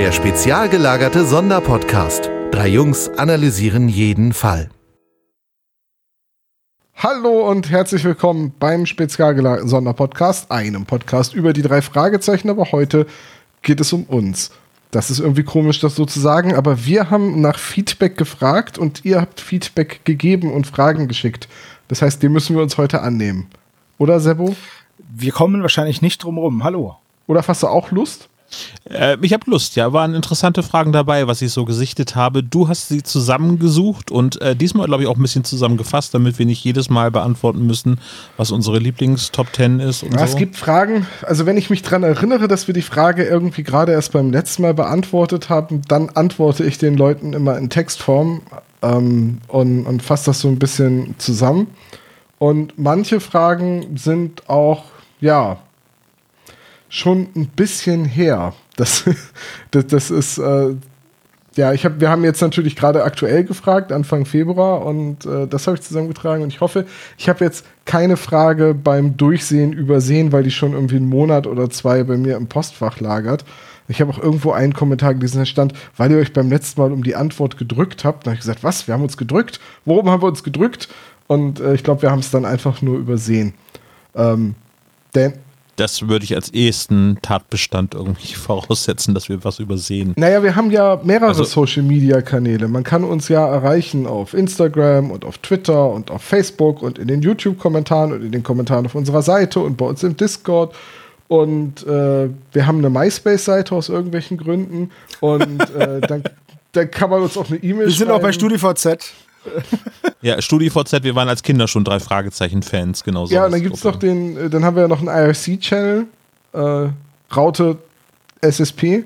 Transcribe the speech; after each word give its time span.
Der 0.00 0.12
spezial 0.12 0.70
gelagerte 0.70 1.26
Sonderpodcast. 1.26 2.30
Drei 2.52 2.68
Jungs 2.68 3.10
analysieren 3.18 3.86
jeden 3.90 4.32
Fall. 4.32 4.70
Hallo 6.94 7.46
und 7.50 7.68
herzlich 7.68 8.02
willkommen 8.04 8.54
beim 8.58 8.86
spezial 8.86 9.34
gelagerten 9.34 9.68
Sonderpodcast, 9.68 10.50
einem 10.50 10.86
Podcast 10.86 11.34
über 11.34 11.52
die 11.52 11.60
drei 11.60 11.82
Fragezeichen, 11.82 12.48
aber 12.48 12.72
heute 12.72 13.06
geht 13.60 13.78
es 13.78 13.92
um 13.92 14.04
uns. 14.04 14.52
Das 14.90 15.10
ist 15.10 15.18
irgendwie 15.18 15.44
komisch, 15.44 15.80
das 15.80 15.96
so 15.96 16.06
zu 16.06 16.18
sagen, 16.18 16.54
aber 16.54 16.86
wir 16.86 17.10
haben 17.10 17.42
nach 17.42 17.58
Feedback 17.58 18.16
gefragt 18.16 18.78
und 18.78 19.04
ihr 19.04 19.20
habt 19.20 19.38
Feedback 19.38 20.00
gegeben 20.06 20.50
und 20.50 20.66
Fragen 20.66 21.08
geschickt. 21.08 21.46
Das 21.88 22.00
heißt, 22.00 22.22
dem 22.22 22.32
müssen 22.32 22.56
wir 22.56 22.62
uns 22.62 22.78
heute 22.78 23.02
annehmen. 23.02 23.48
Oder, 23.98 24.18
Sebo? 24.18 24.56
Wir 24.96 25.32
kommen 25.32 25.60
wahrscheinlich 25.60 26.00
nicht 26.00 26.24
drum 26.24 26.38
rum. 26.38 26.64
Hallo. 26.64 26.96
Oder 27.26 27.46
hast 27.46 27.62
du 27.62 27.66
auch 27.66 27.90
Lust? 27.90 28.29
Äh, 28.84 29.16
ich 29.22 29.32
habe 29.32 29.50
Lust, 29.50 29.76
ja. 29.76 29.92
Waren 29.92 30.14
interessante 30.14 30.62
Fragen 30.62 30.92
dabei, 30.92 31.26
was 31.26 31.42
ich 31.42 31.52
so 31.52 31.64
gesichtet 31.64 32.16
habe. 32.16 32.42
Du 32.42 32.68
hast 32.68 32.88
sie 32.88 33.02
zusammengesucht 33.02 34.10
und 34.10 34.40
äh, 34.40 34.56
diesmal, 34.56 34.86
glaube 34.86 35.02
ich, 35.02 35.08
auch 35.08 35.16
ein 35.16 35.22
bisschen 35.22 35.44
zusammengefasst, 35.44 36.14
damit 36.14 36.38
wir 36.38 36.46
nicht 36.46 36.64
jedes 36.64 36.90
Mal 36.90 37.10
beantworten 37.10 37.66
müssen, 37.66 38.00
was 38.36 38.50
unsere 38.50 38.78
Lieblings-Top 38.78 39.52
Ten 39.52 39.80
ist. 39.80 40.02
Und 40.02 40.12
ja, 40.12 40.18
so. 40.18 40.24
Es 40.24 40.36
gibt 40.36 40.56
Fragen, 40.56 41.06
also 41.22 41.46
wenn 41.46 41.56
ich 41.56 41.70
mich 41.70 41.82
daran 41.82 42.02
erinnere, 42.02 42.48
dass 42.48 42.66
wir 42.66 42.74
die 42.74 42.82
Frage 42.82 43.24
irgendwie 43.24 43.62
gerade 43.62 43.92
erst 43.92 44.12
beim 44.12 44.30
letzten 44.30 44.62
Mal 44.62 44.74
beantwortet 44.74 45.48
haben, 45.48 45.82
dann 45.88 46.10
antworte 46.10 46.64
ich 46.64 46.78
den 46.78 46.96
Leuten 46.96 47.32
immer 47.32 47.56
in 47.58 47.70
Textform 47.70 48.42
ähm, 48.82 49.38
und, 49.48 49.86
und 49.86 50.02
fasse 50.02 50.26
das 50.26 50.40
so 50.40 50.48
ein 50.48 50.58
bisschen 50.58 51.14
zusammen. 51.18 51.68
Und 52.38 52.78
manche 52.78 53.20
Fragen 53.20 53.96
sind 53.96 54.48
auch, 54.48 54.84
ja, 55.20 55.58
schon 56.90 57.28
ein 57.34 57.46
bisschen 57.46 58.04
her. 58.04 58.52
Das, 58.76 59.04
das, 59.70 59.86
das 59.86 60.10
ist, 60.10 60.36
äh, 60.36 60.74
ja, 61.56 61.72
ich 61.72 61.84
hab, 61.84 62.00
wir 62.00 62.10
haben 62.10 62.24
jetzt 62.24 62.42
natürlich 62.42 62.76
gerade 62.76 63.02
aktuell 63.02 63.44
gefragt, 63.44 63.90
Anfang 63.92 64.26
Februar, 64.26 64.84
und 64.84 65.24
äh, 65.24 65.46
das 65.46 65.66
habe 65.66 65.76
ich 65.76 65.82
zusammengetragen. 65.82 66.42
Und 66.42 66.50
ich 66.50 66.60
hoffe, 66.60 66.84
ich 67.16 67.28
habe 67.28 67.44
jetzt 67.44 67.64
keine 67.86 68.16
Frage 68.16 68.74
beim 68.74 69.16
Durchsehen 69.16 69.72
übersehen, 69.72 70.32
weil 70.32 70.42
die 70.42 70.50
schon 70.50 70.72
irgendwie 70.72 70.96
einen 70.96 71.08
Monat 71.08 71.46
oder 71.46 71.70
zwei 71.70 72.04
bei 72.04 72.16
mir 72.16 72.36
im 72.36 72.48
Postfach 72.48 73.00
lagert. 73.00 73.44
Ich 73.88 74.00
habe 74.00 74.12
auch 74.12 74.18
irgendwo 74.18 74.52
einen 74.52 74.72
Kommentar 74.72 75.14
gelesen, 75.14 75.38
da 75.38 75.46
stand, 75.46 75.72
weil 75.96 76.12
ihr 76.12 76.18
euch 76.18 76.32
beim 76.32 76.48
letzten 76.48 76.80
Mal 76.80 76.92
um 76.92 77.02
die 77.02 77.16
Antwort 77.16 77.56
gedrückt 77.56 78.04
habt. 78.04 78.24
Da 78.24 78.30
habe 78.30 78.34
ich 78.34 78.40
gesagt, 78.40 78.62
was? 78.62 78.86
Wir 78.86 78.94
haben 78.94 79.02
uns 79.02 79.16
gedrückt? 79.16 79.58
Worum 79.84 80.08
haben 80.08 80.22
wir 80.22 80.28
uns 80.28 80.44
gedrückt? 80.44 80.88
Und 81.26 81.58
äh, 81.58 81.74
ich 81.74 81.82
glaube, 81.82 82.02
wir 82.02 82.12
haben 82.12 82.20
es 82.20 82.30
dann 82.30 82.44
einfach 82.44 82.82
nur 82.82 82.98
übersehen. 82.98 83.54
Ähm, 84.14 84.54
denn 85.14 85.34
das 85.80 86.08
würde 86.08 86.24
ich 86.24 86.34
als 86.34 86.52
ehesten 86.52 87.18
Tatbestand 87.22 87.94
irgendwie 87.94 88.34
voraussetzen, 88.34 89.14
dass 89.14 89.28
wir 89.28 89.42
was 89.44 89.58
übersehen. 89.58 90.12
Naja, 90.16 90.42
wir 90.42 90.54
haben 90.54 90.70
ja 90.70 91.00
mehrere 91.02 91.28
also, 91.28 91.44
Social-Media-Kanäle. 91.44 92.68
Man 92.68 92.84
kann 92.84 93.02
uns 93.02 93.28
ja 93.28 93.48
erreichen 93.48 94.06
auf 94.06 94.34
Instagram 94.34 95.10
und 95.10 95.24
auf 95.24 95.38
Twitter 95.38 95.90
und 95.90 96.10
auf 96.10 96.22
Facebook 96.22 96.82
und 96.82 96.98
in 96.98 97.08
den 97.08 97.22
YouTube-Kommentaren 97.22 98.12
und 98.12 98.22
in 98.22 98.30
den 98.30 98.42
Kommentaren 98.42 98.84
auf 98.84 98.94
unserer 98.94 99.22
Seite 99.22 99.60
und 99.60 99.78
bei 99.78 99.86
uns 99.86 100.02
im 100.02 100.16
Discord. 100.16 100.74
Und 101.28 101.86
äh, 101.86 102.28
wir 102.52 102.66
haben 102.66 102.78
eine 102.78 102.90
MySpace-Seite 102.90 103.74
aus 103.74 103.88
irgendwelchen 103.88 104.36
Gründen. 104.36 104.90
Und 105.20 105.60
äh, 105.74 106.00
dann, 106.06 106.24
dann 106.72 106.90
kann 106.90 107.08
man 107.08 107.22
uns 107.22 107.38
auch 107.38 107.48
eine 107.48 107.56
E-Mail 107.56 107.72
schreiben. 107.72 107.86
Wir 107.86 107.92
sind 107.92 108.10
auch 108.10 108.20
bei 108.20 108.32
StudiVZ. 108.32 109.12
ja, 110.22 110.40
StudiVZ, 110.40 111.02
wir 111.02 111.14
waren 111.14 111.28
als 111.28 111.42
Kinder 111.42 111.68
schon 111.68 111.84
drei 111.84 112.00
Fragezeichen-Fans, 112.00 113.04
genauso. 113.04 113.34
Ja, 113.34 113.44
und 113.46 113.52
dann 113.52 113.62
gibt 113.62 113.76
es 113.76 113.84
noch 113.84 113.96
den, 113.96 114.36
äh, 114.36 114.50
dann 114.50 114.64
haben 114.64 114.76
wir 114.76 114.82
ja 114.82 114.88
noch 114.88 115.00
einen 115.00 115.08
IRC-Channel, 115.08 116.06
äh, 116.52 116.88
Raute 117.34 117.78
SSP. 118.40 119.04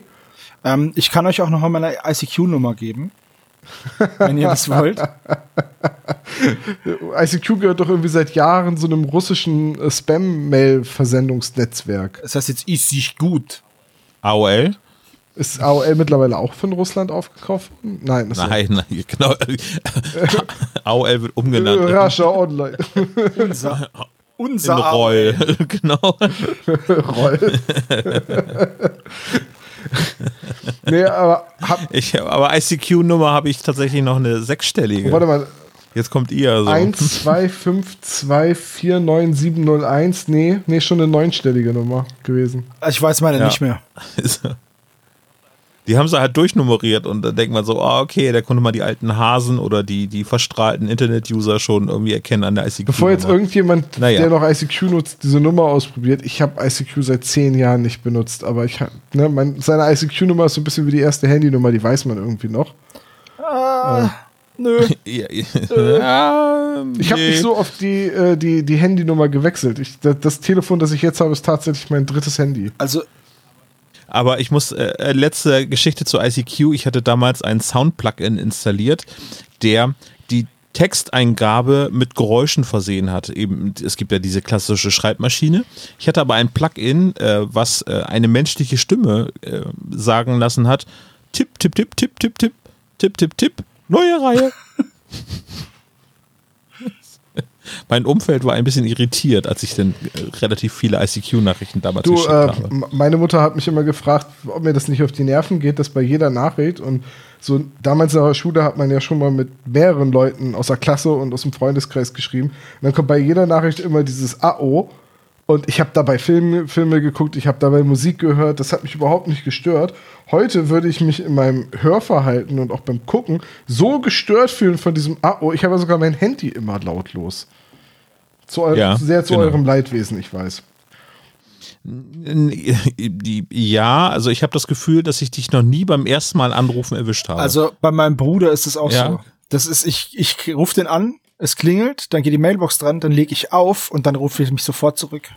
Ähm, 0.65 0.93
ich 0.95 1.11
kann 1.11 1.27
euch 1.27 1.43
auch 1.43 1.51
noch 1.51 1.61
mal 1.61 1.69
meine 1.69 1.97
ICQ-Nummer 2.05 2.75
geben, 2.75 3.13
wenn 4.19 4.39
ihr 4.39 4.49
das 4.49 4.69
wollt. 4.69 5.01
ICQ 7.17 7.61
gehört 7.61 7.79
doch 7.81 7.89
irgendwie 7.89 8.09
seit 8.09 8.35
Jahren 8.35 8.77
so 8.77 8.87
einem 8.87 9.05
russischen 9.05 9.81
äh, 9.81 9.91
Spam-Mail-Versendungsnetzwerk. 9.91 12.21
Das 12.23 12.35
heißt 12.35 12.49
jetzt 12.49 12.69
ist 12.69 12.89
sich 12.89 13.17
gut. 13.17 13.63
AOL? 14.23 14.75
Ist 15.37 15.61
AOL 15.61 15.95
mittlerweile 15.97 16.39
auch 16.39 16.53
von 16.53 16.73
Russland 16.73 17.11
aufgekauft? 17.11 17.71
Nein. 17.83 18.33
Nein, 18.37 18.67
nein, 18.71 19.05
genau. 19.07 19.35
AOL 20.85 21.23
wird 21.23 21.37
umgenannt. 21.37 21.83
Russia 21.91 22.27
Online. 22.27 22.77
unser 23.37 23.91
unser 24.37 24.77
In 24.77 24.83
Roll, 24.83 25.35
genau. 25.69 26.19
Roll. 27.17 27.39
nee, 30.87 31.05
aber, 31.05 31.47
hab 31.61 31.95
ich, 31.95 32.21
aber 32.21 32.57
ICQ-Nummer 32.57 33.31
habe 33.31 33.49
ich 33.49 33.59
tatsächlich 33.59 34.03
noch 34.03 34.17
eine 34.17 34.43
sechsstellige. 34.43 35.13
Warte 35.13 35.27
mal. 35.27 35.47
Jetzt 35.95 36.11
kommt 36.11 36.33
ihr. 36.33 36.65
So. 36.65 36.71
1, 36.71 37.23
2, 37.23 37.49
5, 37.49 38.01
2, 38.01 38.55
4, 38.57 39.01
9, 39.01 39.33
7, 39.33 39.63
0, 39.63 39.85
1. 39.85 40.29
Nee, 40.29 40.59
nee, 40.67 40.81
schon 40.81 41.01
eine 41.01 41.07
neunstellige 41.07 41.73
Nummer 41.73 42.05
gewesen. 42.25 42.65
Ich 42.89 43.01
weiß 43.01 43.21
meine 43.21 43.39
ja. 43.39 43.47
nicht 43.47 43.61
mehr. 43.61 43.81
die 45.87 45.99
haben 45.99 46.09
sie 46.09 46.19
halt 46.19 46.37
durchnummeriert 46.37 47.07
und 47.07 47.23
da 47.23 47.31
denkt 47.31 47.53
man 47.53 47.65
so, 47.65 47.81
oh, 47.81 48.01
okay, 48.01 48.33
da 48.33 48.41
konnte 48.41 48.63
man 48.63 48.73
die 48.73 48.83
alten 48.83 49.17
Hasen 49.17 49.59
oder 49.59 49.83
die, 49.83 50.07
die 50.07 50.25
verstrahlten 50.25 50.89
Internet-User 50.89 51.59
schon 51.59 51.89
irgendwie 51.89 52.15
erkennen 52.15 52.45
an 52.45 52.55
der 52.55 52.67
ICQ. 52.67 52.87
Bevor 52.87 53.11
jetzt 53.11 53.27
irgendjemand, 53.27 53.99
naja. 53.99 54.21
der 54.21 54.31
noch 54.31 54.43
ICQ 54.43 54.83
nutzt, 54.83 55.23
diese 55.23 55.41
Nummer 55.41 55.65
ausprobiert, 55.65 56.23
ich 56.25 56.41
habe 56.41 56.65
ICQ 56.65 57.03
seit 57.03 57.25
zehn 57.25 57.55
Jahren 57.55 57.83
nicht 57.83 58.03
benutzt, 58.03 58.45
aber 58.45 58.65
ich 58.65 58.81
ne, 59.13 59.29
mein, 59.29 59.61
seine 59.61 59.93
ICQ-Nummer 59.93 60.47
ist 60.47 60.55
so 60.55 60.63
ein 60.63 60.65
bisschen 60.65 60.87
wie 60.87 60.93
die 60.93 61.01
erste 61.01 61.29
Handynummer, 61.29 61.71
die 61.71 61.83
weiß 61.83 62.07
man 62.07 62.17
irgendwie 62.17 62.49
noch. 62.49 62.73
Ah, 63.39 64.07
äh. 64.07 64.09
Nö. 64.57 64.81
ja, 65.05 65.27
ja. 65.31 66.85
ich 66.99 67.11
habe 67.11 67.21
nicht 67.21 67.41
so 67.41 67.57
oft 67.57 67.81
die, 67.81 68.07
äh, 68.07 68.37
die, 68.37 68.65
die 68.65 68.77
Handynummer 68.77 69.29
gewechselt. 69.29 69.81
Ich, 69.81 69.99
das, 69.99 70.17
das 70.21 70.41
Telefon, 70.41 70.79
das 70.79 70.93
ich 70.93 71.03
jetzt 71.03 71.21
habe, 71.21 71.33
ist 71.33 71.45
tatsächlich 71.45 71.91
mein 71.91 72.07
drittes 72.07 72.39
Handy. 72.39 72.71
Also 72.79 73.03
aber 74.07 74.41
ich 74.41 74.51
muss, 74.51 74.73
äh, 74.73 74.93
äh 74.99 75.13
letzte 75.13 75.67
Geschichte 75.67 76.05
zu 76.05 76.19
ICQ. 76.19 76.73
Ich 76.73 76.87
hatte 76.87 77.03
damals 77.03 77.43
ein 77.43 77.61
Sound-Plugin 77.61 78.39
installiert, 78.39 79.07
der 79.63 79.95
die 80.31 80.47
Texteingabe 80.73 81.89
mit 81.93 82.15
Geräuschen 82.15 82.65
versehen 82.65 83.11
hat. 83.11 83.29
Eben, 83.31 83.75
es 83.83 83.97
gibt 83.97 84.13
ja 84.13 84.19
diese 84.19 84.43
klassische 84.43 84.91
Schreibmaschine. 84.91 85.65
Ich 85.99 86.09
hatte 86.09 86.21
aber 86.21 86.35
ein 86.35 86.49
Plugin, 86.49 87.17
äh, 87.17 87.43
was 87.43 87.83
äh, 87.83 88.03
eine 88.07 88.29
menschliche 88.29 88.77
Stimme 88.77 89.33
äh, 89.43 89.63
sagen 89.91 90.39
lassen 90.39 90.69
hat: 90.69 90.87
Tipp, 91.33 91.59
tipp, 91.59 91.75
tipp, 91.75 91.97
tipp, 91.97 92.19
tipp, 92.19 92.39
tipp, 92.39 92.53
tipp, 92.99 93.17
tipp, 93.17 93.37
tipp, 93.37 93.65
neue 93.89 94.21
Reihe. 94.21 94.53
mein 97.89 98.05
Umfeld 98.05 98.45
war 98.45 98.55
ein 98.55 98.65
bisschen 98.65 98.85
irritiert, 98.85 99.47
als 99.47 99.63
ich 99.63 99.75
dann 99.75 99.95
äh, 100.15 100.37
relativ 100.39 100.73
viele 100.73 101.03
ICQ-Nachrichten 101.03 101.81
damals 101.81 102.05
du, 102.05 102.15
geschickt 102.15 102.31
äh, 102.31 102.49
habe. 102.49 102.69
Meine 102.93 103.17
Mutter 103.17 103.41
hat 103.41 103.57
mich 103.57 103.69
immer 103.69 103.83
gefragt, 103.83 104.27
ob 104.47 104.63
mir 104.63 104.73
das 104.73 104.89
nicht 104.89 105.03
auf 105.03 105.13
die 105.13 105.25
Nerven 105.25 105.61
geht, 105.61 105.79
dass 105.79 105.89
bei 105.89 106.03
jeder 106.03 106.31
Nachricht 106.31 106.81
und 106.81 107.05
so 107.41 107.61
damals 107.83 108.15
in 108.15 108.23
der 108.23 108.35
Schule 108.35 108.65
hat 108.65 108.79
man 108.79 108.91
ja 108.91 109.01
schon 109.01 109.19
mal 109.19 109.31
mit 109.31 109.49
mehreren 109.67 110.13
Leuten 110.13 110.55
aus 110.55 110.69
der 110.69 110.79
Klasse 110.79 111.11
und 111.11 111.35
aus 111.35 111.43
dem 111.43 111.53
Freundeskreis 111.53 112.15
geschrieben. 112.15 112.49
Und 112.49 112.83
dann 112.83 112.93
kommt 112.95 113.09
bei 113.09 113.19
jeder 113.19 113.47
Nachricht 113.47 113.81
immer 113.81 114.03
dieses 114.03 114.43
AO. 114.43 114.91
Und 115.47 115.69
ich 115.69 115.79
habe 115.79 115.91
dabei 115.93 116.19
Filme, 116.19 116.69
Filme 116.69 117.03
geguckt, 117.03 117.37
ich 117.37 117.47
habe 117.47 117.59
dabei 117.61 117.83
Musik 117.83 118.19
gehört, 118.19 118.61
das 118.61 118.73
hat 118.73 118.83
mich 118.83 118.95
überhaupt 118.95 119.29
nicht 119.29 119.45
gestört. 119.45 119.93
Heute 120.31 120.71
würde 120.71 120.89
ich 120.89 121.03
mich 121.03 121.23
in 121.23 121.35
meinem 121.35 121.67
Hörverhalten 121.79 122.59
und 122.59 122.73
auch 122.73 122.81
beim 122.81 123.05
Gucken 123.05 123.43
so 123.67 124.01
gestört 124.01 124.51
fühlen 124.51 124.79
von 124.79 124.95
diesem 124.95 125.19
AO. 125.21 125.53
Ich 125.53 125.63
habe 125.65 125.75
ja 125.75 125.79
sogar 125.79 125.99
mein 125.99 126.15
Handy 126.15 126.49
immer 126.49 126.81
lautlos. 126.81 127.47
Zu 128.55 128.75
ja, 128.75 128.97
sehr 128.97 129.25
zu 129.25 129.35
genau. 129.35 129.47
eurem 129.47 129.65
Leidwesen, 129.65 130.19
ich 130.19 130.33
weiß. 130.33 130.63
Ja, 133.51 134.09
also 134.09 134.31
ich 134.31 134.43
habe 134.43 134.53
das 134.53 134.67
Gefühl, 134.67 135.03
dass 135.03 135.21
ich 135.21 135.31
dich 135.31 135.53
noch 135.53 135.63
nie 135.63 135.85
beim 135.85 136.07
ersten 136.07 136.39
Mal 136.39 136.53
anrufen 136.53 136.97
erwischt 136.97 137.29
habe. 137.29 137.41
Also 137.41 137.73
bei 137.81 137.91
meinem 137.91 138.17
Bruder 138.17 138.53
ist 138.53 138.67
es 138.67 138.77
auch 138.77 138.91
ja. 138.91 139.11
so. 139.11 139.21
Das 139.51 139.67
ist, 139.67 139.87
ich, 139.87 140.19
ich 140.19 140.55
rufe 140.55 140.75
den 140.75 140.87
an, 140.87 141.17
es 141.39 141.57
klingelt, 141.57 142.15
dann 142.15 142.23
geht 142.23 142.33
die 142.33 142.39
Mailbox 142.39 142.79
dran, 142.79 143.01
dann 143.01 143.13
lege 143.13 143.33
ich 143.33 143.53
auf 143.53 143.91
und 143.91 144.07
dann 144.07 144.15
rufe 144.15 144.43
ich 144.43 144.51
mich 144.51 144.63
sofort 144.63 144.99
zurück. 144.99 145.29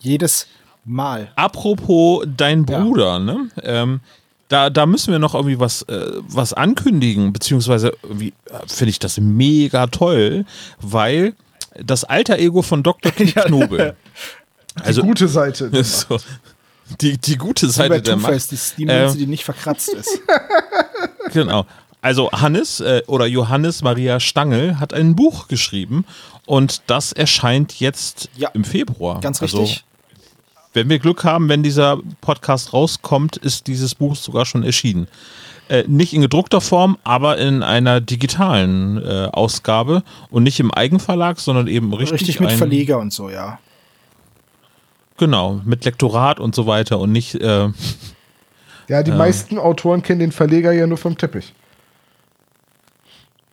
Jedes 0.00 0.48
Mal. 0.84 1.32
Apropos 1.36 2.26
dein 2.36 2.66
Bruder, 2.66 3.12
ja. 3.12 3.18
ne? 3.18 3.48
Ähm, 3.62 4.00
da, 4.48 4.68
da 4.68 4.84
müssen 4.84 5.12
wir 5.12 5.20
noch 5.20 5.34
irgendwie 5.34 5.60
was, 5.60 5.82
äh, 5.82 6.10
was 6.26 6.52
ankündigen, 6.52 7.32
beziehungsweise 7.32 7.92
äh, 8.10 8.32
finde 8.66 8.90
ich 8.90 8.98
das 8.98 9.18
mega 9.18 9.86
toll, 9.86 10.44
weil 10.80 11.34
das 11.84 12.04
alter 12.04 12.38
Ego 12.38 12.62
von 12.62 12.82
Dr. 12.82 13.12
Knobel. 13.12 13.96
die 14.78 14.82
also, 14.82 15.02
gute 15.02 15.28
Seite. 15.28 15.70
So, 15.84 16.18
die, 17.00 17.18
die 17.18 17.36
gute 17.36 17.68
Seite 17.70 18.02
der 18.02 18.16
Macht. 18.16 18.50
Die, 18.50 18.58
die 18.78 18.86
ähm, 18.86 19.16
die 19.16 19.26
nicht 19.26 19.44
verkratzt 19.44 19.90
ist. 19.90 20.20
genau. 21.32 21.66
Also 22.02 22.30
Hannes 22.32 22.80
äh, 22.80 23.02
oder 23.06 23.26
Johannes 23.26 23.82
Maria 23.82 24.18
Stangl 24.18 24.80
hat 24.80 24.92
ein 24.92 25.14
Buch 25.14 25.48
geschrieben 25.48 26.04
und 26.46 26.82
das 26.86 27.12
erscheint 27.12 27.78
jetzt 27.78 28.30
ja, 28.36 28.48
im 28.54 28.64
Februar. 28.64 29.20
Ganz 29.20 29.40
also, 29.42 29.60
richtig. 29.60 29.84
Wenn 30.72 30.88
wir 30.88 30.98
Glück 30.98 31.24
haben, 31.24 31.48
wenn 31.48 31.62
dieser 31.62 31.98
Podcast 32.20 32.72
rauskommt, 32.72 33.36
ist 33.36 33.66
dieses 33.66 33.94
Buch 33.94 34.16
sogar 34.16 34.46
schon 34.46 34.62
erschienen. 34.62 35.08
Äh, 35.70 35.84
nicht 35.86 36.12
in 36.14 36.20
gedruckter 36.20 36.60
Form, 36.60 36.98
aber 37.04 37.38
in 37.38 37.62
einer 37.62 38.00
digitalen 38.00 39.00
äh, 39.00 39.28
Ausgabe 39.30 40.02
und 40.28 40.42
nicht 40.42 40.58
im 40.58 40.74
Eigenverlag, 40.74 41.38
sondern 41.38 41.68
eben 41.68 41.94
richtig. 41.94 42.22
Richtig 42.22 42.40
mit 42.40 42.48
ein, 42.50 42.58
Verleger 42.58 42.98
und 42.98 43.12
so, 43.12 43.30
ja. 43.30 43.60
Genau, 45.16 45.60
mit 45.64 45.84
Lektorat 45.84 46.40
und 46.40 46.56
so 46.56 46.66
weiter 46.66 46.98
und 46.98 47.12
nicht. 47.12 47.36
Äh, 47.36 47.68
ja, 48.88 49.04
die 49.04 49.12
meisten 49.12 49.58
Autoren 49.58 50.02
kennen 50.02 50.18
den 50.18 50.32
Verleger 50.32 50.72
ja 50.72 50.88
nur 50.88 50.98
vom 50.98 51.16
Teppich. 51.16 51.54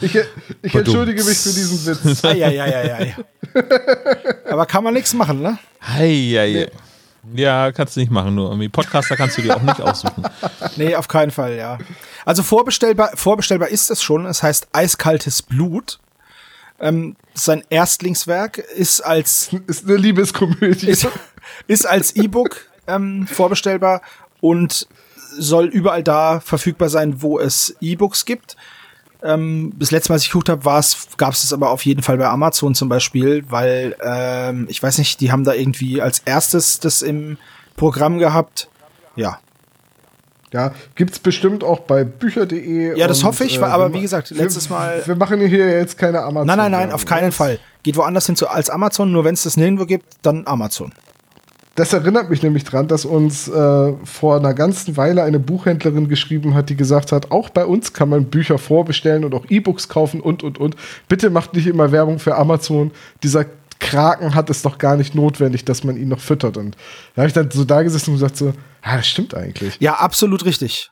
ich, 0.00 0.18
ich 0.62 0.74
entschuldige 0.74 1.22
mich 1.22 1.38
für 1.38 1.50
diesen 1.50 1.86
Witz. 1.86 2.24
Ei, 2.24 2.44
ei, 2.44 2.60
ei, 2.60 2.94
ei, 2.94 3.14
Aber 4.50 4.66
kann 4.66 4.82
man 4.82 4.94
nichts 4.94 5.14
machen, 5.14 5.42
ne? 5.42 5.58
Ei, 5.80 6.36
ei, 6.36 6.52
nee. 6.52 6.66
Ja, 7.34 7.72
kannst 7.72 7.96
du 7.96 8.00
nicht 8.00 8.10
machen, 8.10 8.34
nur 8.34 8.48
irgendwie 8.48 8.68
Podcaster 8.68 9.16
kannst 9.16 9.38
du 9.38 9.42
dir 9.42 9.56
auch 9.56 9.62
nicht 9.62 9.80
aussuchen. 9.80 10.24
Nee, 10.76 10.96
auf 10.96 11.08
keinen 11.08 11.30
Fall, 11.30 11.56
ja. 11.56 11.78
Also 12.24 12.42
vorbestellbar, 12.42 13.12
vorbestellbar 13.14 13.68
ist 13.68 13.90
es 13.90 14.02
schon. 14.02 14.26
Es 14.26 14.42
heißt 14.42 14.68
Eiskaltes 14.72 15.42
Blut. 15.42 15.98
Ähm, 16.80 17.16
sein 17.34 17.62
Erstlingswerk 17.70 18.58
ist 18.58 19.00
als 19.00 19.50
ist 19.66 19.84
eine 19.84 19.96
Liebeskomödie. 19.96 20.88
Ist, 20.88 21.08
ist 21.66 21.86
als 21.86 22.16
E-Book 22.16 22.66
ähm, 22.86 23.26
vorbestellbar 23.26 24.02
und 24.40 24.88
soll 25.38 25.66
überall 25.66 26.02
da 26.02 26.40
verfügbar 26.40 26.88
sein, 26.88 27.22
wo 27.22 27.38
es 27.38 27.76
E-Books 27.80 28.24
gibt. 28.24 28.56
Ähm, 29.24 29.72
das 29.78 29.90
letzte 29.90 30.10
Mal, 30.10 30.14
als 30.14 30.24
ich 30.24 30.30
geguckt 30.30 30.48
habe, 30.48 30.62
gab 31.16 31.32
es 31.32 31.44
es 31.44 31.52
aber 31.52 31.70
auf 31.70 31.84
jeden 31.84 32.02
Fall 32.02 32.18
bei 32.18 32.26
Amazon 32.26 32.74
zum 32.74 32.88
Beispiel, 32.88 33.44
weil 33.48 33.96
ähm, 34.02 34.66
ich 34.68 34.82
weiß 34.82 34.98
nicht, 34.98 35.20
die 35.20 35.30
haben 35.30 35.44
da 35.44 35.54
irgendwie 35.54 36.02
als 36.02 36.20
erstes 36.20 36.80
das 36.80 37.02
im 37.02 37.38
Programm 37.76 38.18
gehabt. 38.18 38.68
Ja. 39.16 39.38
Ja, 40.52 40.72
gibt's 40.96 41.18
bestimmt 41.18 41.64
auch 41.64 41.80
bei 41.80 42.04
bücher.de. 42.04 42.98
Ja, 42.98 43.06
das 43.06 43.20
und, 43.20 43.24
hoffe 43.24 43.44
ich, 43.44 43.58
äh, 43.58 43.62
aber 43.62 43.94
wie 43.94 44.02
gesagt, 44.02 44.30
letztes 44.30 44.68
Mal. 44.68 45.02
Wir 45.06 45.16
machen 45.16 45.40
hier 45.40 45.78
jetzt 45.78 45.96
keine 45.96 46.20
Amazon. 46.20 46.46
Nein, 46.46 46.58
nein, 46.58 46.70
nein, 46.72 46.92
auf 46.92 47.06
keinen 47.06 47.32
Fall. 47.32 47.58
Geht 47.82 47.96
woanders 47.96 48.26
hin 48.26 48.36
zu, 48.36 48.48
als 48.48 48.68
Amazon, 48.68 49.12
nur 49.12 49.24
wenn 49.24 49.34
es 49.34 49.44
das 49.44 49.56
nirgendwo 49.56 49.86
gibt, 49.86 50.04
dann 50.20 50.46
Amazon. 50.46 50.92
Das 51.74 51.92
erinnert 51.94 52.28
mich 52.28 52.42
nämlich 52.42 52.64
dran, 52.64 52.86
dass 52.86 53.06
uns 53.06 53.48
äh, 53.48 53.92
vor 54.04 54.36
einer 54.36 54.52
ganzen 54.52 54.96
Weile 54.98 55.22
eine 55.22 55.38
Buchhändlerin 55.38 56.08
geschrieben 56.08 56.54
hat, 56.54 56.68
die 56.68 56.76
gesagt 56.76 57.12
hat, 57.12 57.30
auch 57.30 57.48
bei 57.48 57.64
uns 57.64 57.94
kann 57.94 58.10
man 58.10 58.26
Bücher 58.26 58.58
vorbestellen 58.58 59.24
und 59.24 59.34
auch 59.34 59.46
E-Books 59.48 59.88
kaufen 59.88 60.20
und, 60.20 60.42
und, 60.42 60.58
und. 60.58 60.76
Bitte 61.08 61.30
macht 61.30 61.54
nicht 61.54 61.66
immer 61.66 61.90
Werbung 61.90 62.18
für 62.18 62.36
Amazon. 62.36 62.90
Dieser 63.22 63.46
Kraken 63.80 64.34
hat 64.34 64.48
es 64.50 64.62
doch 64.62 64.78
gar 64.78 64.96
nicht 64.96 65.14
notwendig, 65.14 65.64
dass 65.64 65.82
man 65.82 65.96
ihn 65.96 66.08
noch 66.08 66.20
füttert. 66.20 66.56
Und 66.56 66.76
da 67.14 67.22
habe 67.22 67.28
ich 67.28 67.34
dann 67.34 67.50
so 67.50 67.64
da 67.64 67.82
gesessen 67.82 68.10
und 68.10 68.16
gesagt 68.16 68.36
so, 68.36 68.52
ja, 68.84 68.96
das 68.96 69.06
stimmt 69.06 69.34
eigentlich. 69.34 69.76
Ja, 69.80 69.94
absolut 69.94 70.44
richtig. 70.44 70.91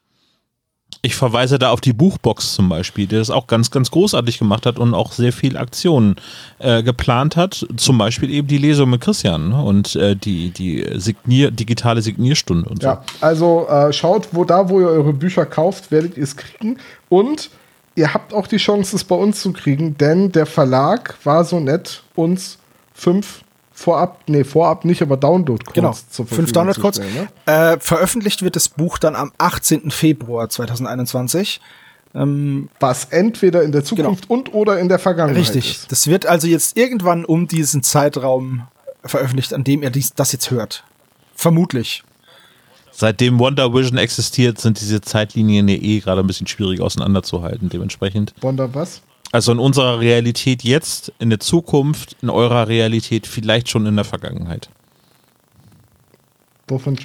Ich 1.03 1.15
verweise 1.15 1.59
da 1.59 1.71
auf 1.71 1.81
die 1.81 1.95
Buchbox 1.95 2.53
zum 2.53 2.69
Beispiel, 2.69 3.07
die 3.07 3.17
das 3.17 3.31
auch 3.31 3.47
ganz, 3.47 3.71
ganz 3.71 3.91
großartig 3.91 4.39
gemacht 4.39 4.67
hat 4.67 4.79
und 4.79 4.93
auch 4.93 5.13
sehr 5.13 5.33
viel 5.33 5.57
Aktionen 5.57 6.17
äh, 6.59 6.83
geplant 6.83 7.37
hat. 7.37 7.67
Zum 7.77 7.97
Beispiel 7.97 8.31
eben 8.31 8.49
die 8.49 8.59
Lesung 8.59 8.91
mit 8.91 9.01
Christian 9.01 9.49
ne? 9.49 9.63
und 9.63 9.97
äh, 9.97 10.15
die, 10.15 10.51
die 10.51 10.87
Signier, 10.97 11.51
digitale 11.51 12.03
Signierstunde 12.03 12.69
und 12.69 12.83
so. 12.83 12.89
Ja, 12.89 13.03
also 13.23 13.67
äh, 13.69 13.93
schaut, 13.95 14.29
wo 14.33 14.45
da, 14.45 14.69
wo 14.69 14.81
ihr 14.81 14.89
eure 14.89 15.15
Bücher 15.15 15.47
kauft, 15.47 15.91
werdet 15.91 16.19
ihr 16.19 16.25
es 16.25 16.37
kriegen. 16.37 16.77
Und 17.09 17.49
ihr 17.95 18.13
habt 18.13 18.35
auch 18.35 18.47
die 18.47 18.59
Chance, 18.59 18.95
es 18.95 19.05
bei 19.05 19.17
uns 19.17 19.41
zu 19.41 19.53
kriegen, 19.53 19.97
denn 19.97 20.33
der 20.33 20.45
Verlag 20.45 21.17
war 21.25 21.45
so 21.45 21.61
nett, 21.61 22.03
uns 22.15 22.59
fünf 22.93 23.43
vorab, 23.81 24.21
nee, 24.27 24.45
vorab 24.45 24.85
nicht, 24.85 25.01
aber 25.01 25.17
Download-Codes 25.17 25.73
genau. 25.73 25.93
zur 25.93 26.27
Verfügung 26.27 26.37
Fünf 26.37 26.53
Download-Codes. 26.53 27.01
Ne? 27.01 27.29
Äh, 27.47 27.81
veröffentlicht 27.81 28.43
wird 28.43 28.55
das 28.55 28.69
Buch 28.69 28.99
dann 28.99 29.17
am 29.17 29.33
18. 29.39 29.91
Februar 29.91 30.49
2021. 30.51 31.61
Ähm, 32.15 32.69
Was 32.79 33.07
entweder 33.07 33.63
in 33.63 33.73
der 33.73 33.83
Zukunft 33.83 34.29
genau. 34.29 34.41
und 34.41 34.53
oder 34.53 34.79
in 34.79 34.89
der 34.89 34.99
Vergangenheit 34.99 35.41
Richtig. 35.41 35.71
Ist. 35.71 35.93
Das 35.93 36.09
wird 36.09 36.27
also 36.27 36.47
jetzt 36.47 36.77
irgendwann 36.77 37.25
um 37.25 37.49
diesen 37.49 37.83
Zeitraum 37.83 38.67
veröffentlicht, 39.05 39.55
an 39.55 39.65
dem 39.65 39.83
ihr 39.83 39.91
dies, 39.91 40.13
das 40.13 40.33
jetzt 40.33 40.51
hört. 40.51 40.85
Vermutlich. 41.35 42.03
Seitdem 42.91 43.39
Wonder 43.39 43.73
Vision 43.73 43.97
existiert, 43.97 44.61
sind 44.61 44.79
diese 44.79 45.01
Zeitlinien 45.01 45.69
ja 45.69 45.77
eh 45.77 46.01
gerade 46.01 46.21
ein 46.21 46.27
bisschen 46.27 46.47
schwierig 46.47 46.83
auseinanderzuhalten, 46.83 47.71
dementsprechend. 47.71 48.35
Wonder 48.43 48.75
was? 48.75 49.01
Also 49.33 49.53
in 49.53 49.59
unserer 49.59 50.01
Realität 50.01 50.65
jetzt, 50.65 51.13
in 51.19 51.31
der 51.31 51.39
Zukunft, 51.39 52.17
in 52.21 52.31
eurer 52.31 52.67
Realität, 52.69 53.27
vielleicht 53.27 53.69
schon 53.69 53.87
in 53.87 53.95
der 53.95 54.05
Vergangenheit. 54.05 54.71
Wovon? 56.67 56.99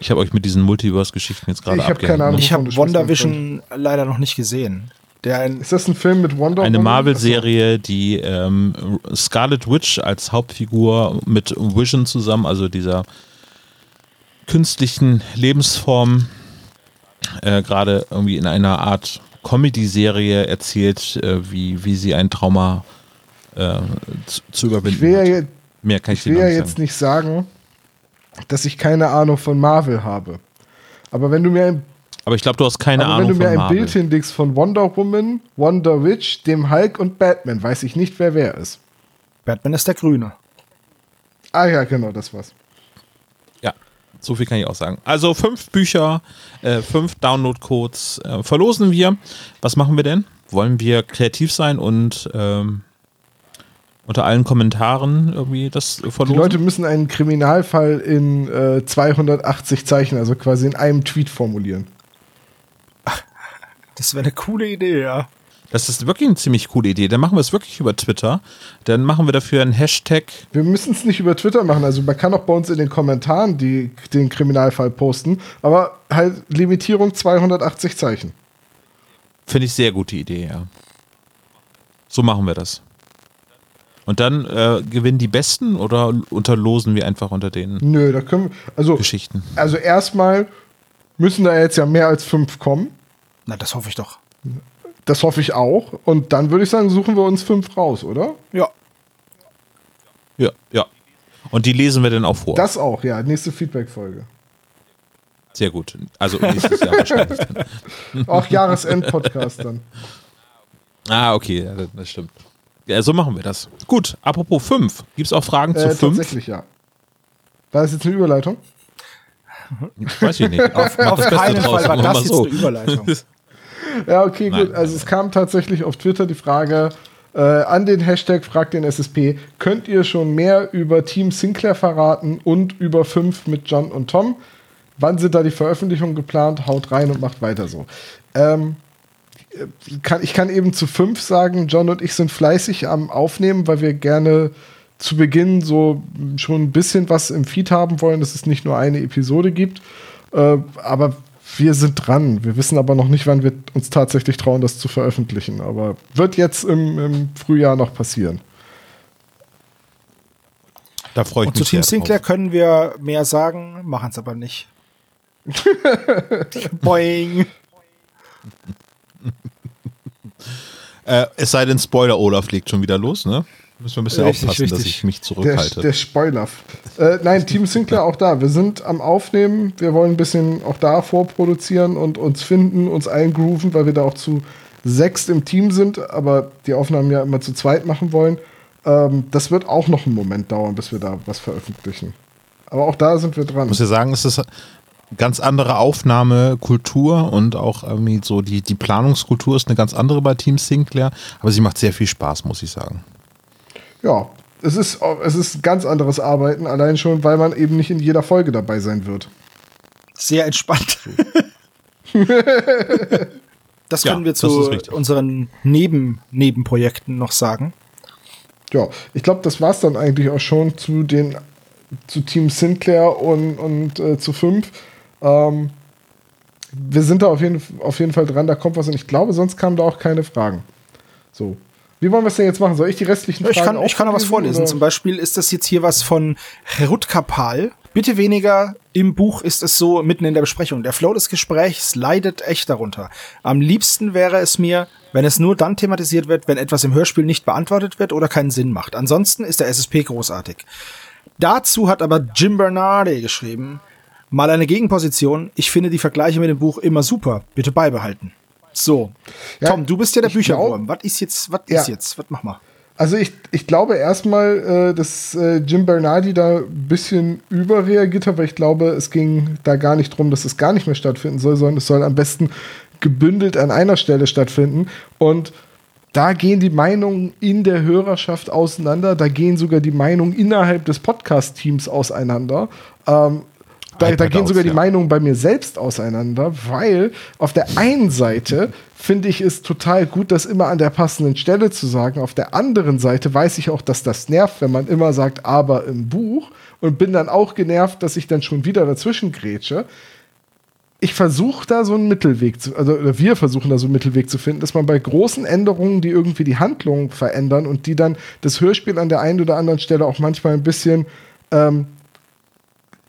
Ich 0.00 0.10
habe 0.10 0.20
euch 0.20 0.32
mit 0.32 0.44
diesen 0.44 0.62
Multiverse-Geschichten 0.62 1.48
jetzt 1.48 1.62
gerade 1.62 1.78
Ich 1.78 1.88
habe 1.88 2.04
keine 2.04 2.24
Ahnung. 2.24 2.38
Ich 2.38 2.52
habe 2.52 2.74
WandaVision 2.76 3.62
leider 3.74 4.04
noch 4.04 4.18
nicht 4.18 4.34
gesehen. 4.34 4.90
Der 5.24 5.46
ist 5.46 5.70
das 5.70 5.86
ein 5.86 5.94
Film 5.94 6.20
mit 6.20 6.36
Wonder 6.36 6.64
Eine 6.64 6.80
Marvel-Serie, 6.80 7.78
die 7.78 8.16
ähm, 8.16 8.98
Scarlet 9.14 9.70
Witch 9.70 10.00
als 10.00 10.32
Hauptfigur 10.32 11.20
mit 11.26 11.54
Vision 11.56 12.06
zusammen, 12.06 12.44
also 12.44 12.68
dieser 12.68 13.04
künstlichen 14.48 15.22
Lebensform, 15.36 16.26
äh, 17.42 17.62
gerade 17.62 18.04
irgendwie 18.10 18.36
in 18.36 18.46
einer 18.46 18.80
Art 18.80 19.20
Comedy-Serie 19.42 20.46
erzählt, 20.46 21.16
äh, 21.22 21.50
wie, 21.50 21.84
wie 21.84 21.96
sie 21.96 22.14
ein 22.14 22.30
Trauma 22.30 22.84
äh, 23.54 23.78
zu, 24.26 24.40
zu, 24.50 24.66
überwinden 24.68 24.94
ich 24.96 25.00
will 25.00 25.12
ja 25.12 25.22
jetzt, 25.24 25.48
Mehr 25.82 26.00
kann 26.00 26.14
ich, 26.14 26.20
ich 26.20 26.32
will 26.32 26.38
ja 26.38 26.48
jetzt 26.48 26.78
nicht 26.78 26.94
sagen, 26.94 27.46
dass 28.48 28.64
ich 28.64 28.78
keine 28.78 29.08
Ahnung 29.08 29.36
von 29.36 29.58
Marvel 29.58 30.04
habe. 30.04 30.38
Aber 31.10 31.30
wenn 31.30 31.42
du 31.42 31.50
mir 31.50 31.66
ein 31.66 31.82
aber 32.24 32.36
ich 32.36 32.42
glaube, 32.42 32.56
du 32.56 32.64
hast 32.64 32.78
keine 32.78 33.04
aber 33.04 33.14
Ahnung 33.14 33.30
Wenn 33.30 33.38
du 33.38 33.42
mir 33.42 33.50
ein 33.50 33.56
Marvel. 33.56 33.76
Bild 33.78 33.90
hinlegst 33.90 34.32
von 34.32 34.54
Wonder 34.54 34.96
Woman, 34.96 35.40
Wonder 35.56 36.04
Witch, 36.04 36.44
dem 36.44 36.70
Hulk 36.70 37.00
und 37.00 37.18
Batman, 37.18 37.60
weiß 37.60 37.82
ich 37.82 37.96
nicht, 37.96 38.16
wer 38.20 38.34
wer 38.34 38.56
ist. 38.56 38.78
Batman 39.44 39.74
ist 39.74 39.88
der 39.88 39.94
Grüne. 39.94 40.32
Ah 41.50 41.66
ja, 41.66 41.82
genau, 41.82 42.12
das 42.12 42.32
war's. 42.32 42.54
So 44.22 44.36
viel 44.36 44.46
kann 44.46 44.58
ich 44.58 44.66
auch 44.66 44.74
sagen. 44.74 44.98
Also 45.04 45.34
fünf 45.34 45.70
Bücher, 45.70 46.22
äh, 46.62 46.80
fünf 46.80 47.16
Download-Codes 47.16 48.20
äh, 48.24 48.42
verlosen 48.42 48.92
wir. 48.92 49.16
Was 49.60 49.76
machen 49.76 49.96
wir 49.96 50.04
denn? 50.04 50.24
Wollen 50.50 50.78
wir 50.78 51.02
kreativ 51.02 51.50
sein 51.52 51.78
und 51.78 52.30
ähm, 52.32 52.82
unter 54.06 54.24
allen 54.24 54.44
Kommentaren 54.44 55.32
irgendwie 55.32 55.70
das 55.70 55.96
verlosen? 55.96 56.34
Die 56.34 56.38
Leute 56.38 56.58
müssen 56.58 56.84
einen 56.84 57.08
Kriminalfall 57.08 57.98
in 57.98 58.48
äh, 58.48 58.84
280 58.84 59.86
Zeichen, 59.86 60.18
also 60.18 60.36
quasi 60.36 60.66
in 60.66 60.76
einem 60.76 61.02
Tweet 61.04 61.28
formulieren. 61.28 61.88
Das 63.96 64.14
wäre 64.14 64.24
eine 64.24 64.32
coole 64.32 64.68
Idee, 64.68 65.02
ja. 65.02 65.28
Das 65.72 65.88
ist 65.88 66.06
wirklich 66.06 66.28
eine 66.28 66.36
ziemlich 66.36 66.68
coole 66.68 66.90
Idee. 66.90 67.08
Dann 67.08 67.18
machen 67.18 67.34
wir 67.34 67.40
es 67.40 67.52
wirklich 67.52 67.80
über 67.80 67.96
Twitter. 67.96 68.42
Dann 68.84 69.04
machen 69.04 69.26
wir 69.26 69.32
dafür 69.32 69.62
einen 69.62 69.72
Hashtag. 69.72 70.24
Wir 70.52 70.64
müssen 70.64 70.92
es 70.92 71.04
nicht 71.04 71.18
über 71.18 71.34
Twitter 71.34 71.64
machen. 71.64 71.82
Also 71.82 72.02
man 72.02 72.14
kann 72.14 72.34
auch 72.34 72.40
bei 72.42 72.52
uns 72.52 72.68
in 72.68 72.76
den 72.76 72.90
Kommentaren 72.90 73.56
die, 73.56 73.90
den 74.12 74.28
Kriminalfall 74.28 74.90
posten. 74.90 75.40
Aber 75.62 75.98
halt 76.10 76.42
Limitierung 76.48 77.14
280 77.14 77.96
Zeichen. 77.96 78.32
Finde 79.46 79.64
ich 79.64 79.72
sehr 79.72 79.92
gute 79.92 80.14
Idee, 80.14 80.46
ja. 80.50 80.66
So 82.06 82.22
machen 82.22 82.46
wir 82.46 82.52
das. 82.52 82.82
Und 84.04 84.20
dann 84.20 84.44
äh, 84.44 84.82
gewinnen 84.82 85.16
die 85.16 85.28
Besten 85.28 85.76
oder 85.76 86.12
unterlosen 86.28 86.94
wir 86.94 87.06
einfach 87.06 87.30
unter 87.30 87.50
den 87.50 87.78
Nö, 87.80 88.12
da 88.12 88.20
können 88.20 88.50
wir, 88.50 88.56
also, 88.76 88.96
Geschichten? 88.96 89.42
Also 89.56 89.78
erstmal 89.78 90.48
müssen 91.16 91.44
da 91.44 91.58
jetzt 91.58 91.78
ja 91.78 91.86
mehr 91.86 92.08
als 92.08 92.24
fünf 92.24 92.58
kommen. 92.58 92.88
Na, 93.46 93.56
das 93.56 93.74
hoffe 93.74 93.88
ich 93.88 93.94
doch. 93.94 94.18
Das 95.04 95.22
hoffe 95.22 95.40
ich 95.40 95.52
auch. 95.52 95.92
Und 96.04 96.32
dann 96.32 96.50
würde 96.50 96.64
ich 96.64 96.70
sagen, 96.70 96.90
suchen 96.90 97.16
wir 97.16 97.22
uns 97.22 97.42
fünf 97.42 97.76
raus, 97.76 98.04
oder? 98.04 98.34
Ja. 98.52 98.68
Ja, 100.36 100.50
ja. 100.70 100.86
Und 101.50 101.66
die 101.66 101.72
lesen 101.72 102.02
wir 102.02 102.10
dann 102.10 102.24
auch 102.24 102.36
vor. 102.36 102.54
Das 102.54 102.76
auch, 102.76 103.02
ja. 103.04 103.22
Nächste 103.22 103.52
Feedback-Folge. 103.52 104.24
Sehr 105.52 105.70
gut. 105.70 105.98
Also 106.18 106.38
nächstes 106.38 106.80
Jahr 106.80 106.96
wahrscheinlich. 106.96 107.38
Auch 108.26 108.46
Jahresend-Podcast 108.50 109.64
dann. 109.64 109.80
Ah, 111.08 111.34
okay, 111.34 111.64
ja, 111.64 111.74
das 111.92 112.08
stimmt. 112.08 112.30
Ja, 112.86 113.02
so 113.02 113.12
machen 113.12 113.36
wir 113.36 113.42
das. 113.42 113.68
Gut, 113.86 114.16
apropos 114.22 114.66
5. 114.66 115.04
Gibt 115.16 115.26
es 115.26 115.32
auch 115.32 115.44
Fragen 115.44 115.74
zu 115.74 115.90
5? 115.90 116.02
Äh, 116.02 116.06
tatsächlich, 116.06 116.46
ja. 116.46 116.64
War 117.72 117.82
das 117.82 117.92
jetzt 117.92 118.06
eine 118.06 118.14
Überleitung? 118.14 118.56
Weiß 120.20 120.40
ich 120.40 120.48
nicht. 120.48 120.74
Auf, 120.74 120.98
auf 120.98 121.20
keinen 121.20 121.62
Fall 121.62 121.88
war 121.88 121.96
das 121.96 122.18
jetzt 122.18 122.28
so. 122.28 122.44
eine 122.44 122.52
Überleitung. 122.52 123.06
Ja, 124.06 124.24
okay, 124.24 124.50
nein, 124.50 124.66
gut. 124.66 124.74
Also 124.74 124.96
es 124.96 125.06
kam 125.06 125.30
tatsächlich 125.30 125.84
auf 125.84 125.96
Twitter 125.96 126.26
die 126.26 126.34
Frage 126.34 126.90
äh, 127.34 127.40
an 127.40 127.86
den 127.86 128.00
Hashtag 128.00 128.44
Fragt 128.44 128.74
den 128.74 128.84
SSP, 128.84 129.38
könnt 129.58 129.88
ihr 129.88 130.04
schon 130.04 130.34
mehr 130.34 130.72
über 130.72 131.04
Team 131.04 131.30
Sinclair 131.30 131.74
verraten 131.74 132.40
und 132.44 132.78
über 132.78 133.04
5 133.04 133.46
mit 133.46 133.62
John 133.66 133.90
und 133.90 134.10
Tom? 134.10 134.36
Wann 134.98 135.18
sind 135.18 135.34
da 135.34 135.42
die 135.42 135.50
Veröffentlichungen 135.50 136.14
geplant? 136.14 136.66
Haut 136.66 136.92
rein 136.92 137.10
und 137.10 137.20
macht 137.20 137.40
weiter 137.40 137.68
so. 137.68 137.86
Ähm, 138.34 138.76
kann, 140.02 140.22
ich 140.22 140.34
kann 140.34 140.50
eben 140.50 140.72
zu 140.72 140.86
5 140.86 141.20
sagen, 141.20 141.66
John 141.68 141.88
und 141.88 142.02
ich 142.02 142.14
sind 142.14 142.30
fleißig 142.30 142.88
am 142.88 143.10
Aufnehmen, 143.10 143.66
weil 143.66 143.80
wir 143.80 143.94
gerne 143.94 144.50
zu 144.98 145.16
Beginn 145.16 145.62
so 145.62 146.02
schon 146.36 146.62
ein 146.62 146.72
bisschen 146.72 147.08
was 147.08 147.30
im 147.30 147.44
Feed 147.44 147.70
haben 147.70 148.00
wollen, 148.00 148.20
dass 148.20 148.34
es 148.34 148.46
nicht 148.46 148.64
nur 148.64 148.76
eine 148.78 149.00
Episode 149.00 149.50
gibt. 149.50 149.82
Äh, 150.32 150.58
aber 150.82 151.16
wir 151.56 151.74
sind 151.74 152.06
dran. 152.06 152.44
Wir 152.44 152.56
wissen 152.56 152.78
aber 152.78 152.94
noch 152.94 153.08
nicht, 153.08 153.26
wann 153.26 153.42
wir 153.42 153.52
uns 153.74 153.90
tatsächlich 153.90 154.36
trauen, 154.36 154.60
das 154.60 154.78
zu 154.78 154.88
veröffentlichen. 154.88 155.60
Aber 155.60 155.96
wird 156.14 156.36
jetzt 156.36 156.64
im, 156.64 156.98
im 156.98 157.28
Frühjahr 157.34 157.76
noch 157.76 157.92
passieren. 157.92 158.40
Da 161.14 161.24
freue 161.24 161.44
ich 161.44 161.48
Und 161.48 161.58
mich 161.58 161.64
zu 161.64 161.70
Team 161.70 161.82
sehr 161.82 161.90
Sinclair 161.90 162.18
drauf. 162.18 162.26
können 162.26 162.52
wir 162.52 162.94
mehr 162.98 163.24
sagen, 163.24 163.80
machen 163.84 164.10
es 164.10 164.18
aber 164.18 164.34
nicht. 164.34 164.68
Boing. 166.80 167.46
Äh, 171.04 171.26
es 171.36 171.50
sei 171.50 171.64
denn, 171.64 171.78
Spoiler 171.78 172.18
Olaf 172.18 172.50
legt 172.50 172.70
schon 172.70 172.80
wieder 172.80 172.96
los, 172.96 173.26
ne? 173.26 173.44
Müssen 173.82 173.96
wir 173.96 174.02
ein 174.02 174.04
bisschen 174.04 174.24
Richtig, 174.24 174.48
aufpassen, 174.48 174.68
dass 174.70 174.78
richtig. 174.78 174.96
ich 174.96 175.04
mich 175.04 175.20
Der, 175.20 175.22
zurückhalte. 175.22 175.80
der 175.80 175.92
Spoiler. 175.92 176.48
Äh, 176.98 177.18
nein, 177.22 177.46
Team 177.46 177.66
Sinclair 177.66 178.04
auch 178.04 178.16
da. 178.16 178.40
Wir 178.40 178.48
sind 178.48 178.84
am 178.84 179.00
Aufnehmen. 179.00 179.72
Wir 179.78 179.92
wollen 179.92 180.12
ein 180.12 180.16
bisschen 180.16 180.62
auch 180.64 180.76
da 180.78 181.02
vorproduzieren 181.02 181.96
und 181.96 182.18
uns 182.18 182.42
finden, 182.42 182.88
uns 182.88 183.08
eingrooven, 183.08 183.74
weil 183.74 183.86
wir 183.86 183.92
da 183.92 184.02
auch 184.02 184.14
zu 184.14 184.42
sechst 184.84 185.28
im 185.28 185.44
Team 185.44 185.70
sind, 185.70 185.98
aber 186.10 186.50
die 186.66 186.74
Aufnahmen 186.74 187.10
ja 187.10 187.22
immer 187.22 187.40
zu 187.40 187.52
zweit 187.54 187.86
machen 187.86 188.12
wollen. 188.12 188.38
Ähm, 188.84 189.24
das 189.30 189.50
wird 189.50 189.68
auch 189.68 189.88
noch 189.88 190.06
einen 190.06 190.14
Moment 190.14 190.50
dauern, 190.50 190.74
bis 190.74 190.92
wir 190.92 190.98
da 190.98 191.18
was 191.26 191.38
veröffentlichen. 191.38 192.14
Aber 192.66 192.86
auch 192.86 192.96
da 192.96 193.18
sind 193.18 193.36
wir 193.36 193.44
dran. 193.44 193.64
Ich 193.64 193.70
muss 193.70 193.78
ja 193.80 193.86
sagen, 193.86 194.12
es 194.12 194.24
ist 194.24 194.38
eine 194.38 194.46
ganz 195.16 195.40
andere 195.40 195.78
Aufnahmekultur 195.78 197.32
und 197.32 197.54
auch 197.54 197.84
irgendwie 197.84 198.20
so 198.24 198.42
die, 198.42 198.62
die 198.62 198.74
Planungskultur 198.74 199.56
ist 199.56 199.68
eine 199.68 199.76
ganz 199.76 199.92
andere 199.94 200.22
bei 200.22 200.34
Team 200.34 200.58
Sinclair, 200.58 201.10
aber 201.40 201.52
sie 201.52 201.60
macht 201.60 201.78
sehr 201.78 201.92
viel 201.92 202.06
Spaß, 202.06 202.44
muss 202.44 202.62
ich 202.62 202.70
sagen. 202.70 203.04
Ja, 204.02 204.30
es 204.62 204.76
ist, 204.76 205.00
es 205.24 205.34
ist 205.34 205.56
ein 205.56 205.62
ganz 205.62 205.84
anderes 205.84 206.20
Arbeiten, 206.20 206.66
allein 206.66 206.96
schon, 206.96 207.24
weil 207.24 207.36
man 207.36 207.56
eben 207.56 207.76
nicht 207.76 207.90
in 207.90 207.98
jeder 207.98 208.22
Folge 208.22 208.52
dabei 208.52 208.80
sein 208.80 209.06
wird. 209.06 209.28
Sehr 210.14 210.46
entspannt. 210.46 210.98
das 213.88 214.04
Ja, 214.04 214.12
können 214.12 214.24
wir 214.24 214.32
das 214.32 214.40
zu 214.40 214.70
unseren 214.92 215.48
Neben 215.64 216.20
Nebenprojekten 216.30 217.18
noch 217.18 217.32
sagen. 217.32 217.72
Ja, 218.72 218.88
ich 219.14 219.22
glaube, 219.22 219.40
das 219.42 219.60
war 219.60 219.70
es 219.70 219.80
dann 219.80 219.96
eigentlich 219.96 220.30
auch 220.30 220.40
schon 220.40 220.78
zu 220.78 221.02
den 221.02 221.36
zu 222.06 222.20
Team 222.20 222.48
Sinclair 222.48 223.20
und, 223.20 223.58
und 223.58 224.00
äh, 224.00 224.16
zu 224.18 224.32
fünf. 224.32 224.70
Ähm, 225.20 225.70
wir 226.72 227.02
sind 227.02 227.22
da 227.22 227.26
auf 227.26 227.40
jeden, 227.40 227.62
auf 227.80 227.98
jeden 227.98 228.12
Fall 228.12 228.24
dran, 228.26 228.46
da 228.46 228.54
kommt 228.54 228.76
was 228.76 228.86
und 228.86 228.94
ich 228.94 229.06
glaube, 229.06 229.32
sonst 229.32 229.56
kamen 229.56 229.76
da 229.76 229.82
auch 229.82 229.98
keine 229.98 230.22
Fragen. 230.22 230.62
So. 231.32 231.56
Wie 232.02 232.10
wollen 232.10 232.24
wir 232.24 232.28
es 232.28 232.34
denn 232.34 232.46
jetzt 232.46 232.58
machen? 232.58 232.74
Soll 232.74 232.88
ich 232.88 232.96
die 232.96 233.04
restlichen 233.04 233.46
Ich 233.48 233.58
Fragen 233.60 233.76
kann, 233.76 233.86
ich 233.86 233.94
kann 233.94 234.08
noch 234.08 234.14
was 234.14 234.24
vorlesen. 234.24 234.62
oder? 234.62 234.66
Zum 234.66 234.80
Beispiel 234.80 235.18
ist 235.20 235.36
das 235.36 235.52
jetzt 235.52 235.66
hier 235.66 235.82
was 235.82 236.02
von 236.02 236.36
Herut 236.64 237.06
Kapal. 237.06 237.70
Bitte 237.94 238.16
weniger. 238.16 238.74
Im 238.92 239.14
Buch 239.14 239.42
ist 239.42 239.62
es 239.62 239.78
so 239.78 240.02
mitten 240.02 240.24
in 240.24 240.34
der 240.34 240.40
Besprechung. 240.40 240.82
Der 240.82 240.92
Flow 240.92 241.14
des 241.14 241.28
Gesprächs 241.28 241.94
leidet 241.94 242.42
echt 242.42 242.68
darunter. 242.68 243.08
Am 243.44 243.60
liebsten 243.60 244.14
wäre 244.14 244.38
es 244.38 244.58
mir, 244.58 244.88
wenn 245.12 245.24
es 245.24 245.38
nur 245.38 245.54
dann 245.54 245.76
thematisiert 245.76 246.26
wird, 246.26 246.48
wenn 246.48 246.58
etwas 246.58 246.82
im 246.82 246.92
Hörspiel 246.92 247.24
nicht 247.24 247.44
beantwortet 247.44 248.00
wird 248.00 248.12
oder 248.12 248.26
keinen 248.26 248.50
Sinn 248.50 248.72
macht. 248.72 248.96
Ansonsten 248.96 249.44
ist 249.44 249.60
der 249.60 249.68
SSP 249.68 250.02
großartig. 250.02 250.56
Dazu 251.38 251.88
hat 251.88 252.02
aber 252.02 252.26
Jim 252.34 252.56
Bernardi 252.56 253.20
geschrieben, 253.20 253.80
mal 254.28 254.50
eine 254.50 254.66
Gegenposition. 254.66 255.52
Ich 255.54 255.70
finde 255.70 255.88
die 255.88 255.98
Vergleiche 255.98 256.40
mit 256.40 256.50
dem 256.50 256.58
Buch 256.58 256.78
immer 256.78 257.04
super. 257.04 257.44
Bitte 257.54 257.70
beibehalten. 257.70 258.32
So. 258.72 259.12
Ja, 259.60 259.68
Tom, 259.70 259.84
du 259.86 259.96
bist 259.96 260.14
ja 260.16 260.22
der 260.22 260.28
Bücherwurm. 260.28 260.88
Was 260.88 260.98
ist 261.02 261.20
jetzt, 261.20 261.52
was 261.52 261.60
Ja. 261.68 261.80
ist 261.80 261.88
jetzt? 261.88 262.18
Was 262.18 262.26
mach 262.28 262.42
mal? 262.42 262.60
Also 262.96 263.16
ich, 263.16 263.32
ich 263.50 263.66
glaube 263.66 263.96
erstmal, 263.96 264.90
äh, 264.90 264.94
dass 264.94 265.34
äh, 265.34 265.56
Jim 265.56 265.86
Bernardi 265.86 266.34
da 266.34 266.58
ein 266.58 266.86
bisschen 266.88 267.40
überreagiert 267.48 268.26
hat, 268.26 268.36
weil 268.38 268.44
ich 268.44 268.54
glaube, 268.54 268.88
es 268.90 269.10
ging 269.10 269.56
da 269.64 269.76
gar 269.76 269.96
nicht 269.96 270.10
drum, 270.16 270.30
dass 270.30 270.44
es 270.44 270.56
gar 270.56 270.72
nicht 270.72 270.86
mehr 270.86 270.94
stattfinden 270.94 271.38
soll, 271.38 271.56
sondern 271.56 271.78
es 271.78 271.86
soll 271.86 272.02
am 272.02 272.14
besten 272.14 272.50
gebündelt 273.00 273.56
an 273.56 273.70
einer 273.70 273.96
Stelle 273.96 274.26
stattfinden. 274.26 274.86
Und 275.18 275.52
da 276.12 276.34
gehen 276.34 276.60
die 276.60 276.68
Meinungen 276.70 277.32
in 277.40 277.64
der 277.64 277.82
Hörerschaft 277.82 278.50
auseinander, 278.50 279.16
da 279.16 279.28
gehen 279.28 279.56
sogar 279.56 279.80
die 279.80 279.90
Meinungen 279.90 280.34
innerhalb 280.34 280.84
des 280.84 280.98
Podcast-Teams 280.98 281.88
auseinander. 281.88 282.68
Ähm, 283.06 283.42
da, 283.98 284.16
da 284.16 284.26
gehen 284.26 284.42
aus, 284.42 284.48
sogar 284.48 284.62
die 284.62 284.70
ja. 284.70 284.74
Meinungen 284.74 285.08
bei 285.08 285.20
mir 285.20 285.34
selbst 285.34 285.78
auseinander, 285.78 286.52
weil 286.68 287.12
auf 287.38 287.52
der 287.52 287.66
einen 287.76 288.10
Seite 288.10 288.72
finde 288.94 289.28
ich 289.28 289.40
es 289.40 289.62
total 289.62 290.06
gut, 290.06 290.30
das 290.30 290.46
immer 290.46 290.68
an 290.68 290.78
der 290.78 290.90
passenden 290.90 291.36
Stelle 291.36 291.70
zu 291.70 291.86
sagen. 291.86 292.20
Auf 292.20 292.34
der 292.34 292.54
anderen 292.54 292.98
Seite 292.98 293.32
weiß 293.34 293.58
ich 293.58 293.70
auch, 293.70 293.82
dass 293.82 294.02
das 294.02 294.28
nervt, 294.28 294.60
wenn 294.60 294.70
man 294.70 294.86
immer 294.86 295.12
sagt, 295.12 295.44
aber 295.44 295.84
im 295.86 296.08
Buch 296.08 296.50
und 296.80 296.98
bin 296.98 297.12
dann 297.12 297.28
auch 297.28 297.54
genervt, 297.54 298.02
dass 298.02 298.16
ich 298.16 298.26
dann 298.26 298.42
schon 298.42 298.64
wieder 298.64 298.86
dazwischen 298.86 299.32
grätsche. 299.32 299.86
Ich 301.00 301.14
versuche 301.14 301.66
da 301.66 301.84
so 301.84 301.94
einen 301.94 302.06
Mittelweg 302.06 302.60
zu, 302.60 302.76
also 302.76 302.92
oder 302.94 303.18
wir 303.18 303.34
versuchen 303.34 303.70
da 303.70 303.78
so 303.78 303.86
einen 303.86 303.92
Mittelweg 303.92 304.30
zu 304.30 304.38
finden, 304.38 304.60
dass 304.60 304.74
man 304.74 304.86
bei 304.86 304.98
großen 304.98 305.44
Änderungen, 305.44 306.00
die 306.00 306.10
irgendwie 306.10 306.44
die 306.44 306.58
Handlung 306.58 307.10
verändern 307.10 307.66
und 307.66 307.86
die 307.86 307.96
dann 307.96 308.16
das 308.40 308.60
Hörspiel 308.60 308.98
an 308.98 309.08
der 309.08 309.20
einen 309.20 309.40
oder 309.40 309.56
anderen 309.56 309.80
Stelle 309.80 310.06
auch 310.06 310.20
manchmal 310.20 310.54
ein 310.54 310.62
bisschen 310.62 311.06
ähm, 311.50 311.86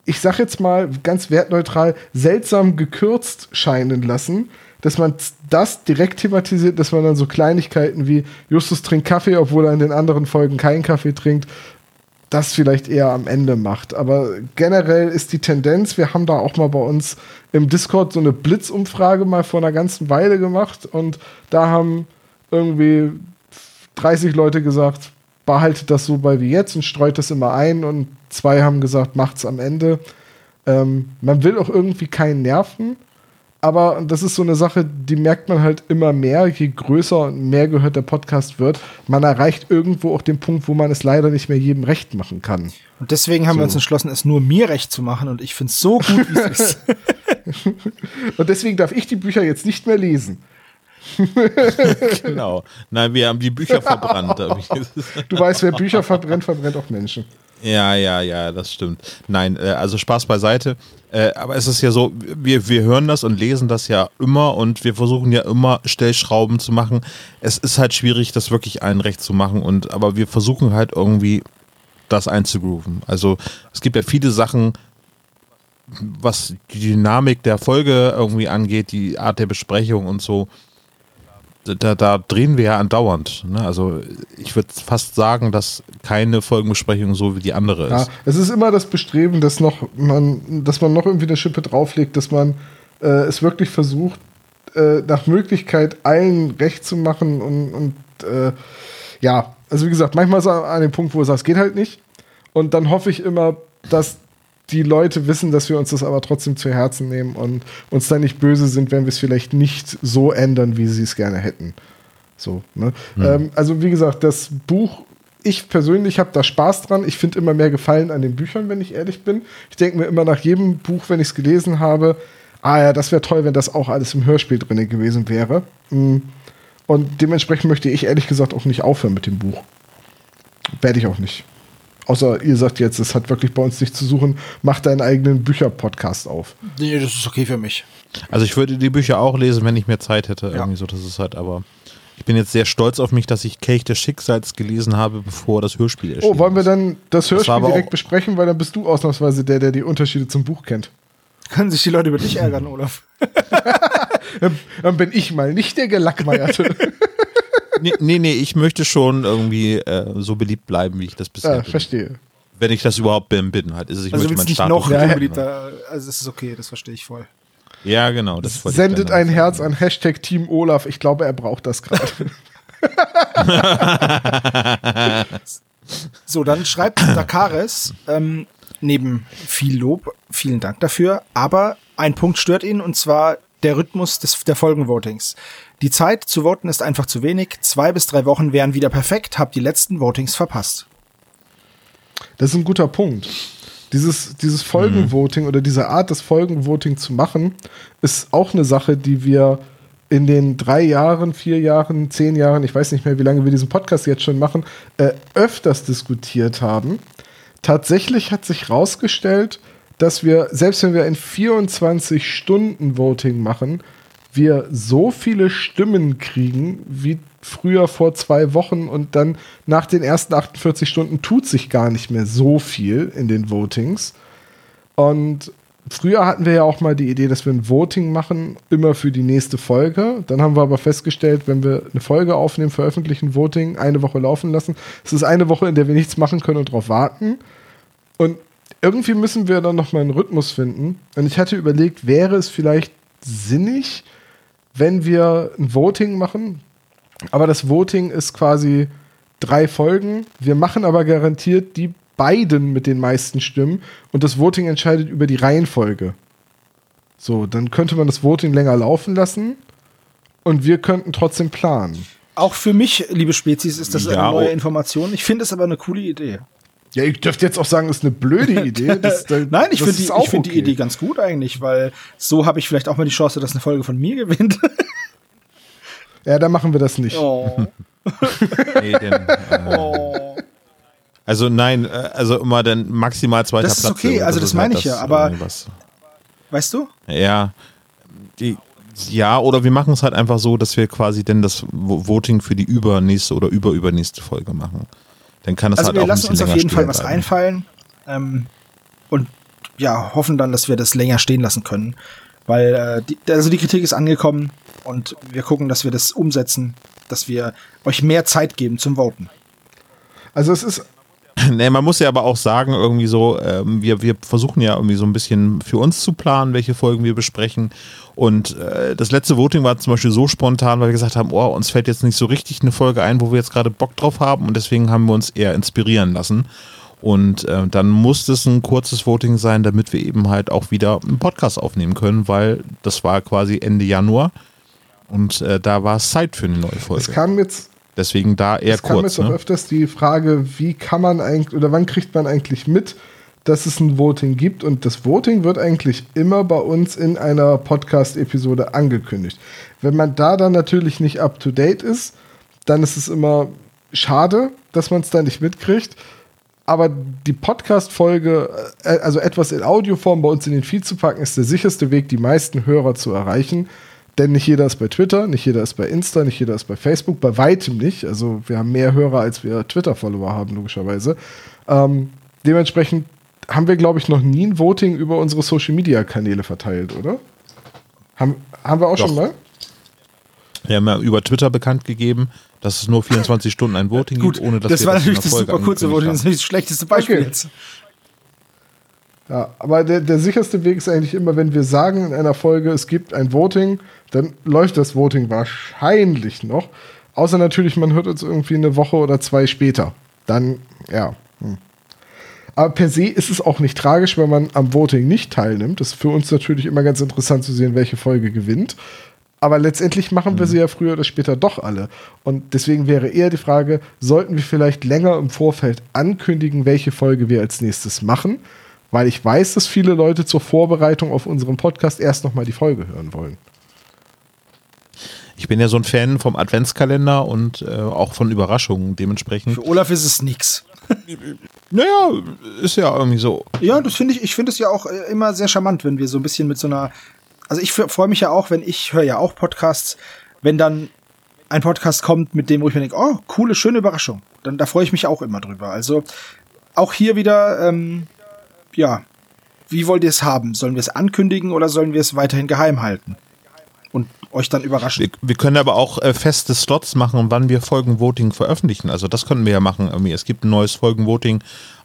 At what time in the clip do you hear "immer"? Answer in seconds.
27.30-27.52, 35.88-36.12, 64.18-64.54, 65.42-65.80, 88.50-88.70, 103.24-103.56, 117.38-117.54, 120.06-120.24, 228.70-228.94, 282.38-282.62, 346.14-346.44, 353.08-353.48, 391.14-391.34, 406.66-406.82, 435.10-435.34, 445.20-445.40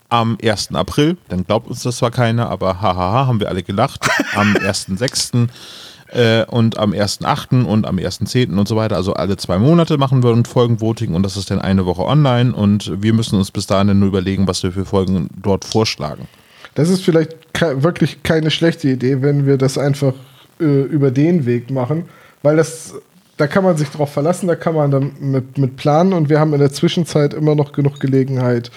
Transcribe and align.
am 0.09 0.37
1. 0.41 0.73
April. 0.73 1.17
Dann 1.29 1.45
glaubt 1.45 1.67
uns 1.67 1.83
das 1.83 1.97
zwar 1.97 2.11
keiner, 2.11 2.49
aber 2.49 2.81
hahaha, 2.81 3.27
haben 3.27 3.39
wir 3.39 3.47
alle 3.47 3.63
gelacht. 3.63 4.09
Am 4.33 4.53
1.6. 4.55 5.47
Äh, 6.11 6.45
und 6.45 6.79
am 6.79 6.91
1.8. 6.91 7.63
und 7.63 7.85
am 7.85 7.97
1.10. 7.97 8.57
und 8.57 8.67
so 8.67 8.75
weiter. 8.75 8.95
Also 8.95 9.13
alle 9.13 9.37
zwei 9.37 9.59
Monate 9.59 9.99
machen 9.99 10.23
wir 10.23 10.31
ein 10.31 10.45
Folgenvoting 10.45 11.13
und 11.13 11.21
das 11.21 11.37
ist 11.37 11.51
dann 11.51 11.61
eine 11.61 11.85
Woche 11.85 12.03
online 12.03 12.53
und 12.53 12.91
wir 13.03 13.13
müssen 13.13 13.35
uns 13.37 13.51
bis 13.51 13.67
dahin 13.67 13.99
nur 13.99 14.07
überlegen, 14.07 14.47
was 14.47 14.63
wir 14.63 14.71
für 14.71 14.85
Folgen 14.85 15.29
dort 15.39 15.65
vorschlagen. 15.65 16.27
Das 16.79 16.87
ist 16.87 17.03
vielleicht 17.03 17.53
ke 17.53 17.83
wirklich 17.83 18.23
keine 18.23 18.51
schlechte 18.51 18.87
Idee, 18.87 19.21
wenn 19.21 19.45
wir 19.45 19.57
das 19.57 19.77
einfach 19.77 20.13
äh, 20.61 20.83
über 20.83 21.11
den 21.11 21.45
Weg 21.45 21.69
machen, 21.71 22.05
weil 22.41 22.55
das, 22.55 22.93
da 23.35 23.47
kann 23.47 23.65
man 23.65 23.75
sich 23.75 23.89
drauf 23.89 24.13
verlassen, 24.13 24.47
da 24.47 24.55
kann 24.55 24.75
man 24.75 24.89
dann 24.89 25.11
mit, 25.19 25.57
mit 25.57 25.75
planen 25.75 26.13
und 26.13 26.29
wir 26.29 26.39
haben 26.39 26.53
in 26.53 26.61
der 26.61 26.71
Zwischenzeit 26.71 27.33
immer 27.33 27.53
noch 27.53 27.73
genug 27.73 27.99
Gelegenheit, 27.99 28.71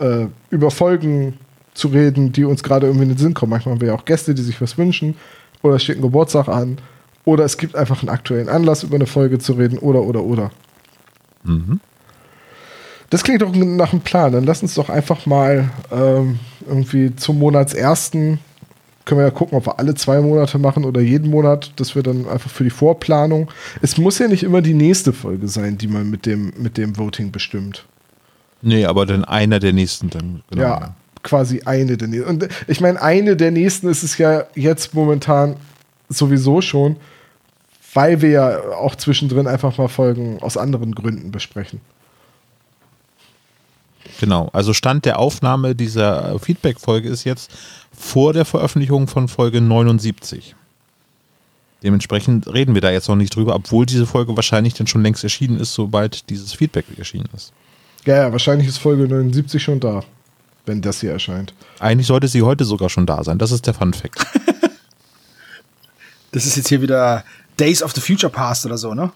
äh, 0.00 0.26
über 0.50 0.72
Folgen 0.72 1.38
zu 1.74 1.86
reden, 1.86 2.32
die 2.32 2.42
uns 2.42 2.64
gerade 2.64 2.88
irgendwie 2.88 3.04
in 3.04 3.10
den 3.10 3.18
Sinn 3.18 3.34
kommen. 3.34 3.50
Manchmal 3.50 3.74
haben 3.74 3.80
wir 3.80 3.88
ja 3.88 3.94
auch 3.94 4.04
Gäste, 4.04 4.34
die 4.34 4.42
sich 4.42 4.60
was 4.60 4.76
wünschen 4.76 5.14
oder 5.62 5.76
ein 5.76 6.02
Geburtstag 6.02 6.48
an 6.48 6.78
oder 7.24 7.44
es 7.44 7.56
gibt 7.56 7.76
einfach 7.76 8.02
einen 8.02 8.08
aktuellen 8.08 8.48
Anlass, 8.48 8.82
über 8.82 8.96
eine 8.96 9.06
Folge 9.06 9.38
zu 9.38 9.52
reden 9.52 9.78
oder, 9.78 10.02
oder, 10.02 10.24
oder. 10.24 10.50
Mhm. 11.44 11.78
Das 13.14 13.22
klingt 13.22 13.42
doch 13.42 13.54
nach 13.54 13.92
einem 13.92 14.02
Plan. 14.02 14.32
Dann 14.32 14.42
lass 14.42 14.60
uns 14.60 14.74
doch 14.74 14.88
einfach 14.88 15.24
mal 15.24 15.70
ähm, 15.92 16.40
irgendwie 16.66 17.14
zum 17.14 17.38
Monatsersten 17.38 18.40
können 19.04 19.20
wir 19.20 19.26
ja 19.26 19.30
gucken, 19.30 19.56
ob 19.56 19.66
wir 19.66 19.78
alle 19.78 19.94
zwei 19.94 20.20
Monate 20.20 20.58
machen 20.58 20.84
oder 20.84 21.00
jeden 21.00 21.30
Monat, 21.30 21.70
dass 21.76 21.94
wir 21.94 22.02
dann 22.02 22.28
einfach 22.28 22.50
für 22.50 22.64
die 22.64 22.70
Vorplanung. 22.70 23.52
Es 23.82 23.98
muss 23.98 24.18
ja 24.18 24.26
nicht 24.26 24.42
immer 24.42 24.62
die 24.62 24.74
nächste 24.74 25.12
Folge 25.12 25.46
sein, 25.46 25.78
die 25.78 25.86
man 25.86 26.10
mit 26.10 26.26
dem, 26.26 26.54
mit 26.58 26.76
dem 26.76 26.98
Voting 26.98 27.30
bestimmt. 27.30 27.84
Nee, 28.62 28.84
aber 28.84 29.06
dann 29.06 29.24
einer 29.24 29.60
der 29.60 29.72
nächsten 29.72 30.10
dann. 30.10 30.42
Genau. 30.50 30.62
Ja, 30.64 30.94
quasi 31.22 31.62
eine 31.66 31.96
der 31.96 32.08
nächsten. 32.08 32.28
Und 32.28 32.48
ich 32.66 32.80
meine, 32.80 33.00
eine 33.00 33.36
der 33.36 33.52
nächsten 33.52 33.88
ist 33.90 34.02
es 34.02 34.18
ja 34.18 34.42
jetzt 34.56 34.92
momentan 34.92 35.54
sowieso 36.08 36.60
schon, 36.62 36.96
weil 37.92 38.22
wir 38.22 38.30
ja 38.30 38.58
auch 38.72 38.96
zwischendrin 38.96 39.46
einfach 39.46 39.78
mal 39.78 39.86
Folgen 39.86 40.38
aus 40.40 40.56
anderen 40.56 40.96
Gründen 40.96 41.30
besprechen. 41.30 41.80
Genau, 44.20 44.48
also 44.52 44.72
Stand 44.72 45.04
der 45.04 45.18
Aufnahme 45.18 45.74
dieser 45.74 46.38
Feedback-Folge 46.38 47.08
ist 47.08 47.24
jetzt 47.24 47.50
vor 47.92 48.32
der 48.32 48.44
Veröffentlichung 48.44 49.08
von 49.08 49.28
Folge 49.28 49.60
79. 49.60 50.54
Dementsprechend 51.82 52.46
reden 52.52 52.74
wir 52.74 52.80
da 52.80 52.90
jetzt 52.90 53.08
noch 53.08 53.16
nicht 53.16 53.36
drüber, 53.36 53.54
obwohl 53.54 53.84
diese 53.84 54.06
Folge 54.06 54.34
wahrscheinlich 54.36 54.72
dann 54.74 54.86
schon 54.86 55.02
längst 55.02 55.22
erschienen 55.22 55.60
ist, 55.60 55.74
sobald 55.74 56.30
dieses 56.30 56.54
Feedback 56.54 56.86
erschienen 56.96 57.28
ist. 57.34 57.52
Ja, 58.06 58.16
ja, 58.16 58.32
wahrscheinlich 58.32 58.68
ist 58.68 58.78
Folge 58.78 59.06
79 59.06 59.62
schon 59.62 59.80
da, 59.80 60.02
wenn 60.64 60.80
das 60.80 61.00
hier 61.00 61.12
erscheint. 61.12 61.52
Eigentlich 61.80 62.06
sollte 62.06 62.28
sie 62.28 62.42
heute 62.42 62.64
sogar 62.64 62.88
schon 62.88 63.06
da 63.06 63.22
sein. 63.22 63.38
Das 63.38 63.52
ist 63.52 63.66
der 63.66 63.74
Fun 63.74 63.92
Fact. 63.92 64.26
das 66.32 66.46
ist 66.46 66.56
jetzt 66.56 66.68
hier 66.68 66.80
wieder 66.80 67.24
Days 67.58 67.82
of 67.82 67.92
the 67.92 68.00
Future 68.00 68.32
Past 68.32 68.64
oder 68.64 68.78
so, 68.78 68.94
ne? 68.94 69.12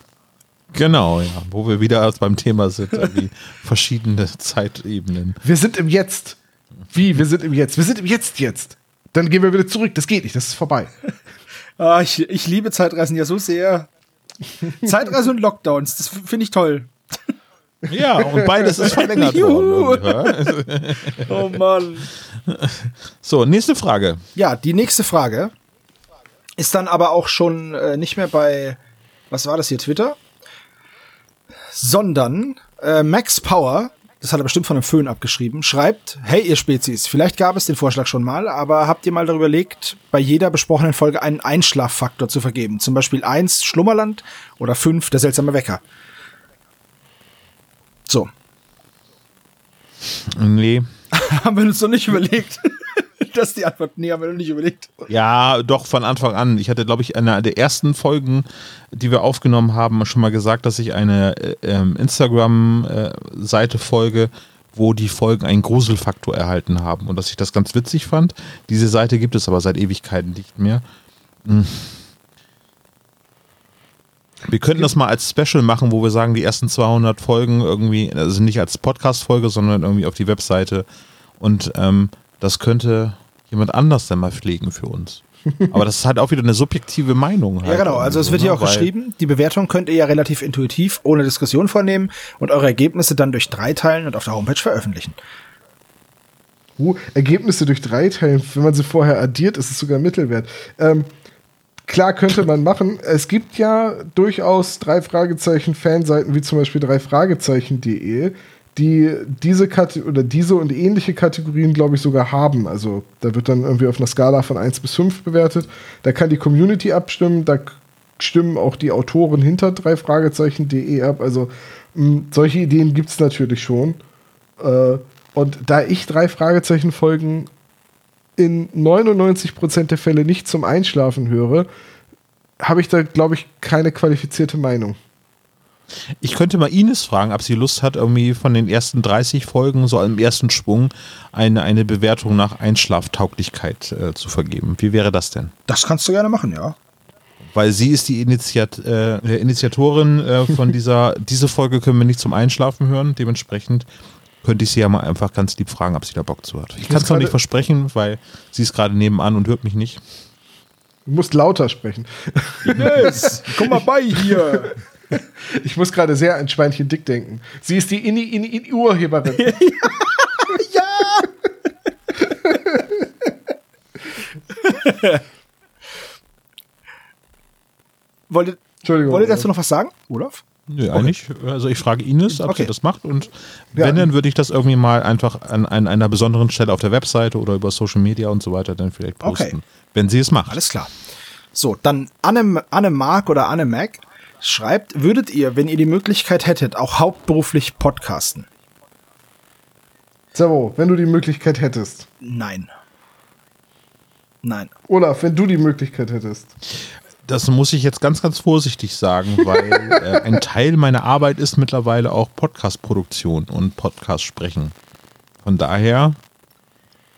Genau, 0.72 1.20
ja, 1.20 1.42
wo 1.50 1.66
wir 1.66 1.80
wieder 1.80 2.10
beim 2.20 2.36
Thema 2.36 2.70
sind, 2.70 2.92
wie 3.14 3.30
verschiedene 3.64 4.26
Zeitebenen. 4.26 5.34
Wir 5.42 5.56
sind 5.56 5.76
im 5.76 5.88
Jetzt. 5.88 6.36
Wie? 6.92 7.16
Wir 7.18 7.26
sind 7.26 7.42
im 7.42 7.52
Jetzt. 7.52 7.76
Wir 7.76 7.84
sind 7.84 7.98
im 7.98 8.06
Jetzt 8.06 8.38
jetzt. 8.38 8.76
Dann 9.12 9.30
gehen 9.30 9.42
wir 9.42 9.52
wieder 9.52 9.66
zurück. 9.66 9.94
Das 9.94 10.06
geht 10.06 10.24
nicht. 10.24 10.36
Das 10.36 10.48
ist 10.48 10.54
vorbei. 10.54 10.86
ah, 11.78 12.00
ich, 12.00 12.28
ich 12.28 12.46
liebe 12.46 12.70
Zeitreisen 12.70 13.16
ja 13.16 13.24
so 13.24 13.38
sehr. 13.38 13.88
Zeitreise 14.84 15.30
und 15.30 15.40
Lockdowns, 15.40 15.96
das 15.96 16.08
finde 16.08 16.44
ich 16.44 16.50
toll. 16.50 16.84
Ja, 17.90 18.18
und 18.18 18.44
beides 18.44 18.78
ist 18.78 18.94
verlängert 18.94 19.34
worden. 19.36 20.96
oh 21.28 21.48
Mann. 21.48 21.96
So, 23.20 23.44
nächste 23.44 23.76
Frage. 23.76 24.16
Ja, 24.34 24.56
die 24.56 24.74
nächste 24.74 25.04
Frage 25.04 25.50
ist 26.56 26.74
dann 26.74 26.88
aber 26.88 27.10
auch 27.10 27.28
schon 27.28 27.74
äh, 27.74 27.96
nicht 27.96 28.16
mehr 28.16 28.26
bei, 28.26 28.76
was 29.30 29.46
war 29.46 29.56
das 29.56 29.68
hier, 29.68 29.78
Twitter? 29.78 30.16
Sondern 31.80 32.56
äh, 32.82 33.02
Max 33.02 33.40
Power 33.40 33.90
das 34.20 34.32
hat 34.32 34.40
er 34.40 34.42
bestimmt 34.42 34.66
von 34.66 34.76
einem 34.76 34.82
Föhn 34.82 35.06
abgeschrieben, 35.06 35.62
schreibt, 35.62 36.18
hey 36.22 36.40
ihr 36.40 36.56
Spezies, 36.56 37.06
vielleicht 37.06 37.36
gab 37.36 37.56
es 37.56 37.66
den 37.66 37.76
Vorschlag 37.76 38.06
schon 38.06 38.24
mal, 38.24 38.48
aber 38.48 38.88
habt 38.88 39.06
ihr 39.06 39.12
mal 39.12 39.26
darüber 39.26 39.46
überlegt, 39.46 39.96
bei 40.10 40.18
jeder 40.18 40.50
besprochenen 40.50 40.92
Folge 40.92 41.22
einen 41.22 41.40
Einschlaffaktor 41.40 42.28
zu 42.28 42.40
vergeben? 42.40 42.80
Zum 42.80 42.94
Beispiel 42.94 43.22
eins 43.22 43.62
Schlummerland 43.62 44.24
oder 44.58 44.74
fünf 44.74 45.10
der 45.10 45.20
seltsame 45.20 45.52
Wecker. 45.52 45.80
So. 48.08 48.28
Nee. 50.36 50.82
haben 51.44 51.56
wir 51.56 51.64
uns 51.64 51.80
noch 51.80 51.88
nicht 51.88 52.08
überlegt. 52.08 52.58
Das 53.38 53.48
ist 53.48 53.56
die 53.56 53.66
Antwort. 53.66 53.92
Nee, 53.96 54.12
haben 54.12 54.20
wir 54.20 54.28
noch 54.28 54.36
nicht 54.36 54.48
überlegt. 54.48 54.90
Ja, 55.08 55.62
doch, 55.62 55.86
von 55.86 56.04
Anfang 56.04 56.34
an. 56.34 56.58
Ich 56.58 56.68
hatte, 56.68 56.84
glaube 56.84 57.02
ich, 57.02 57.14
in 57.14 57.28
einer 57.28 57.42
der 57.42 57.56
ersten 57.56 57.94
Folgen, 57.94 58.44
die 58.90 59.10
wir 59.10 59.22
aufgenommen 59.22 59.74
haben, 59.74 60.04
schon 60.04 60.22
mal 60.22 60.30
gesagt, 60.30 60.66
dass 60.66 60.78
ich 60.78 60.94
eine 60.94 61.36
äh, 61.36 61.56
ähm, 61.62 61.96
Instagram-Seite 61.96 63.78
folge, 63.78 64.30
wo 64.74 64.92
die 64.92 65.08
Folgen 65.08 65.46
einen 65.46 65.62
Gruselfaktor 65.62 66.36
erhalten 66.36 66.82
haben 66.82 67.06
und 67.06 67.16
dass 67.16 67.30
ich 67.30 67.36
das 67.36 67.52
ganz 67.52 67.74
witzig 67.74 68.06
fand. 68.06 68.34
Diese 68.68 68.88
Seite 68.88 69.18
gibt 69.18 69.34
es 69.34 69.48
aber 69.48 69.60
seit 69.60 69.76
Ewigkeiten 69.76 70.32
nicht 70.32 70.58
mehr. 70.58 70.82
Hm. 71.46 71.66
Wir 74.46 74.60
könnten 74.60 74.82
das 74.82 74.94
mal 74.94 75.08
als 75.08 75.28
Special 75.28 75.62
machen, 75.62 75.90
wo 75.90 76.02
wir 76.02 76.10
sagen, 76.10 76.34
die 76.34 76.44
ersten 76.44 76.68
200 76.68 77.20
Folgen 77.20 77.60
irgendwie, 77.60 78.12
also 78.12 78.40
nicht 78.40 78.60
als 78.60 78.78
Podcast-Folge, 78.78 79.50
sondern 79.50 79.82
irgendwie 79.82 80.06
auf 80.06 80.14
die 80.14 80.28
Webseite. 80.28 80.86
Und 81.40 81.72
ähm, 81.74 82.10
das 82.38 82.60
könnte 82.60 83.14
jemand 83.50 83.74
anders 83.74 84.08
dann 84.08 84.18
mal 84.18 84.32
pflegen 84.32 84.70
für 84.70 84.86
uns. 84.86 85.22
Aber 85.70 85.84
das 85.84 86.00
ist 86.00 86.04
halt 86.04 86.18
auch 86.18 86.30
wieder 86.30 86.42
eine 86.42 86.54
subjektive 86.54 87.14
Meinung. 87.14 87.62
Halt 87.62 87.70
ja, 87.70 87.84
genau. 87.84 87.96
Also 87.96 88.20
es 88.20 88.30
wird 88.30 88.42
hier 88.42 88.50
ne? 88.50 88.56
auch 88.56 88.60
geschrieben, 88.60 89.14
die 89.20 89.26
Bewertung 89.26 89.68
könnt 89.68 89.88
ihr 89.88 89.94
ja 89.94 90.04
relativ 90.06 90.42
intuitiv 90.42 91.00
ohne 91.04 91.22
Diskussion 91.22 91.68
vornehmen 91.68 92.10
und 92.38 92.50
eure 92.50 92.66
Ergebnisse 92.66 93.14
dann 93.14 93.32
durch 93.32 93.48
drei 93.48 93.72
teilen 93.72 94.06
und 94.06 94.16
auf 94.16 94.24
der 94.24 94.34
Homepage 94.34 94.56
veröffentlichen. 94.56 95.14
Uh, 96.78 96.94
Ergebnisse 97.14 97.66
durch 97.66 97.80
drei 97.80 98.08
teilen, 98.08 98.42
wenn 98.54 98.62
man 98.62 98.74
sie 98.74 98.84
vorher 98.84 99.20
addiert, 99.20 99.56
ist 99.56 99.70
es 99.70 99.78
sogar 99.78 99.98
Mittelwert. 99.98 100.48
Ähm, 100.78 101.04
klar 101.86 102.12
könnte 102.12 102.44
man 102.44 102.62
machen. 102.62 103.00
Es 103.02 103.26
gibt 103.26 103.58
ja 103.58 103.94
durchaus 104.14 104.78
drei 104.78 105.02
Fragezeichen 105.02 105.74
Fanseiten, 105.74 106.36
wie 106.36 106.40
zum 106.40 106.58
Beispiel 106.58 106.80
drei 106.80 107.00
Fragezeichen.de, 107.00 108.32
die 108.78 109.14
diese 109.42 109.68
Kate 109.68 110.04
oder 110.04 110.22
diese 110.22 110.54
und 110.54 110.72
ähnliche 110.72 111.12
Kategorien, 111.12 111.74
glaube 111.74 111.96
ich, 111.96 112.00
sogar 112.00 112.32
haben. 112.32 112.66
Also 112.68 113.02
da 113.20 113.34
wird 113.34 113.48
dann 113.48 113.62
irgendwie 113.62 113.88
auf 113.88 113.98
einer 113.98 114.06
Skala 114.06 114.42
von 114.42 114.56
1 114.56 114.80
bis 114.80 114.94
5 114.94 115.22
bewertet. 115.22 115.68
Da 116.04 116.12
kann 116.12 116.30
die 116.30 116.36
Community 116.36 116.92
abstimmen, 116.92 117.44
da 117.44 117.58
stimmen 118.20 118.56
auch 118.56 118.76
die 118.76 118.92
Autoren 118.92 119.42
hinter 119.42 119.72
drei 119.72 119.96
Fragezeichen.de 119.96 121.02
ab. 121.02 121.20
Also 121.20 121.50
mh, 121.94 122.22
solche 122.30 122.60
Ideen 122.60 122.94
gibt 122.94 123.10
es 123.10 123.20
natürlich 123.20 123.62
schon. 123.62 123.94
Äh, 124.62 124.98
und 125.34 125.58
da 125.66 125.82
ich 125.82 126.06
drei 126.06 126.28
Fragezeichen 126.28 126.92
Folgen 126.92 127.46
in 128.36 128.68
99% 128.70 129.84
der 129.84 129.98
Fälle 129.98 130.24
nicht 130.24 130.46
zum 130.46 130.64
Einschlafen 130.64 131.28
höre, 131.28 131.66
habe 132.60 132.80
ich 132.80 132.88
da, 132.88 133.02
glaube 133.02 133.34
ich, 133.34 133.46
keine 133.60 133.92
qualifizierte 133.92 134.56
Meinung. 134.56 134.94
Ich 136.20 136.34
könnte 136.34 136.58
mal 136.58 136.72
Ines 136.72 137.04
fragen, 137.04 137.32
ob 137.32 137.42
sie 137.42 137.54
Lust 137.54 137.82
hat, 137.82 137.96
irgendwie 137.96 138.34
von 138.34 138.54
den 138.54 138.68
ersten 138.68 139.02
30 139.02 139.46
Folgen, 139.46 139.86
so 139.88 140.02
im 140.02 140.18
ersten 140.18 140.50
Schwung, 140.50 140.90
eine, 141.32 141.62
eine 141.62 141.84
Bewertung 141.84 142.36
nach 142.36 142.60
Einschlaftauglichkeit 142.60 143.92
äh, 143.92 144.14
zu 144.14 144.28
vergeben. 144.28 144.76
Wie 144.78 144.92
wäre 144.92 145.12
das 145.12 145.30
denn? 145.30 145.50
Das 145.66 145.86
kannst 145.86 146.06
du 146.08 146.12
gerne 146.12 146.28
machen, 146.28 146.52
ja. 146.52 146.76
Weil 147.54 147.72
sie 147.72 147.90
ist 147.90 148.08
die 148.08 148.20
Initiat 148.20 148.78
äh, 148.78 149.18
Initiatorin 149.36 150.20
äh, 150.20 150.46
von 150.46 150.72
dieser, 150.72 151.14
diese 151.14 151.48
Folge 151.48 151.80
können 151.80 151.98
wir 151.98 152.04
nicht 152.04 152.20
zum 152.20 152.32
Einschlafen 152.32 152.88
hören, 152.88 153.14
dementsprechend 153.14 153.86
könnte 154.44 154.64
ich 154.64 154.70
sie 154.70 154.80
ja 154.80 154.88
mal 154.88 155.00
einfach 155.00 155.32
ganz 155.32 155.56
lieb 155.58 155.68
fragen, 155.68 155.96
ob 155.96 156.04
sie 156.04 156.14
da 156.14 156.22
Bock 156.22 156.46
zu 156.46 156.62
hat. 156.62 156.74
Ich 156.78 156.88
kann 156.88 157.02
es 157.02 157.08
noch 157.08 157.18
nicht 157.18 157.28
versprechen, 157.28 157.90
weil 157.94 158.18
sie 158.50 158.62
ist 158.62 158.72
gerade 158.72 158.96
nebenan 158.96 159.36
und 159.36 159.48
hört 159.48 159.64
mich 159.64 159.74
nicht. 159.74 160.00
Du 161.04 161.14
musst 161.14 161.34
lauter 161.34 161.68
sprechen. 161.68 162.06
Ines, 162.64 163.42
komm 163.56 163.70
mal 163.70 163.80
bei 163.80 164.02
hier. 164.02 164.74
Ich 165.64 165.76
muss 165.76 165.92
gerade 165.92 166.14
sehr 166.16 166.36
an 166.36 166.48
Schweinchen 166.48 166.88
Dick 166.88 167.04
denken. 167.06 167.40
Sie 167.60 167.76
ist 167.76 167.90
die 167.90 168.06
Inni 168.06 168.24
Inni 168.24 168.48
in 168.48 168.72
Urheberin. 168.72 169.34
ja! 170.72 170.82
ja. 175.02 175.20
Wollte, 178.28 178.58
Entschuldigung. 178.80 179.12
Wollte 179.12 179.28
dazu 179.28 179.48
noch 179.48 179.56
was 179.56 179.68
sagen, 179.68 179.88
Olaf? 180.08 180.44
Nö, 180.66 180.82
nee, 180.82 180.88
okay. 180.88 180.98
eigentlich. 180.98 181.26
Also 181.46 181.68
ich 181.68 181.78
frage 181.78 182.04
Ines, 182.04 182.40
ob 182.40 182.50
okay. 182.50 182.62
sie 182.62 182.66
das 182.66 182.82
macht 182.82 183.04
und 183.04 183.30
wenn, 183.72 183.86
ja. 183.86 183.92
dann 183.92 184.12
würde 184.12 184.28
ich 184.28 184.34
das 184.34 184.50
irgendwie 184.50 184.76
mal 184.76 185.02
einfach 185.02 185.40
an, 185.40 185.64
an, 185.64 185.86
einer 185.86 186.10
besonderen 186.10 186.50
Stelle 186.50 186.72
auf 186.72 186.80
der 186.80 186.92
Webseite 186.92 187.38
oder 187.38 187.54
über 187.54 187.70
Social 187.70 188.02
Media 188.02 188.28
und 188.28 188.42
so 188.42 188.52
weiter 188.52 188.74
dann 188.74 188.92
vielleicht 188.92 189.18
posten, 189.18 189.56
okay. 189.56 189.66
wenn 189.94 190.10
sie 190.10 190.18
es 190.18 190.30
macht. 190.30 190.50
Alles 190.50 190.68
klar. 190.68 190.86
So, 191.52 191.76
dann 191.82 192.10
Anne, 192.20 192.64
Anne 192.70 192.90
Mark 192.90 193.30
oder 193.30 193.48
Anne 193.48 193.64
Mac 193.64 193.98
schreibt, 194.40 195.02
würdet 195.02 195.30
ihr, 195.30 195.56
wenn 195.56 195.68
ihr 195.68 195.76
die 195.76 195.86
Möglichkeit 195.86 196.46
hättet, 196.46 196.76
auch 196.76 196.98
hauptberuflich 196.98 197.78
podcasten? 197.78 198.46
Servo, 200.32 200.72
wenn 200.76 200.88
du 200.88 200.96
die 200.96 201.06
Möglichkeit 201.06 201.60
hättest. 201.60 202.06
Nein. 202.20 202.70
Nein. 204.42 204.70
Olaf, 204.86 205.22
wenn 205.22 205.34
du 205.34 205.46
die 205.46 205.56
Möglichkeit 205.56 206.12
hättest. 206.12 206.46
Das 207.26 207.50
muss 207.50 207.72
ich 207.72 207.82
jetzt 207.82 208.00
ganz, 208.00 208.22
ganz 208.22 208.38
vorsichtig 208.38 208.96
sagen, 208.96 209.36
weil 209.44 209.70
äh, 209.72 210.22
ein 210.22 210.40
Teil 210.40 210.76
meiner 210.76 211.04
Arbeit 211.04 211.38
ist 211.38 211.56
mittlerweile 211.56 212.12
auch 212.12 212.30
Podcast-Produktion 212.34 213.44
und 213.50 213.76
Podcast-Sprechen. 213.76 214.72
Von 215.44 215.58
daher, 215.58 216.12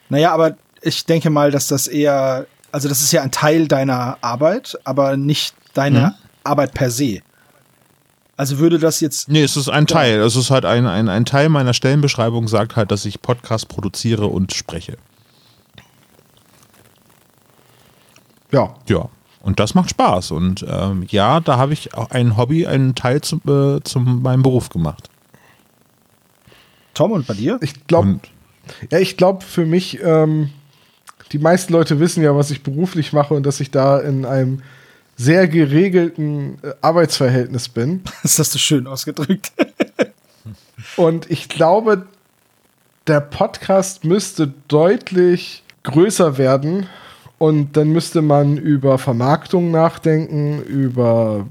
Naja, 0.08 0.32
aber 0.32 0.56
ich 0.82 1.04
denke 1.04 1.30
mal, 1.30 1.50
dass 1.50 1.68
das 1.68 1.86
eher, 1.86 2.46
also 2.72 2.88
das 2.88 3.02
ist 3.02 3.12
ja 3.12 3.22
ein 3.22 3.30
Teil 3.30 3.68
deiner 3.68 4.18
Arbeit, 4.22 4.78
aber 4.84 5.16
nicht 5.16 5.54
deine 5.74 6.14
Arbeit 6.44 6.74
per 6.74 6.90
se. 6.90 7.20
Also 8.36 8.58
würde 8.58 8.78
das 8.78 9.00
jetzt, 9.00 9.28
nee, 9.28 9.42
es 9.42 9.56
ist 9.56 9.68
ein 9.68 9.86
Teil. 9.86 10.20
Es 10.20 10.34
ist 10.34 10.50
halt 10.50 10.64
ein, 10.64 10.86
ein, 10.86 11.10
ein 11.10 11.26
Teil 11.26 11.50
meiner 11.50 11.74
Stellenbeschreibung, 11.74 12.48
sagt 12.48 12.74
halt, 12.74 12.90
dass 12.90 13.04
ich 13.04 13.20
Podcast 13.20 13.68
produziere 13.68 14.26
und 14.26 14.54
spreche. 14.54 14.96
Ja. 18.50 18.74
Ja. 18.88 19.10
Und 19.42 19.60
das 19.60 19.74
macht 19.74 19.90
Spaß. 19.90 20.30
Und 20.30 20.64
ähm, 20.68 21.04
ja, 21.08 21.40
da 21.40 21.56
habe 21.56 21.72
ich 21.72 21.94
auch 21.94 22.10
ein 22.10 22.36
Hobby, 22.36 22.66
einen 22.66 22.94
Teil 22.94 23.20
zum, 23.20 23.40
äh, 23.46 23.82
zum 23.82 24.22
meinem 24.22 24.42
Beruf 24.42 24.68
gemacht. 24.68 25.08
Tom 26.94 27.12
und 27.12 27.26
bei 27.26 27.34
dir? 27.34 27.58
Ich 27.62 27.86
glaube, 27.86 28.20
ja, 28.90 28.98
ich 28.98 29.16
glaube 29.16 29.44
für 29.44 29.64
mich, 29.64 30.00
ähm, 30.02 30.50
die 31.32 31.38
meisten 31.38 31.72
Leute 31.72 32.00
wissen 32.00 32.22
ja, 32.22 32.34
was 32.36 32.50
ich 32.50 32.62
beruflich 32.62 33.12
mache 33.12 33.34
und 33.34 33.44
dass 33.44 33.60
ich 33.60 33.70
da 33.70 33.98
in 33.98 34.24
einem 34.24 34.62
sehr 35.20 35.48
geregelten 35.48 36.58
äh, 36.62 36.72
Arbeitsverhältnis 36.80 37.68
bin. 37.68 38.02
Das 38.22 38.38
hast 38.38 38.54
du 38.54 38.58
schön 38.58 38.86
ausgedrückt. 38.86 39.52
Und 40.96 41.30
ich 41.30 41.48
glaube, 41.48 42.06
der 43.06 43.20
Podcast 43.20 44.04
müsste 44.04 44.52
deutlich 44.68 45.62
größer 45.82 46.38
werden. 46.38 46.86
Und 47.36 47.76
dann 47.76 47.88
müsste 47.88 48.22
man 48.22 48.56
über 48.56 48.98
Vermarktung 48.98 49.70
nachdenken, 49.70 50.62
über 50.62 51.46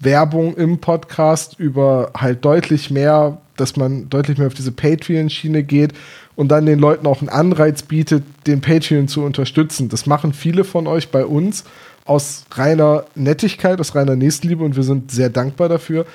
Werbung 0.00 0.54
im 0.56 0.78
Podcast, 0.78 1.58
über 1.58 2.10
halt 2.16 2.44
deutlich 2.44 2.90
mehr, 2.90 3.38
dass 3.56 3.76
man 3.76 4.08
deutlich 4.10 4.38
mehr 4.38 4.46
auf 4.46 4.54
diese 4.54 4.72
Patreon-Schiene 4.72 5.62
geht 5.62 5.92
und 6.36 6.48
dann 6.48 6.64
den 6.64 6.78
Leuten 6.78 7.06
auch 7.06 7.20
einen 7.20 7.28
Anreiz 7.28 7.82
bietet, 7.82 8.24
den 8.46 8.62
Patreon 8.62 9.08
zu 9.08 9.22
unterstützen. 9.22 9.90
Das 9.90 10.06
machen 10.06 10.32
viele 10.32 10.64
von 10.64 10.86
euch 10.86 11.10
bei 11.10 11.24
uns 11.26 11.64
aus 12.10 12.44
reiner 12.50 13.04
Nettigkeit, 13.14 13.80
aus 13.80 13.94
reiner 13.94 14.16
Nächstenliebe 14.16 14.64
und 14.64 14.76
wir 14.76 14.82
sind 14.82 15.10
sehr 15.10 15.30
dankbar 15.30 15.68
dafür 15.68 16.06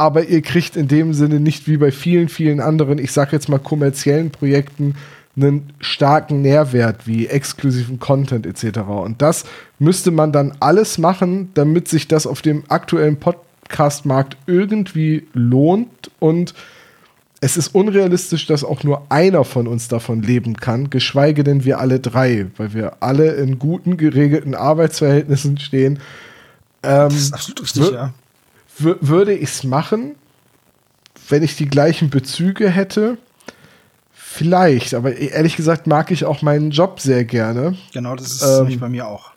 aber 0.00 0.24
ihr 0.24 0.40
kriegt 0.40 0.76
in 0.76 0.88
dem 0.88 1.12
Sinne 1.12 1.40
nicht 1.40 1.68
wie 1.68 1.76
bei 1.76 1.92
vielen, 1.92 2.30
vielen 2.30 2.60
anderen, 2.60 2.96
ich 2.96 3.12
sag 3.12 3.34
jetzt 3.34 3.50
mal 3.50 3.58
kommerziellen 3.58 4.30
Projekten, 4.30 4.94
einen 5.36 5.74
starken 5.78 6.40
Nährwert 6.40 7.06
wie 7.06 7.26
exklusiven 7.26 7.98
Content 8.00 8.46
etc. 8.46 8.78
Und 8.78 9.20
das 9.20 9.44
müsste 9.78 10.10
man 10.10 10.32
dann 10.32 10.54
alles 10.58 10.96
machen, 10.96 11.50
damit 11.52 11.86
sich 11.86 12.08
das 12.08 12.26
auf 12.26 12.40
dem 12.40 12.64
aktuellen 12.68 13.18
Podcast-Markt 13.18 14.38
irgendwie 14.46 15.26
lohnt 15.34 16.10
und 16.18 16.54
es 17.40 17.56
ist 17.56 17.74
unrealistisch, 17.74 18.46
dass 18.46 18.64
auch 18.64 18.84
nur 18.84 19.02
einer 19.08 19.44
von 19.44 19.66
uns 19.66 19.88
davon 19.88 20.22
leben 20.22 20.56
kann, 20.56 20.90
geschweige 20.90 21.42
denn 21.42 21.64
wir 21.64 21.78
alle 21.78 21.98
drei, 22.00 22.46
weil 22.56 22.74
wir 22.74 23.02
alle 23.02 23.32
in 23.34 23.58
guten, 23.58 23.96
geregelten 23.96 24.54
Arbeitsverhältnissen 24.54 25.58
stehen. 25.58 26.00
Ähm, 26.82 27.08
Das 27.08 27.14
ist 27.14 27.32
absolut 27.34 27.62
richtig, 27.62 27.90
ja. 27.92 28.12
Wür- 28.78 28.98
würde 29.00 29.32
ich 29.34 29.50
es 29.50 29.64
machen, 29.64 30.14
wenn 31.28 31.42
ich 31.42 31.56
die 31.56 31.66
gleichen 31.68 32.10
Bezüge 32.10 32.68
hätte? 32.68 33.16
Vielleicht, 34.12 34.94
aber 34.94 35.16
ehrlich 35.16 35.56
gesagt 35.56 35.86
mag 35.86 36.10
ich 36.10 36.24
auch 36.24 36.40
meinen 36.42 36.70
Job 36.70 37.00
sehr 37.00 37.24
gerne. 37.24 37.76
Genau, 37.92 38.14
das 38.16 38.30
ist 38.32 38.42
Ähm, 38.42 38.56
nämlich 38.58 38.80
bei 38.80 38.88
mir 38.88 39.08
auch. 39.08 39.29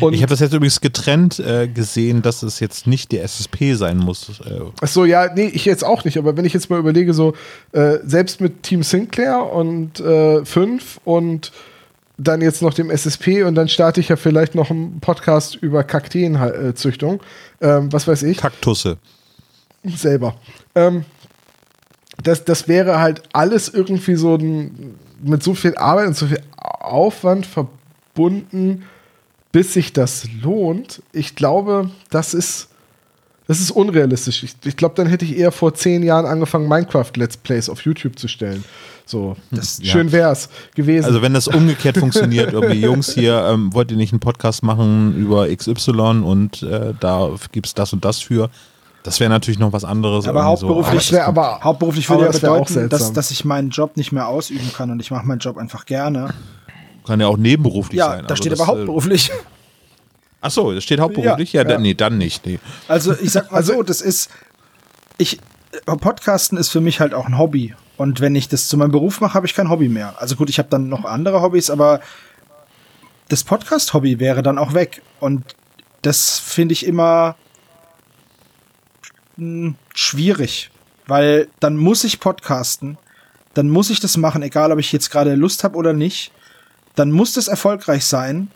Und 0.00 0.12
ich 0.14 0.22
habe 0.22 0.30
das 0.30 0.40
jetzt 0.40 0.52
übrigens 0.52 0.80
getrennt 0.80 1.38
äh, 1.38 1.68
gesehen, 1.68 2.22
dass 2.22 2.42
es 2.42 2.60
jetzt 2.60 2.86
nicht 2.86 3.12
der 3.12 3.24
SSP 3.24 3.74
sein 3.74 3.98
muss. 3.98 4.40
Äh, 4.40 4.60
Ach 4.80 4.88
so, 4.88 5.04
ja, 5.04 5.32
nee, 5.34 5.50
ich 5.52 5.64
jetzt 5.64 5.84
auch 5.84 6.04
nicht, 6.04 6.18
aber 6.18 6.36
wenn 6.36 6.44
ich 6.44 6.52
jetzt 6.52 6.70
mal 6.70 6.78
überlege, 6.78 7.14
so 7.14 7.34
äh, 7.72 7.98
selbst 8.04 8.40
mit 8.40 8.62
Team 8.62 8.82
Sinclair 8.82 9.52
und 9.52 10.00
äh, 10.00 10.44
5 10.44 11.00
und 11.04 11.52
dann 12.18 12.40
jetzt 12.40 12.62
noch 12.62 12.74
dem 12.74 12.90
SSP 12.90 13.42
und 13.42 13.54
dann 13.54 13.68
starte 13.68 14.00
ich 14.00 14.08
ja 14.08 14.16
vielleicht 14.16 14.54
noch 14.54 14.70
einen 14.70 15.00
Podcast 15.00 15.56
über 15.56 15.82
Kakteenzüchtung, 15.82 17.20
ähm, 17.60 17.92
was 17.92 18.06
weiß 18.06 18.22
ich. 18.24 18.38
Kaktusse. 18.38 18.98
selber. 19.84 20.36
Ähm, 20.74 21.04
das, 22.22 22.44
das 22.44 22.68
wäre 22.68 23.00
halt 23.00 23.22
alles 23.32 23.68
irgendwie 23.68 24.14
so 24.14 24.36
ein, 24.36 24.94
mit 25.22 25.42
so 25.42 25.54
viel 25.54 25.76
Arbeit 25.76 26.08
und 26.08 26.16
so 26.16 26.26
viel 26.26 26.40
Aufwand 26.56 27.46
verbunden, 27.46 28.84
bis 29.52 29.74
sich 29.74 29.92
das 29.92 30.26
lohnt. 30.42 31.02
Ich 31.12 31.34
glaube, 31.36 31.90
das 32.10 32.34
ist, 32.34 32.68
das 33.46 33.60
ist 33.60 33.70
unrealistisch. 33.70 34.42
Ich, 34.42 34.54
ich 34.64 34.76
glaube, 34.76 34.94
dann 34.96 35.06
hätte 35.06 35.24
ich 35.24 35.36
eher 35.36 35.52
vor 35.52 35.74
zehn 35.74 36.02
Jahren 36.02 36.26
angefangen, 36.26 36.68
Minecraft-Let's 36.68 37.36
Plays 37.38 37.68
auf 37.68 37.82
YouTube 37.82 38.18
zu 38.18 38.28
stellen. 38.28 38.64
So, 39.04 39.36
Das- 39.50 39.80
schön 39.82 40.10
wär's 40.12 40.48
gewesen. 40.74 41.04
Also 41.06 41.20
wenn 41.22 41.34
das 41.34 41.48
umgekehrt 41.48 41.98
funktioniert, 41.98 42.52
irgendwie 42.52 42.80
Jungs 42.80 43.12
hier, 43.12 43.44
ähm, 43.46 43.74
wollt 43.74 43.90
ihr 43.90 43.96
nicht 43.96 44.12
einen 44.12 44.20
Podcast 44.20 44.62
machen 44.62 45.14
über 45.16 45.54
XY 45.54 46.22
und 46.24 46.62
äh, 46.62 46.94
da 46.98 47.30
gibt's 47.50 47.74
das 47.74 47.92
und 47.92 48.04
das 48.04 48.20
für. 48.20 48.48
Das 49.02 49.18
wäre 49.18 49.28
natürlich 49.28 49.58
noch 49.58 49.72
was 49.72 49.84
anderes. 49.84 50.28
Aber 50.28 50.40
so. 50.42 50.46
hauptberuflich, 50.46 51.02
das 51.08 51.12
wär 51.12 51.26
aber- 51.26 51.60
hauptberuflich 51.62 52.08
aber 52.08 52.20
würde 52.20 52.26
ja 52.26 52.32
das 52.32 52.40
bedeuten, 52.40 52.88
dass, 52.88 53.12
dass 53.12 53.30
ich 53.32 53.44
meinen 53.44 53.70
Job 53.70 53.96
nicht 53.96 54.12
mehr 54.12 54.28
ausüben 54.28 54.72
kann 54.72 54.92
und 54.92 55.00
ich 55.00 55.10
mache 55.10 55.26
meinen 55.26 55.40
Job 55.40 55.58
einfach 55.58 55.84
gerne. 55.86 56.32
Kann 57.06 57.20
ja 57.20 57.26
auch 57.26 57.36
nebenberuflich 57.36 57.98
Ja, 57.98 58.08
sein. 58.10 58.22
da 58.22 58.28
Also 58.30 58.36
steht 58.36 58.52
das, 58.52 58.60
aber 58.60 58.68
hauptberuflich. 58.68 59.30
Äh, 59.30 59.34
ach 60.40 60.50
so, 60.50 60.72
das 60.72 60.84
steht 60.84 61.00
hauptberuflich? 61.00 61.52
Ja, 61.52 61.62
Ja. 61.62 61.68
Dann, 61.68 61.82
nee, 61.82 61.94
dann 61.94 62.18
nicht. 62.18 62.46
Nee. 62.46 62.58
Also 62.88 63.12
ich 63.18 63.30
sag 63.32 63.50
mal 63.50 63.58
Also- 63.58 63.74
so, 63.74 63.82
das 63.82 64.00
ist, 64.00 64.30
ich, 65.18 65.38
äh, 65.86 65.96
Podcasten 65.96 66.56
ist 66.58 66.68
für 66.68 66.80
mich 66.80 67.00
halt 67.00 67.14
auch 67.14 67.26
ein 67.26 67.38
Hobby. 67.38 67.74
Und 67.96 68.20
wenn 68.20 68.34
ich 68.34 68.48
das 68.48 68.68
zu 68.68 68.76
meinem 68.76 68.90
Beruf 68.90 69.20
mache, 69.20 69.34
habe 69.34 69.46
ich 69.46 69.54
kein 69.54 69.68
Hobby 69.70 69.88
mehr. 69.88 70.14
Also 70.20 70.34
gut, 70.36 70.48
ich 70.50 70.58
habe 70.58 70.68
dann 70.70 70.88
noch 70.88 71.04
andere 71.04 71.42
Hobbys, 71.42 71.70
aber 71.70 72.00
das 73.28 73.44
Podcast-Hobby 73.44 74.18
wäre 74.18 74.42
dann 74.42 74.58
auch 74.58 74.74
weg. 74.74 75.02
Und 75.20 75.54
das 76.02 76.38
finde 76.38 76.72
ich 76.72 76.84
immer 76.86 77.36
mh, 79.36 79.74
schwierig, 79.94 80.70
weil 81.06 81.48
dann 81.60 81.76
muss 81.76 82.04
ich 82.04 82.20
podcasten, 82.20 82.98
dann 83.54 83.68
muss 83.70 83.90
ich 83.90 84.00
das 84.00 84.16
machen, 84.16 84.42
egal 84.42 84.72
ob 84.72 84.78
ich 84.78 84.92
jetzt 84.92 85.10
gerade 85.10 85.34
Lust 85.34 85.64
habe 85.64 85.76
oder 85.76 85.92
nicht. 85.92 86.32
Dann 86.94 87.10
muss 87.10 87.34
das 87.34 87.48
erfolgreich 87.48 88.04
sein 88.04 88.48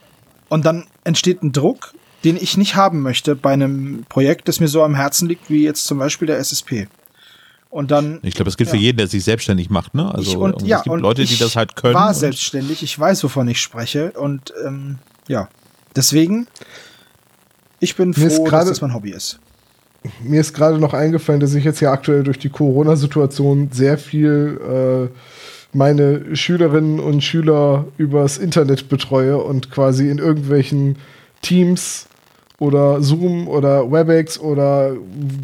und 0.49 0.67
dann 0.67 0.87
entsteht 1.05 1.43
ein 1.43 1.53
Druck, 1.53 1.95
den 2.25 2.37
ich 2.37 2.57
nicht 2.57 2.77
haben 2.77 3.03
möchte 3.03 3.35
bei 3.37 3.53
einem 3.53 4.05
Projekt, 4.09 4.49
das 4.49 4.61
mir 4.61 4.69
so 4.69 4.83
am 4.83 4.95
Herzen 4.95 5.29
liegt, 5.29 5.49
wie 5.51 5.63
jetzt 5.65 5.87
zum 5.87 5.99
Beispiel 5.99 6.27
der 6.27 6.39
SSP. 6.39 6.89
Und 7.71 7.91
dann 7.91 8.21
Ich 8.23 8.35
glaube, 8.35 8.47
das 8.47 8.57
gilt 8.57 8.71
für 8.71 8.77
Ja. 8.77 8.83
jeden, 8.83 8.99
der 8.99 9.07
sich 9.07 9.23
selbstständig 9.25 9.71
macht. 9.71 9.95
Ne? 9.95 10.13
Also 10.15 10.31
ich, 10.31 10.37
und, 10.37 10.51
irgendwie, 10.51 10.69
ja, 10.69 10.79
es 10.79 10.83
gibt 10.85 10.93
und 10.95 11.01
Leute, 11.01 11.23
ich 11.23 11.31
die 11.31 11.39
das 11.39 11.57
halt 11.57 11.77
können. 11.77 11.95
war 11.95 12.09
und- 12.09 12.15
selbstständig, 12.15 12.83
ich 12.83 12.99
weiß, 12.99 13.23
wovon 13.25 13.49
ich 13.49 13.61
spreche 13.61 14.13
und 14.13 14.53
ähm, 14.67 14.99
ja, 15.29 15.49
deswegen 15.95 16.47
ich 17.81 17.97
bin 17.97 18.11
Mir 18.17 18.31
froh, 18.31 18.45
dass 18.45 18.51
gerade- 18.51 18.71
das 18.71 18.81
mein 18.81 18.95
Hobby 18.95 19.11
ist. 19.11 19.39
mir 20.23 20.41
ist 20.41 20.55
gerade 20.55 20.79
noch 20.79 20.95
eingefallen, 20.95 21.41
dass 21.41 21.55
ich 21.55 21.65
jetzt 21.65 21.81
ja 21.81 21.93
aktuell 21.93 22.23
durch 22.23 22.39
die 22.39 22.49
Corona-Situation 22.49 23.71
sehr 23.73 23.99
viel 23.99 25.11
äh, 25.13 25.19
meine 25.73 26.37
Schülerinnen 26.37 27.01
und 27.01 27.23
Schüler 27.23 27.87
übers 27.99 28.39
Internet 28.39 28.89
betreue 28.89 29.39
und 29.39 29.71
quasi 29.71 30.09
in 30.09 30.19
irgendwelchen 30.19 30.97
Teams 31.43 32.09
oder 32.59 33.03
Zoom 33.03 33.49
oder 33.49 33.91
WebEx 33.91 34.39
oder 34.39 34.97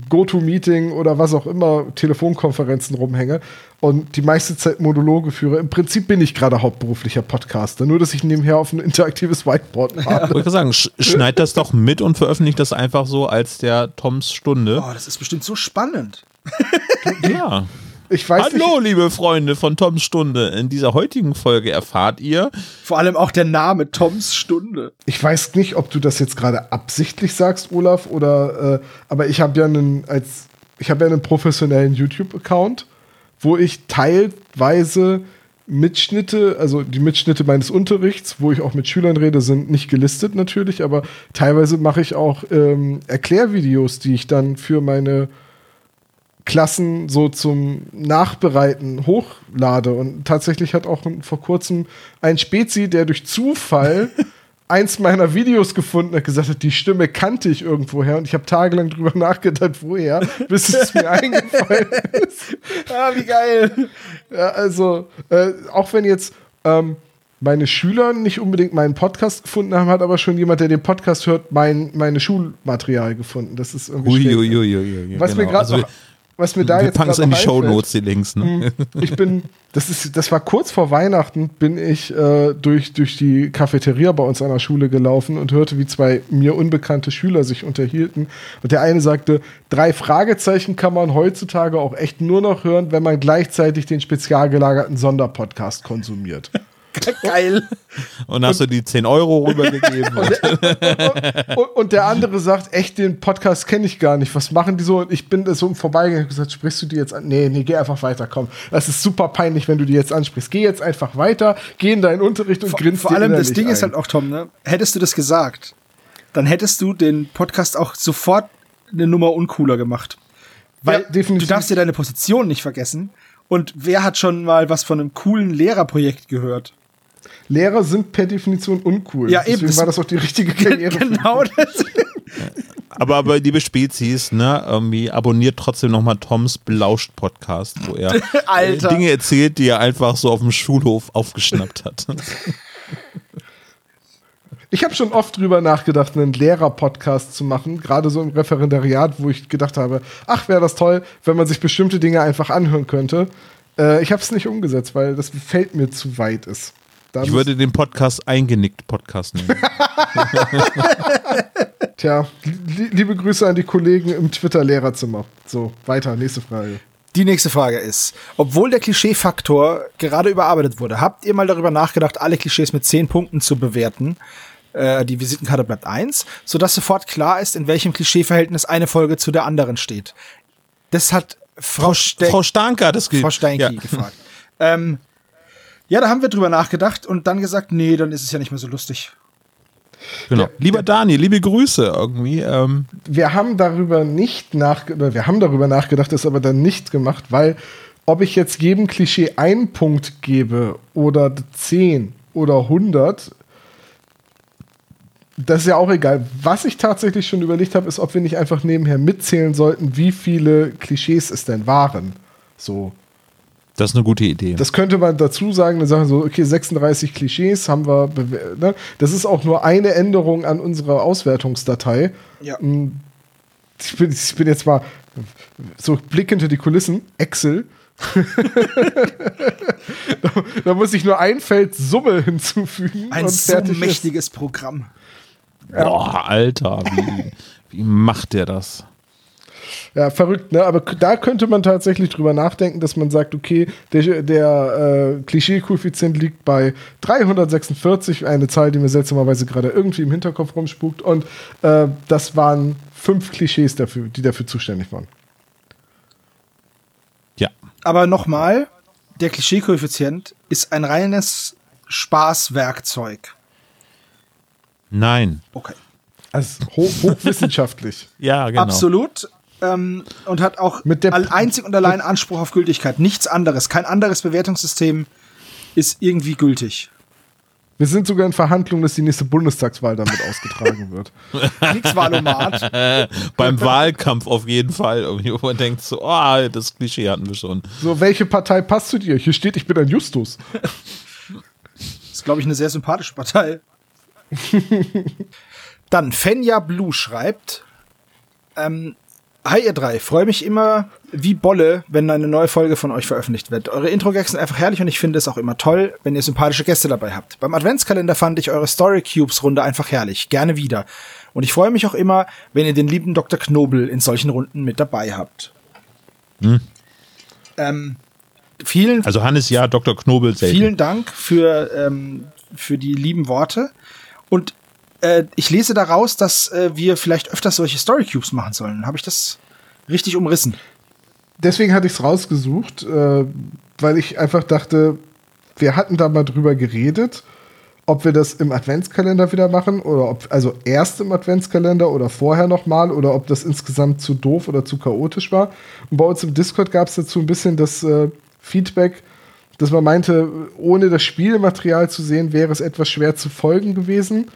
GoToMeeting 0.08 0.92
oder 0.92 1.18
was 1.18 1.34
auch 1.34 1.46
immer 1.46 1.86
Telefonkonferenzen 1.94 2.96
rumhänge 2.96 3.40
und 3.80 4.16
die 4.16 4.22
meiste 4.22 4.56
Zeit 4.56 4.80
Monologe 4.80 5.30
führe. 5.30 5.58
Im 5.58 5.68
Prinzip 5.68 6.06
bin 6.06 6.22
ich 6.22 6.34
gerade 6.34 6.62
hauptberuflicher 6.62 7.20
Podcaster, 7.20 7.84
nur 7.84 7.98
dass 7.98 8.14
ich 8.14 8.24
nebenher 8.24 8.56
auf 8.56 8.72
ein 8.72 8.78
interaktives 8.78 9.46
Whiteboard 9.46 9.96
mache. 9.96 10.32
Wollte 10.32 10.48
ich 10.48 10.52
sagen, 10.52 10.72
sch 10.72 10.90
schneid 10.98 11.38
das 11.38 11.52
doch 11.52 11.74
mit 11.74 12.00
und 12.00 12.16
veröffentlicht 12.16 12.58
das 12.58 12.72
einfach 12.72 13.06
so 13.06 13.26
als 13.26 13.58
der 13.58 13.94
Toms 13.96 14.32
Stunde. 14.32 14.82
Oh, 14.82 14.92
das 14.94 15.06
ist 15.06 15.18
bestimmt 15.18 15.44
so 15.44 15.54
spannend. 15.54 16.24
Ja. 17.28 17.66
ich 18.12 18.28
weiß 18.28 18.44
Hallo, 18.52 18.80
nicht. 18.80 18.90
liebe 18.90 19.10
Freunde 19.10 19.56
von 19.56 19.76
Toms 19.76 20.02
Stunde. 20.02 20.48
In 20.48 20.68
dieser 20.68 20.94
heutigen 20.94 21.34
Folge 21.34 21.70
erfahrt 21.70 22.20
ihr, 22.20 22.50
Vor 22.84 22.98
allem 22.98 23.16
auch 23.16 23.30
der 23.30 23.44
Name 23.44 23.90
Toms 23.90 24.34
Stunde. 24.34 24.92
Ich 25.06 25.22
weiß 25.22 25.54
nicht, 25.54 25.76
ob 25.76 25.90
du 25.90 25.98
das 25.98 26.18
jetzt 26.18 26.36
gerade 26.36 26.72
absichtlich 26.72 27.34
sagst, 27.34 27.72
Olaf, 27.72 28.06
oder 28.06 28.74
äh, 28.74 28.86
aber 29.08 29.26
ich 29.28 29.40
habe 29.40 29.58
ja 29.58 29.64
einen 29.64 30.04
als 30.08 30.46
ich 30.78 30.90
habe 30.90 31.04
ja 31.04 31.10
einen 31.10 31.22
professionellen 31.22 31.94
YouTube-Account, 31.94 32.86
wo 33.40 33.56
ich 33.56 33.86
teilweise 33.86 35.20
Mitschnitte, 35.66 36.56
also 36.58 36.82
die 36.82 36.98
Mitschnitte 36.98 37.44
meines 37.44 37.70
Unterrichts, 37.70 38.36
wo 38.40 38.50
ich 38.50 38.60
auch 38.60 38.74
mit 38.74 38.88
Schülern 38.88 39.16
rede, 39.16 39.40
sind 39.40 39.70
nicht 39.70 39.88
gelistet 39.88 40.34
natürlich, 40.34 40.82
aber 40.82 41.02
teilweise 41.32 41.78
mache 41.78 42.00
ich 42.00 42.14
auch 42.16 42.42
ähm, 42.50 43.00
Erklärvideos, 43.06 44.00
die 44.00 44.14
ich 44.14 44.26
dann 44.26 44.56
für 44.56 44.80
meine 44.80 45.28
Klassen 46.44 47.08
so 47.08 47.28
zum 47.28 47.82
Nachbereiten 47.92 49.06
hochlade. 49.06 49.92
Und 49.92 50.24
tatsächlich 50.24 50.74
hat 50.74 50.86
auch 50.86 51.02
vor 51.22 51.40
kurzem 51.40 51.86
ein 52.20 52.38
Spezi, 52.38 52.88
der 52.88 53.04
durch 53.04 53.26
Zufall 53.26 54.10
eins 54.68 54.98
meiner 54.98 55.34
Videos 55.34 55.74
gefunden 55.74 56.16
hat, 56.16 56.24
gesagt 56.24 56.48
hat, 56.48 56.62
die 56.62 56.70
Stimme 56.70 57.06
kannte 57.06 57.50
ich 57.50 57.62
irgendwoher 57.62 58.16
und 58.16 58.26
ich 58.26 58.32
habe 58.32 58.46
tagelang 58.46 58.88
drüber 58.88 59.12
nachgedacht, 59.14 59.78
woher, 59.82 60.20
bis 60.48 60.74
es 60.74 60.94
mir 60.94 61.10
eingefallen 61.10 61.88
ist. 62.12 62.56
Ah, 62.90 63.10
wie 63.14 63.24
geil. 63.24 63.88
Ja, 64.30 64.48
also, 64.48 65.08
äh, 65.28 65.52
auch 65.72 65.92
wenn 65.92 66.04
jetzt 66.04 66.34
ähm, 66.64 66.96
meine 67.42 67.66
Schüler 67.66 68.12
nicht 68.12 68.40
unbedingt 68.40 68.72
meinen 68.72 68.94
Podcast 68.94 69.42
gefunden 69.42 69.74
haben, 69.74 69.88
hat 69.88 70.00
aber 70.00 70.16
schon 70.16 70.38
jemand, 70.38 70.60
der 70.60 70.68
den 70.68 70.82
Podcast 70.82 71.26
hört, 71.26 71.52
mein, 71.52 71.90
meine 71.94 72.20
Schulmaterial 72.20 73.14
gefunden. 73.14 73.56
Das 73.56 73.74
ist 73.74 73.88
irgendwie 73.88 74.22
schwer. 74.22 74.38
Uiuiuiui. 74.38 75.18
Was 75.18 75.34
mir 75.34 75.46
genau. 75.46 75.58
gerade 75.58 75.74
Also, 75.74 75.86
was 76.42 76.56
mir 76.56 76.64
da 76.64 76.78
wir 76.78 76.86
jetzt 76.86 76.96
packen 76.96 77.10
es 77.10 77.18
in 77.18 77.30
die 77.30 77.36
Show 77.36 77.62
Notes, 77.62 77.92
die 77.92 78.00
Links. 78.00 78.36
Ne? 78.36 78.72
ich 79.00 79.14
bin, 79.16 79.44
das 79.72 79.88
ist, 79.88 80.16
das 80.16 80.30
war 80.32 80.40
kurz 80.40 80.70
vor 80.70 80.90
Weihnachten, 80.90 81.48
bin 81.48 81.78
ich 81.78 82.14
äh, 82.14 82.52
durch, 82.54 82.92
durch 82.92 83.16
die 83.16 83.50
Cafeteria 83.50 84.12
bei 84.12 84.24
uns 84.24 84.42
an 84.42 84.48
der 84.48 84.58
Schule 84.58 84.88
gelaufen 84.88 85.38
und 85.38 85.52
hörte, 85.52 85.78
wie 85.78 85.86
zwei 85.86 86.22
mir 86.30 86.56
unbekannte 86.56 87.10
Schüler 87.10 87.44
sich 87.44 87.64
unterhielten. 87.64 88.26
Und 88.62 88.72
der 88.72 88.82
eine 88.82 89.00
sagte, 89.00 89.40
drei 89.70 89.92
Fragezeichen 89.92 90.76
kann 90.76 90.92
man 90.92 91.14
heutzutage 91.14 91.78
auch 91.78 91.94
echt 91.94 92.20
nur 92.20 92.40
noch 92.40 92.64
hören, 92.64 92.92
wenn 92.92 93.02
man 93.02 93.20
gleichzeitig 93.20 93.86
den 93.86 94.00
spezial 94.00 94.50
gelagerten 94.50 94.96
Sonderpodcast 94.96 95.84
konsumiert. 95.84 96.50
Geil. 97.22 97.68
Und 98.26 98.44
hast 98.44 98.60
du 98.60 98.66
die 98.66 98.84
10 98.84 99.06
Euro 99.06 99.44
rübergegeben. 99.46 100.16
und, 100.16 101.56
und, 101.56 101.66
und 101.76 101.92
der 101.92 102.06
andere 102.06 102.38
sagt, 102.38 102.72
echt, 102.72 102.98
den 102.98 103.20
Podcast 103.20 103.66
kenne 103.66 103.86
ich 103.86 103.98
gar 103.98 104.16
nicht. 104.16 104.34
Was 104.34 104.50
machen 104.52 104.76
die 104.76 104.84
so? 104.84 104.98
Und 105.00 105.12
ich 105.12 105.28
bin 105.28 105.44
da 105.44 105.54
so 105.54 105.72
vorbeigegangen 105.74 106.24
und 106.24 106.28
gesagt, 106.30 106.52
sprichst 106.52 106.82
du 106.82 106.86
die 106.86 106.96
jetzt 106.96 107.14
an? 107.14 107.26
Nee, 107.26 107.48
nee, 107.48 107.64
geh 107.64 107.76
einfach 107.76 108.02
weiter, 108.02 108.26
komm. 108.26 108.48
Das 108.70 108.88
ist 108.88 109.02
super 109.02 109.28
peinlich, 109.28 109.68
wenn 109.68 109.78
du 109.78 109.84
die 109.84 109.94
jetzt 109.94 110.12
ansprichst. 110.12 110.50
Geh 110.50 110.62
jetzt 110.62 110.82
einfach 110.82 111.16
weiter, 111.16 111.56
geh 111.78 111.92
in 111.92 112.02
deinen 112.02 112.20
Unterricht 112.22 112.62
und 112.64 112.70
Vor, 112.70 112.78
grinst 112.78 113.02
vor 113.02 113.12
allem 113.12 113.32
das 113.32 113.52
Ding 113.52 113.66
ein. 113.66 113.72
ist 113.72 113.82
halt 113.82 113.94
auch, 113.94 114.06
Tom, 114.06 114.28
ne? 114.28 114.48
Hättest 114.64 114.94
du 114.94 114.98
das 114.98 115.14
gesagt, 115.14 115.74
dann 116.32 116.46
hättest 116.46 116.80
du 116.80 116.92
den 116.94 117.28
Podcast 117.32 117.76
auch 117.76 117.94
sofort 117.94 118.48
eine 118.92 119.06
Nummer 119.06 119.32
uncooler 119.32 119.76
gemacht. 119.76 120.18
Weil 120.82 121.02
Ja, 121.02 121.08
definitiv. 121.10 121.48
du 121.48 121.54
darfst 121.54 121.70
dir 121.70 121.76
deine 121.76 121.92
Position 121.92 122.48
nicht 122.48 122.62
vergessen. 122.62 123.10
Und 123.48 123.72
wer 123.76 124.02
hat 124.02 124.16
schon 124.16 124.44
mal 124.44 124.68
was 124.70 124.82
von 124.82 124.98
einem 124.98 125.12
coolen 125.14 125.50
Lehrerprojekt 125.50 126.28
gehört? 126.28 126.72
Lehrer 127.48 127.84
sind 127.84 128.12
per 128.12 128.26
Definition 128.26 128.80
uncool. 128.80 129.30
Ja, 129.30 129.40
eben, 129.42 129.50
Deswegen 129.52 129.66
das- 129.68 129.76
war 129.78 129.86
das 129.86 129.98
auch 129.98 130.04
die 130.04 130.16
richtige 130.16 130.52
Karriere. 130.64 130.92
für 130.98 131.06
genau 131.08 131.42
das. 131.56 131.84
Aber, 132.94 133.16
aber 133.16 133.38
liebe 133.38 133.58
Spezies, 133.58 134.32
ne, 134.32 134.62
irgendwie 134.66 135.10
abonniert 135.10 135.56
trotzdem 135.56 135.90
nochmal 135.92 136.18
Toms 136.18 136.58
Belauscht 136.58 137.16
Podcast, 137.16 137.78
wo 137.88 137.94
er 137.94 138.20
Alter. 138.46 138.88
Dinge 138.90 139.10
erzählt, 139.10 139.56
die 139.56 139.68
er 139.68 139.80
einfach 139.80 140.14
so 140.16 140.30
auf 140.30 140.40
dem 140.40 140.52
Schulhof 140.52 141.08
aufgeschnappt 141.14 141.86
hat. 141.86 142.06
Ich 144.70 144.84
habe 144.84 144.94
schon 144.94 145.12
oft 145.12 145.36
drüber 145.38 145.60
nachgedacht, 145.62 146.16
einen 146.16 146.32
Lehrer-Podcast 146.34 147.34
zu 147.34 147.44
machen, 147.44 147.80
gerade 147.80 148.08
so 148.10 148.22
im 148.22 148.30
Referendariat, 148.30 149.14
wo 149.18 149.30
ich 149.30 149.48
gedacht 149.48 149.76
habe, 149.76 150.00
ach, 150.26 150.48
wäre 150.48 150.60
das 150.60 150.74
toll, 150.74 151.02
wenn 151.24 151.36
man 151.36 151.46
sich 151.46 151.60
bestimmte 151.60 151.98
Dinge 151.98 152.20
einfach 152.20 152.50
anhören 152.50 152.86
könnte. 152.86 153.26
Äh, 153.78 154.02
ich 154.02 154.12
habe 154.12 154.22
es 154.22 154.32
nicht 154.32 154.46
umgesetzt, 154.46 154.94
weil 154.94 155.14
das 155.14 155.30
Feld 155.30 155.74
mir 155.74 155.90
zu 155.90 156.18
weit 156.18 156.46
ist. 156.46 156.74
Da 157.12 157.22
Ich 157.24 157.32
würde 157.32 157.54
den 157.54 157.70
Podcast 157.72 158.26
eingenickt 158.26 158.86
Podcast 158.86 159.34
nennen. 159.34 159.48
Tja, 161.98 162.26
li 162.44 162.88
liebe 162.90 163.14
Grüße 163.14 163.46
an 163.46 163.54
die 163.54 163.62
Kollegen 163.62 164.08
im 164.10 164.30
Twitter-Lehrerzimmer. 164.30 165.26
So, 165.46 165.72
weiter, 165.84 166.16
nächste 166.16 166.40
Frage. 166.40 166.80
Die 167.14 167.26
nächste 167.26 167.50
Frage 167.50 167.78
ist, 167.78 168.14
obwohl 168.38 168.70
der 168.70 168.80
Klischee-Faktor 168.80 169.82
gerade 169.98 170.30
überarbeitet 170.30 170.80
wurde, 170.80 171.02
habt 171.02 171.26
ihr 171.26 171.34
mal 171.34 171.46
darüber 171.46 171.70
nachgedacht, 171.70 172.18
alle 172.18 172.38
Klischees 172.38 172.72
mit 172.72 172.86
10 172.86 173.08
Punkten 173.08 173.42
zu 173.42 173.56
bewerten? 173.56 174.16
Äh, 174.72 175.04
die 175.04 175.20
Visitenkarte 175.20 175.64
bleibt 175.64 175.86
1, 175.86 176.24
sodass 176.46 176.74
sofort 176.74 177.06
klar 177.06 177.40
ist, 177.40 177.56
in 177.56 177.66
welchem 177.66 177.92
Klischee-Verhältnis 177.92 178.64
eine 178.64 178.86
Folge 178.86 179.18
zu 179.18 179.30
der 179.30 179.44
anderen 179.44 179.76
steht. 179.76 180.14
Das 180.90 181.12
hat 181.12 181.36
Frau, 181.58 181.92
Ste 181.92 182.24
Frau 182.26 182.42
Stanke 182.42 182.86
hat 182.86 182.96
das 182.96 183.08
Frau 183.08 183.28
Steinke 183.28 183.64
Ja. 183.64 183.70
gefragt. 183.72 184.14
ähm, 184.58 184.98
ja, 185.92 186.00
da 186.00 186.08
haben 186.08 186.22
wir 186.22 186.30
drüber 186.30 186.48
nachgedacht 186.48 187.04
und 187.04 187.26
dann 187.26 187.42
gesagt, 187.42 187.70
nee, 187.70 187.98
dann 187.98 188.12
ist 188.12 188.22
es 188.22 188.32
ja 188.32 188.38
nicht 188.38 188.50
mehr 188.50 188.56
so 188.56 188.66
lustig. 188.66 189.12
Genau. 190.30 190.48
Lieber 190.56 190.82
Dani, 190.82 191.16
liebe 191.16 191.38
Grüße 191.38 191.84
irgendwie. 191.84 192.40
Ähm, 192.40 192.86
Wir 193.06 193.34
haben 193.34 193.58
darüber 193.58 194.02
nicht 194.02 194.54
nachgedacht, 194.54 195.12
wir 195.12 195.26
haben 195.26 195.38
darüber 195.38 195.68
nachgedacht, 195.68 196.10
das 196.10 196.24
aber 196.24 196.40
dann 196.40 196.62
nicht 196.62 196.92
gemacht, 196.92 197.26
weil 197.28 197.56
ob 198.06 198.22
ich 198.22 198.34
jetzt 198.36 198.62
jedem 198.62 198.86
Klischee 198.86 199.34
einen 199.36 199.74
Punkt 199.74 200.22
gebe 200.22 200.78
oder 200.94 201.30
10 201.52 202.14
oder 202.32 202.60
100, 202.60 203.30
das 205.36 205.60
ist 205.60 205.66
ja 205.66 205.76
auch 205.76 205.90
egal. 205.90 206.24
Was 206.40 206.64
ich 206.64 206.78
tatsächlich 206.78 207.28
schon 207.28 207.42
überlegt 207.42 207.74
habe, 207.74 207.86
ist, 207.86 207.98
ob 207.98 208.14
wir 208.14 208.22
nicht 208.22 208.38
einfach 208.38 208.64
nebenher 208.64 208.96
mitzählen 208.96 209.52
sollten, 209.52 209.94
wie 209.94 210.10
viele 210.10 210.70
Klischees 210.70 211.30
es 211.30 211.44
denn 211.44 211.66
waren. 211.66 212.14
So. 212.56 212.92
Das 213.76 213.90
ist 213.90 213.96
eine 213.96 214.04
gute 214.04 214.24
Idee. 214.24 214.54
Das 214.54 214.72
könnte 214.72 214.98
man 214.98 215.16
dazu 215.16 215.52
sagen, 215.52 215.78
dann 215.78 215.88
sagen 215.88 216.06
so, 216.06 216.24
okay, 216.24 216.42
36 216.42 217.14
Klischees 217.14 217.68
haben 217.68 217.86
wir. 217.86 218.10
Ne? 218.58 218.74
Das 218.98 219.12
ist 219.12 219.24
auch 219.24 219.44
nur 219.44 219.64
eine 219.64 219.94
Änderung 219.94 220.44
an 220.44 220.60
unserer 220.60 221.02
Auswertungsdatei. 221.02 222.12
Ja. 222.40 222.58
Ich 223.80 223.96
bin, 223.96 224.12
ich 224.12 224.34
bin 224.34 224.46
jetzt 224.46 224.66
mal 224.66 224.82
so 225.78 225.96
Blick 225.96 226.28
hinter 226.30 226.48
die 226.48 226.58
Kulissen, 226.58 227.02
Excel. 227.18 227.64
da, 230.22 230.30
da 230.64 230.74
muss 230.74 230.92
ich 230.92 231.04
nur 231.04 231.18
ein 231.18 231.40
Feld 231.40 231.74
Summe 231.74 232.22
hinzufügen. 232.22 233.10
Ein 233.10 233.24
und 233.24 233.30
so 233.30 233.52
fertig 233.52 233.72
ist. 233.72 233.78
mächtiges 233.78 234.30
Programm. 234.30 234.86
Boah, 235.68 236.28
Alter, 236.28 236.82
wie, 236.92 237.32
wie 237.70 237.82
macht 237.82 238.32
der 238.32 238.46
das? 238.46 238.84
Ja, 239.94 240.10
verrückt, 240.10 240.52
ne? 240.52 240.64
Aber 240.64 240.80
da 240.80 241.16
könnte 241.16 241.46
man 241.46 241.62
tatsächlich 241.62 242.10
drüber 242.10 242.32
nachdenken, 242.32 242.80
dass 242.80 242.96
man 242.96 243.10
sagt, 243.10 243.34
okay, 243.34 243.66
der, 243.92 244.22
der 244.22 245.18
äh, 245.18 245.22
Klischee-Koeffizient 245.22 246.16
liegt 246.16 246.44
bei 246.44 246.74
346, 247.02 248.26
eine 248.26 248.48
Zahl, 248.48 248.70
die 248.70 248.78
mir 248.78 248.88
seltsamerweise 248.88 249.46
gerade 249.46 249.68
irgendwie 249.68 250.02
im 250.02 250.10
Hinterkopf 250.10 250.56
rumspukt. 250.56 251.02
Und 251.02 251.24
äh, 251.62 251.88
das 252.08 252.36
waren 252.36 252.76
fünf 252.94 253.32
Klischees 253.32 253.74
dafür, 253.74 254.08
die 254.08 254.22
dafür 254.22 254.46
zuständig 254.46 254.92
waren. 254.92 255.08
Ja. 257.36 257.48
Aber 257.84 258.06
nochmal, 258.06 258.68
der 259.20 259.30
Klischee-Koeffizient 259.30 260.34
ist 260.48 260.72
ein 260.72 260.84
reines 260.84 261.56
Spaßwerkzeug. 261.88 263.34
Nein. 264.90 265.42
Okay. 265.52 265.74
Also 266.32 266.64
hoch, 266.76 266.90
hochwissenschaftlich. 267.02 268.08
Ja, 268.18 268.48
genau. 268.48 268.62
Absolut. 268.62 269.28
Ähm, 269.62 270.04
und 270.26 270.40
hat 270.40 270.58
auch 270.58 270.84
Mit 270.84 271.04
der- 271.04 271.14
all- 271.14 271.28
einzig 271.28 271.64
und 271.64 271.74
allein 271.74 272.00
Anspruch 272.00 272.40
auf 272.40 272.50
Gültigkeit. 272.50 272.98
Nichts 272.98 273.26
anderes. 273.26 273.68
Kein 273.68 273.84
anderes 273.86 274.20
Bewertungssystem 274.22 275.06
ist 275.74 275.98
irgendwie 276.00 276.34
gültig. 276.34 276.90
Wir 277.78 277.86
sind 277.86 278.06
sogar 278.06 278.26
in 278.26 278.32
Verhandlungen, 278.32 278.82
dass 278.82 278.94
die 278.94 279.02
nächste 279.02 279.24
Bundestagswahl 279.24 279.96
damit 279.96 280.20
ausgetragen 280.28 280.90
wird. 280.92 281.10
Kriegswahlomat. 281.60 282.70
Beim 283.36 283.60
Wahlkampf 283.60 284.26
auf 284.26 284.46
jeden 284.46 284.72
Fall. 284.72 285.00
Irgendwie, 285.00 285.32
wo 285.32 285.38
man 285.46 285.56
denkt 285.56 285.80
so, 285.80 286.00
oh, 286.02 286.48
das 286.48 286.76
Klischee 286.76 287.08
hatten 287.08 287.26
wir 287.26 287.34
schon. 287.34 287.62
So, 287.80 287.98
welche 287.98 288.26
Partei 288.26 288.60
passt 288.62 288.88
zu 288.88 288.98
dir? 288.98 289.16
Hier 289.16 289.32
steht, 289.32 289.56
ich 289.56 289.66
bin 289.66 289.76
ein 289.78 289.88
Justus. 289.88 290.38
ist, 292.12 292.24
glaube 292.24 292.40
ich, 292.40 292.46
eine 292.46 292.54
sehr 292.54 292.70
sympathische 292.70 293.14
Partei. 293.14 293.60
Dann 295.90 296.12
Fenja 296.12 296.58
Blue 296.60 296.92
schreibt: 296.92 297.64
ähm, 298.56 298.96
Hi 299.44 299.58
ihr 299.64 299.72
drei, 299.72 299.98
freue 299.98 300.24
mich 300.24 300.44
immer 300.44 300.88
wie 301.10 301.34
Bolle, 301.34 301.82
wenn 301.88 302.08
eine 302.08 302.28
neue 302.28 302.46
Folge 302.46 302.76
von 302.76 302.92
euch 302.92 303.06
veröffentlicht 303.06 303.50
wird. 303.50 303.68
Eure 303.68 303.88
Intro-Gags 303.88 304.30
sind 304.30 304.38
einfach 304.40 304.56
herrlich 304.56 304.80
und 304.80 304.86
ich 304.86 305.00
finde 305.00 305.18
es 305.18 305.26
auch 305.26 305.36
immer 305.36 305.56
toll, 305.58 305.94
wenn 306.04 306.14
ihr 306.14 306.22
sympathische 306.22 306.62
Gäste 306.62 306.86
dabei 306.86 307.12
habt. 307.12 307.40
Beim 307.40 307.52
Adventskalender 307.52 308.14
fand 308.14 308.38
ich 308.38 308.52
eure 308.52 308.68
Story 308.68 309.02
Cubes 309.02 309.42
Runde 309.42 309.62
einfach 309.64 309.90
herrlich, 309.90 310.28
gerne 310.28 310.56
wieder. 310.56 310.86
Und 311.32 311.42
ich 311.42 311.52
freue 311.52 311.72
mich 311.72 311.84
auch 311.86 311.94
immer, 311.94 312.26
wenn 312.52 312.66
ihr 312.66 312.74
den 312.74 312.86
lieben 312.86 313.14
Dr. 313.14 313.36
Knobel 313.36 313.88
in 313.88 313.98
solchen 313.98 314.30
Runden 314.30 314.62
mit 314.62 314.78
dabei 314.78 315.12
habt. 315.12 315.52
Ähm, 317.56 317.96
vielen, 318.64 319.04
Also 319.04 319.24
Hannes 319.24 319.50
ja, 319.50 319.66
Dr. 319.66 319.96
Knobel 319.96 320.36
selten. 320.36 320.56
vielen 320.56 320.76
Dank 320.76 321.10
für, 321.10 321.68
ähm, 321.74 322.28
für 322.54 322.78
die 322.78 322.94
lieben 322.94 323.26
Worte. 323.26 323.70
Und 324.28 324.54
äh, 325.02 325.24
ich 325.36 325.50
lese 325.50 325.74
daraus, 325.74 326.16
dass 326.16 326.48
äh, 326.48 326.70
wir 326.74 326.96
vielleicht 326.96 327.32
öfters 327.32 327.56
solche 327.56 327.78
Story 327.78 328.04
Cubes 328.04 328.32
machen 328.32 328.52
sollen. 328.52 328.86
Habe 328.86 328.96
ich 328.96 329.02
das 329.02 329.38
richtig 329.88 330.16
umrissen? 330.16 330.54
Deswegen 331.38 331.74
hatte 331.74 331.86
ich 331.86 331.92
es 331.92 332.02
rausgesucht, 332.02 332.84
äh, 332.84 333.24
weil 333.78 333.98
ich 333.98 334.18
einfach 334.18 334.44
dachte, 334.44 334.98
wir 335.56 335.76
hatten 335.76 335.96
da 335.96 336.08
mal 336.08 336.24
drüber 336.24 336.54
geredet, 336.54 337.24
ob 337.84 338.04
wir 338.04 338.12
das 338.12 338.34
im 338.34 338.52
Adventskalender 338.52 339.32
wieder 339.32 339.48
machen 339.48 339.80
oder 339.80 340.08
ob, 340.08 340.26
also 340.30 340.54
erst 340.64 341.00
im 341.00 341.10
Adventskalender 341.10 341.90
oder 341.90 342.08
vorher 342.08 342.46
nochmal 342.46 342.92
oder 342.92 343.12
ob 343.12 343.26
das 343.26 343.42
insgesamt 343.42 344.00
zu 344.00 344.14
doof 344.14 344.46
oder 344.46 344.64
zu 344.64 344.78
chaotisch 344.78 345.32
war. 345.32 345.50
Und 345.90 345.96
bei 345.96 346.04
uns 346.04 346.22
im 346.22 346.32
Discord 346.32 346.70
gab 346.70 346.86
es 346.86 346.94
dazu 346.94 347.18
ein 347.18 347.26
bisschen 347.26 347.56
das 347.56 347.82
äh, 347.82 348.08
Feedback, 348.40 349.02
dass 349.58 349.72
man 349.72 349.82
meinte, 349.84 350.28
ohne 350.58 350.90
das 350.90 351.02
Spielmaterial 351.02 351.90
zu 351.90 352.02
sehen, 352.02 352.32
wäre 352.32 352.52
es 352.52 352.60
etwas 352.60 352.88
schwer 352.88 353.16
zu 353.16 353.28
folgen 353.28 353.74
gewesen. 353.74 354.28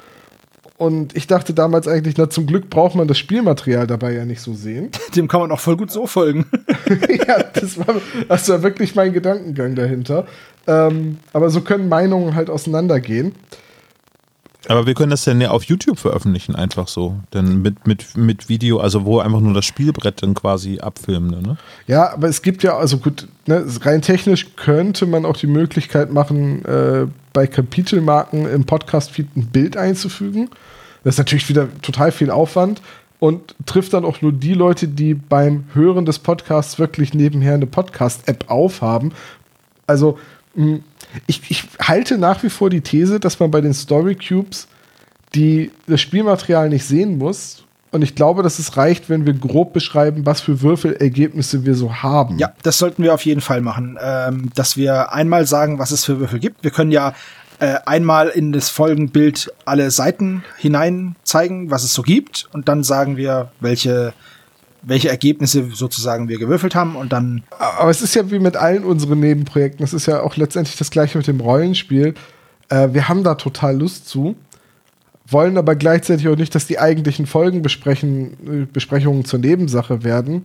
Und 0.79 1.17
ich 1.17 1.27
dachte 1.27 1.55
damals 1.55 1.89
eigentlich, 1.89 2.17
na 2.19 2.29
zum 2.29 2.47
Glück 2.47 2.69
braucht 2.69 2.95
man 2.95 3.09
das 3.09 3.19
Spielmaterial 3.19 3.87
dabei 3.87 4.13
ja 4.13 4.25
nicht 4.25 4.41
so 4.41 4.53
sehen. 4.53 4.91
Dem 5.17 5.29
kann 5.29 5.41
man 5.41 5.51
auch 5.51 5.61
voll 5.61 5.77
gut 5.77 5.91
so 5.91 6.07
folgen. 6.07 6.47
ja, 7.27 7.43
das 7.43 7.79
war, 7.79 7.97
das 8.29 8.49
war 8.49 8.63
wirklich 8.63 8.95
mein 8.95 9.13
Gedankengang 9.13 9.75
dahinter. 9.75 10.27
Ähm, 10.67 11.19
aber 11.33 11.51
so 11.51 11.63
können 11.63 11.89
Meinungen 11.89 12.35
halt 12.35 12.51
auseinandergehen. 12.51 13.33
Aber 14.69 14.87
wir 14.87 14.95
können 14.95 15.11
das 15.11 15.25
dann 15.25 15.41
ja 15.41 15.51
auf 15.51 15.65
YouTube 15.65 15.99
veröffentlichen, 15.99 16.57
einfach 16.57 16.89
so. 16.89 17.15
Dann 17.31 17.63
mit, 17.63 17.87
mit, 17.87 18.17
mit 18.17 18.49
Video, 18.49 18.79
also 18.79 19.05
wo 19.05 19.21
einfach 19.21 19.41
nur 19.41 19.55
das 19.55 19.65
Spielbrett 19.65 20.23
dann 20.23 20.35
quasi 20.35 20.81
abfilmen. 20.81 21.41
Ne? 21.41 21.57
Ja, 21.87 22.13
aber 22.13 22.29
es 22.29 22.43
gibt 22.43 22.63
ja, 22.65 22.77
also 22.77 22.99
gut, 22.99 23.29
ne, 23.47 23.65
rein 23.83 24.03
technisch 24.03 24.57
könnte 24.57 25.07
man 25.07 25.25
auch 25.25 25.37
die 25.37 25.47
Möglichkeit 25.47 26.13
machen, 26.13 26.65
äh, 26.65 27.07
bei 27.37 27.47
Kapitelmarken 27.47 28.49
im 28.49 28.65
Podcast-Feed 28.65 29.37
ein 29.37 29.49
Bild 29.49 29.77
einzufügen. 29.77 30.49
Das 31.05 31.17
ist 31.17 31.19
natürlich 31.19 31.51
wieder 31.51 31.69
total 31.83 32.11
viel 32.11 32.31
Aufwand 32.31 32.81
und 33.19 33.55
trifft 33.67 33.93
dann 33.93 34.07
auch 34.07 34.23
nur 34.23 34.33
die 34.33 34.55
Leute, 34.55 34.89
die 34.89 35.13
beim 35.13 35.65
Hören 35.75 36.07
des 36.07 36.19
Podcasts 36.19 36.79
wirklich 36.79 37.13
nebenher 37.13 37.53
eine 37.53 37.67
Podcast-App 37.67 38.47
aufhaben. 38.49 39.13
Also, 39.87 40.19
mh, 40.55 40.79
ich, 41.27 41.43
ich 41.51 41.65
halte 41.79 42.17
nach 42.17 42.43
wie 42.43 42.49
vor 42.49 42.71
die 42.71 42.81
These, 42.81 43.21
dass 43.21 43.39
man 43.39 43.51
bei 43.51 43.61
den 43.61 43.75
Story 43.75 44.15
Cubes 44.15 44.67
die, 45.35 45.71
das 45.87 46.01
Spielmaterial 46.01 46.71
nicht 46.71 46.87
sehen 46.87 47.19
muss. 47.19 47.66
Und 47.93 48.03
ich 48.03 48.15
glaube, 48.15 48.43
dass 48.43 48.59
es 48.59 48.77
reicht, 48.77 49.09
wenn 49.09 49.27
wir 49.27 49.33
grob 49.33 49.73
beschreiben, 49.73 50.27
was 50.27 50.41
für 50.41 50.61
Würfelergebnisse 50.61 51.65
wir 51.65 51.75
so 51.75 52.03
haben. 52.03 52.39
Ja, 52.39 52.53
das 52.63 52.79
sollten 52.79 53.03
wir 53.03 53.15
auf 53.15 53.25
jeden 53.25 53.41
Fall 53.41 53.61
machen. 53.61 53.99
Ähm, 54.03 54.51
dass 54.55 54.77
wir 54.77 55.13
einmal 55.13 55.47
sagen, 55.47 55.79
was 55.79 55.93
es 55.93 56.05
für 56.05 56.19
Würfel 56.19 56.41
gibt. 56.41 56.65
Wir 56.65 56.73
können 56.73 56.91
ja 56.91 57.15
äh, 57.59 57.77
einmal 57.87 58.29
in 58.29 58.53
das 58.53 58.69
Folgenbild 58.69 59.53
alle 59.65 59.91
Seiten 59.91 60.45
hinein 60.59 61.17
zeigen, 61.23 61.71
was 61.71 61.85
es 61.85 61.95
so 61.95 62.03
gibt. 62.03 62.49
Und 62.53 62.69
dann 62.69 62.85
sagen 62.85 63.17
wir, 63.17 63.51
welche, 63.61 64.13
welche 64.83 65.09
Ergebnisse 65.09 65.69
sozusagen 65.73 66.29
wir 66.29 66.39
gewürfelt 66.39 66.75
haben. 66.75 66.97
Und 66.97 67.13
dann 67.13 67.45
Aber 67.59 67.91
es 67.91 68.03
ist 68.03 68.15
ja 68.15 68.31
wie 68.31 68.41
mit 68.41 68.57
allen 68.57 68.85
unseren 68.85 69.21
Nebenprojekten. 69.21 69.85
Es 69.85 69.95
ist 69.95 70.07
ja 70.07 70.21
auch 70.21 70.37
letztendlich 70.37 70.77
das 70.77 70.91
gleiche 70.91 71.19
mit 71.19 71.29
dem 71.29 71.41
Rollenspiel. 71.41 72.15
Äh, 72.69 72.89
wir 72.93 73.09
haben 73.09 73.23
da 73.23 73.37
total 73.37 73.79
Lust 73.79 74.09
zu, 74.09 74.37
wollen 75.29 75.59
aber 75.59 75.75
gleichzeitig 75.75 76.29
auch 76.29 76.37
nicht, 76.37 76.55
dass 76.55 76.67
die 76.67 76.79
eigentlichen 76.79 77.27
Folgenbesprechungen 77.27 79.25
zur 79.25 79.39
Nebensache 79.39 80.05
werden 80.05 80.45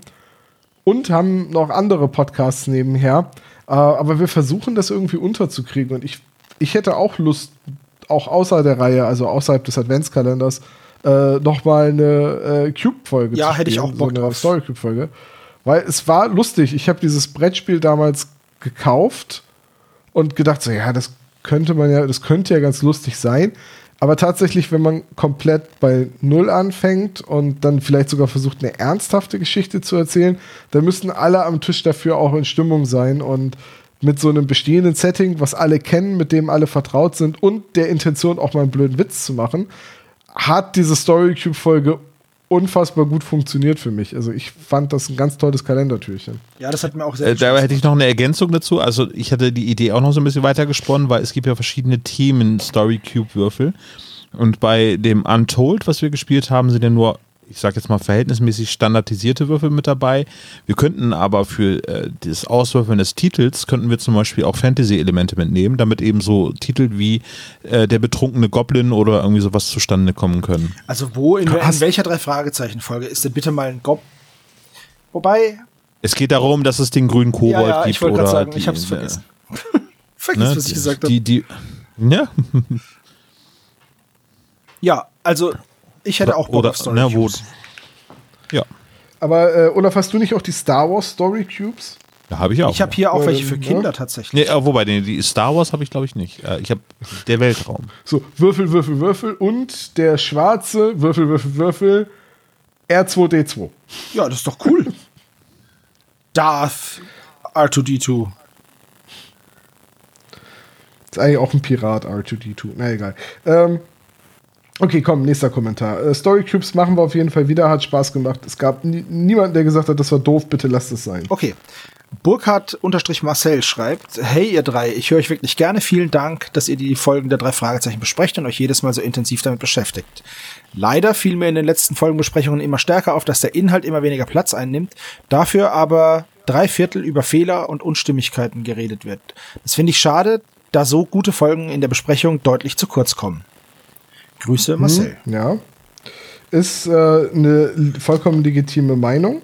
und 0.84 1.10
haben 1.10 1.50
noch 1.52 1.70
andere 1.70 2.08
Podcasts 2.08 2.68
nebenher. 2.68 3.30
Äh, 3.68 3.74
aber 3.74 4.20
wir 4.20 4.28
versuchen 4.28 4.76
das 4.76 4.90
irgendwie 4.90 5.18
unterzukriegen 5.18 5.96
und 5.96 6.04
ich, 6.04 6.20
ich 6.60 6.74
hätte 6.74 6.98
auch 6.98 7.18
Lust, 7.20 7.52
auch 8.08 8.28
außer 8.28 8.64
der 8.64 8.80
Reihe, 8.80 9.06
also 9.06 9.28
außerhalb 9.28 9.64
des 9.64 9.78
Adventskalenders, 9.78 10.62
äh, 11.04 11.40
nochmal 11.40 11.90
eine 11.90 12.68
äh, 12.68 12.72
Cube-Folge 12.72 13.36
Ja, 13.36 13.52
zu 13.52 13.58
hätte 13.58 13.70
ich 13.70 13.78
spielen, 13.78 13.94
auch 13.94 13.98
Bock 13.98 14.12
so 14.16 14.24
eine. 14.24 14.34
Story-Cube-Folge. 14.34 15.10
Weil 15.64 15.84
es 15.88 16.08
war 16.08 16.28
lustig. 16.28 16.74
Ich 16.74 16.90
habe 16.90 17.00
dieses 17.00 17.28
Brettspiel 17.28 17.80
damals 17.80 18.28
gekauft 18.60 19.44
und 20.14 20.36
gedacht, 20.36 20.62
so, 20.62 20.72
ja, 20.72 20.92
das 20.94 21.12
könnte 21.44 21.74
man 21.74 21.90
ja, 21.92 22.06
das 22.06 22.22
könnte 22.22 22.54
ja 22.54 22.60
ganz 22.60 22.82
lustig 22.82 23.18
sein. 23.18 23.54
Aber 24.02 24.16
tatsächlich, 24.16 24.72
wenn 24.72 24.82
man 24.82 25.04
komplett 25.16 25.80
bei 25.80 26.08
Null 26.22 26.50
anfängt 26.50 27.22
und 27.22 27.64
dann 27.64 27.82
vielleicht 27.82 28.10
sogar 28.10 28.28
versucht, 28.28 28.64
eine 28.64 28.80
ernsthafte 28.80 29.38
Geschichte 29.38 29.80
zu 29.80 29.96
erzählen, 29.96 30.40
dann 30.72 30.84
müssen 30.84 31.12
alle 31.12 31.46
am 31.46 31.62
Tisch 31.62 31.84
dafür 31.84 32.18
auch 32.18 32.34
in 32.34 32.44
Stimmung 32.44 32.86
sein 32.86 33.22
und 33.22 33.58
mit 34.02 34.20
so 34.20 34.30
einem 34.30 34.48
bestehenden 34.48 34.96
Setting, 34.96 35.40
was 35.40 35.54
alle 35.54 35.78
kennen, 35.78 36.18
mit 36.18 36.32
dem 36.32 36.50
alle 36.50 36.66
vertraut 36.66 37.16
sind 37.16 37.44
und 37.44 37.76
der 37.76 37.90
Intention 37.90 38.40
auch 38.40 38.56
mal 38.56 38.62
einen 38.62 38.72
blöden 38.72 38.98
Witz 38.98 39.24
zu 39.24 39.34
machen, 39.34 39.68
hat 40.34 40.76
diese 40.78 40.96
Story 40.96 41.36
Cube 41.36 41.54
Folge 41.54 42.00
unfassbar 42.52 43.06
gut 43.06 43.24
funktioniert 43.24 43.80
für 43.80 43.92
mich. 43.92 44.14
Also 44.14 44.34
ich 44.34 44.52
fand 44.52 44.92
das 44.92 45.08
ein 45.08 45.16
ganz 45.16 45.38
tolles 45.38 45.64
Kalendertürchen. 45.64 46.42
Ja, 46.60 46.70
das 46.70 46.84
hat 46.84 46.96
mir 46.96 47.06
auch 47.06 47.16
sehr 47.16 47.28
Äh, 47.28 47.30
viel 47.32 47.40
da 47.40 47.52
Spaß 47.52 47.62
hätte 47.62 47.74
ich 47.74 47.84
noch 47.84 47.94
eine 47.94 48.06
Ergänzung 48.06 48.52
dazu. 48.52 48.82
Also 48.82 49.10
ich 49.14 49.32
hatte 49.32 49.54
die 49.54 49.72
Idee 49.72 49.94
auch 49.94 50.02
noch 50.02 50.12
so 50.12 50.20
ein 50.20 50.26
bisschen 50.26 50.44
weiter 50.44 50.66
gesponnen, 50.66 51.10
weil 51.10 51.24
es 51.24 51.32
gibt 51.32 51.48
ja 51.48 51.56
verschiedene 51.56 52.00
Themen 52.00 52.60
Story 52.60 53.00
Cube 53.00 53.34
Würfel. 53.36 53.74
Und 54.34 54.60
bei 54.60 54.98
dem 54.98 55.24
Untold, 55.24 55.88
was 55.88 56.02
wir 56.02 56.10
gespielt 56.10 56.52
haben, 56.52 56.70
sind 56.70 56.84
ja 56.84 56.90
nur, 56.90 57.20
ich 57.52 57.60
sag 57.60 57.76
jetzt 57.76 57.90
mal, 57.90 58.00
verhältnismäßig 58.00 58.72
standardisierte 58.72 59.48
Würfel 59.48 59.70
mit 59.70 59.88
dabei. 59.88 60.26
Wir 60.66 60.76
könnten 60.76 61.14
aber 61.14 61.46
für 61.46 61.86
äh, 61.88 62.10
das 62.22 62.46
Auswürfeln 62.46 62.98
des 62.98 63.16
Titels, 63.16 63.68
könnten 63.68 63.90
wir 63.90 64.00
zum 64.00 64.16
Beispiel 64.16 64.46
auch 64.46 64.56
Fantasy-Elemente 64.56 65.36
mitnehmen, 65.36 65.78
damit 65.78 66.02
eben 66.02 66.22
so 66.22 66.52
Titel 66.54 66.90
wie 66.94 67.22
äh, 67.64 67.88
der 67.88 68.00
betrunkene 68.00 68.50
Goblin 68.50 68.92
oder 68.92 69.22
irgendwie 69.22 69.42
sowas 69.42 69.68
zustande 69.68 70.14
kommen 70.14 70.42
können. 70.42 70.74
Also 70.88 71.16
wo, 71.16 71.38
in, 71.38 71.48
in 71.48 71.80
welcher 71.80 72.04
Drei-Fragezeichen-Folge 72.04 73.06
ist 73.06 73.26
denn 73.26 73.34
bitte 73.34 73.52
mal 73.52 73.70
ein 73.70 73.82
Gob... 73.84 74.02
Wobei, 75.14 75.60
Es 76.02 76.16
geht 76.16 76.32
darum, 76.32 76.64
dass 76.64 76.80
es 76.80 76.90
den 76.90 77.10
grünen 77.10 77.34
Kobold 77.34 77.54
ja, 77.54 77.68
ja, 77.68 77.84
gibt. 77.84 77.96
ich 77.96 78.02
wollte 78.02 78.18
gerade 78.18 78.32
sagen, 78.32 78.52
die, 78.52 78.60
ich 78.60 78.68
hab's 78.68 78.86
äh, 78.86 78.88
vergessen. 78.88 79.24
Vergiss, 80.16 80.44
ne, 80.44 80.56
was 80.56 80.68
ich 80.68 80.74
gesagt 80.74 81.04
habe. 81.04 81.12
die, 81.12 81.20
die, 81.20 81.44
ja, 81.98 82.30
Ja, 84.82 85.08
also 85.24 85.54
ich 86.04 86.20
hätte 86.20 86.36
auch 86.36 86.48
Bock 86.48 86.60
oder, 86.60 86.70
auf 86.72 86.78
Story 86.78 86.96
ne, 87.00 87.14
wo, 87.14 87.26
Cubes. 87.26 87.44
ja, 88.52 88.64
Aber 89.20 89.56
äh, 89.56 89.70
Olaf, 89.70 89.96
hast 89.96 90.14
du 90.14 90.18
nicht 90.18 90.34
auch 90.34 90.42
die 90.42 90.52
Star 90.52 90.90
Wars 90.90 91.10
Story 91.12 91.46
Cubes? 91.46 91.98
da 92.30 92.40
habe 92.40 92.54
ich 92.54 92.64
auch. 92.64 92.72
Ich 92.72 92.82
habe 92.82 92.94
hier 92.94 93.12
auch 93.12 93.20
Ähm, 93.22 93.28
welche 93.28 93.46
für 93.46 93.56
ja. 93.56 93.62
Kinder 93.62 93.92
tatsächlich. 93.92 94.48
Nee, 94.48 94.52
äh, 94.54 94.66
wobei, 94.66 94.86
die, 94.86 95.02
die 95.02 95.22
Star 95.22 95.54
Wars 95.54 95.74
habe 95.74 95.84
ich 95.84 95.90
glaube 95.90 96.06
ich 96.06 96.16
nicht. 96.16 96.44
Äh, 96.46 96.60
ich 96.62 96.72
habe 96.72 96.80
der 97.28 97.40
Weltraum. 97.42 97.88
So, 98.06 98.24
Würfel, 98.38 98.72
Würfel, 98.72 99.00
Würfel 99.02 99.34
und 99.34 99.98
der 99.98 100.18
schwarze 100.18 101.02
Würfel, 101.02 101.28
Würfel, 101.28 101.56
Würfel 101.56 102.10
R2D2. 102.90 103.70
Ja, 104.14 104.30
das 104.30 104.40
ist 104.40 104.48
doch 104.48 104.58
cool. 104.66 104.94
Darth 106.34 107.02
R2D2. 107.54 108.32
Ist 111.12 111.20
eigentlich 111.20 111.38
auch 111.38 111.54
ein 111.54 111.62
Pirat 111.62 112.06
R2D2. 112.06 112.70
Na 112.78 112.92
egal. 112.92 113.16
Ähm, 113.46 113.82
okay, 114.82 115.02
komm, 115.02 115.24
nächster 115.24 115.50
Kommentar. 115.50 116.02
Äh, 116.04 116.14
Story 116.14 116.44
machen 116.74 116.98
wir 116.98 117.02
auf 117.02 117.16
jeden 117.16 117.30
Fall 117.30 117.48
wieder. 117.48 117.70
Hat 117.70 117.84
Spaß 117.84 118.14
gemacht. 118.14 118.42
Es 118.46 118.58
gab 118.58 118.84
nie, 118.84 119.06
niemanden, 119.08 119.54
der 119.54 119.64
gesagt 119.64 119.90
hat, 119.90 120.00
das 120.00 120.12
war 120.12 120.20
doof, 120.20 120.48
bitte 120.48 120.68
lasst 120.68 120.92
es 120.92 121.04
sein. 121.04 121.24
Okay. 121.30 121.56
Burkhard-Marcel 122.24 123.64
schreibt, 123.64 124.20
hey 124.22 124.50
ihr 124.50 124.64
drei, 124.64 124.94
ich 124.94 125.12
höre 125.12 125.20
euch 125.20 125.30
wirklich 125.30 125.56
gerne. 125.56 125.80
Vielen 125.80 126.12
Dank, 126.12 126.52
dass 126.54 126.68
ihr 126.68 126.76
die 126.76 126.96
Folgen 126.96 127.30
der 127.30 127.38
drei 127.38 127.54
Fragezeichen 127.54 128.02
besprecht 128.02 128.38
und 128.38 128.46
euch 128.46 128.60
jedes 128.60 128.84
Mal 128.84 128.94
so 128.94 129.02
intensiv 129.02 129.42
damit 129.42 129.60
beschäftigt. 129.60 130.24
Leider 130.74 131.14
fiel 131.14 131.38
mir 131.38 131.48
in 131.48 131.56
den 131.56 131.66
letzten 131.66 131.96
Folgenbesprechungen 131.96 132.60
immer 132.60 132.78
stärker 132.78 133.16
auf, 133.16 133.24
dass 133.24 133.40
der 133.40 133.56
Inhalt 133.56 133.86
immer 133.86 134.04
weniger 134.04 134.26
Platz 134.26 134.54
einnimmt, 134.54 134.94
dafür 135.30 135.72
aber 135.72 136.26
drei 136.46 136.68
Viertel 136.68 137.04
über 137.04 137.24
Fehler 137.24 137.70
und 137.70 137.82
Unstimmigkeiten 137.82 138.64
geredet 138.64 139.06
wird. 139.06 139.22
Das 139.64 139.76
finde 139.76 139.92
ich 139.92 140.00
schade, 140.00 140.42
da 140.72 140.86
so 140.86 141.06
gute 141.06 141.32
Folgen 141.32 141.70
in 141.70 141.82
der 141.82 141.88
Besprechung 141.88 142.44
deutlich 142.44 142.78
zu 142.78 142.88
kurz 142.88 143.16
kommen. 143.16 143.46
Grüße, 144.42 144.78
Marcel. 144.78 145.18
Ja. 145.26 145.58
Ist 146.52 146.88
äh, 146.88 146.92
eine 146.92 147.72
vollkommen 148.00 148.44
legitime 148.44 148.96
Meinung. 148.96 149.42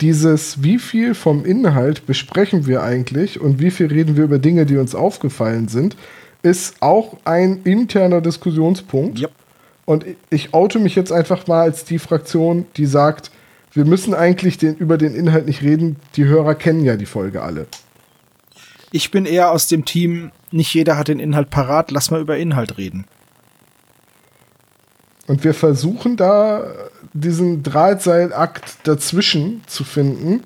Dieses, 0.00 0.62
wie 0.62 0.78
viel 0.78 1.14
vom 1.14 1.44
Inhalt 1.44 2.06
besprechen 2.06 2.66
wir 2.66 2.82
eigentlich 2.82 3.40
und 3.40 3.60
wie 3.60 3.70
viel 3.70 3.86
reden 3.86 4.16
wir 4.16 4.24
über 4.24 4.38
Dinge, 4.38 4.64
die 4.64 4.76
uns 4.76 4.94
aufgefallen 4.94 5.68
sind, 5.68 5.96
ist 6.42 6.76
auch 6.80 7.16
ein 7.24 7.62
interner 7.64 8.20
Diskussionspunkt. 8.20 9.20
Yep. 9.20 9.32
Und 9.84 10.04
ich 10.30 10.54
oute 10.54 10.78
mich 10.78 10.94
jetzt 10.94 11.12
einfach 11.12 11.46
mal 11.46 11.62
als 11.62 11.84
die 11.84 11.98
Fraktion, 11.98 12.66
die 12.76 12.86
sagt, 12.86 13.30
wir 13.72 13.84
müssen 13.84 14.14
eigentlich 14.14 14.58
den, 14.58 14.76
über 14.76 14.98
den 14.98 15.14
Inhalt 15.14 15.46
nicht 15.46 15.62
reden. 15.62 15.96
Die 16.16 16.24
Hörer 16.24 16.54
kennen 16.54 16.84
ja 16.84 16.96
die 16.96 17.06
Folge 17.06 17.42
alle. 17.42 17.66
Ich 18.90 19.10
bin 19.10 19.26
eher 19.26 19.50
aus 19.50 19.66
dem 19.66 19.84
Team, 19.84 20.30
nicht 20.50 20.72
jeder 20.74 20.96
hat 20.96 21.08
den 21.08 21.18
Inhalt 21.18 21.50
parat, 21.50 21.90
lass 21.90 22.10
mal 22.10 22.20
über 22.20 22.38
Inhalt 22.38 22.78
reden. 22.78 23.04
Und 25.28 25.44
wir 25.44 25.54
versuchen 25.54 26.16
da 26.16 26.64
diesen 27.12 27.62
Drahtseilakt 27.62 28.78
dazwischen 28.84 29.62
zu 29.66 29.84
finden. 29.84 30.42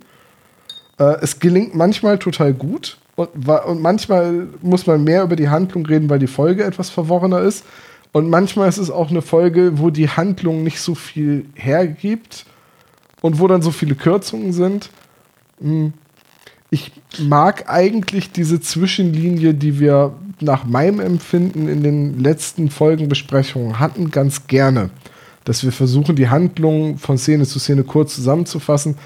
Äh, 0.99 1.17
es 1.23 1.39
gelingt 1.39 1.75
manchmal 1.75 2.19
total 2.19 2.53
gut 2.53 2.99
und, 3.17 3.49
und 3.49 3.81
manchmal 3.81 4.49
muss 4.61 4.87
man 4.87 5.05
mehr 5.05 5.23
über 5.23 5.37
die 5.37 5.49
Handlung 5.49 5.87
reden, 5.87 6.11
weil 6.11 6.19
die 6.19 6.27
Folge 6.27 6.65
etwas 6.65 6.91
verworrener 6.91 7.41
ist. 7.41 7.65
Und 8.13 8.29
manchmal 8.29 8.69
ist 8.69 8.79
es 8.79 8.91
auch 8.91 9.11
eine 9.11 9.23
Folge, 9.23 9.79
wo 9.79 9.91
die 9.91 10.09
Handlung 10.09 10.63
nicht 10.65 10.81
so 10.81 10.95
viel 10.95 11.47
hergibt 11.55 12.45
und 13.23 13.39
wo 13.39 13.47
dann 13.47 13.63
so 13.63 13.71
viele 13.71 13.95
Kürzungen 13.95 14.53
sind. 14.53 14.91
Hm. 15.61 15.95
Ich 16.71 16.91
mag 17.19 17.69
eigentlich 17.69 18.33
diese 18.33 18.61
Zwischenlinie, 18.61 19.55
die 19.55 19.79
wir 19.79 20.15
nach 20.43 20.65
meinem 20.65 21.01
Empfinden 21.01 21.69
in 21.69 21.83
den 21.83 22.21
letzten 22.21 22.71
Folgenbesprechungen 22.71 23.79
hatten, 23.79 24.11
ganz 24.11 24.47
gerne. 24.47 24.91
Dass 25.45 25.65
wir 25.65 25.73
versuchen, 25.73 26.17
die 26.17 26.29
Handlung 26.29 26.99
von 26.99 27.19
Szene 27.19 27.45
zu 27.45 27.59
Szene 27.59 27.85
kurz 27.85 28.15
zusammenzufassen 28.15 28.97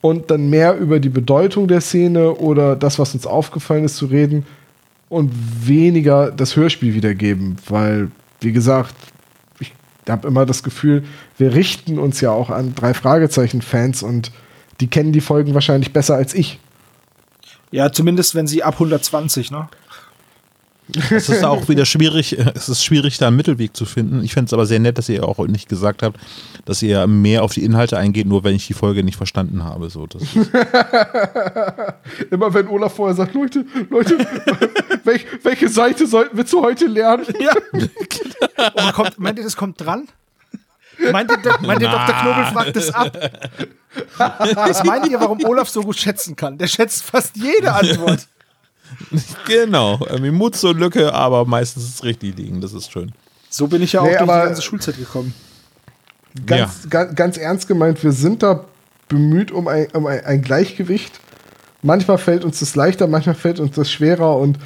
und 0.00 0.30
dann 0.30 0.50
mehr 0.50 0.76
über 0.76 1.00
die 1.00 1.08
Bedeutung 1.08 1.68
der 1.68 1.80
Szene 1.80 2.32
oder 2.32 2.76
das, 2.76 2.98
was 2.98 3.14
uns 3.14 3.26
aufgefallen 3.26 3.84
ist, 3.84 3.96
zu 3.96 4.06
reden 4.06 4.44
und 5.08 5.30
weniger 5.66 6.30
das 6.30 6.56
Hörspiel 6.56 6.94
wiedergeben, 6.94 7.56
weil, 7.68 8.10
wie 8.40 8.52
gesagt, 8.52 8.94
ich 9.60 9.72
habe 10.08 10.26
immer 10.26 10.46
das 10.46 10.62
Gefühl, 10.62 11.04
wir 11.38 11.54
richten 11.54 11.98
uns 11.98 12.20
ja 12.20 12.30
auch 12.30 12.50
an 12.50 12.74
drei 12.74 12.94
Fragezeichen-Fans 12.94 14.02
und 14.02 14.32
die 14.80 14.88
kennen 14.88 15.12
die 15.12 15.20
Folgen 15.20 15.54
wahrscheinlich 15.54 15.92
besser 15.92 16.14
als 16.14 16.34
ich. 16.34 16.58
Ja, 17.70 17.92
zumindest 17.92 18.34
wenn 18.34 18.46
sie 18.46 18.62
ab 18.62 18.74
120, 18.74 19.50
ne? 19.50 19.68
Es 21.10 21.28
ist 21.28 21.44
auch 21.44 21.68
wieder 21.68 21.86
schwierig, 21.86 22.36
es 22.54 22.68
ist 22.68 22.84
schwierig, 22.84 23.16
da 23.18 23.28
einen 23.28 23.36
Mittelweg 23.36 23.76
zu 23.76 23.84
finden. 23.84 24.24
Ich 24.24 24.34
fände 24.34 24.46
es 24.46 24.52
aber 24.52 24.66
sehr 24.66 24.80
nett, 24.80 24.98
dass 24.98 25.08
ihr 25.08 25.26
auch 25.26 25.38
nicht 25.46 25.68
gesagt 25.68 26.02
habt, 26.02 26.18
dass 26.64 26.82
ihr 26.82 27.06
mehr 27.06 27.44
auf 27.44 27.52
die 27.52 27.64
Inhalte 27.64 27.96
eingeht, 27.96 28.26
nur 28.26 28.42
wenn 28.44 28.56
ich 28.56 28.66
die 28.66 28.74
Folge 28.74 29.04
nicht 29.04 29.16
verstanden 29.16 29.62
habe. 29.64 29.90
So, 29.90 30.02
Immer 32.30 32.52
wenn 32.52 32.66
Olaf 32.68 32.96
vorher 32.96 33.14
sagt, 33.14 33.32
Leute, 33.34 33.64
Leute, 33.90 34.18
welch, 35.04 35.24
welche 35.42 35.68
Seite 35.68 36.06
sollten 36.06 36.36
wir 36.36 36.46
zu 36.46 36.62
heute 36.62 36.86
lernen? 36.86 37.26
Ja. 37.38 37.52
Und 38.74 38.92
kommt, 38.92 39.18
meint 39.18 39.38
ihr, 39.38 39.44
das 39.44 39.56
kommt 39.56 39.80
dran? 39.80 40.08
Meint 41.10 41.30
ihr, 41.30 41.38
meint 41.62 41.80
ihr 41.80 41.88
Dr. 41.88 42.14
Knobel 42.14 42.44
fragt 42.46 42.76
das 42.76 42.90
ab? 42.92 43.16
Das 44.18 44.84
meint 44.84 45.08
ihr, 45.08 45.18
warum 45.20 45.42
Olaf 45.44 45.68
so 45.68 45.82
gut 45.82 45.96
schätzen 45.96 46.36
kann. 46.36 46.58
Der 46.58 46.66
schätzt 46.66 47.02
fast 47.02 47.36
jede 47.36 47.72
Antwort. 47.72 48.26
genau. 49.46 50.00
Irgendwie 50.08 50.30
Mut 50.30 50.56
zur 50.56 50.74
Lücke, 50.74 51.12
aber 51.12 51.44
meistens 51.44 51.84
ist 51.84 51.94
es 51.96 52.04
richtig 52.04 52.36
liegen. 52.36 52.60
Das 52.60 52.72
ist 52.72 52.90
schön. 52.90 53.12
So 53.50 53.66
bin 53.66 53.82
ich 53.82 53.92
ja 53.92 54.00
auch 54.00 54.04
nee, 54.06 54.16
durch 54.16 54.20
die 54.22 54.26
ganze 54.26 54.62
Schulzeit 54.62 54.96
gekommen. 54.96 55.34
Ganz, 56.46 56.84
ja. 56.84 56.88
ganz, 56.88 57.14
ganz, 57.14 57.36
ernst 57.36 57.68
gemeint, 57.68 58.02
wir 58.02 58.12
sind 58.12 58.42
da 58.42 58.64
bemüht 59.08 59.52
um 59.52 59.68
ein, 59.68 59.88
um 59.92 60.06
ein, 60.06 60.24
ein 60.24 60.40
Gleichgewicht. 60.40 61.20
Manchmal 61.82 62.16
fällt 62.16 62.44
uns 62.44 62.60
das 62.60 62.74
leichter, 62.74 63.06
manchmal 63.06 63.34
fällt 63.34 63.60
uns 63.60 63.74
das 63.74 63.90
schwerer 63.90 64.38
und 64.38 64.58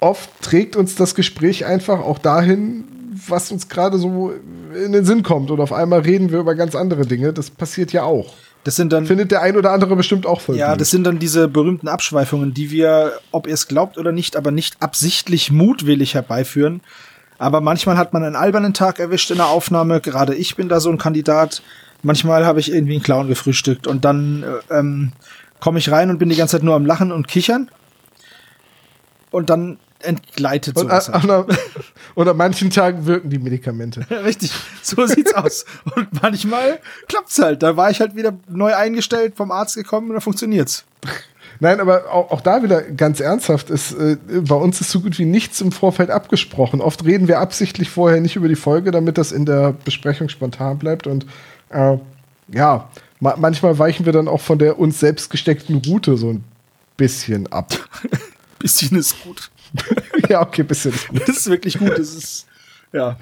oft 0.00 0.30
trägt 0.40 0.76
uns 0.76 0.94
das 0.94 1.14
Gespräch 1.14 1.66
einfach 1.66 2.00
auch 2.00 2.18
dahin, 2.18 2.84
was 3.28 3.50
uns 3.50 3.68
gerade 3.68 3.98
so 3.98 4.32
in 4.74 4.92
den 4.92 5.04
Sinn 5.04 5.22
kommt. 5.22 5.50
Und 5.50 5.60
auf 5.60 5.72
einmal 5.72 6.00
reden 6.00 6.30
wir 6.30 6.38
über 6.38 6.54
ganz 6.54 6.74
andere 6.74 7.06
Dinge. 7.06 7.32
Das 7.32 7.50
passiert 7.50 7.92
ja 7.92 8.04
auch. 8.04 8.34
Das 8.66 8.74
sind 8.74 8.92
dann. 8.92 9.06
Findet 9.06 9.30
der 9.30 9.42
ein 9.42 9.56
oder 9.56 9.70
andere 9.70 9.94
bestimmt 9.94 10.26
auch 10.26 10.40
voll. 10.40 10.56
Ja, 10.56 10.72
gut. 10.72 10.80
das 10.80 10.90
sind 10.90 11.04
dann 11.04 11.20
diese 11.20 11.46
berühmten 11.46 11.86
Abschweifungen, 11.86 12.52
die 12.52 12.72
wir, 12.72 13.12
ob 13.30 13.46
ihr 13.46 13.54
es 13.54 13.68
glaubt 13.68 13.96
oder 13.96 14.10
nicht, 14.10 14.34
aber 14.34 14.50
nicht 14.50 14.82
absichtlich 14.82 15.52
mutwillig 15.52 16.14
herbeiführen. 16.14 16.80
Aber 17.38 17.60
manchmal 17.60 17.96
hat 17.96 18.12
man 18.12 18.24
einen 18.24 18.34
albernen 18.34 18.74
Tag 18.74 18.98
erwischt 18.98 19.30
in 19.30 19.36
der 19.36 19.46
Aufnahme. 19.46 20.00
Gerade 20.00 20.34
ich 20.34 20.56
bin 20.56 20.68
da 20.68 20.80
so 20.80 20.90
ein 20.90 20.98
Kandidat. 20.98 21.62
Manchmal 22.02 22.44
habe 22.44 22.58
ich 22.58 22.72
irgendwie 22.72 22.94
einen 22.94 23.04
Clown 23.04 23.28
gefrühstückt 23.28 23.86
und 23.86 24.04
dann 24.04 24.42
äh, 24.42 24.74
ähm, 24.74 25.12
komme 25.60 25.78
ich 25.78 25.92
rein 25.92 26.10
und 26.10 26.18
bin 26.18 26.28
die 26.28 26.34
ganze 26.34 26.56
Zeit 26.56 26.64
nur 26.64 26.74
am 26.74 26.86
Lachen 26.86 27.12
und 27.12 27.28
Kichern. 27.28 27.70
Und 29.30 29.48
dann 29.48 29.78
entgleitet 30.00 30.76
sowas. 30.76 31.08
Und, 31.08 31.30
halt. 31.30 31.50
an, 31.50 31.56
und 32.16 32.26
an 32.28 32.36
manchen 32.38 32.70
Tagen 32.70 33.04
wirken 33.04 33.28
die 33.28 33.38
Medikamente. 33.38 34.06
Richtig, 34.24 34.50
so 34.82 35.06
sieht's 35.06 35.34
aus. 35.34 35.66
Und 35.94 36.08
manchmal 36.22 36.80
klappt's 37.08 37.38
halt. 37.38 37.62
Da 37.62 37.76
war 37.76 37.90
ich 37.90 38.00
halt 38.00 38.16
wieder 38.16 38.32
neu 38.48 38.74
eingestellt, 38.74 39.34
vom 39.36 39.52
Arzt 39.52 39.76
gekommen 39.76 40.08
und 40.08 40.14
dann 40.14 40.22
funktioniert's. 40.22 40.84
Nein, 41.60 41.78
aber 41.78 42.10
auch, 42.10 42.30
auch 42.30 42.40
da 42.40 42.62
wieder 42.62 42.80
ganz 42.82 43.20
ernsthaft 43.20 43.68
ist, 43.68 43.92
äh, 43.92 44.16
bei 44.40 44.54
uns 44.54 44.80
ist 44.80 44.90
so 44.90 45.00
gut 45.00 45.18
wie 45.18 45.26
nichts 45.26 45.60
im 45.60 45.72
Vorfeld 45.72 46.10
abgesprochen. 46.10 46.80
Oft 46.80 47.04
reden 47.04 47.28
wir 47.28 47.38
absichtlich 47.38 47.90
vorher 47.90 48.22
nicht 48.22 48.36
über 48.36 48.48
die 48.48 48.56
Folge, 48.56 48.92
damit 48.92 49.18
das 49.18 49.30
in 49.30 49.44
der 49.44 49.74
Besprechung 49.84 50.30
spontan 50.30 50.78
bleibt. 50.78 51.06
Und 51.06 51.26
äh, 51.68 51.98
ja, 52.48 52.88
ma 53.20 53.36
manchmal 53.36 53.78
weichen 53.78 54.06
wir 54.06 54.14
dann 54.14 54.26
auch 54.26 54.40
von 54.40 54.58
der 54.58 54.78
uns 54.78 55.00
selbst 55.00 55.28
gesteckten 55.28 55.82
Route 55.86 56.16
so 56.16 56.30
ein 56.30 56.44
bisschen 56.96 57.46
ab. 57.52 57.74
bisschen 58.58 58.98
ist 58.98 59.22
gut. 59.22 59.50
ja, 60.28 60.42
okay, 60.42 60.62
bisschen. 60.62 60.92
Das 61.12 61.28
ist 61.28 61.46
wirklich 61.48 61.78
gut. 61.78 61.90
Das 61.90 62.14
ist, 62.14 62.46
ja. 62.92 63.16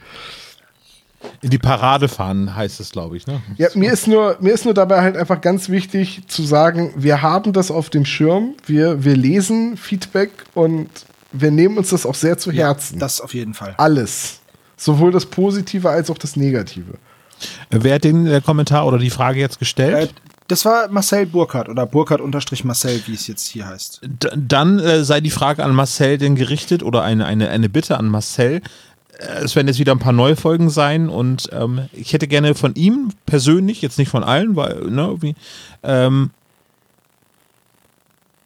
In 1.40 1.50
die 1.50 1.58
Parade 1.58 2.08
fahren 2.08 2.54
heißt 2.54 2.80
es, 2.80 2.90
glaube 2.90 3.16
ich. 3.16 3.26
Ne? 3.26 3.40
Ja, 3.56 3.68
mir 3.74 3.92
ist, 3.92 4.06
nur, 4.06 4.36
mir 4.40 4.52
ist 4.52 4.64
nur 4.64 4.74
dabei 4.74 5.00
halt 5.00 5.16
einfach 5.16 5.40
ganz 5.40 5.68
wichtig 5.68 6.22
zu 6.26 6.42
sagen, 6.42 6.92
wir 6.96 7.22
haben 7.22 7.52
das 7.52 7.70
auf 7.70 7.90
dem 7.90 8.04
Schirm, 8.04 8.54
wir, 8.66 9.04
wir 9.04 9.16
lesen 9.16 9.76
Feedback 9.76 10.30
und 10.54 10.88
wir 11.32 11.50
nehmen 11.50 11.78
uns 11.78 11.90
das 11.90 12.06
auch 12.06 12.14
sehr 12.14 12.38
zu 12.38 12.52
Herzen. 12.52 12.94
Ja, 12.94 13.00
das 13.00 13.20
auf 13.20 13.34
jeden 13.34 13.54
Fall. 13.54 13.74
Alles. 13.78 14.40
Sowohl 14.76 15.12
das 15.12 15.26
Positive 15.26 15.88
als 15.88 16.10
auch 16.10 16.18
das 16.18 16.36
Negative. 16.36 16.98
Wer 17.70 17.96
hat 17.96 18.04
den 18.04 18.42
Kommentar 18.42 18.86
oder 18.86 18.98
die 18.98 19.10
Frage 19.10 19.40
jetzt 19.40 19.58
gestellt? 19.58 20.14
Das 20.46 20.64
war 20.66 20.88
Marcel 20.88 21.26
Burkhardt 21.26 21.68
oder 21.68 21.86
Burkhardt-Marcel, 21.86 23.02
wie 23.06 23.14
es 23.14 23.26
jetzt 23.26 23.46
hier 23.46 23.66
heißt. 23.66 24.00
D 24.02 24.28
dann 24.36 24.78
äh, 24.78 25.02
sei 25.04 25.20
die 25.20 25.30
Frage 25.30 25.64
an 25.64 25.74
Marcel 25.74 26.18
denn 26.18 26.34
gerichtet 26.34 26.82
oder 26.82 27.02
eine, 27.02 27.24
eine, 27.24 27.48
eine 27.48 27.68
Bitte 27.70 27.96
an 27.98 28.08
Marcel. 28.08 28.60
Äh, 29.18 29.42
es 29.42 29.56
werden 29.56 29.68
jetzt 29.68 29.78
wieder 29.78 29.92
ein 29.92 30.00
paar 30.00 30.12
neue 30.12 30.36
Folgen 30.36 30.68
sein 30.68 31.08
und 31.08 31.48
ähm, 31.52 31.88
ich 31.92 32.12
hätte 32.12 32.28
gerne 32.28 32.54
von 32.54 32.74
ihm 32.74 33.10
persönlich, 33.24 33.80
jetzt 33.80 33.98
nicht 33.98 34.10
von 34.10 34.22
allen, 34.22 34.54
weil, 34.54 34.82
ne, 34.90 35.16
wie, 35.20 35.34
ähm, 35.82 36.30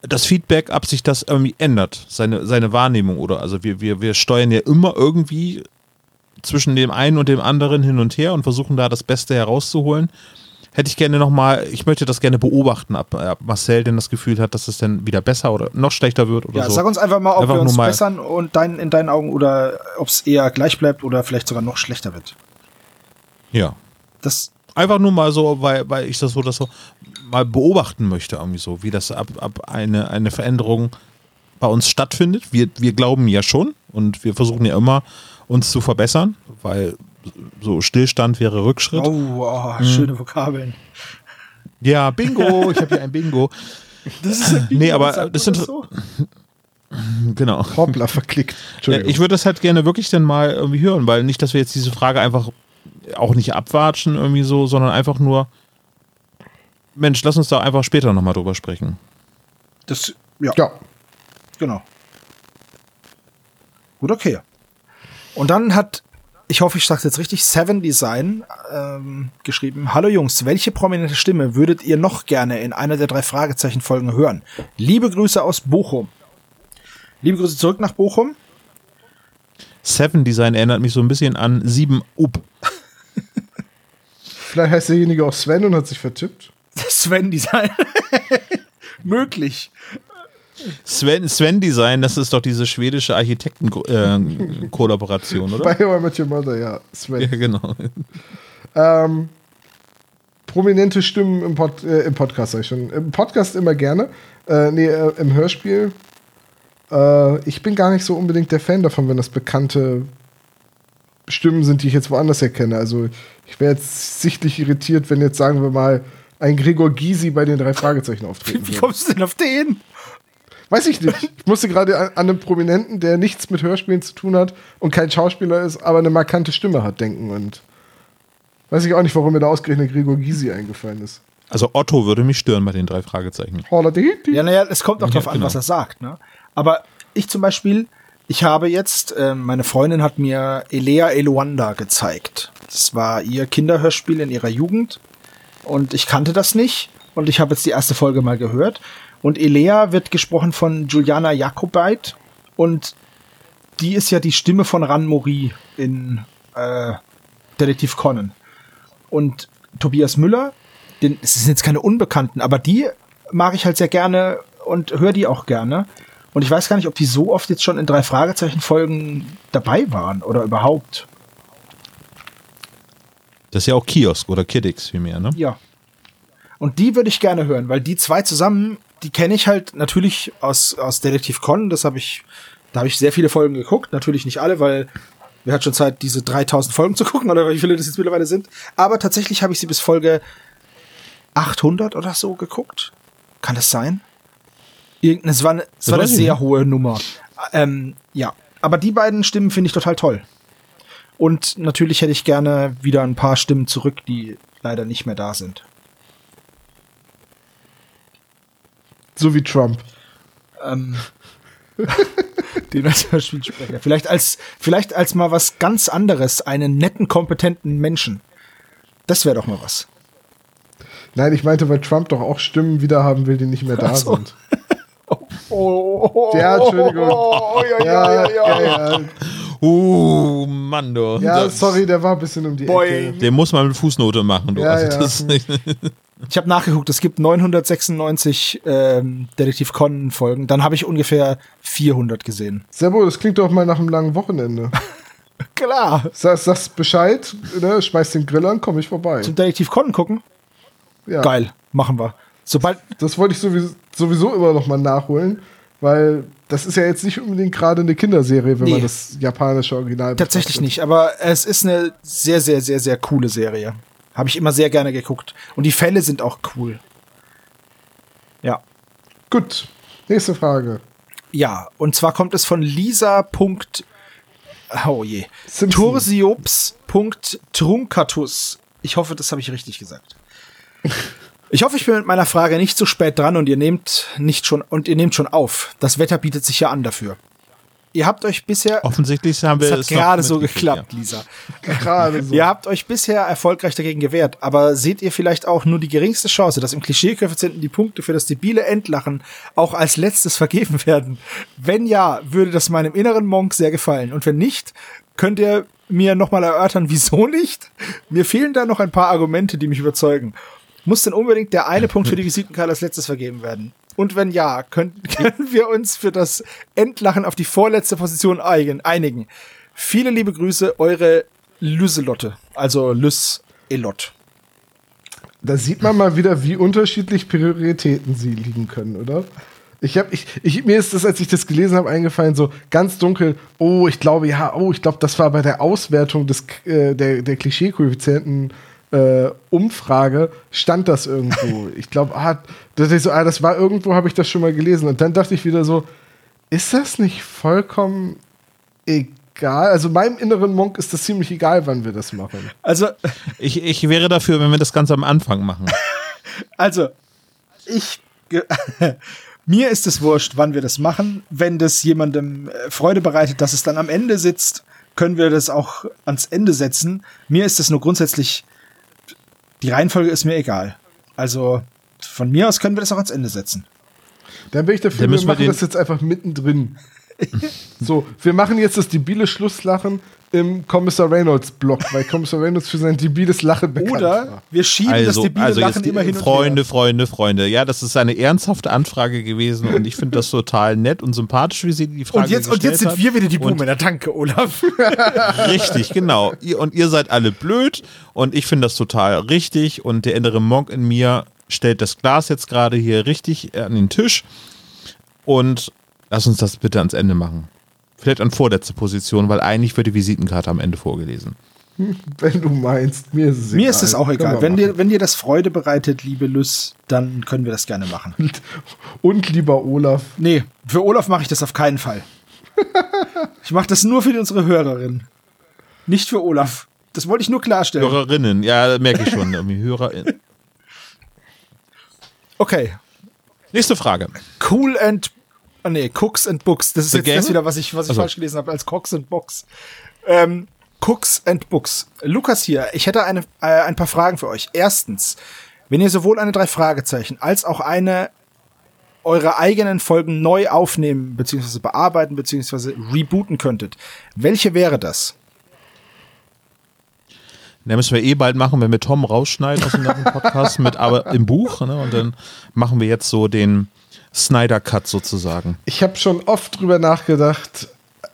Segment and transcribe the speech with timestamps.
[0.03, 4.15] das Feedback, ob sich das irgendwie ändert, seine, seine Wahrnehmung oder also wir, wir, wir
[4.15, 5.65] steuern ja immer irgendwie
[6.43, 10.11] zwischen dem einen und dem anderen hin und her und versuchen da das Beste herauszuholen
[10.79, 14.55] hätte ich gerne nochmal, ich möchte das gerne beobachten, ob, Marcel denn das Gefühl hat,
[14.55, 16.71] dass es dann wieder besser oder noch schlechter wird oder ja, so.
[16.71, 19.81] Sag uns einfach mal, ob einfach wir uns bessern und dein, in deinen Augen oder
[19.99, 22.37] ob es eher gleich bleibt oder vielleicht sogar noch schlechter wird.
[23.51, 23.75] Ja.
[24.21, 26.69] Das einfach nur mal so, weil, weil ich das so, das so
[27.29, 30.91] mal beobachten möchte, irgendwie so, wie das ab, ab eine, eine Veränderung
[31.59, 32.53] bei uns stattfindet.
[32.53, 35.03] Wir, wir glauben ja schon und wir versuchen ja immer,
[35.49, 36.97] uns zu verbessern, weil
[37.61, 39.07] so Stillstand wäre Rückschritt.
[39.07, 40.75] Oh, oh schöne Vokabeln.
[41.81, 43.51] Ja, Bingo, ich habe hier ein Bingo.
[44.23, 45.87] Das ist ein Bingo, nee, aber das sind so?
[47.35, 47.65] genau.
[47.77, 48.57] Hoppla, verklickt.
[48.81, 51.75] Ich würde das halt gerne wirklich dann mal irgendwie hören, weil nicht, dass wir jetzt
[51.75, 52.51] diese Frage einfach
[53.17, 55.49] auch nicht abwatschen irgendwie so, sondern einfach nur
[56.95, 58.99] Mensch, lass uns da einfach später nochmal drüber sprechen.
[59.87, 60.53] Das, ja.
[60.57, 60.73] Ja.
[61.59, 61.83] Genau.
[64.01, 64.39] Gut, okay.
[65.35, 66.03] Und dann hat
[66.49, 68.43] ich hoffe, ich sage jetzt richtig, Seven Design
[68.73, 69.93] ähm, geschrieben.
[69.93, 74.43] Hallo Jungs, welche prominente Stimme würdet ihr noch gerne in einer der drei Fragezeichen-Folgen hören?
[74.79, 76.09] Liebe Grüße aus Bochum.
[77.21, 78.35] Liebe Grüße zurück nach Bochum.
[79.83, 82.41] Seven Design erinnert mich so ein bisschen an 7 Up.
[84.23, 86.51] Vielleicht heißt derjenige auch Sven und hat sich vertippt.
[86.75, 87.71] Sven Design.
[89.05, 89.71] Möglich.
[90.85, 95.65] Sven, Sven Design, das ist doch diese schwedische Architekten-Kollaboration, äh, oder?
[95.65, 96.81] Bei How I Met Your Mother, ja.
[96.93, 97.21] Sven.
[97.21, 97.75] Ja, genau.
[98.75, 99.29] Ähm,
[100.47, 102.91] prominente Stimmen im, Pod, äh, im Podcast, sag ich schon.
[102.91, 104.09] Im Podcast immer gerne.
[104.49, 105.93] Äh, nee, äh, im Hörspiel.
[106.91, 110.03] Äh, ich bin gar nicht so unbedingt der Fan davon, wenn das bekannte
[111.29, 112.77] Stimmen sind, die ich jetzt woanders erkenne.
[112.77, 113.09] Also
[113.47, 116.03] ich wäre jetzt sichtlich irritiert, wenn jetzt, sagen wir mal,
[116.41, 119.81] ein Gregor Gysi bei den drei Fragezeichen auftreten Wie kommst du denn auf den?
[120.71, 121.31] Weiß ich nicht.
[121.39, 124.91] Ich musste gerade an, an einen Prominenten, der nichts mit Hörspielen zu tun hat und
[124.91, 127.31] kein Schauspieler ist, aber eine markante Stimme hat, denken.
[127.31, 127.63] Und
[128.71, 131.23] weiß ich auch nicht, warum mir da ausgerechnet Gregor Gysi eingefallen ist.
[131.49, 133.65] Also Otto würde mich stören bei den drei Fragezeichen.
[134.35, 135.47] Ja, naja, es kommt auch Ja, drauf an, genau.
[135.47, 136.03] was er sagt.
[136.03, 136.19] Ne?
[136.55, 136.83] Aber
[137.15, 137.87] ich zum Beispiel,
[138.27, 142.53] ich habe jetzt, äh, meine Freundin hat mir Elea Eluanda gezeigt.
[142.67, 145.01] Das war ihr Kinderhörspiel in ihrer Jugend
[145.65, 148.83] und ich kannte das nicht und ich habe jetzt die erste Folge mal gehört.
[149.23, 152.17] Und Elea wird gesprochen von Juliana Jakobait
[152.57, 152.95] und
[153.81, 156.95] die ist ja die Stimme von Ran Mori in äh,
[157.59, 158.33] Detektiv Conan.
[159.11, 159.49] Und
[159.79, 160.53] Tobias Müller,
[161.03, 162.89] den, es sind jetzt keine Unbekannten, aber die
[163.31, 165.87] mag ich halt sehr gerne und höre die auch gerne.
[166.35, 169.91] Und ich weiß gar nicht, ob die so oft jetzt schon in drei Fragezeichen-Folgen dabei
[169.91, 171.07] waren oder überhaupt.
[173.51, 175.31] Das ist ja auch Kiosk oder Kiddix vielmehr, ne?
[175.37, 175.59] Ja.
[176.59, 180.33] Und die würde ich gerne hören, weil die zwei zusammen, die kenne ich halt natürlich
[180.41, 181.71] aus, aus Detektiv Con.
[181.71, 182.23] Das habe ich,
[182.73, 183.93] da habe ich sehr viele Folgen geguckt.
[183.93, 184.89] Natürlich nicht alle, weil
[185.45, 188.27] wer hat schon Zeit, diese 3000 Folgen zu gucken oder wie viele das jetzt mittlerweile
[188.27, 188.49] sind.
[188.77, 190.21] Aber tatsächlich habe ich sie bis Folge
[191.35, 192.93] 800 oder so geguckt.
[193.41, 194.01] Kann das sein?
[195.01, 196.99] Irgendeine, es war eine, es war eine sehr hohe Nummer.
[197.53, 200.23] Ähm, ja, aber die beiden Stimmen finde ich total toll.
[201.19, 205.35] Und natürlich hätte ich gerne wieder ein paar Stimmen zurück, die leider nicht mehr da
[205.35, 205.65] sind.
[209.19, 209.79] So wie Trump.
[210.65, 210.97] ähm,
[212.73, 213.81] den als Hörspielsprecher.
[213.81, 218.21] Vielleicht als, vielleicht als mal was ganz anderes, einen netten, kompetenten Menschen.
[219.07, 219.87] Das wäre doch mal was.
[221.15, 223.95] Nein, ich meinte, weil Trump doch auch Stimmen wieder haben will, die nicht mehr da
[223.95, 224.15] so.
[224.17, 224.35] sind.
[225.51, 227.09] Oh, Ja, Entschuldigung.
[227.09, 229.01] ja, Ja, ja, ja.
[229.63, 231.19] Uh, Mann, du.
[231.23, 233.09] Ja, sorry, der war ein bisschen um die Boing.
[233.09, 233.19] Ecke.
[233.19, 234.61] Den muss man mit Fußnote machen, du.
[234.61, 235.35] Ja, also ja.
[236.29, 240.47] Ich habe nachgeguckt, es gibt 996 ähm, Detektiv Conan Folgen.
[240.47, 242.65] Dann habe ich ungefähr 400 gesehen.
[242.71, 244.71] Servo, das klingt doch mal nach einem langen Wochenende.
[245.55, 246.11] Klar.
[246.13, 247.81] Sag, sagst Bescheid, ne?
[247.81, 249.21] schmeiß den Grill an, komm ich vorbei.
[249.23, 250.23] Zum Detektiv Conan gucken?
[251.07, 251.21] Ja.
[251.23, 252.15] Geil, machen wir.
[252.45, 255.41] Sobald, Das wollte ich sowieso, sowieso immer noch mal nachholen,
[255.81, 258.73] weil das ist ja jetzt nicht unbedingt gerade eine Kinderserie, wenn Nee.
[258.73, 260.63] man das japanische Original Tatsächlich betrachtet.
[260.65, 263.75] nicht, aber es ist eine sehr, sehr, sehr, sehr coole Serie.
[264.19, 265.33] Habe ich immer sehr gerne geguckt.
[265.55, 266.81] Und die Fälle sind auch cool.
[268.43, 268.61] Ja.
[269.31, 269.69] Gut,
[270.09, 270.81] nächste Frage.
[271.31, 273.25] Ja, und zwar kommt es von Lisa.
[274.87, 275.27] Oh je.
[275.71, 278.59] Tursiops.truncatus.
[278.83, 280.17] Ich hoffe, das habe ich richtig gesagt.
[281.51, 284.47] Ich hoffe, ich bin mit meiner Frage nicht zu spät dran und ihr nehmt nicht
[284.47, 285.77] schon und ihr nehmt schon auf.
[285.79, 287.17] Das Wetter bietet sich ja an dafür.
[287.99, 291.25] Ihr habt euch bisher Offensichtlich haben wir es hat gerade so geklappt, Lisa.
[291.63, 292.33] Gerade so.
[292.33, 296.29] Ihr habt euch bisher erfolgreich dagegen gewehrt, aber seht ihr vielleicht auch nur die geringste
[296.29, 299.25] Chance, dass im Klischee-Koeffizienten die Punkte für das debile Endlachen
[299.57, 301.19] auch als letztes vergeben werden?
[301.57, 304.13] Wenn ja, würde das meinem inneren Monk sehr gefallen.
[304.13, 304.75] Und wenn nicht,
[305.17, 307.73] könnt ihr mir nochmal erörtern, wieso nicht?
[308.11, 310.35] Mir fehlen da noch ein paar Argumente, die mich überzeugen.
[310.85, 313.73] Muss denn unbedingt der eine Punkt für die Visitenkarte als letztes vergeben werden?
[313.99, 316.45] Und wenn ja, können, können wir uns für das
[316.77, 319.27] Endlachen auf die vorletzte Position einigen.
[319.75, 321.25] Viele liebe Grüße, eure
[321.59, 324.13] Lüselotte, also Lys Elot.
[325.43, 329.25] Da sieht man mal wieder, wie unterschiedlich Prioritäten sie liegen können, oder?
[329.81, 332.99] Ich hab, ich, ich, mir ist das, als ich das gelesen habe, eingefallen, so ganz
[332.99, 336.95] dunkel, oh, ich glaube, ja, oh, ich glaube, das war bei der Auswertung des, äh,
[336.95, 338.53] der, der Klischee-Koeffizienten
[338.91, 341.69] äh, Umfrage, stand das irgendwo.
[341.77, 342.43] ich glaube, ah,
[342.75, 344.89] das, ist so, ah, das war irgendwo, habe ich das schon mal gelesen.
[344.89, 345.85] Und dann dachte ich wieder so,
[346.51, 348.17] ist das nicht vollkommen
[348.87, 349.71] egal?
[349.71, 352.51] Also meinem inneren Monk ist das ziemlich egal, wann wir das machen.
[352.63, 352.89] Also,
[353.39, 355.67] Ich, ich wäre dafür, wenn wir das Ganze am Anfang machen.
[356.57, 356.89] also,
[357.67, 358.01] ich,
[359.47, 361.23] mir ist es wurscht, wann wir das machen.
[361.31, 364.65] Wenn das jemandem äh, Freude bereitet, dass es dann am Ende sitzt,
[364.97, 367.05] können wir das auch ans Ende setzen.
[367.29, 368.45] Mir ist es nur grundsätzlich,
[369.63, 370.77] die Reihenfolge ist mir egal.
[371.17, 371.63] Also,
[372.01, 373.67] von mir aus können wir das auch ans Ende setzen.
[374.51, 376.77] Dann bin ich dafür, Dann wir machen das jetzt einfach mittendrin.
[377.81, 379.99] So, wir machen jetzt das debile Schlusslachen
[380.31, 384.43] im Kommissar Reynolds Blog, weil Kommissar Reynolds für sein debiles Lachen bekannt Oder war.
[384.51, 386.67] wir schieben das Also, debile also Lachen immer hin und Freunde, her.
[386.67, 387.47] Freunde, Freunde.
[387.47, 391.65] Ja, das ist eine ernsthafte Anfrage gewesen und ich finde das total nett und sympathisch,
[391.65, 393.77] wie sie die Frage Und jetzt, und jetzt sind wir wieder die Buhmänner.
[393.77, 394.63] Danke, Olaf.
[395.49, 396.35] Richtig, genau.
[396.41, 400.41] Ihr, und ihr seid alle blöd und ich finde das total richtig und der innere
[400.41, 404.25] Monk in mir stellt das Glas jetzt gerade hier richtig an den Tisch
[405.25, 405.73] und
[406.11, 407.49] lass uns das bitte ans Ende machen.
[407.99, 411.37] Vielleicht an vorletzte Position, weil eigentlich wird die Visitenkarte am Ende vorgelesen.
[412.19, 413.71] Wenn du meinst, mir ist es Mir egal.
[413.71, 414.41] ist es auch egal.
[414.43, 414.65] Wenn machen.
[414.65, 418.15] dir, wenn dir das Freude bereitet, liebe Lys, dann können wir das gerne machen.
[419.03, 422.03] Und lieber Olaf, Nee, für Olaf mache ich das auf keinen Fall.
[423.45, 425.05] Ich mache das nur für unsere Hörerin.
[425.87, 426.69] Nicht für Olaf.
[426.93, 427.89] Das wollte ich nur klarstellen.
[427.91, 429.33] Hörerinnen, ja, merke ich schon.
[429.33, 430.21] irgendwie HörerInnen.
[432.37, 432.75] Okay.
[433.53, 434.09] Nächste Frage.
[434.51, 435.11] Cool and.
[435.69, 436.73] Ah, nee, Cooks and Books.
[436.73, 438.01] Das ist The jetzt das wieder, was ich, was ich Also.
[438.01, 439.45] falsch gelesen habe, als Cooks and Books.
[440.07, 440.49] Ähm,
[440.81, 441.89] Cooks and Books.
[442.01, 442.69] Lukas hier.
[442.73, 444.49] Ich hätte eine, äh, ein paar Fragen für euch.
[444.55, 445.17] Erstens,
[445.69, 448.09] wenn ihr sowohl eine drei Fragezeichen als auch eine
[449.05, 453.77] eure eigenen Folgen neu aufnehmen, beziehungsweise bearbeiten, beziehungsweise rebooten könntet,
[454.17, 455.17] welche wäre das?
[457.67, 461.09] Da müssen wir eh bald machen, wenn wir Tom rausschneiden aus dem Podcast, mit aber
[461.09, 461.61] im Buch.
[461.61, 461.79] Ne?
[461.79, 462.17] Und dann
[462.55, 463.69] machen wir jetzt so den
[464.15, 465.59] Snyder-Cut sozusagen.
[465.65, 467.69] ich habe schon oft drüber nachgedacht,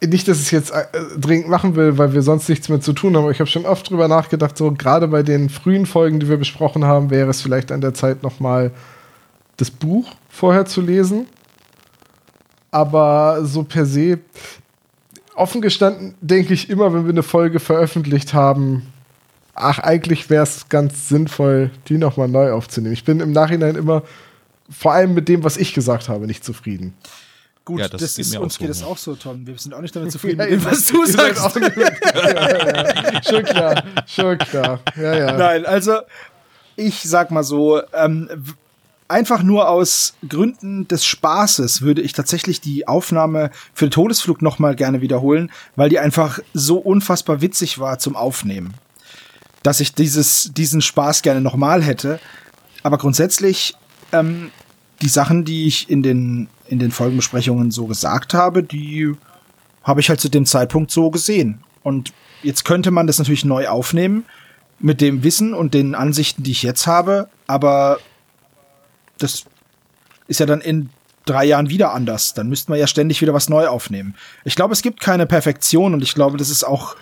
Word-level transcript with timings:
nicht, 0.06 0.28
dass 0.28 0.38
ich 0.38 0.44
es 0.44 0.50
jetzt 0.50 0.70
äh, 0.70 0.84
dringend 1.18 1.48
machen 1.48 1.76
will, 1.76 1.98
weil 1.98 2.12
wir 2.12 2.22
sonst 2.22 2.48
nichts 2.48 2.68
mehr 2.68 2.80
zu 2.80 2.92
tun 2.92 3.16
haben, 3.16 3.22
aber 3.22 3.30
ich 3.30 3.40
habe 3.40 3.50
schon 3.50 3.66
oft 3.66 3.88
drüber 3.88 4.08
nachgedacht, 4.08 4.56
so 4.56 4.72
gerade 4.72 5.08
bei 5.08 5.22
den 5.22 5.48
frühen 5.48 5.86
Folgen, 5.86 6.20
die 6.20 6.28
wir 6.28 6.36
besprochen 6.36 6.84
haben, 6.84 7.10
wäre 7.10 7.30
es 7.30 7.40
vielleicht 7.40 7.72
an 7.72 7.80
der 7.80 7.94
Zeit 7.94 8.22
nochmal 8.22 8.70
das 9.56 9.70
Buch 9.70 10.10
vorher 10.28 10.66
zu 10.66 10.80
lesen. 10.80 11.26
Aber 12.70 13.44
so 13.44 13.62
per 13.62 13.86
se, 13.86 14.18
offen 15.36 15.60
gestanden, 15.60 16.14
denke 16.20 16.54
ich 16.54 16.68
immer, 16.68 16.92
wenn 16.92 17.04
wir 17.04 17.12
eine 17.12 17.22
Folge 17.22 17.60
veröffentlicht 17.60 18.34
haben, 18.34 18.92
ach, 19.54 19.78
eigentlich 19.78 20.28
wäre 20.28 20.42
es 20.42 20.68
ganz 20.68 21.08
sinnvoll, 21.08 21.70
die 21.88 21.98
nochmal 21.98 22.28
neu 22.28 22.52
aufzunehmen. 22.52 22.94
Ich 22.94 23.04
bin 23.04 23.20
im 23.20 23.32
Nachhinein 23.32 23.76
immer, 23.76 24.02
vor 24.76 24.92
allem 24.92 25.14
mit 25.14 25.28
dem, 25.28 25.44
was 25.44 25.56
ich 25.56 25.74
gesagt 25.74 26.08
habe, 26.08 26.26
nicht 26.26 26.44
zufrieden. 26.44 26.94
Gut, 27.64 27.80
Ja, 27.80 27.88
das 27.88 28.00
das, 28.02 28.18
ist, 28.18 28.36
uns 28.36 28.56
auch 28.56 28.58
geht 28.58 28.66
so, 28.68 28.72
es 28.72 28.82
auch 28.82 28.98
so, 28.98 29.14
Tom. 29.14 29.46
Wir 29.46 29.56
sind 29.56 29.72
auch 29.72 29.80
nicht 29.80 29.96
damit 29.96 30.12
zufrieden, 30.12 30.38
Ja, 30.40 30.44
mit 30.46 30.52
dem, 30.60 30.64
was 30.64 30.86
du 30.86 31.06
sagst. 31.06 31.42
auch 31.42 31.54
nicht 31.56 31.76
mit- 31.76 31.86
ja, 32.14 32.30
ja, 32.30 33.12
ja. 33.14 33.22
Schon 33.22 33.42
klar, 33.44 33.84
schon 34.06 34.38
klar. 34.38 34.80
Ja, 34.96 35.14
ja. 35.16 35.32
Nein, 35.36 35.64
also 35.64 35.98
ich 36.76 37.00
sag 37.02 37.30
mal 37.30 37.42
so, 37.44 37.80
ähm, 37.94 38.28
einfach 39.08 39.42
nur 39.42 39.68
aus 39.68 40.14
Gründen 40.28 40.88
des 40.88 41.04
Spaßes 41.06 41.82
würde 41.82 42.02
ich 42.02 42.12
tatsächlich 42.12 42.60
die 42.60 42.88
Aufnahme 42.88 43.50
für 43.72 43.86
den 43.86 43.92
Todesflug 43.92 44.42
noch 44.42 44.58
mal 44.58 44.74
gerne 44.74 45.00
wiederholen, 45.00 45.50
weil 45.76 45.88
die 45.88 45.98
einfach 45.98 46.40
so 46.52 46.78
unfassbar 46.78 47.40
witzig 47.40 47.78
war 47.78 47.98
zum 47.98 48.16
Aufnehmen, 48.16 48.74
dass 49.62 49.80
ich 49.80 49.94
dieses 49.94 50.50
diesen 50.52 50.80
Spaß 50.82 51.22
gerne 51.22 51.40
noch 51.40 51.54
mal 51.56 51.82
hätte. 51.82 52.18
Aber 52.82 52.98
grundsätzlich 52.98 53.74
ähm, 54.12 54.50
die 55.04 55.10
Sachen, 55.10 55.44
die 55.44 55.66
ich 55.66 55.90
in 55.90 56.02
den 56.02 56.48
in 56.66 56.78
den 56.78 56.90
Folgenbesprechungen 56.90 57.70
so 57.70 57.86
gesagt 57.86 58.32
habe, 58.32 58.62
die 58.62 59.14
habe 59.82 60.00
ich 60.00 60.08
halt 60.08 60.20
zu 60.20 60.30
dem 60.30 60.46
Zeitpunkt 60.46 60.90
so 60.90 61.10
gesehen. 61.10 61.62
Und 61.82 62.14
jetzt 62.42 62.64
könnte 62.64 62.90
man 62.90 63.06
das 63.06 63.18
natürlich 63.18 63.44
neu 63.44 63.68
aufnehmen 63.68 64.24
mit 64.78 65.02
dem 65.02 65.22
Wissen 65.22 65.52
und 65.52 65.74
den 65.74 65.94
Ansichten, 65.94 66.42
die 66.42 66.52
ich 66.52 66.62
jetzt 66.62 66.86
habe, 66.86 67.28
aber 67.46 67.98
das 69.18 69.44
ist 70.26 70.40
ja 70.40 70.46
dann 70.46 70.62
in 70.62 70.88
drei 71.26 71.44
Jahren 71.44 71.68
wieder 71.68 71.92
anders. 71.92 72.32
Dann 72.32 72.48
müssten 72.48 72.72
wir 72.72 72.78
ja 72.78 72.86
ständig 72.86 73.20
wieder 73.20 73.34
was 73.34 73.50
neu 73.50 73.66
aufnehmen. 73.66 74.14
Ich 74.44 74.56
glaube, 74.56 74.72
es 74.72 74.80
gibt 74.80 75.00
keine 75.00 75.26
Perfektion 75.26 75.92
und 75.92 76.02
ich 76.02 76.14
glaube, 76.14 76.38
das 76.38 76.48
ist 76.48 76.64
auch, 76.64 76.96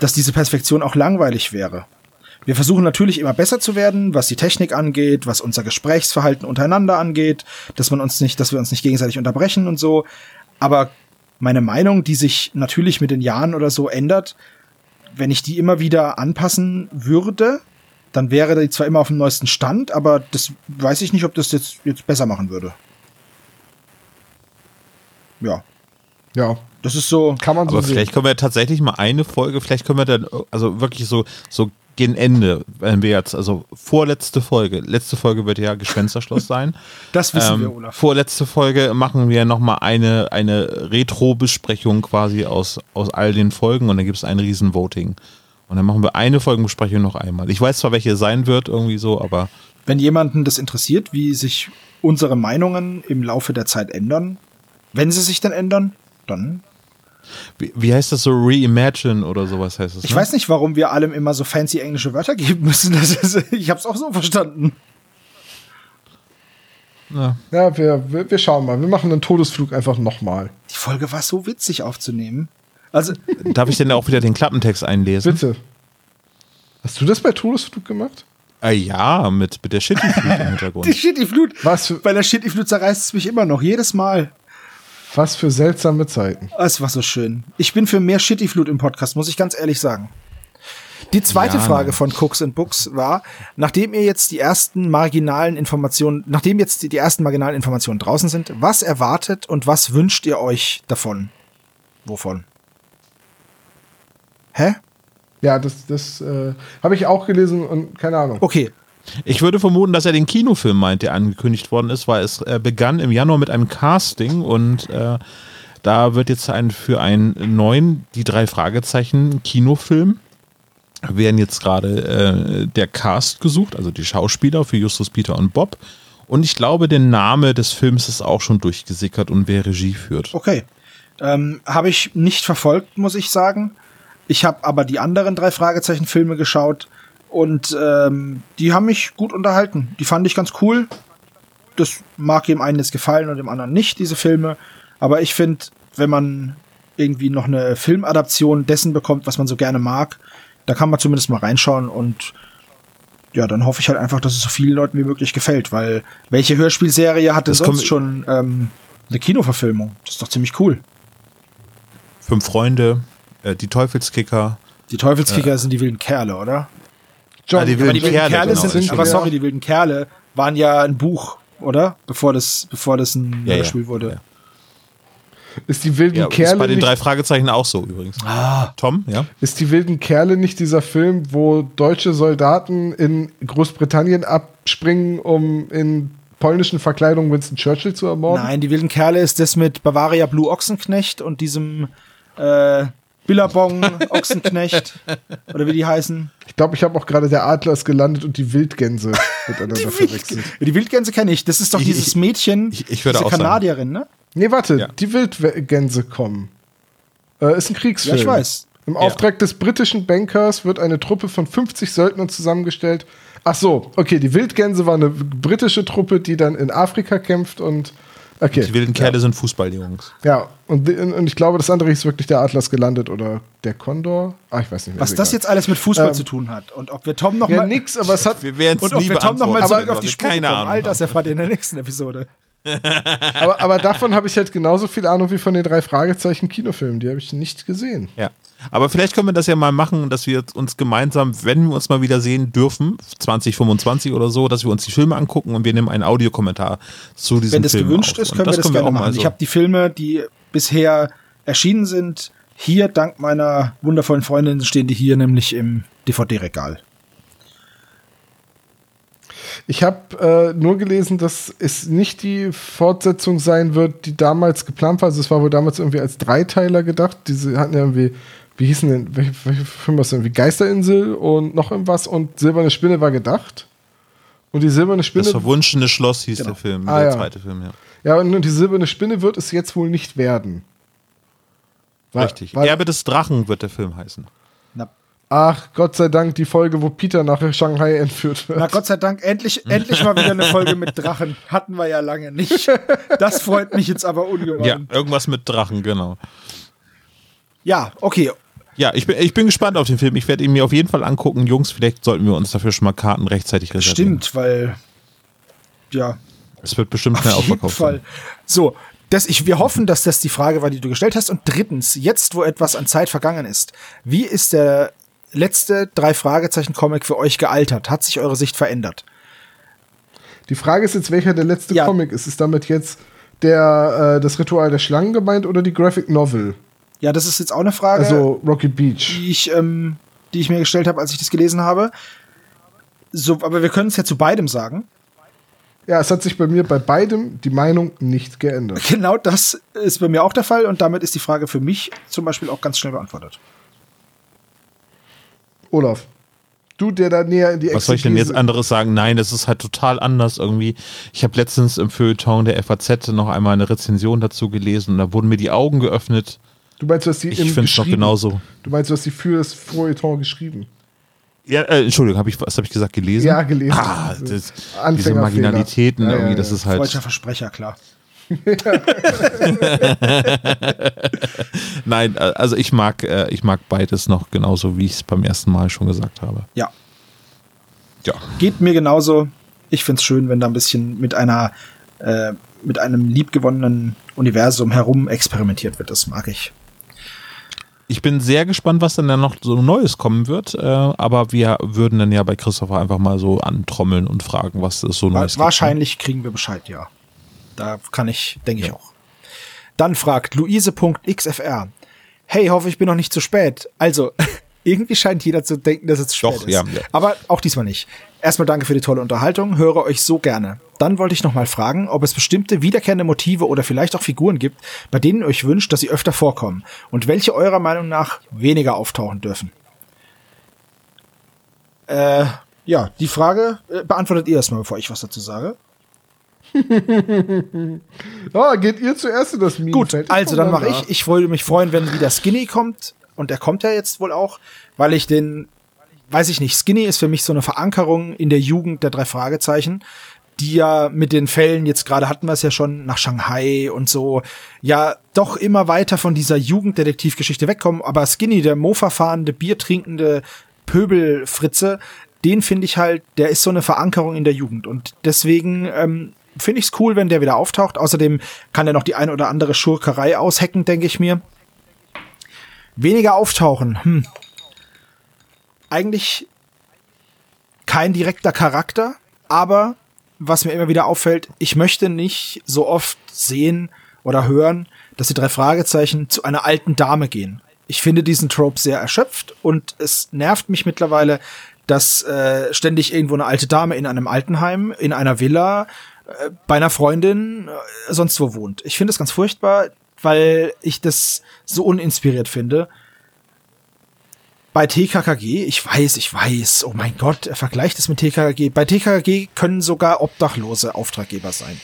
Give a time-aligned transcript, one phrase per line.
[0.00, 1.86] dass diese Perfektion auch langweilig wäre.
[2.48, 6.98] Wir versuchen natürlich immer besser zu werden, was die Technik angeht, was unser Gesprächsverhalten untereinander
[6.98, 7.44] angeht,
[7.76, 10.06] dass man uns nicht, dass wir uns nicht gegenseitig unterbrechen und so.
[10.58, 10.90] Aber
[11.40, 14.34] meine Meinung, die sich natürlich mit den Jahren oder so ändert,
[15.14, 17.60] wenn ich die immer wieder anpassen würde,
[18.12, 21.34] dann wäre die zwar immer auf dem neuesten Stand, aber das weiß ich nicht, ob
[21.34, 22.72] das jetzt, jetzt besser machen würde.
[25.42, 25.62] Ja,
[26.34, 27.34] ja, das ist so.
[27.42, 27.94] kann man so Aber sehen.
[27.94, 31.70] vielleicht können wir tatsächlich mal eine Folge, vielleicht können wir dann, also wirklich so, so
[31.98, 36.76] gegen Ende, wenn wir jetzt, also vorletzte Folge, letzte Folge wird ja Gespensterschloss sein.
[37.10, 37.96] Das wissen Ähm, wir, Olaf.
[37.96, 43.96] Vorletzte Folge machen wir nochmal eine, eine Retro-Besprechung quasi aus, aus all den Folgen und
[43.96, 45.16] dann gibt es ein riesen Voting.
[45.66, 47.50] Und dann machen wir eine Folgenbesprechung noch einmal.
[47.50, 49.48] Ich weiß zwar, welche sein wird, irgendwie so, aber
[49.84, 51.68] Wenn jemanden das interessiert, wie sich
[52.00, 54.38] unsere Meinungen im Laufe der Zeit ändern,
[54.92, 55.96] wenn sie sich dann ändern,
[56.28, 56.62] dann.
[57.58, 58.30] Wie, wie heißt das so?
[58.32, 60.04] Reimagine oder sowas heißt es.
[60.04, 60.16] Ich ne?
[60.16, 62.92] weiß nicht, warum wir allem immer so fancy englische Wörter geben müssen.
[62.92, 64.72] Das ist, ich habe es auch so verstanden.
[67.10, 67.36] Ja.
[67.50, 68.80] Ja, wir, wir, wir schauen mal.
[68.80, 70.50] Wir machen einen Todesflug einfach nochmal.
[70.70, 72.48] Die Folge war so witzig aufzunehmen.
[72.92, 73.12] Also,
[73.44, 75.32] Darf ich denn auch wieder den Klappentext einlesen?
[75.32, 75.56] Bitte.
[76.82, 78.24] Hast du das bei Todesflug gemacht?
[78.60, 80.94] Ah, ja, mit, mit der Shitty-Flut im die Hintergrund.
[80.94, 81.64] Shitty-Flut.
[81.64, 84.32] Was Bei der Shitty-Flut zerreißt es mich immer noch, jedes Mal.
[85.14, 86.50] Was für seltsame Zeiten.
[86.58, 87.44] Es war so schön.
[87.56, 90.10] Ich bin für mehr Shitty-Flut im Podcast, muss ich ganz ehrlich sagen.
[91.12, 93.22] Die zweite Ja, Frage von Cooks and Books war,
[93.56, 98.28] nachdem ihr jetzt die ersten marginalen Informationen, nachdem jetzt die, die ersten marginalen Informationen draußen
[98.28, 101.30] sind, was erwartet und was wünscht ihr euch davon?
[102.04, 102.44] Wovon?
[104.52, 104.74] Hä?
[105.40, 106.52] Ja, das, das äh,
[106.82, 108.38] habe ich auch gelesen und keine Ahnung.
[108.40, 108.72] Okay.
[109.24, 112.60] Ich würde vermuten, dass er den Kinofilm meint, der angekündigt worden ist, weil es äh,
[112.62, 115.18] begann im Januar mit einem Casting und äh,
[115.82, 120.18] da wird jetzt ein für einen neuen, die drei Fragezeichen Kinofilm
[121.08, 125.76] werden jetzt gerade äh, der Cast gesucht, also die Schauspieler für Justus, Peter und Bob.
[126.26, 130.34] Und ich glaube, der Name des Films ist auch schon durchgesickert und wer Regie führt.
[130.34, 130.64] Okay.
[131.20, 133.72] Ähm, habe ich nicht verfolgt, muss ich sagen.
[134.26, 136.88] Ich habe aber die anderen drei Fragezeichen-Filme geschaut
[137.30, 139.94] und ähm, die haben mich gut unterhalten.
[139.98, 140.88] Die fand ich ganz cool.
[141.76, 144.56] Das mag dem einen jetzt gefallen und dem anderen nicht, diese Filme.
[144.98, 145.66] Aber ich finde,
[145.96, 146.56] wenn man
[146.96, 150.18] irgendwie noch eine Filmadaption dessen bekommt, was man so gerne mag,
[150.66, 152.34] da kann man zumindest mal reinschauen und
[153.32, 156.02] ja, dann hoffe ich halt einfach, dass es so vielen Leuten wie möglich gefällt, weil
[156.30, 158.70] welche Hörspielserie hatte Das sonst schon ähm,
[159.10, 159.94] eine Kinoverfilmung?
[160.04, 160.80] Das ist doch ziemlich cool.
[162.20, 163.02] Fünf Freunde,
[163.42, 164.58] äh, die Teufelskicker.
[164.90, 166.68] Die Teufelskicker sind die wilden Kerle, oder?
[167.48, 169.10] John, Ah, die wilden die wilden Kerle, Kerle, genau, sind, aber ja.
[169.10, 171.96] sorry, die wilden Kerle waren ja ein Buch, oder?
[172.06, 173.56] Bevor das, bevor das ein Ja, ja.
[173.58, 174.08] Hörspiel wurde.
[174.10, 174.20] Ja.
[175.66, 178.18] ist die wilden Ja, ist Kerle bei den nicht, drei Fragezeichen auch so übrigens.
[178.24, 178.72] Ah.
[178.76, 179.24] Tom, ja?
[179.40, 186.10] ist die wilden Kerle nicht dieser Film, wo deutsche Soldaten in Großbritannien abspringen, um in
[186.38, 188.44] polnischen Verkleidungen Winston Churchill zu ermorden?
[188.44, 191.88] Nein, die wilden Kerle ist das mit Bavaria Blue Ochsenknecht und diesem
[192.36, 192.84] äh,
[193.28, 194.98] Billabong Ochsenknecht
[195.54, 196.30] oder wie die heißen.
[196.48, 199.12] Ich glaube, ich habe auch gerade der Adler ist gelandet und die Wildgänse
[199.46, 200.42] miteinander verwechselt.
[200.60, 201.44] Die Wildgänse kenne ich.
[201.44, 203.42] Das ist doch Ich- dieses Mädchen, ich- ich diese auch sagen.
[203.42, 204.06] Kanadierin, ne?
[204.34, 204.88] Nee, warte, Ja.
[204.98, 206.48] die Wildgänse kommen.
[207.40, 208.16] Äh, ist ein Kriegsfilm.
[208.16, 208.66] Ja, ich weiß.
[208.86, 213.04] Im Auftrag des britischen Bankers wird eine Truppe von 50 Söldnern zusammengestellt.
[213.44, 217.92] Ach so, okay, die Wildgänse war eine britische Truppe, die dann in Afrika kämpft und
[218.40, 218.64] okay.
[218.64, 220.12] Die wilden Kerle sind Fußballjungs.
[220.24, 224.34] Ja, und, und ich glaube, das andere ist wirklich der Atlas gelandet oder der Kondor.
[224.50, 225.00] Ah, ich weiß nicht mehr.
[225.02, 227.48] Was das jetzt alles mit Fußball Ähm, zu tun hat und ob wir Tom noch
[227.48, 228.42] Ja, mal nix, aber es hat.
[228.42, 230.46] Wir werden es und ob nie wir Tom noch mal zurück auf die Spur keine
[230.46, 230.58] kommen.
[230.58, 230.72] Ahnung.
[230.72, 232.26] All das erfahrt ihr in der nächsten Episode.
[233.40, 237.00] Aber, aber davon habe ich halt genauso viel Ahnung wie von den drei Fragezeichen Kinofilmen.
[237.00, 238.08] Die habe ich nicht gesehen.
[238.16, 238.30] Ja.
[238.70, 241.88] Aber vielleicht können wir das ja mal machen, dass wir uns gemeinsam, wenn wir uns
[241.88, 245.72] mal wieder sehen dürfen, 2025 oder so, dass wir uns die Filme angucken und wir
[245.72, 246.78] nehmen einen Audiokommentar
[247.14, 248.18] zu diesen Wenn das Filmen gewünscht auf.
[248.18, 249.12] ist, können wir das können gerne auch mal machen.
[249.14, 251.10] so- Ich habe die Filme, die bisher
[251.44, 256.80] erschienen sind, hier dank meiner wundervollen Freundin stehen die hier nämlich im DVD-Regal.
[259.66, 265.00] Ich habe äh, nur gelesen, dass es nicht die Fortsetzung sein wird, die damals geplant
[265.02, 265.08] war.
[265.08, 267.18] Also es war wohl damals irgendwie als Dreiteiler gedacht.
[267.28, 268.14] Diese hatten ja irgendwie,
[268.58, 270.30] wie hießen denn, welche, welche Film war das irgendwie?
[270.30, 273.66] Geisterinsel und noch irgendwas und Silberne Spinne war gedacht.
[274.52, 275.24] Und die Silberne Spinne.
[275.24, 276.50] Das verwunschene Schloss hieß Genau.
[276.50, 277.16] der Film, Ah, der ja.
[277.16, 277.70] zweite Film, ja.
[278.02, 280.62] ja, und, und die Silberne Spinne wird es jetzt wohl nicht werden.
[282.12, 282.54] War- Richtig.
[282.54, 284.26] war- Erbe des Drachen wird der Film heißen.
[284.74, 284.88] Na,
[285.28, 288.58] Ach, Gott sei Dank, die Folge, wo Peter nach Shanghai entführt wird.
[288.58, 291.36] na Gott sei Dank, endlich, endlich mal wieder eine Folge mit Drachen.
[291.48, 292.70] Hatten wir ja lange nicht.
[293.18, 294.64] Das freut mich jetzt aber ungemein.
[294.64, 296.16] Ja, irgendwas mit Drachen, genau.
[297.64, 298.32] ja okay.
[298.78, 300.14] Ja, ich bin, ich bin gespannt auf den Film.
[300.16, 301.46] Ich werde ihn mir auf jeden Fall angucken.
[301.46, 304.22] Jungs, vielleicht sollten wir uns dafür schon mal Karten rechtzeitig reservieren.
[304.22, 304.76] Stimmt, weil
[305.90, 306.16] ja,
[306.62, 307.92] Es wird bestimmt schnell Auf jeden ausverkauft Fall.
[307.94, 308.02] sein.
[308.46, 308.76] So,
[309.10, 311.28] das, ich, wir hoffen, dass das die Frage war, die du gestellt hast.
[311.28, 313.72] Und drittens, jetzt, wo etwas an Zeit vergangen ist,
[314.04, 314.92] wie ist der
[315.32, 317.90] letzte drei Fragezeichen Comic für euch gealtert?
[317.90, 319.04] Hat sich eure Sicht verändert?
[320.50, 321.84] Die Frage ist jetzt, welcher der letzte Ja.
[321.84, 322.26] Comic ist.
[322.26, 322.98] Ist damit jetzt
[323.42, 326.54] der, äh, das Ritual der Schlangen gemeint oder die Graphic Novel?
[327.00, 329.16] Ja, das ist jetzt auch eine Frage, Also Rocky Beach.
[329.18, 329.96] die ich, ähm,
[330.34, 331.90] die ich mir gestellt habe, als ich das gelesen habe.
[333.12, 334.84] So, aber wir können es ja zu beidem sagen.
[335.86, 338.82] Ja, es hat sich bei mir bei beidem die Meinung nicht geändert.
[338.88, 341.90] Genau das ist bei mir auch der Fall und damit ist die Frage für mich
[342.08, 343.38] zum Beispiel auch ganz schnell beantwortet.
[345.70, 346.06] Olaf,
[346.76, 348.92] du, der da näher in die Was soll ich denn jetzt anderes sagen?
[348.94, 350.74] Nein, das ist halt total anders irgendwie.
[351.12, 355.12] Ich habe letztens im Feuilleton der FAZ noch einmal eine Rezension dazu gelesen und da
[355.12, 356.38] wurden mir die Augen geöffnet.
[356.78, 357.90] Du meinst, du hast die Ich finde es noch geschrieben.
[357.92, 358.40] genauso.
[358.62, 360.66] Du meinst, du hast die für das Feuilleton geschrieben.
[361.44, 362.92] Ja, äh, Entschuldigung, hab ich, was habe ich gesagt?
[362.92, 363.26] Gelesen?
[363.26, 363.72] Ja, gelesen.
[363.78, 364.52] Ah, das,
[364.96, 365.14] diese.
[365.14, 366.36] Marginalitäten Ja, irgendwie, ja.
[366.36, 366.76] das ist halt.
[366.78, 367.76] Freudscher Versprecher, klar.
[371.84, 375.24] Nein, äh, also ich mag, äh, ich mag beides noch genauso, wie ich es beim
[375.24, 376.44] ersten Mal schon gesagt habe.
[376.54, 376.70] Ja,
[378.04, 378.14] Ja.
[378.38, 379.28] geht mir genauso.
[379.70, 381.52] Ich find's schön, wenn da ein bisschen mit einer
[381.98, 385.90] äh, mit einem liebgewonnenen Universum herum experimentiert wird.
[385.90, 386.52] Das mag ich.
[387.90, 391.56] Ich bin sehr gespannt, was dann da noch so Neues kommen wird, äh, aber wir
[391.62, 395.20] würden dann ja bei Christopher einfach mal so antrommeln und fragen, was es so Wa
[395.20, 396.88] Neues wahrscheinlich kriegen wir Bescheid, ja.
[397.56, 398.92] Da kann ich, denke ich auch.
[399.78, 401.68] Dann fragt Luise.xfr.
[402.26, 403.70] Hey, hoffe, ich bin noch nicht zu spät.
[403.78, 404.12] Also,
[404.64, 406.52] irgendwie scheint jeder zu denken, dass es zu spät Doch, ist.
[406.52, 406.82] ja, ja.
[406.92, 407.88] Aber auch diesmal nicht.
[408.20, 410.58] Erstmal danke für die tolle Unterhaltung, höre euch so gerne.
[410.78, 414.38] Dann wollte ich noch mal fragen, ob es bestimmte wiederkehrende Motive oder vielleicht auch Figuren
[414.38, 414.60] gibt,
[414.90, 418.76] bei denen ihr euch wünscht, dass sie öfter vorkommen und welche eurer Meinung nach weniger
[418.76, 419.52] auftauchen dürfen.
[421.86, 422.26] Äh,
[422.64, 425.56] ja, die Frage äh, beantwortet ihr erstmal, bevor ich was dazu sage.
[428.32, 429.70] oh, geht ihr zuerst in das Meme?
[429.70, 430.88] Gut, also dann mache ich.
[430.88, 432.94] Ich würde mich freuen, wenn wieder Skinny kommt.
[433.16, 434.38] Und der kommt ja jetzt wohl auch,
[434.76, 435.48] weil ich den,
[436.10, 439.04] weiß ich nicht, Skinny ist für mich so eine Verankerung in der Jugend der drei
[439.04, 439.84] Fragezeichen,
[440.40, 443.88] die ja mit den Fällen, jetzt gerade hatten wir es ja schon, nach Shanghai und
[443.88, 444.22] so,
[444.62, 447.82] ja doch immer weiter von dieser Jugenddetektivgeschichte wegkommen.
[447.82, 450.22] Aber Skinny, der Mofa-fahrende, biertrinkende
[450.66, 451.80] Pöbelfritze,
[452.24, 454.66] den finde ich halt, der ist so eine Verankerung in der Jugend.
[454.66, 457.78] Und deswegen ähm, finde ich es cool, wenn der wieder auftaucht.
[457.78, 458.20] Außerdem
[458.52, 461.20] kann er noch die eine oder andere Schurkerei aushacken, denke ich mir.
[462.76, 463.82] Weniger auftauchen.
[463.82, 464.06] Hm.
[465.70, 466.26] Eigentlich
[467.66, 468.96] kein direkter Charakter,
[469.28, 469.76] aber
[470.18, 473.70] was mir immer wieder auffällt, ich möchte nicht so oft sehen
[474.02, 474.66] oder hören,
[474.96, 477.42] dass die drei Fragezeichen zu einer alten Dame gehen.
[477.66, 481.20] Ich finde diesen Trope sehr erschöpft und es nervt mich mittlerweile,
[481.66, 485.66] dass äh, ständig irgendwo eine alte Dame in einem Altenheim, in einer Villa,
[486.06, 488.62] äh, bei einer Freundin, äh, sonst wo wohnt.
[488.64, 489.68] Ich finde es ganz furchtbar,
[490.00, 492.68] weil ich das so uninspiriert finde
[494.52, 498.48] bei TKKG, ich weiß, ich weiß, oh mein Gott, er vergleicht es mit TKKG.
[498.50, 501.60] Bei TKKG können sogar Obdachlose Auftraggeber sein.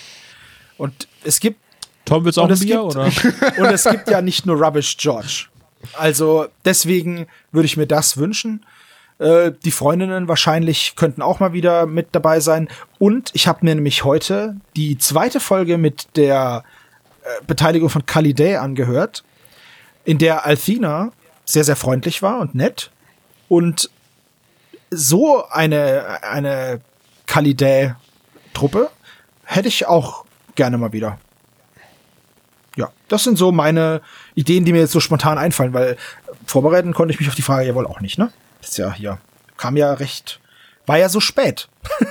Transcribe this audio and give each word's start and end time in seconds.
Und 0.77 1.09
es 1.23 1.41
gibt. 1.41 1.61
Tom 2.05 2.25
will's 2.25 2.37
auch 2.37 2.49
ein 2.49 2.59
Bier, 2.59 2.83
gibt, 2.83 2.97
oder? 2.97 3.05
und 3.59 3.73
es 3.73 3.85
gibt 3.85 4.11
ja 4.11 4.21
nicht 4.21 4.45
nur 4.45 4.63
Rubbish 4.63 4.99
George. 4.99 5.47
Also 5.95 6.47
deswegen 6.65 7.27
würde 7.51 7.67
ich 7.67 7.77
mir 7.77 7.87
das 7.87 8.19
wünschen. 8.19 8.65
Äh, 9.19 9.53
die 9.65 9.71
Freundinnen 9.71 10.29
wahrscheinlich 10.29 10.97
könnten 10.97 11.23
auch 11.23 11.41
mal 11.41 11.53
wieder 11.53 11.87
mit 11.87 12.09
dabei 12.13 12.41
sein. 12.41 12.69
Und 12.99 13.31
ich 13.33 13.47
habe 13.47 13.65
mir 13.65 13.75
nämlich 13.75 14.05
heute 14.05 14.57
die 14.77 14.99
zweite 14.99 15.41
Folge 15.41 15.79
mit 15.79 16.09
der 16.17 16.65
äh, 17.23 17.45
Beteiligung 17.47 17.89
von 17.89 18.03
Day 18.07 18.57
angehört, 18.57 19.25
in 20.05 20.19
der 20.19 20.45
Althina 20.45 21.13
sehr, 21.45 21.65
sehr 21.65 21.77
freundlich 21.77 22.23
war 22.23 22.39
und 22.39 22.55
nett. 22.55 22.91
Und 23.49 23.91
so 24.91 25.47
eine, 25.49 26.23
eine 26.23 26.81
Kalidä-Truppe 27.27 28.91
hätte 29.45 29.69
ich 29.69 29.87
auch 29.87 30.25
gerne 30.55 30.79
mal 30.79 30.93
wieder. 30.93 31.19
Ja, 32.77 32.91
das 33.09 33.25
sind 33.25 33.37
so 33.39 33.53
meine 33.53 34.01
Ideen, 34.35 34.65
die 34.65 34.73
mir 34.73 34.81
jetzt 34.81 34.93
so 34.93 35.01
spontan 35.01 35.39
einfallen, 35.39 35.73
weil 35.75 35.97
vorbereiten 36.47 36.93
konnte 36.93 37.13
ich 37.13 37.21
mich 37.21 37.29
auf 37.29 37.35
die 37.35 37.43
Frage 37.43 37.67
ja 37.67 37.75
wohl 37.75 37.87
auch 37.87 38.01
nicht, 38.01 38.19
ne? 38.19 38.33
Das 38.61 38.71
ist 38.71 38.79
ja 38.79 38.93
hier, 38.93 39.19
kam 39.57 39.77
ja 39.77 39.93
recht, 39.93 40.41
war 40.87 40.99
ja 40.99 41.09
so 41.09 41.21
spät. 41.21 41.69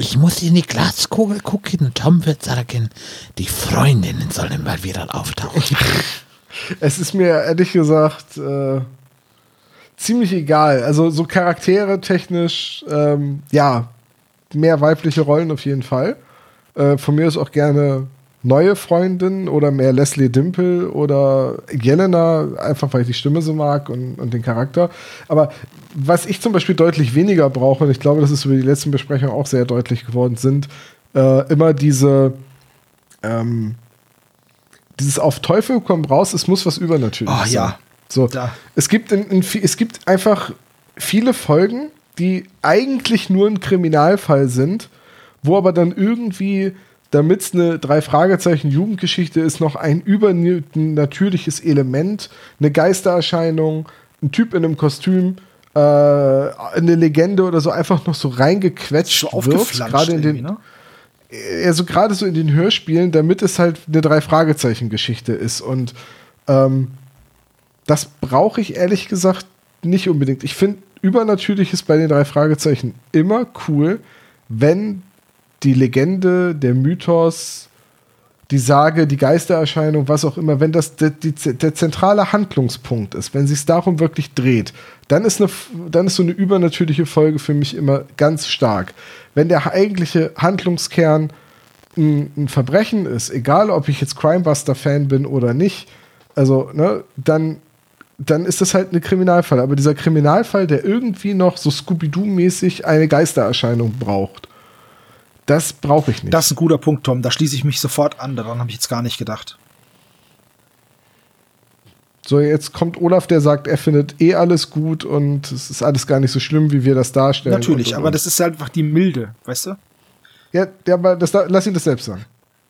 Ich 0.00 0.16
muss 0.16 0.42
in 0.42 0.54
die 0.54 0.62
Glaskugel 0.62 1.40
gucken 1.40 1.86
und 1.86 1.96
Tom 1.96 2.24
wird 2.24 2.44
sagen, 2.44 2.88
die 3.36 3.48
Freundinnen 3.48 4.30
sollen 4.30 4.62
mal 4.62 4.84
wieder 4.84 5.12
auftauchen. 5.12 5.76
Es 6.80 6.98
ist 6.98 7.14
mir 7.14 7.28
ehrlich 7.28 7.72
gesagt 7.72 8.36
äh, 8.36 8.80
ziemlich 9.96 10.32
egal. 10.32 10.82
Also 10.82 11.10
so 11.10 11.24
Charaktere 11.24 12.00
technisch, 12.00 12.84
ähm, 12.90 13.42
ja, 13.50 13.88
mehr 14.54 14.80
weibliche 14.80 15.22
Rollen 15.22 15.50
auf 15.50 15.64
jeden 15.64 15.82
Fall. 15.82 16.16
Äh, 16.74 16.96
von 16.96 17.14
mir 17.14 17.26
ist 17.26 17.36
auch 17.36 17.50
gerne 17.50 18.06
neue 18.42 18.76
Freundin 18.76 19.48
oder 19.48 19.70
mehr 19.70 19.92
Leslie 19.92 20.30
Dimple 20.30 20.90
oder 20.90 21.58
Jelena, 21.72 22.48
einfach 22.58 22.92
weil 22.92 23.02
ich 23.02 23.08
die 23.08 23.14
Stimme 23.14 23.42
so 23.42 23.52
mag 23.52 23.88
und, 23.88 24.14
und 24.14 24.32
den 24.32 24.42
Charakter. 24.42 24.90
Aber 25.26 25.50
was 25.94 26.26
ich 26.26 26.40
zum 26.40 26.52
Beispiel 26.52 26.74
deutlich 26.74 27.14
weniger 27.14 27.50
brauche, 27.50 27.84
und 27.84 27.90
ich 27.90 28.00
glaube, 28.00 28.20
das 28.20 28.30
ist 28.30 28.44
über 28.44 28.54
die 28.54 28.62
letzten 28.62 28.90
Besprechungen 28.90 29.34
auch 29.34 29.46
sehr 29.46 29.64
deutlich 29.64 30.06
geworden, 30.06 30.36
sind 30.36 30.68
äh, 31.14 31.52
immer 31.52 31.74
diese 31.74 32.32
ähm, 33.22 33.74
dieses 34.98 35.18
auf 35.18 35.40
Teufel 35.40 35.80
komm 35.80 36.04
raus, 36.04 36.32
es 36.32 36.48
muss 36.48 36.66
was 36.66 36.78
Übernatürliches 36.78 37.40
oh, 37.40 37.44
sein. 37.44 37.52
ja. 37.52 37.78
So, 38.08 38.26
Da. 38.26 38.52
es 38.74 38.88
gibt 38.88 39.12
in, 39.12 39.24
in, 39.28 39.44
es 39.62 39.76
gibt 39.76 40.08
einfach 40.08 40.52
viele 40.96 41.34
Folgen, 41.34 41.90
die 42.18 42.44
eigentlich 42.62 43.30
nur 43.30 43.46
ein 43.46 43.60
Kriminalfall 43.60 44.48
sind, 44.48 44.88
wo 45.42 45.56
aber 45.56 45.72
dann 45.72 45.92
irgendwie, 45.92 46.72
damit 47.10 47.42
es 47.42 47.54
eine 47.54 47.78
drei 47.78 48.02
Fragezeichen 48.02 48.70
Jugendgeschichte 48.70 49.40
ist, 49.40 49.60
noch 49.60 49.76
ein 49.76 50.00
übernatürliches 50.00 51.60
Element, 51.60 52.30
eine 52.58 52.70
Geistererscheinung, 52.70 53.88
ein 54.22 54.32
Typ 54.32 54.54
in 54.54 54.64
einem 54.64 54.76
Kostüm, 54.76 55.36
äh, 55.74 55.78
eine 55.78 56.94
Legende 56.96 57.44
oder 57.44 57.60
so 57.60 57.70
einfach 57.70 58.04
noch 58.06 58.14
so 58.14 58.28
reingequetscht 58.28 59.26
So 59.30 59.44
wird, 59.44 59.70
gerade 59.72 60.12
in 60.12 60.22
den 60.22 60.42
ne? 60.42 60.56
Also 61.64 61.84
gerade 61.84 62.14
so 62.14 62.26
in 62.26 62.34
den 62.34 62.52
Hörspielen, 62.52 63.12
damit 63.12 63.42
es 63.42 63.58
halt 63.58 63.80
eine 63.86 64.00
Drei-Fragezeichen-Geschichte 64.00 65.32
ist. 65.32 65.60
Und 65.60 65.94
ähm, 66.46 66.88
das 67.86 68.06
brauche 68.20 68.60
ich 68.60 68.76
ehrlich 68.76 69.08
gesagt 69.08 69.46
nicht 69.82 70.08
unbedingt. 70.08 70.44
Ich 70.44 70.54
finde 70.54 70.78
Übernatürliches 71.00 71.82
bei 71.82 71.96
den 71.96 72.08
drei 72.08 72.24
Fragezeichen 72.24 72.94
immer 73.12 73.46
cool, 73.68 74.00
wenn 74.48 75.02
die 75.62 75.74
Legende, 75.74 76.54
der 76.54 76.74
Mythos, 76.74 77.68
die 78.50 78.58
Sage, 78.58 79.06
die 79.06 79.18
Geistererscheinung, 79.18 80.08
was 80.08 80.24
auch 80.24 80.38
immer, 80.38 80.58
wenn 80.58 80.72
das 80.72 80.96
der, 80.96 81.10
die, 81.10 81.32
der 81.32 81.74
zentrale 81.74 82.32
Handlungspunkt 82.32 83.14
ist, 83.14 83.34
wenn 83.34 83.46
sich 83.46 83.66
darum 83.66 84.00
wirklich 84.00 84.32
dreht, 84.32 84.72
dann 85.08 85.24
ist, 85.24 85.40
eine, 85.40 85.50
dann 85.90 86.06
ist 86.06 86.16
so 86.16 86.22
eine 86.22 86.32
übernatürliche 86.32 87.04
Folge 87.04 87.38
für 87.38 87.54
mich 87.54 87.76
immer 87.76 88.04
ganz 88.16 88.46
stark. 88.46 88.94
Wenn 89.34 89.48
der 89.48 89.70
eigentliche 89.70 90.32
Handlungskern 90.36 91.30
ein, 91.96 92.32
ein 92.36 92.48
Verbrechen 92.48 93.04
ist, 93.04 93.30
egal 93.30 93.70
ob 93.70 93.88
ich 93.88 94.00
jetzt 94.00 94.16
Crimebuster-Fan 94.16 95.08
bin 95.08 95.26
oder 95.26 95.52
nicht, 95.52 95.88
also, 96.34 96.70
ne, 96.72 97.04
dann, 97.16 97.56
dann 98.16 98.46
ist 98.46 98.60
das 98.60 98.72
halt 98.72 98.92
ein 98.92 99.00
Kriminalfall. 99.00 99.60
Aber 99.60 99.76
dieser 99.76 99.94
Kriminalfall, 99.94 100.66
der 100.66 100.84
irgendwie 100.84 101.34
noch 101.34 101.56
so 101.56 101.70
Scooby-Doo-mäßig 101.70 102.86
eine 102.86 103.08
Geistererscheinung 103.08 103.94
braucht, 103.98 104.47
das 105.48 105.72
brauche 105.72 106.10
ich 106.10 106.22
nicht. 106.22 106.34
Das 106.34 106.46
ist 106.46 106.52
ein 106.52 106.56
guter 106.56 106.78
Punkt, 106.78 107.04
Tom. 107.04 107.22
Da 107.22 107.30
schließe 107.30 107.54
ich 107.54 107.64
mich 107.64 107.80
sofort 107.80 108.20
an. 108.20 108.36
Daran 108.36 108.58
habe 108.58 108.68
ich 108.68 108.76
jetzt 108.76 108.88
gar 108.88 109.02
nicht 109.02 109.18
gedacht. 109.18 109.58
So, 112.26 112.40
jetzt 112.40 112.74
kommt 112.74 113.00
Olaf, 113.00 113.26
der 113.26 113.40
sagt, 113.40 113.66
er 113.66 113.78
findet 113.78 114.20
eh 114.20 114.34
alles 114.34 114.68
gut 114.68 115.02
und 115.04 115.50
es 115.50 115.70
ist 115.70 115.82
alles 115.82 116.06
gar 116.06 116.20
nicht 116.20 116.30
so 116.30 116.40
schlimm, 116.40 116.70
wie 116.70 116.84
wir 116.84 116.94
das 116.94 117.12
darstellen. 117.12 117.54
Natürlich, 117.54 117.88
und, 117.88 117.94
und, 117.94 117.98
aber 118.00 118.10
das 118.10 118.26
ist 118.26 118.38
halt 118.38 118.52
einfach 118.52 118.68
die 118.68 118.82
Milde, 118.82 119.34
weißt 119.46 119.66
du? 119.66 119.76
Ja, 120.52 120.66
der, 120.66 120.94
aber 120.94 121.16
das, 121.16 121.32
lass 121.32 121.66
ihn 121.66 121.72
das 121.72 121.84
selbst 121.84 122.04
sagen. 122.04 122.26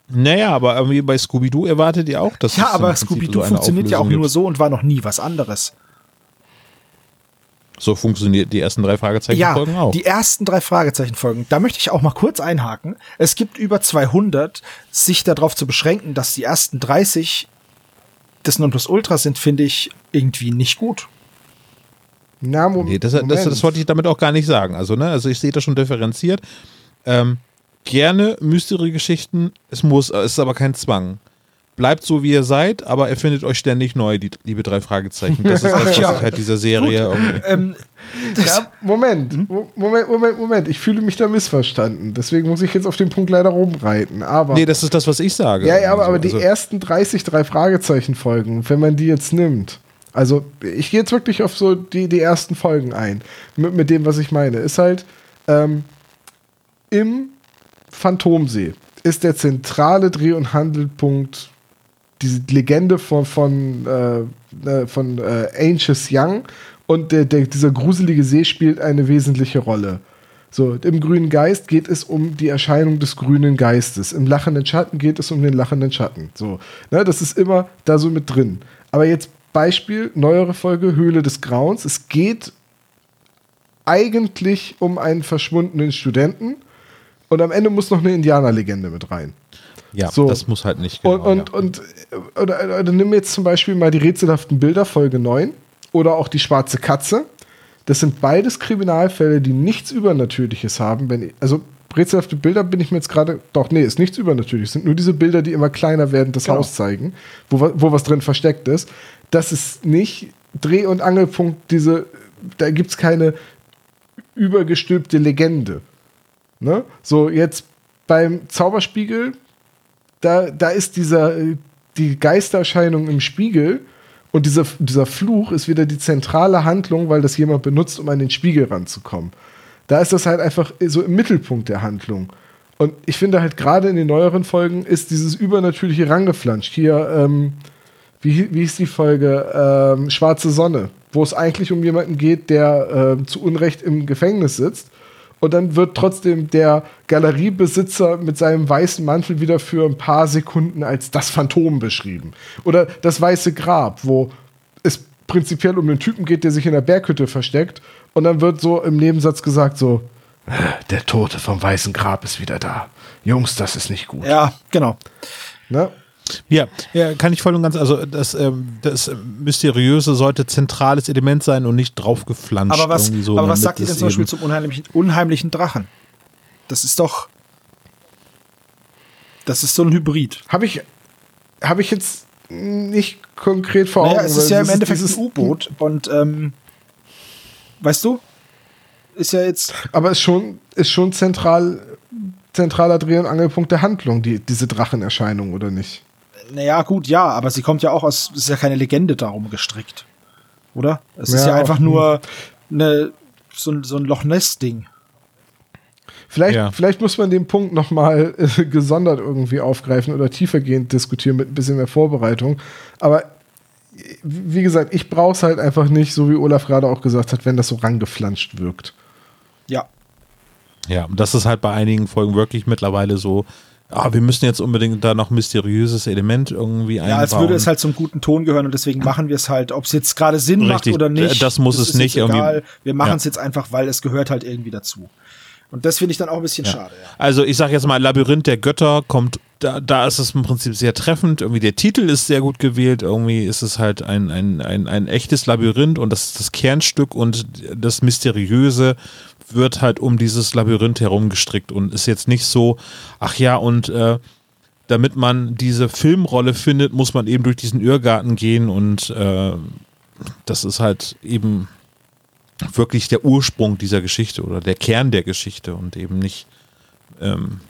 Naja, 0.08 0.50
aber 0.54 0.76
irgendwie 0.76 1.02
bei 1.02 1.18
Scooby-Doo 1.18 1.66
erwartet 1.66 2.08
ihr 2.08 2.22
auch, 2.22 2.36
dass 2.36 2.56
Ja, 2.56 2.66
es 2.68 2.74
aber 2.74 2.94
Scooby-Doo 2.94 3.40
so 3.42 3.46
funktioniert 3.48 3.90
ja 3.90 3.98
auch 3.98 4.02
Auflösung 4.02 4.18
nur 4.20 4.26
gibt. 4.26 4.32
so 4.32 4.46
und 4.46 4.58
war 4.60 4.70
noch 4.70 4.82
nie 4.82 5.02
was 5.02 5.18
anderes. 5.18 5.74
So 7.78 7.94
funktioniert 7.94 8.52
die 8.52 8.60
ersten 8.60 8.82
drei 8.82 8.96
Fragezeichen-Folgen 8.96 9.74
ja, 9.74 9.80
auch. 9.80 9.92
die 9.92 10.04
ersten 10.04 10.44
drei 10.44 10.60
Fragezeichen-Folgen. 10.60 11.46
Da 11.48 11.60
möchte 11.60 11.78
ich 11.78 11.90
auch 11.90 12.02
mal 12.02 12.10
kurz 12.10 12.40
einhaken. 12.40 12.96
Es 13.18 13.34
gibt 13.34 13.58
über 13.58 13.80
200. 13.80 14.62
Sich 14.90 15.24
darauf 15.24 15.54
zu 15.54 15.66
beschränken, 15.66 16.14
dass 16.14 16.34
die 16.34 16.44
ersten 16.44 16.80
30 16.80 17.48
das 18.42 18.58
Nonplusultra 18.58 19.18
sind, 19.18 19.38
finde 19.38 19.62
ich 19.62 19.90
irgendwie 20.12 20.50
nicht 20.50 20.78
gut. 20.78 21.08
Na, 22.40 22.68
Mom 22.68 22.86
Nee, 22.86 22.98
das, 22.98 23.12
das, 23.12 23.22
Moment. 23.22 23.46
das 23.46 23.62
wollte 23.62 23.78
ich 23.78 23.86
damit 23.86 24.06
auch 24.06 24.18
gar 24.18 24.32
nicht 24.32 24.46
sagen. 24.46 24.74
Also, 24.74 24.94
ne, 24.94 25.10
also 25.10 25.28
ich 25.28 25.38
sehe 25.38 25.50
das 25.50 25.64
schon 25.64 25.74
differenziert. 25.74 26.40
Ähm, 27.04 27.38
gerne 27.84 28.36
Mystery-Geschichten, 28.40 29.52
es 29.70 29.82
muss, 29.82 30.10
es 30.10 30.32
ist 30.32 30.38
aber 30.38 30.54
kein 30.54 30.74
Zwang. 30.74 31.18
Bleibt 31.78 32.04
so, 32.04 32.22
wie 32.22 32.32
ihr 32.32 32.42
seid, 32.42 32.86
aber 32.86 33.08
erfindet 33.08 33.42
euch 33.44 33.58
ständig 33.58 33.96
neu, 33.96 34.18
die 34.18 34.30
liebe 34.44 34.62
drei 34.62 34.80
Fragezeichen. 34.82 35.42
Das 35.44 35.62
ist 35.62 35.72
das, 35.72 35.86
was 35.86 35.96
Ja. 35.96 36.12
ich 36.16 36.22
halt 36.22 36.36
dieser 36.36 36.56
Serie. 36.58 37.10
Ähm, 37.46 37.74
Ja, 38.36 38.70
Moment, 38.80 39.48
Mo- 39.48 39.70
Moment, 39.76 40.08
Moment, 40.08 40.38
Moment. 40.38 40.68
Ich 40.68 40.78
fühle 40.78 41.00
mich 41.02 41.16
da 41.16 41.28
missverstanden. 41.28 42.14
Deswegen 42.14 42.48
muss 42.48 42.62
ich 42.62 42.72
jetzt 42.74 42.86
auf 42.86 42.96
den 42.96 43.08
Punkt 43.10 43.30
leider 43.30 43.50
rumreiten. 43.50 44.22
Aber, 44.22 44.54
Nee, 44.54 44.64
das 44.66 44.82
ist 44.82 44.92
das, 44.94 45.06
was 45.06 45.20
ich 45.20 45.34
sage. 45.34 45.66
ja, 45.66 45.78
ja, 45.78 45.92
aber, 45.92 46.02
Also, 46.02 46.10
aber 46.10 46.18
die 46.18 46.28
also, 46.34 46.38
ersten 46.38 46.80
30 46.80 47.22
drei 47.24 47.44
Fragezeichen-Folgen, 47.44 48.68
wenn 48.68 48.80
man 48.80 48.96
die 48.96 49.06
jetzt 49.06 49.32
nimmt, 49.32 49.80
also 50.14 50.44
ich 50.62 50.90
gehe 50.90 51.00
jetzt 51.00 51.12
wirklich 51.12 51.42
auf 51.42 51.56
so 51.56 51.74
die, 51.74 52.08
die 52.08 52.20
ersten 52.20 52.54
Folgen 52.54 52.92
ein, 52.92 53.20
mit, 53.56 53.74
mit 53.74 53.90
dem, 53.90 54.04
was 54.06 54.18
ich 54.18 54.32
meine, 54.32 54.56
ist 54.58 54.78
halt 54.78 55.04
ähm, 55.46 55.84
im 56.90 57.28
Phantomsee 57.90 58.72
ist 59.04 59.22
der 59.24 59.36
zentrale 59.36 60.10
Dreh- 60.10 60.32
und 60.32 60.52
Handelpunkt 60.52 61.50
diese 62.22 62.40
Legende 62.50 62.98
von, 62.98 63.24
von, 63.24 63.86
äh, 63.86 64.68
äh, 64.68 64.86
von 64.86 65.18
äh, 65.18 65.48
Anxious 65.58 66.08
Young 66.10 66.44
und 66.86 67.12
der, 67.12 67.24
der, 67.24 67.46
dieser 67.46 67.70
gruselige 67.70 68.24
See 68.24 68.44
spielt 68.44 68.80
eine 68.80 69.08
wesentliche 69.08 69.58
Rolle. 69.58 70.00
So, 70.50 70.74
im 70.74 71.00
grünen 71.00 71.28
Geist 71.28 71.68
geht 71.68 71.88
es 71.88 72.04
um 72.04 72.36
die 72.36 72.48
Erscheinung 72.48 72.98
des 72.98 73.16
grünen 73.16 73.56
Geistes. 73.56 74.12
Im 74.12 74.26
lachenden 74.26 74.64
Schatten 74.64 74.98
geht 74.98 75.18
es 75.18 75.30
um 75.30 75.42
den 75.42 75.52
lachenden 75.52 75.92
Schatten. 75.92 76.30
So, 76.34 76.58
ne, 76.90 77.04
das 77.04 77.20
ist 77.20 77.36
immer 77.36 77.68
da 77.84 77.98
so 77.98 78.08
mit 78.08 78.34
drin. 78.34 78.58
Aber 78.90 79.04
jetzt 79.04 79.28
Beispiel, 79.52 80.10
neuere 80.14 80.54
Folge, 80.54 80.96
Höhle 80.96 81.22
des 81.22 81.40
Grauens. 81.40 81.84
Es 81.84 82.08
geht 82.08 82.52
eigentlich 83.84 84.76
um 84.78 84.98
einen 84.98 85.22
verschwundenen 85.22 85.92
Studenten 85.92 86.56
und 87.28 87.42
am 87.42 87.52
Ende 87.52 87.70
muss 87.70 87.90
noch 87.90 87.98
eine 87.98 88.14
Indianerlegende 88.14 88.88
mit 88.88 89.10
rein. 89.10 89.34
Ja, 89.92 90.10
So. 90.10 90.28
das 90.28 90.48
muss 90.48 90.64
halt 90.64 90.78
nicht. 90.78 91.02
Genau, 91.02 91.14
und 91.14 91.52
und, 91.52 91.76
ja. 92.10 92.18
und 92.18 92.36
äh, 92.36 92.40
oder, 92.42 92.80
oder 92.80 92.92
nimm 92.92 93.12
jetzt 93.14 93.32
zum 93.32 93.44
Beispiel 93.44 93.74
mal 93.74 93.90
die 93.90 93.98
rätselhaften 93.98 94.58
Bilder, 94.58 94.84
Folge 94.84 95.18
9 95.18 95.52
oder 95.92 96.14
auch 96.16 96.28
die 96.28 96.38
schwarze 96.38 96.78
Katze. 96.78 97.24
Das 97.86 98.00
sind 98.00 98.20
beides 98.20 98.60
Kriminalfälle, 98.60 99.40
die 99.40 99.52
nichts 99.54 99.90
Übernatürliches 99.92 100.78
haben. 100.78 101.08
Wenn, 101.08 101.32
also 101.40 101.62
rätselhafte 101.96 102.36
Bilder 102.36 102.62
bin 102.64 102.80
ich 102.80 102.90
mir 102.90 102.98
jetzt 102.98 103.08
gerade. 103.08 103.40
Doch, 103.54 103.70
nee, 103.70 103.82
ist 103.82 103.98
nichts 103.98 104.18
Übernatürliches. 104.18 104.72
sind 104.74 104.84
nur 104.84 104.94
diese 104.94 105.14
Bilder, 105.14 105.40
die 105.40 105.52
immer 105.52 105.70
kleiner 105.70 106.12
werden, 106.12 106.32
das 106.32 106.44
Genau. 106.44 106.58
Haus 106.58 106.74
zeigen, 106.74 107.14
wo, 107.48 107.58
wo 107.74 107.90
was 107.90 108.02
drin 108.02 108.20
versteckt 108.20 108.68
ist. 108.68 108.90
Das 109.30 109.52
ist 109.52 109.86
nicht 109.86 110.28
Dreh- 110.60 110.86
und 110.86 111.00
Angelpunkt, 111.00 111.70
diese, 111.70 112.06
da 112.58 112.70
gibt 112.70 112.90
es 112.90 112.96
keine 112.98 113.34
übergestülpte 114.34 115.18
Legende. 115.18 115.80
Ne? 116.60 116.84
So, 117.02 117.28
jetzt 117.30 117.64
beim 118.06 118.48
Zauberspiegel, 118.48 119.32
da, 120.20 120.50
da 120.50 120.70
ist 120.70 120.96
dieser, 120.96 121.36
äh, 121.36 121.56
die 121.96 122.18
Geistererscheinung 122.18 123.08
im 123.08 123.20
Spiegel 123.20 123.80
und 124.30 124.46
dieser, 124.46 124.64
dieser 124.78 125.06
Fluch 125.06 125.52
ist 125.52 125.68
wieder 125.68 125.86
die 125.86 125.98
zentrale 125.98 126.64
Handlung, 126.64 127.08
weil 127.08 127.22
das 127.22 127.36
jemand 127.36 127.62
benutzt, 127.62 127.98
um 127.98 128.08
an 128.08 128.18
den 128.18 128.30
Spiegel 128.30 128.64
ranzukommen. 128.64 129.32
Da 129.86 130.00
ist 130.00 130.12
das 130.12 130.26
halt 130.26 130.40
einfach 130.40 130.72
so 130.86 131.02
im 131.02 131.14
Mittelpunkt 131.14 131.68
der 131.68 131.82
Handlung. 131.82 132.28
Und 132.76 132.92
ich 133.06 133.16
finde 133.16 133.40
halt 133.40 133.56
gerade 133.56 133.88
in 133.88 133.96
den 133.96 134.06
neueren 134.06 134.44
Folgen 134.44 134.84
ist 134.84 135.10
dieses 135.10 135.34
Übernatürliche 135.34 136.08
rangeflanscht. 136.08 136.72
Hier, 136.72 137.10
ähm, 137.12 137.54
wie, 138.20 138.52
wie 138.52 138.60
hieß 138.60 138.76
die 138.76 138.86
Folge? 138.86 139.46
Ähm, 139.52 140.10
Schwarze 140.10 140.50
Sonne, 140.50 140.90
wo 141.12 141.22
es 141.22 141.34
eigentlich 141.34 141.72
um 141.72 141.82
jemanden 141.82 142.18
geht, 142.18 142.50
der 142.50 143.16
ähm, 143.18 143.26
zu 143.26 143.42
Unrecht 143.42 143.82
im 143.82 144.06
Gefängnis 144.06 144.56
sitzt. 144.56 144.90
Und 145.40 145.54
dann 145.54 145.76
wird 145.76 145.96
trotzdem 145.96 146.50
der 146.50 146.82
Galeriebesitzer 147.06 148.16
mit 148.16 148.36
seinem 148.36 148.68
weißen 148.68 149.04
Mantel 149.04 149.40
wieder 149.40 149.58
für 149.58 149.86
ein 149.86 149.96
paar 149.96 150.26
Sekunden 150.26 150.82
als 150.82 151.10
das 151.10 151.30
Phantom 151.30 151.78
beschrieben. 151.78 152.32
Oder 152.64 152.86
das 152.86 153.20
Weiße 153.20 153.52
Grab, 153.52 154.00
wo 154.02 154.30
es 154.82 155.04
prinzipiell 155.26 155.78
um 155.78 155.88
einen 155.88 155.98
Typen 156.00 156.24
geht, 156.24 156.44
der 156.44 156.50
sich 156.50 156.66
in 156.66 156.72
der 156.72 156.80
Berghütte 156.80 157.26
versteckt. 157.26 157.82
Und 158.14 158.24
dann 158.24 158.40
wird 158.40 158.60
so 158.60 158.82
im 158.82 158.96
Nebensatz 158.96 159.42
gesagt 159.42 159.78
so, 159.78 160.02
"Äh, 160.46 160.52
der 160.90 161.06
Tote 161.06 161.38
vom 161.38 161.62
Weißen 161.62 161.92
Grab 161.92 162.24
ist 162.24 162.40
wieder 162.40 162.58
da. 162.58 162.88
Jungs, 163.24 163.54
das 163.54 163.76
ist 163.76 163.90
nicht 163.90 164.08
gut. 164.08 164.24
Ja, 164.26 164.54
genau. 164.70 164.96
Ne? 165.68 165.90
Ja, 166.48 166.66
ja, 166.92 167.14
kann 167.14 167.32
ich 167.32 167.42
voll 167.42 167.54
und 167.54 167.62
ganz, 167.62 167.76
also 167.76 168.04
das, 168.04 168.34
ähm, 168.34 168.78
das 168.82 169.10
Mysteriöse 169.38 170.14
sollte 170.14 170.46
zentrales 170.46 171.08
Element 171.08 171.42
sein 171.42 171.66
und 171.66 171.76
nicht 171.76 171.94
draufgeflanscht. 171.94 172.78
Aber 172.78 172.92
was, 172.92 173.06
so, 173.06 173.38
aber 173.38 173.48
was 173.48 173.60
sagt 173.60 173.80
ihr 173.80 173.86
denn 173.86 173.96
zum 173.96 174.08
Beispiel 174.08 174.26
zum 174.26 174.40
unheimlichen, 174.40 174.84
unheimlichen 174.92 175.50
Drachen? 175.50 175.88
Das 176.68 176.84
ist 176.84 176.98
doch. 177.00 177.28
Das 179.44 179.62
ist 179.62 179.74
so 179.74 179.82
ein 179.82 179.92
Hybrid. 179.92 180.42
Habe 180.48 180.66
ich, 180.66 180.82
hab 181.62 181.78
ich 181.78 181.90
jetzt 181.90 182.26
nicht 182.50 183.20
konkret 183.36 183.88
vor 183.88 184.04
Augen. 184.04 184.16
Naja, 184.16 184.26
es 184.26 184.36
ist 184.36 184.50
ja 184.50 184.60
im 184.60 184.68
Endeffekt 184.68 185.00
ein 185.00 185.14
U-Boot 185.16 185.70
und 185.78 186.08
ähm, 186.08 186.52
weißt 187.80 188.04
du? 188.04 188.20
Ist 189.14 189.32
ja 189.32 189.42
jetzt. 189.42 189.74
Aber 189.92 190.10
ist 190.10 190.20
schon, 190.20 190.60
ist 190.74 190.90
schon 190.90 191.12
zentral, 191.12 191.80
zentraler 192.52 192.98
Dreh- 192.98 193.18
und 193.18 193.26
Angelpunkt 193.26 193.72
der 193.72 193.82
Handlung, 193.82 194.22
die, 194.22 194.38
diese 194.38 194.66
Drachenerscheinung, 194.66 195.52
oder 195.52 195.70
nicht? 195.70 196.04
Naja, 196.52 196.82
gut, 196.82 197.06
ja, 197.08 197.24
aber 197.24 197.50
sie 197.50 197.62
kommt 197.62 197.82
ja 197.82 197.90
auch 197.90 198.02
aus. 198.04 198.30
Es 198.32 198.42
ist 198.42 198.48
ja 198.48 198.56
keine 198.56 198.74
Legende 198.74 199.16
darum 199.16 199.50
gestrickt. 199.50 200.06
Oder? 200.74 201.00
Es 201.16 201.30
ist 201.32 201.44
Ja, 201.44 201.48
ja 201.52 201.54
einfach 201.56 201.78
nur 201.78 202.20
eine, 202.70 203.12
so, 203.54 203.70
ein- 203.72 203.84
so 203.84 203.96
ein 203.96 204.04
Loch 204.04 204.24
Ness-Ding. 204.24 204.86
Vielleicht, 206.28 206.56
Ja. 206.56 206.70
vielleicht 206.70 207.00
muss 207.00 207.16
man 207.18 207.30
den 207.30 207.46
Punkt 207.46 207.72
nochmal 207.72 208.34
äh, 208.38 208.64
gesondert 208.66 209.18
irgendwie 209.18 209.60
aufgreifen 209.60 210.14
oder 210.14 210.28
tiefergehend 210.30 210.92
diskutieren 210.92 211.36
mit 211.36 211.48
ein 211.50 211.54
bisschen 211.54 211.76
mehr 211.76 211.86
Vorbereitung. 211.86 212.60
Aber 213.00 213.24
wie 214.22 214.62
gesagt, 214.62 214.94
ich 214.94 215.10
brauche 215.10 215.32
es 215.32 215.42
halt 215.42 215.58
einfach 215.58 215.88
nicht, 215.88 216.12
so 216.14 216.30
wie 216.30 216.34
Olaf 216.36 216.66
gerade 216.66 216.86
auch 216.86 217.00
gesagt 217.00 217.32
hat, 217.32 217.44
wenn 217.46 217.56
das 217.56 217.68
so 217.68 217.76
rangeflanscht 217.76 218.58
wirkt. 218.58 218.94
Ja. 219.68 219.86
Ja, 220.86 221.04
und 221.06 221.18
das 221.18 221.34
ist 221.34 221.46
halt 221.46 221.60
bei 221.60 221.72
einigen 221.72 222.06
Folgen 222.06 222.34
wirklich 222.34 222.66
mittlerweile 222.66 223.16
so, 223.18 223.44
ah, 223.90 224.12
wir 224.12 224.20
müssen 224.20 224.44
jetzt 224.44 224.60
unbedingt 224.60 225.02
da 225.04 225.14
noch 225.14 225.30
mysteriöses 225.30 226.06
Element 226.06 226.50
irgendwie 226.50 227.00
einbauen. 227.00 227.10
Ja, 227.16 227.18
als 227.18 227.38
würde 227.38 227.54
es 227.54 227.66
halt 227.66 227.78
zum 227.78 227.94
guten 227.94 228.20
Ton 228.20 228.44
gehören 228.44 228.66
und 228.66 228.72
deswegen 228.72 229.00
machen 229.00 229.28
wir 229.28 229.36
es 229.36 229.48
halt, 229.48 229.72
ob 229.72 229.84
es 229.84 229.92
jetzt 229.92 230.14
gerade 230.16 230.38
Sinn 230.38 230.60
Richtig, 230.62 230.92
macht 230.92 230.94
oder 230.94 231.08
nicht. 231.08 231.42
das 231.42 231.58
muss 231.58 231.78
es 231.78 231.90
ist 231.90 231.94
nicht 231.94 232.16
irgendwie- 232.16 232.38
Egal. 232.38 232.62
Wir 232.84 232.94
machen 232.94 233.16
es 233.16 233.24
Ja. 233.24 233.28
jetzt 233.30 233.38
einfach, 233.38 233.68
weil 233.70 233.88
es 233.88 234.02
gehört 234.02 234.30
halt 234.30 234.44
irgendwie 234.44 234.70
dazu. 234.70 235.08
Und 235.70 235.84
das 235.84 235.98
finde 235.98 236.12
ich 236.12 236.16
dann 236.18 236.30
auch 236.30 236.36
ein 236.36 236.42
bisschen 236.42 236.64
schade. 236.64 236.92
Ja. 237.02 237.08
Also 237.18 237.44
ich 237.44 237.56
sag 237.58 237.70
jetzt 237.70 237.86
mal, 237.86 238.00
Labyrinth 238.00 238.46
der 238.46 238.56
Götter 238.56 239.02
kommt, 239.06 239.38
da, 239.58 239.80
da 239.80 240.06
ist 240.06 240.18
es 240.18 240.30
im 240.34 240.42
Prinzip 240.42 240.74
sehr 240.74 240.94
treffend. 240.94 241.42
Irgendwie 241.42 241.60
der 241.60 241.76
Titel 241.76 242.08
ist 242.08 242.26
sehr 242.26 242.40
gut 242.40 242.58
gewählt. 242.58 243.02
Irgendwie 243.02 243.44
ist 243.44 243.60
es 243.60 243.78
halt 243.78 244.02
ein, 244.02 244.30
ein, 244.30 244.62
ein, 244.62 244.86
ein 244.86 245.08
echtes 245.08 245.44
Labyrinth 245.44 245.98
und 245.98 246.10
das 246.10 246.28
ist 246.28 246.40
das 246.40 246.52
Kernstück 246.52 247.14
und 247.14 247.44
das 247.76 248.00
Mysteriöse 248.00 248.96
wird 249.54 249.82
halt 249.82 250.00
um 250.00 250.18
dieses 250.18 250.54
Labyrinth 250.54 251.00
herum 251.00 251.28
gestrickt 251.28 251.72
und 251.72 251.94
ist 251.94 252.06
jetzt 252.06 252.28
nicht 252.28 252.44
so, 252.44 252.76
ach 253.18 253.36
ja, 253.36 253.56
und 253.56 253.88
äh, 253.88 254.18
damit 254.88 255.16
man 255.16 255.54
diese 255.54 255.88
Filmrolle 255.88 256.54
findet, 256.54 256.92
muss 256.92 257.14
man 257.14 257.26
eben 257.26 257.44
durch 257.44 257.56
diesen 257.56 257.80
Irrgarten 257.80 258.36
gehen 258.36 258.68
und 258.68 259.10
äh, 259.10 259.52
das 260.46 260.64
ist 260.64 260.80
halt 260.80 261.16
eben 261.22 261.68
wirklich 262.72 263.08
der 263.08 263.24
Ursprung 263.24 263.78
dieser 263.78 264.00
Geschichte 264.00 264.42
oder 264.42 264.60
der 264.60 264.74
Kern 264.74 265.10
der 265.10 265.22
Geschichte 265.22 265.74
und 265.74 265.96
eben 265.96 266.18
nicht 266.18 266.46
ähm, 267.20 267.60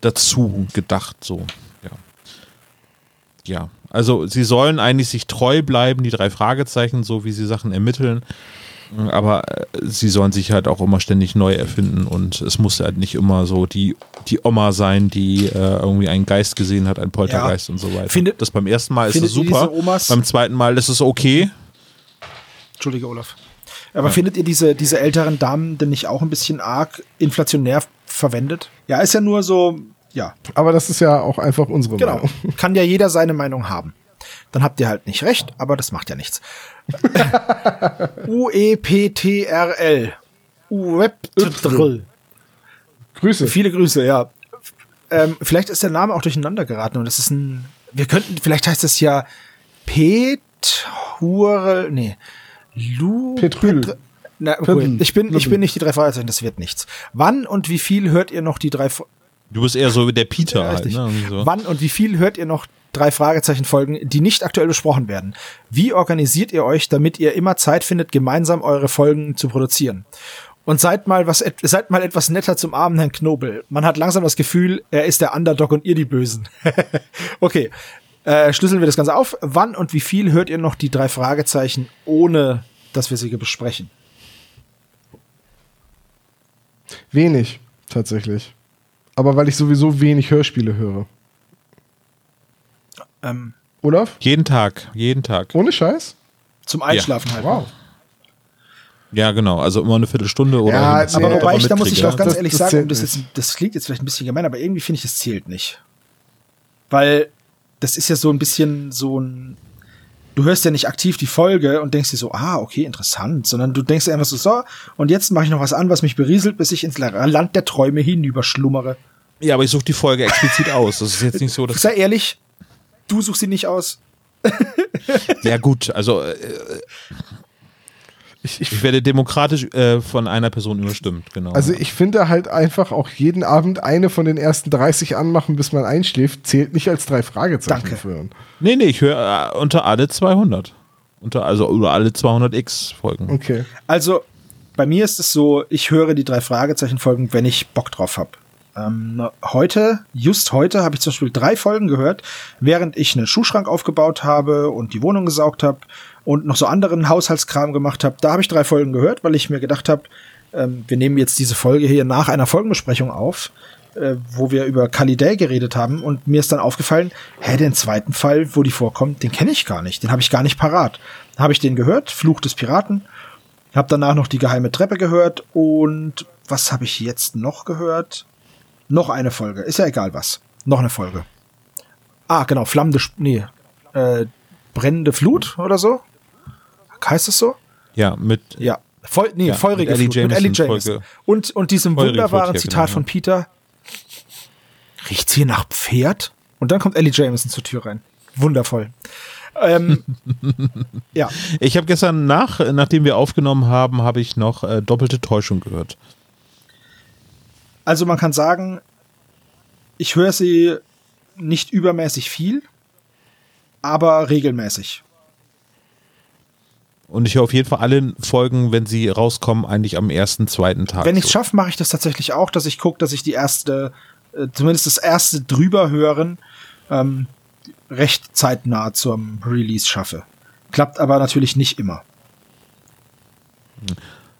dazu 0.00 0.66
gedacht 0.72 1.24
so. 1.24 1.46
Ja. 1.82 1.90
ja, 3.46 3.70
also 3.90 4.26
sie 4.26 4.44
sollen 4.44 4.78
eigentlich 4.78 5.08
sich 5.08 5.26
treu 5.26 5.62
bleiben, 5.62 6.02
die 6.02 6.10
drei 6.10 6.28
Fragezeichen, 6.28 7.04
so 7.04 7.24
wie 7.24 7.32
sie 7.32 7.46
Sachen 7.46 7.72
ermitteln. 7.72 8.22
Aber 9.10 9.42
äh, 9.48 9.64
sie 9.82 10.08
sollen 10.08 10.32
sich 10.32 10.52
halt 10.52 10.68
auch 10.68 10.80
immer 10.80 11.00
ständig 11.00 11.34
neu 11.34 11.54
erfinden 11.54 12.06
und 12.06 12.40
es 12.42 12.58
muss 12.58 12.80
halt 12.80 12.98
nicht 12.98 13.14
immer 13.14 13.46
so 13.46 13.66
die, 13.66 13.96
die 14.28 14.40
Oma 14.44 14.72
sein, 14.72 15.08
die 15.08 15.46
äh, 15.46 15.52
irgendwie 15.80 16.08
einen 16.08 16.26
Geist 16.26 16.56
gesehen 16.56 16.86
hat, 16.88 16.98
einen 16.98 17.10
Poltergeist 17.10 17.70
und 17.70 17.78
so 17.78 17.94
weiter. 17.94 18.08
Findet- 18.08 18.40
das 18.42 18.50
beim 18.50 18.66
ersten 18.66 18.94
Mal 18.94 19.08
ist 19.10 19.22
es 19.22 19.32
super, 19.32 19.70
beim 20.08 20.24
zweiten 20.24 20.54
Mal 20.54 20.76
ist 20.78 20.88
es 20.88 21.00
okay. 21.00 21.50
Entschuldige, 22.74 23.08
Olaf. 23.08 23.36
Aber 23.94 24.10
findet 24.10 24.36
ihr 24.38 24.44
diese, 24.44 24.74
diese 24.74 24.98
älteren 24.98 25.38
Damen 25.38 25.76
denn 25.76 25.90
nicht 25.90 26.06
auch 26.06 26.22
ein 26.22 26.30
bisschen 26.30 26.60
arg 26.60 27.02
inflationär 27.18 27.82
verwendet? 28.06 28.70
Ja, 28.88 28.98
ist 29.00 29.12
ja 29.12 29.20
nur 29.20 29.42
so, 29.42 29.78
ja, 30.14 30.34
Aber 30.54 30.72
das 30.72 30.88
ist 30.90 31.00
ja 31.00 31.20
auch 31.20 31.38
einfach 31.38 31.68
unsere 31.68 31.96
genau. 31.96 32.14
Meinung. 32.16 32.30
Kann 32.56 32.74
ja 32.74 32.82
jeder 32.82 33.10
seine 33.10 33.34
Meinung 33.34 33.68
haben. 33.68 33.92
Dann 34.52 34.62
habt 34.62 34.78
ihr 34.80 34.88
halt 34.88 35.06
nicht 35.06 35.22
recht, 35.24 35.52
aber 35.58 35.76
das 35.76 35.92
macht 35.92 36.08
ja 36.10 36.16
nichts. 36.16 36.40
E 38.26 38.28
U-E-P-T-R-L. 38.28 40.12
Webtrill. 40.70 42.04
Grüße. 43.14 43.46
Viele 43.46 43.70
Grüße, 43.70 44.04
ja. 44.04 44.30
Ähm, 45.10 45.36
vielleicht 45.42 45.68
ist 45.70 45.82
der 45.82 45.90
Name 45.90 46.14
auch 46.14 46.22
durcheinander 46.22 46.64
geraten 46.64 46.98
und 46.98 47.04
das 47.04 47.18
ist 47.18 47.30
ein. 47.30 47.64
Wir 47.92 48.06
könnten, 48.06 48.38
vielleicht 48.38 48.66
heißt 48.66 48.84
es 48.84 49.00
ja 49.00 49.26
Petrul. 49.86 51.90
Nee. 51.90 52.16
Lu. 52.74 53.34
Petrül. 53.34 53.80
Petr- 53.80 53.96
Na, 54.38 54.58
okay. 54.58 54.96
Ich 55.00 55.12
bin, 55.12 55.34
ich 55.36 55.50
bin 55.50 55.60
nicht 55.60 55.74
die 55.74 55.78
drei 55.80 55.92
Fragezeichen, 55.92 56.26
das 56.26 56.42
wird 56.42 56.58
nichts. 56.58 56.86
Wann 57.12 57.46
und 57.46 57.68
wie 57.68 57.78
viel 57.78 58.10
hört 58.10 58.30
ihr 58.30 58.40
noch 58.42 58.58
die 58.58 58.70
drei 58.70 58.88
Fra- 58.88 59.04
Du 59.50 59.60
bist 59.60 59.76
eher 59.76 59.90
so 59.90 60.08
wie 60.08 60.14
der 60.14 60.24
Peter 60.24 60.60
Ja, 60.60 60.68
halt. 60.68 60.86
Ne? 60.86 61.10
So. 61.28 61.44
Wann 61.44 61.60
und 61.60 61.82
wie 61.82 61.90
viel 61.90 62.16
hört 62.16 62.38
ihr 62.38 62.46
noch 62.46 62.66
drei 62.92 63.10
Fragezeichen 63.10 63.64
Folgen, 63.64 63.98
die 64.08 64.20
nicht 64.20 64.44
aktuell 64.44 64.66
besprochen 64.66 65.08
werden? 65.08 65.34
Wie 65.70 65.92
organisiert 65.92 66.52
ihr 66.52 66.64
euch, 66.64 66.88
damit 66.88 67.18
ihr 67.18 67.34
immer 67.34 67.56
Zeit 67.56 67.84
findet, 67.84 68.12
gemeinsam 68.12 68.62
eure 68.62 68.88
Folgen 68.88 69.36
zu 69.36 69.48
produzieren? 69.48 70.04
Und 70.64 70.80
seid 70.80 71.08
mal 71.08 71.26
was, 71.26 71.44
seid 71.62 71.90
mal 71.90 72.02
etwas 72.02 72.30
netter 72.30 72.56
zum 72.56 72.72
armen 72.72 72.98
Herrn 72.98 73.10
Knobel. 73.10 73.64
Man 73.68 73.84
hat 73.84 73.96
langsam 73.96 74.22
das 74.22 74.36
Gefühl, 74.36 74.84
er 74.90 75.06
ist 75.06 75.20
der 75.20 75.34
Underdog 75.34 75.72
und 75.72 75.84
ihr 75.84 75.96
die 75.96 76.04
Bösen. 76.04 76.48
okay. 77.40 77.70
Äh, 78.24 78.52
schlüsseln 78.52 78.80
wir 78.80 78.86
das 78.86 78.94
Ganze 78.94 79.16
auf. 79.16 79.36
Wann 79.40 79.74
und 79.74 79.92
wie 79.92 80.00
viel 80.00 80.30
hört 80.30 80.48
ihr 80.48 80.58
noch 80.58 80.76
die 80.76 80.90
drei 80.90 81.08
Fragezeichen, 81.08 81.88
ohne 82.04 82.62
dass 82.92 83.10
wir 83.10 83.16
sie 83.16 83.36
besprechen? 83.36 83.90
Wenig, 87.10 87.58
tatsächlich. 87.88 88.54
Aber 89.16 89.34
weil 89.34 89.48
ich 89.48 89.56
sowieso 89.56 90.00
wenig 90.00 90.30
Hörspiele 90.30 90.76
höre. 90.76 91.06
Ähm, 93.22 93.54
Olaf? 93.82 94.16
Jeden 94.20 94.44
Tag, 94.44 94.90
jeden 94.94 95.22
Tag. 95.22 95.48
Ohne 95.54 95.72
Scheiß? 95.72 96.16
zum 96.64 96.82
Einschlafen 96.82 97.32
halt. 97.32 97.44
Wow. 97.44 97.66
Ja, 99.10 99.32
genau. 99.32 99.58
Also 99.60 99.82
immer 99.82 99.96
eine 99.96 100.06
Viertelstunde 100.06 100.62
oder 100.62 100.72
Ja, 100.74 101.06
Aber 101.14 101.32
wobei 101.34 101.56
ich, 101.56 101.66
da 101.66 101.76
muss 101.76 101.90
ich 101.92 102.04
auch 102.06 102.16
ganz 102.16 102.30
Das- 102.30 102.36
ehrlich 102.36 102.56
das 102.56 102.70
sagen, 102.70 102.88
das, 102.88 103.02
jetzt, 103.02 103.18
das 103.34 103.54
klingt 103.56 103.74
jetzt 103.74 103.86
vielleicht 103.86 104.00
ein 104.00 104.04
bisschen 104.06 104.26
gemein, 104.26 104.46
aber 104.46 104.58
irgendwie 104.58 104.80
finde 104.80 104.96
ich, 104.98 105.02
das 105.02 105.16
zählt 105.16 105.48
nicht. 105.48 105.82
Weil 106.88 107.28
das 107.80 107.96
ist 107.96 108.08
ja 108.08 108.16
so 108.16 108.30
ein 108.30 108.38
bisschen 108.38 108.92
so 108.92 109.20
ein. 109.20 109.56
Du 110.34 110.44
hörst 110.44 110.64
ja 110.64 110.70
nicht 110.70 110.88
aktiv 110.88 111.18
die 111.18 111.26
Folge 111.26 111.82
und 111.82 111.92
denkst 111.92 112.10
dir 112.10 112.16
so, 112.16 112.32
ah, 112.32 112.56
okay, 112.56 112.84
interessant, 112.84 113.46
sondern 113.46 113.74
du 113.74 113.82
denkst 113.82 114.06
dir 114.06 114.12
einfach 114.14 114.24
so, 114.24 114.36
so, 114.38 114.62
und 114.96 115.10
jetzt 115.10 115.30
mache 115.30 115.44
ich 115.44 115.50
noch 115.50 115.60
was 115.60 115.74
an, 115.74 115.90
was 115.90 116.00
mich 116.00 116.16
berieselt, 116.16 116.56
bis 116.56 116.72
ich 116.72 116.84
ins 116.84 116.96
Land 116.96 117.54
der 117.54 117.66
Träume 117.66 118.00
hinüberschlummere. 118.00 118.96
Ja, 119.40 119.54
aber 119.54 119.64
ich 119.64 119.70
suche 119.70 119.84
die 119.84 119.92
Folge 119.92 120.24
explizit 120.24 120.70
aus. 120.70 121.00
Das 121.00 121.12
ist 121.14 121.20
jetzt 121.22 121.40
nicht 121.40 121.52
so, 121.52 121.66
dass. 121.66 121.82
Sei 121.82 121.94
ehrlich, 121.94 122.38
du 123.08 123.22
suchst 123.22 123.40
sie 123.40 123.46
nicht 123.46 123.66
aus. 123.66 124.00
Ja, 125.42 125.56
gut. 125.58 125.90
Also, 125.90 126.20
äh, 126.22 126.34
Ich, 128.44 128.60
ich, 128.60 128.72
ich 128.72 128.82
werde 128.82 129.02
demokratisch 129.02 129.64
äh, 129.72 130.00
von 130.00 130.26
einer 130.26 130.50
Person 130.50 130.80
überstimmt, 130.82 131.32
genau. 131.32 131.52
also 131.52 131.72
ich 131.72 131.92
finde 131.92 132.28
halt 132.28 132.48
einfach 132.48 132.90
auch 132.90 133.08
jeden 133.08 133.44
Abend 133.44 133.84
eine 133.84 134.10
von 134.10 134.24
den 134.24 134.36
ersten 134.36 134.68
30 134.70 135.16
anmachen, 135.16 135.54
bis 135.54 135.72
man 135.72 135.84
einschläft, 135.84 136.44
zählt 136.44 136.74
nicht 136.74 136.88
als 136.88 137.06
drei 137.06 137.22
Fragezeichen 137.22 137.82
Danke. 137.82 137.96
führen. 137.96 138.30
nee, 138.58 138.74
nee, 138.74 138.86
ich 138.86 139.00
höre 139.00 139.52
äh, 139.54 139.56
unter 139.56 139.84
alle 139.84 140.08
200. 140.08 140.74
Unter, 141.20 141.44
also 141.44 141.70
über 141.70 141.92
alle 141.92 142.08
200x 142.08 142.94
Folgen. 142.96 143.30
Okay. 143.30 143.64
Also, 143.86 144.22
bei 144.74 144.86
mir 144.86 145.04
ist 145.04 145.20
es 145.20 145.30
so, 145.30 145.62
ich 145.68 145.92
höre 145.92 146.14
die 146.14 146.24
drei 146.24 146.40
Fragezeichen-Folgen, 146.40 147.32
wenn 147.32 147.44
ich 147.44 147.68
Bock 147.68 147.92
drauf 147.92 148.16
habe. 148.16 148.30
Ähm, 148.74 149.28
heute, 149.44 150.00
just 150.14 150.52
heute, 150.52 150.82
habe 150.82 150.94
ich 150.94 151.00
zum 151.02 151.10
Beispiel 151.10 151.30
drei 151.30 151.56
Folgen 151.56 151.88
gehört, 151.88 152.22
während 152.60 152.96
ich 152.96 153.16
einen 153.16 153.26
Schuhschrank 153.26 153.68
aufgebaut 153.68 154.24
habe 154.24 154.70
und 154.70 154.94
die 154.94 155.02
Wohnung 155.02 155.26
gesaugt 155.26 155.62
habe 155.62 155.78
und 156.24 156.46
noch 156.46 156.56
so 156.56 156.66
anderen 156.66 157.08
Haushaltskram 157.08 157.72
gemacht 157.72 158.02
habe. 158.04 158.16
Da 158.20 158.32
habe 158.32 158.42
ich 158.42 158.48
drei 158.48 158.64
Folgen 158.64 158.92
gehört, 158.92 159.24
weil 159.24 159.34
ich 159.34 159.50
mir 159.50 159.60
gedacht 159.60 159.88
habe, 159.88 160.02
ähm, 160.54 160.84
wir 160.88 160.96
nehmen 160.96 161.18
jetzt 161.18 161.38
diese 161.38 161.54
Folge 161.54 161.86
hier 161.86 162.04
nach 162.04 162.28
einer 162.28 162.46
Folgenbesprechung 162.46 163.10
auf, 163.10 163.50
äh, 163.94 164.16
wo 164.30 164.50
wir 164.50 164.64
über 164.64 164.88
Khalidei 164.88 165.36
geredet 165.36 165.76
haben 165.76 166.02
und 166.02 166.26
mir 166.26 166.40
ist 166.40 166.52
dann 166.52 166.60
aufgefallen, 166.60 167.10
hä, 167.40 167.58
den 167.58 167.74
zweiten 167.74 168.14
Fall, 168.14 168.54
wo 168.56 168.62
die 168.62 168.70
vorkommt, 168.70 169.22
den 169.22 169.32
kenne 169.32 169.50
ich 169.50 169.66
gar 169.66 169.82
nicht, 169.82 170.02
den 170.02 170.10
habe 170.10 170.22
ich 170.22 170.30
gar 170.30 170.42
nicht 170.42 170.58
parat. 170.58 170.98
Habe 171.38 171.52
ich 171.52 171.60
den 171.60 171.76
gehört, 171.76 172.10
Fluch 172.10 172.40
des 172.40 172.54
Piraten, 172.54 173.02
habe 173.74 173.88
danach 173.88 174.14
noch 174.14 174.28
die 174.28 174.38
geheime 174.38 174.70
Treppe 174.70 174.96
gehört 174.96 175.44
und 175.52 176.26
was 176.48 176.72
habe 176.72 176.84
ich 176.84 177.00
jetzt 177.00 177.36
noch 177.36 177.64
gehört? 177.64 178.26
Noch 178.88 179.08
eine 179.10 179.30
Folge, 179.30 179.62
ist 179.62 179.78
ja 179.78 179.86
egal 179.86 180.12
was. 180.14 180.40
Noch 180.64 180.78
eine 180.78 180.90
Folge. 180.90 181.24
Ah, 182.28 182.44
genau, 182.44 182.64
flammende, 182.64 182.98
Sp- 183.02 183.18
nee, 183.18 183.44
äh, 183.94 184.26
brennende 184.74 185.12
Flut 185.12 185.58
oder 185.58 185.78
so? 185.78 186.00
Heißt 187.04 187.28
es 187.28 187.38
so? 187.38 187.56
Ja, 187.94 188.16
mit. 188.16 188.40
Ja. 188.58 188.78
Feu 189.02 189.28
nee, 189.34 189.48
Ja, 189.48 189.54
feurige 189.54 189.90
mit 189.90 189.98
Ellie 189.98 190.10
Flut, 190.12 190.28
mit 190.28 190.36
Ellie 190.36 190.52
Jameson. 190.52 191.02
Und, 191.24 191.50
und 191.50 191.70
diesem 191.72 191.94
Feurige 191.94 192.10
wunderbaren 192.12 192.44
Flut, 192.50 192.54
ja, 192.56 192.60
Zitat 192.60 192.86
genau, 192.86 192.94
von. 192.94 193.04
Peter. 193.04 193.48
Riecht's 195.10 195.32
hier 195.32 195.46
nach 195.46 195.66
Pferd? 195.68 196.32
Und 196.60 196.70
dann 196.70 196.78
kommt 196.80 196.96
Ellie 196.96 197.10
Jameson 197.12 197.50
zur 197.50 197.64
Tür 197.64 197.84
rein. 197.84 198.00
Wundervoll. 198.36 198.90
ähm, 199.60 200.04
ja, 201.12 201.28
Ich 201.60 201.76
habe 201.76 201.86
gestern 201.86 202.26
nach, 202.26 202.60
nachdem 202.72 203.04
wir 203.04 203.16
aufgenommen 203.16 203.66
haben, 203.66 204.00
habe 204.02 204.20
ich 204.20 204.36
noch 204.36 204.62
äh, 204.64 204.80
doppelte 204.80 205.20
Täuschung 205.20 205.58
gehört. 205.60 205.98
Also 207.84 208.06
man 208.06 208.18
kann 208.18 208.32
sagen, 208.32 208.80
ich 209.98 210.16
höre 210.16 210.32
sie 210.32 210.76
nicht 211.36 211.72
übermäßig 211.72 212.30
viel, 212.30 212.62
aber 213.80 214.30
regelmäßig. 214.30 215.02
Und 217.08 217.26
ich 217.26 217.34
höre 217.34 217.42
auf 217.42 217.52
jeden 217.52 217.68
Fall 217.68 217.80
alle 217.80 218.14
Folgen, 218.20 218.72
wenn 218.72 218.86
sie 218.86 219.08
rauskommen, 219.08 219.66
eigentlich 219.66 219.98
am 219.98 220.08
ersten, 220.08 220.46
zweiten 220.46 220.86
Tag. 220.86 221.04
Wenn 221.04 221.16
ich 221.16 221.24
es 221.24 221.30
so. 221.30 221.38
schaffe, 221.38 221.54
mache 221.54 221.68
ich 221.68 221.76
das 221.76 221.90
tatsächlich 221.90 222.32
auch, 222.32 222.48
dass 222.50 222.64
ich 222.64 222.78
gucke, 222.78 222.98
dass 222.98 223.12
ich 223.12 223.22
die 223.22 223.32
erste, 223.32 223.92
äh, 224.32 224.46
zumindest 224.52 224.86
das 224.86 224.96
erste 224.96 225.42
drüber 225.42 225.90
hören, 225.90 226.38
ähm, 226.90 227.26
recht 227.90 228.34
zeitnah 228.34 228.94
zum 228.94 229.40
Release 229.44 229.86
schaffe. 229.86 230.22
Klappt 230.70 230.98
aber 230.98 231.18
natürlich 231.18 231.54
nicht 231.54 231.78
immer. 231.78 232.02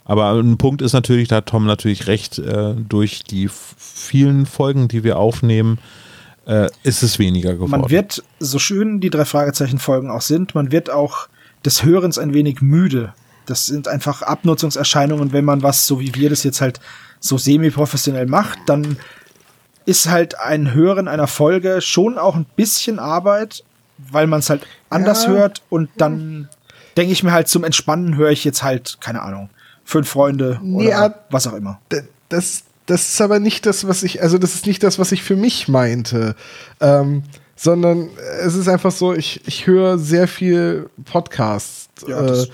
Aber 0.04 0.32
ein 0.32 0.58
Punkt 0.58 0.82
ist 0.82 0.92
natürlich, 0.92 1.28
da 1.28 1.36
hat 1.36 1.46
Tom 1.46 1.64
natürlich 1.66 2.06
recht, 2.06 2.38
äh, 2.38 2.74
durch 2.74 3.22
die 3.22 3.48
vielen 3.48 4.46
Folgen, 4.46 4.88
die 4.88 5.04
wir 5.04 5.18
aufnehmen, 5.18 5.78
äh, 6.46 6.68
ist 6.82 7.02
es 7.02 7.18
weniger 7.18 7.54
geworden. 7.54 7.70
Man 7.70 7.90
wird, 7.90 8.22
so 8.40 8.58
schön 8.58 9.00
die 9.00 9.10
drei 9.10 9.24
Fragezeichen-Folgen 9.24 10.10
auch 10.10 10.22
sind, 10.22 10.54
man 10.54 10.72
wird 10.72 10.90
auch 10.90 11.28
des 11.64 11.84
Hörens 11.84 12.18
ein 12.18 12.34
wenig 12.34 12.60
müde. 12.60 13.14
Das 13.46 13.66
sind 13.66 13.86
einfach 13.88 14.22
Abnutzungserscheinungen. 14.22 15.32
Wenn 15.32 15.44
man 15.44 15.62
was, 15.62 15.86
so 15.86 16.00
wie 16.00 16.14
wir 16.14 16.30
das 16.30 16.42
jetzt 16.42 16.60
halt 16.60 16.80
so 17.20 17.38
semi-professionell 17.38 18.26
macht, 18.26 18.58
dann 18.66 18.96
ist 19.84 20.08
halt 20.08 20.38
ein 20.38 20.74
Hören 20.74 21.08
einer 21.08 21.26
Folge 21.26 21.80
schon 21.80 22.18
auch 22.18 22.34
ein 22.36 22.46
bisschen 22.56 22.98
Arbeit, 22.98 23.64
weil 23.98 24.26
man 24.26 24.40
es 24.40 24.50
halt 24.50 24.66
anders 24.90 25.24
Ja. 25.24 25.30
hört 25.30 25.62
und 25.70 25.90
dann 25.96 26.48
denke 26.96 27.12
ich 27.12 27.22
mir 27.22 27.32
halt 27.32 27.48
zum 27.48 27.64
Entspannen 27.64 28.16
höre 28.16 28.30
ich 28.30 28.44
jetzt 28.44 28.62
halt, 28.62 28.98
keine 29.00 29.22
Ahnung, 29.22 29.50
fünf 29.92 30.08
Freunde 30.08 30.58
oder 30.74 30.88
Ja. 30.88 31.14
was 31.30 31.46
auch 31.46 31.52
immer. 31.54 31.80
Das, 32.28 32.62
das 32.86 33.08
ist 33.12 33.20
aber 33.20 33.38
nicht 33.38 33.66
das, 33.66 33.86
was 33.86 34.02
ich, 34.02 34.22
also 34.22 34.38
das 34.38 34.54
ist 34.54 34.66
nicht 34.66 34.82
das, 34.82 34.98
was 34.98 35.12
ich 35.12 35.22
für 35.22 35.36
mich 35.36 35.68
meinte. 35.68 36.34
Ähm, 36.80 37.22
sondern 37.54 38.08
es 38.40 38.54
ist 38.54 38.66
einfach 38.68 38.90
so, 38.90 39.14
ich, 39.14 39.46
ich 39.46 39.66
höre 39.66 39.98
sehr 39.98 40.26
viel 40.26 40.88
Podcasts. 41.04 41.88
Ja, 42.08 42.26
äh, 42.26 42.46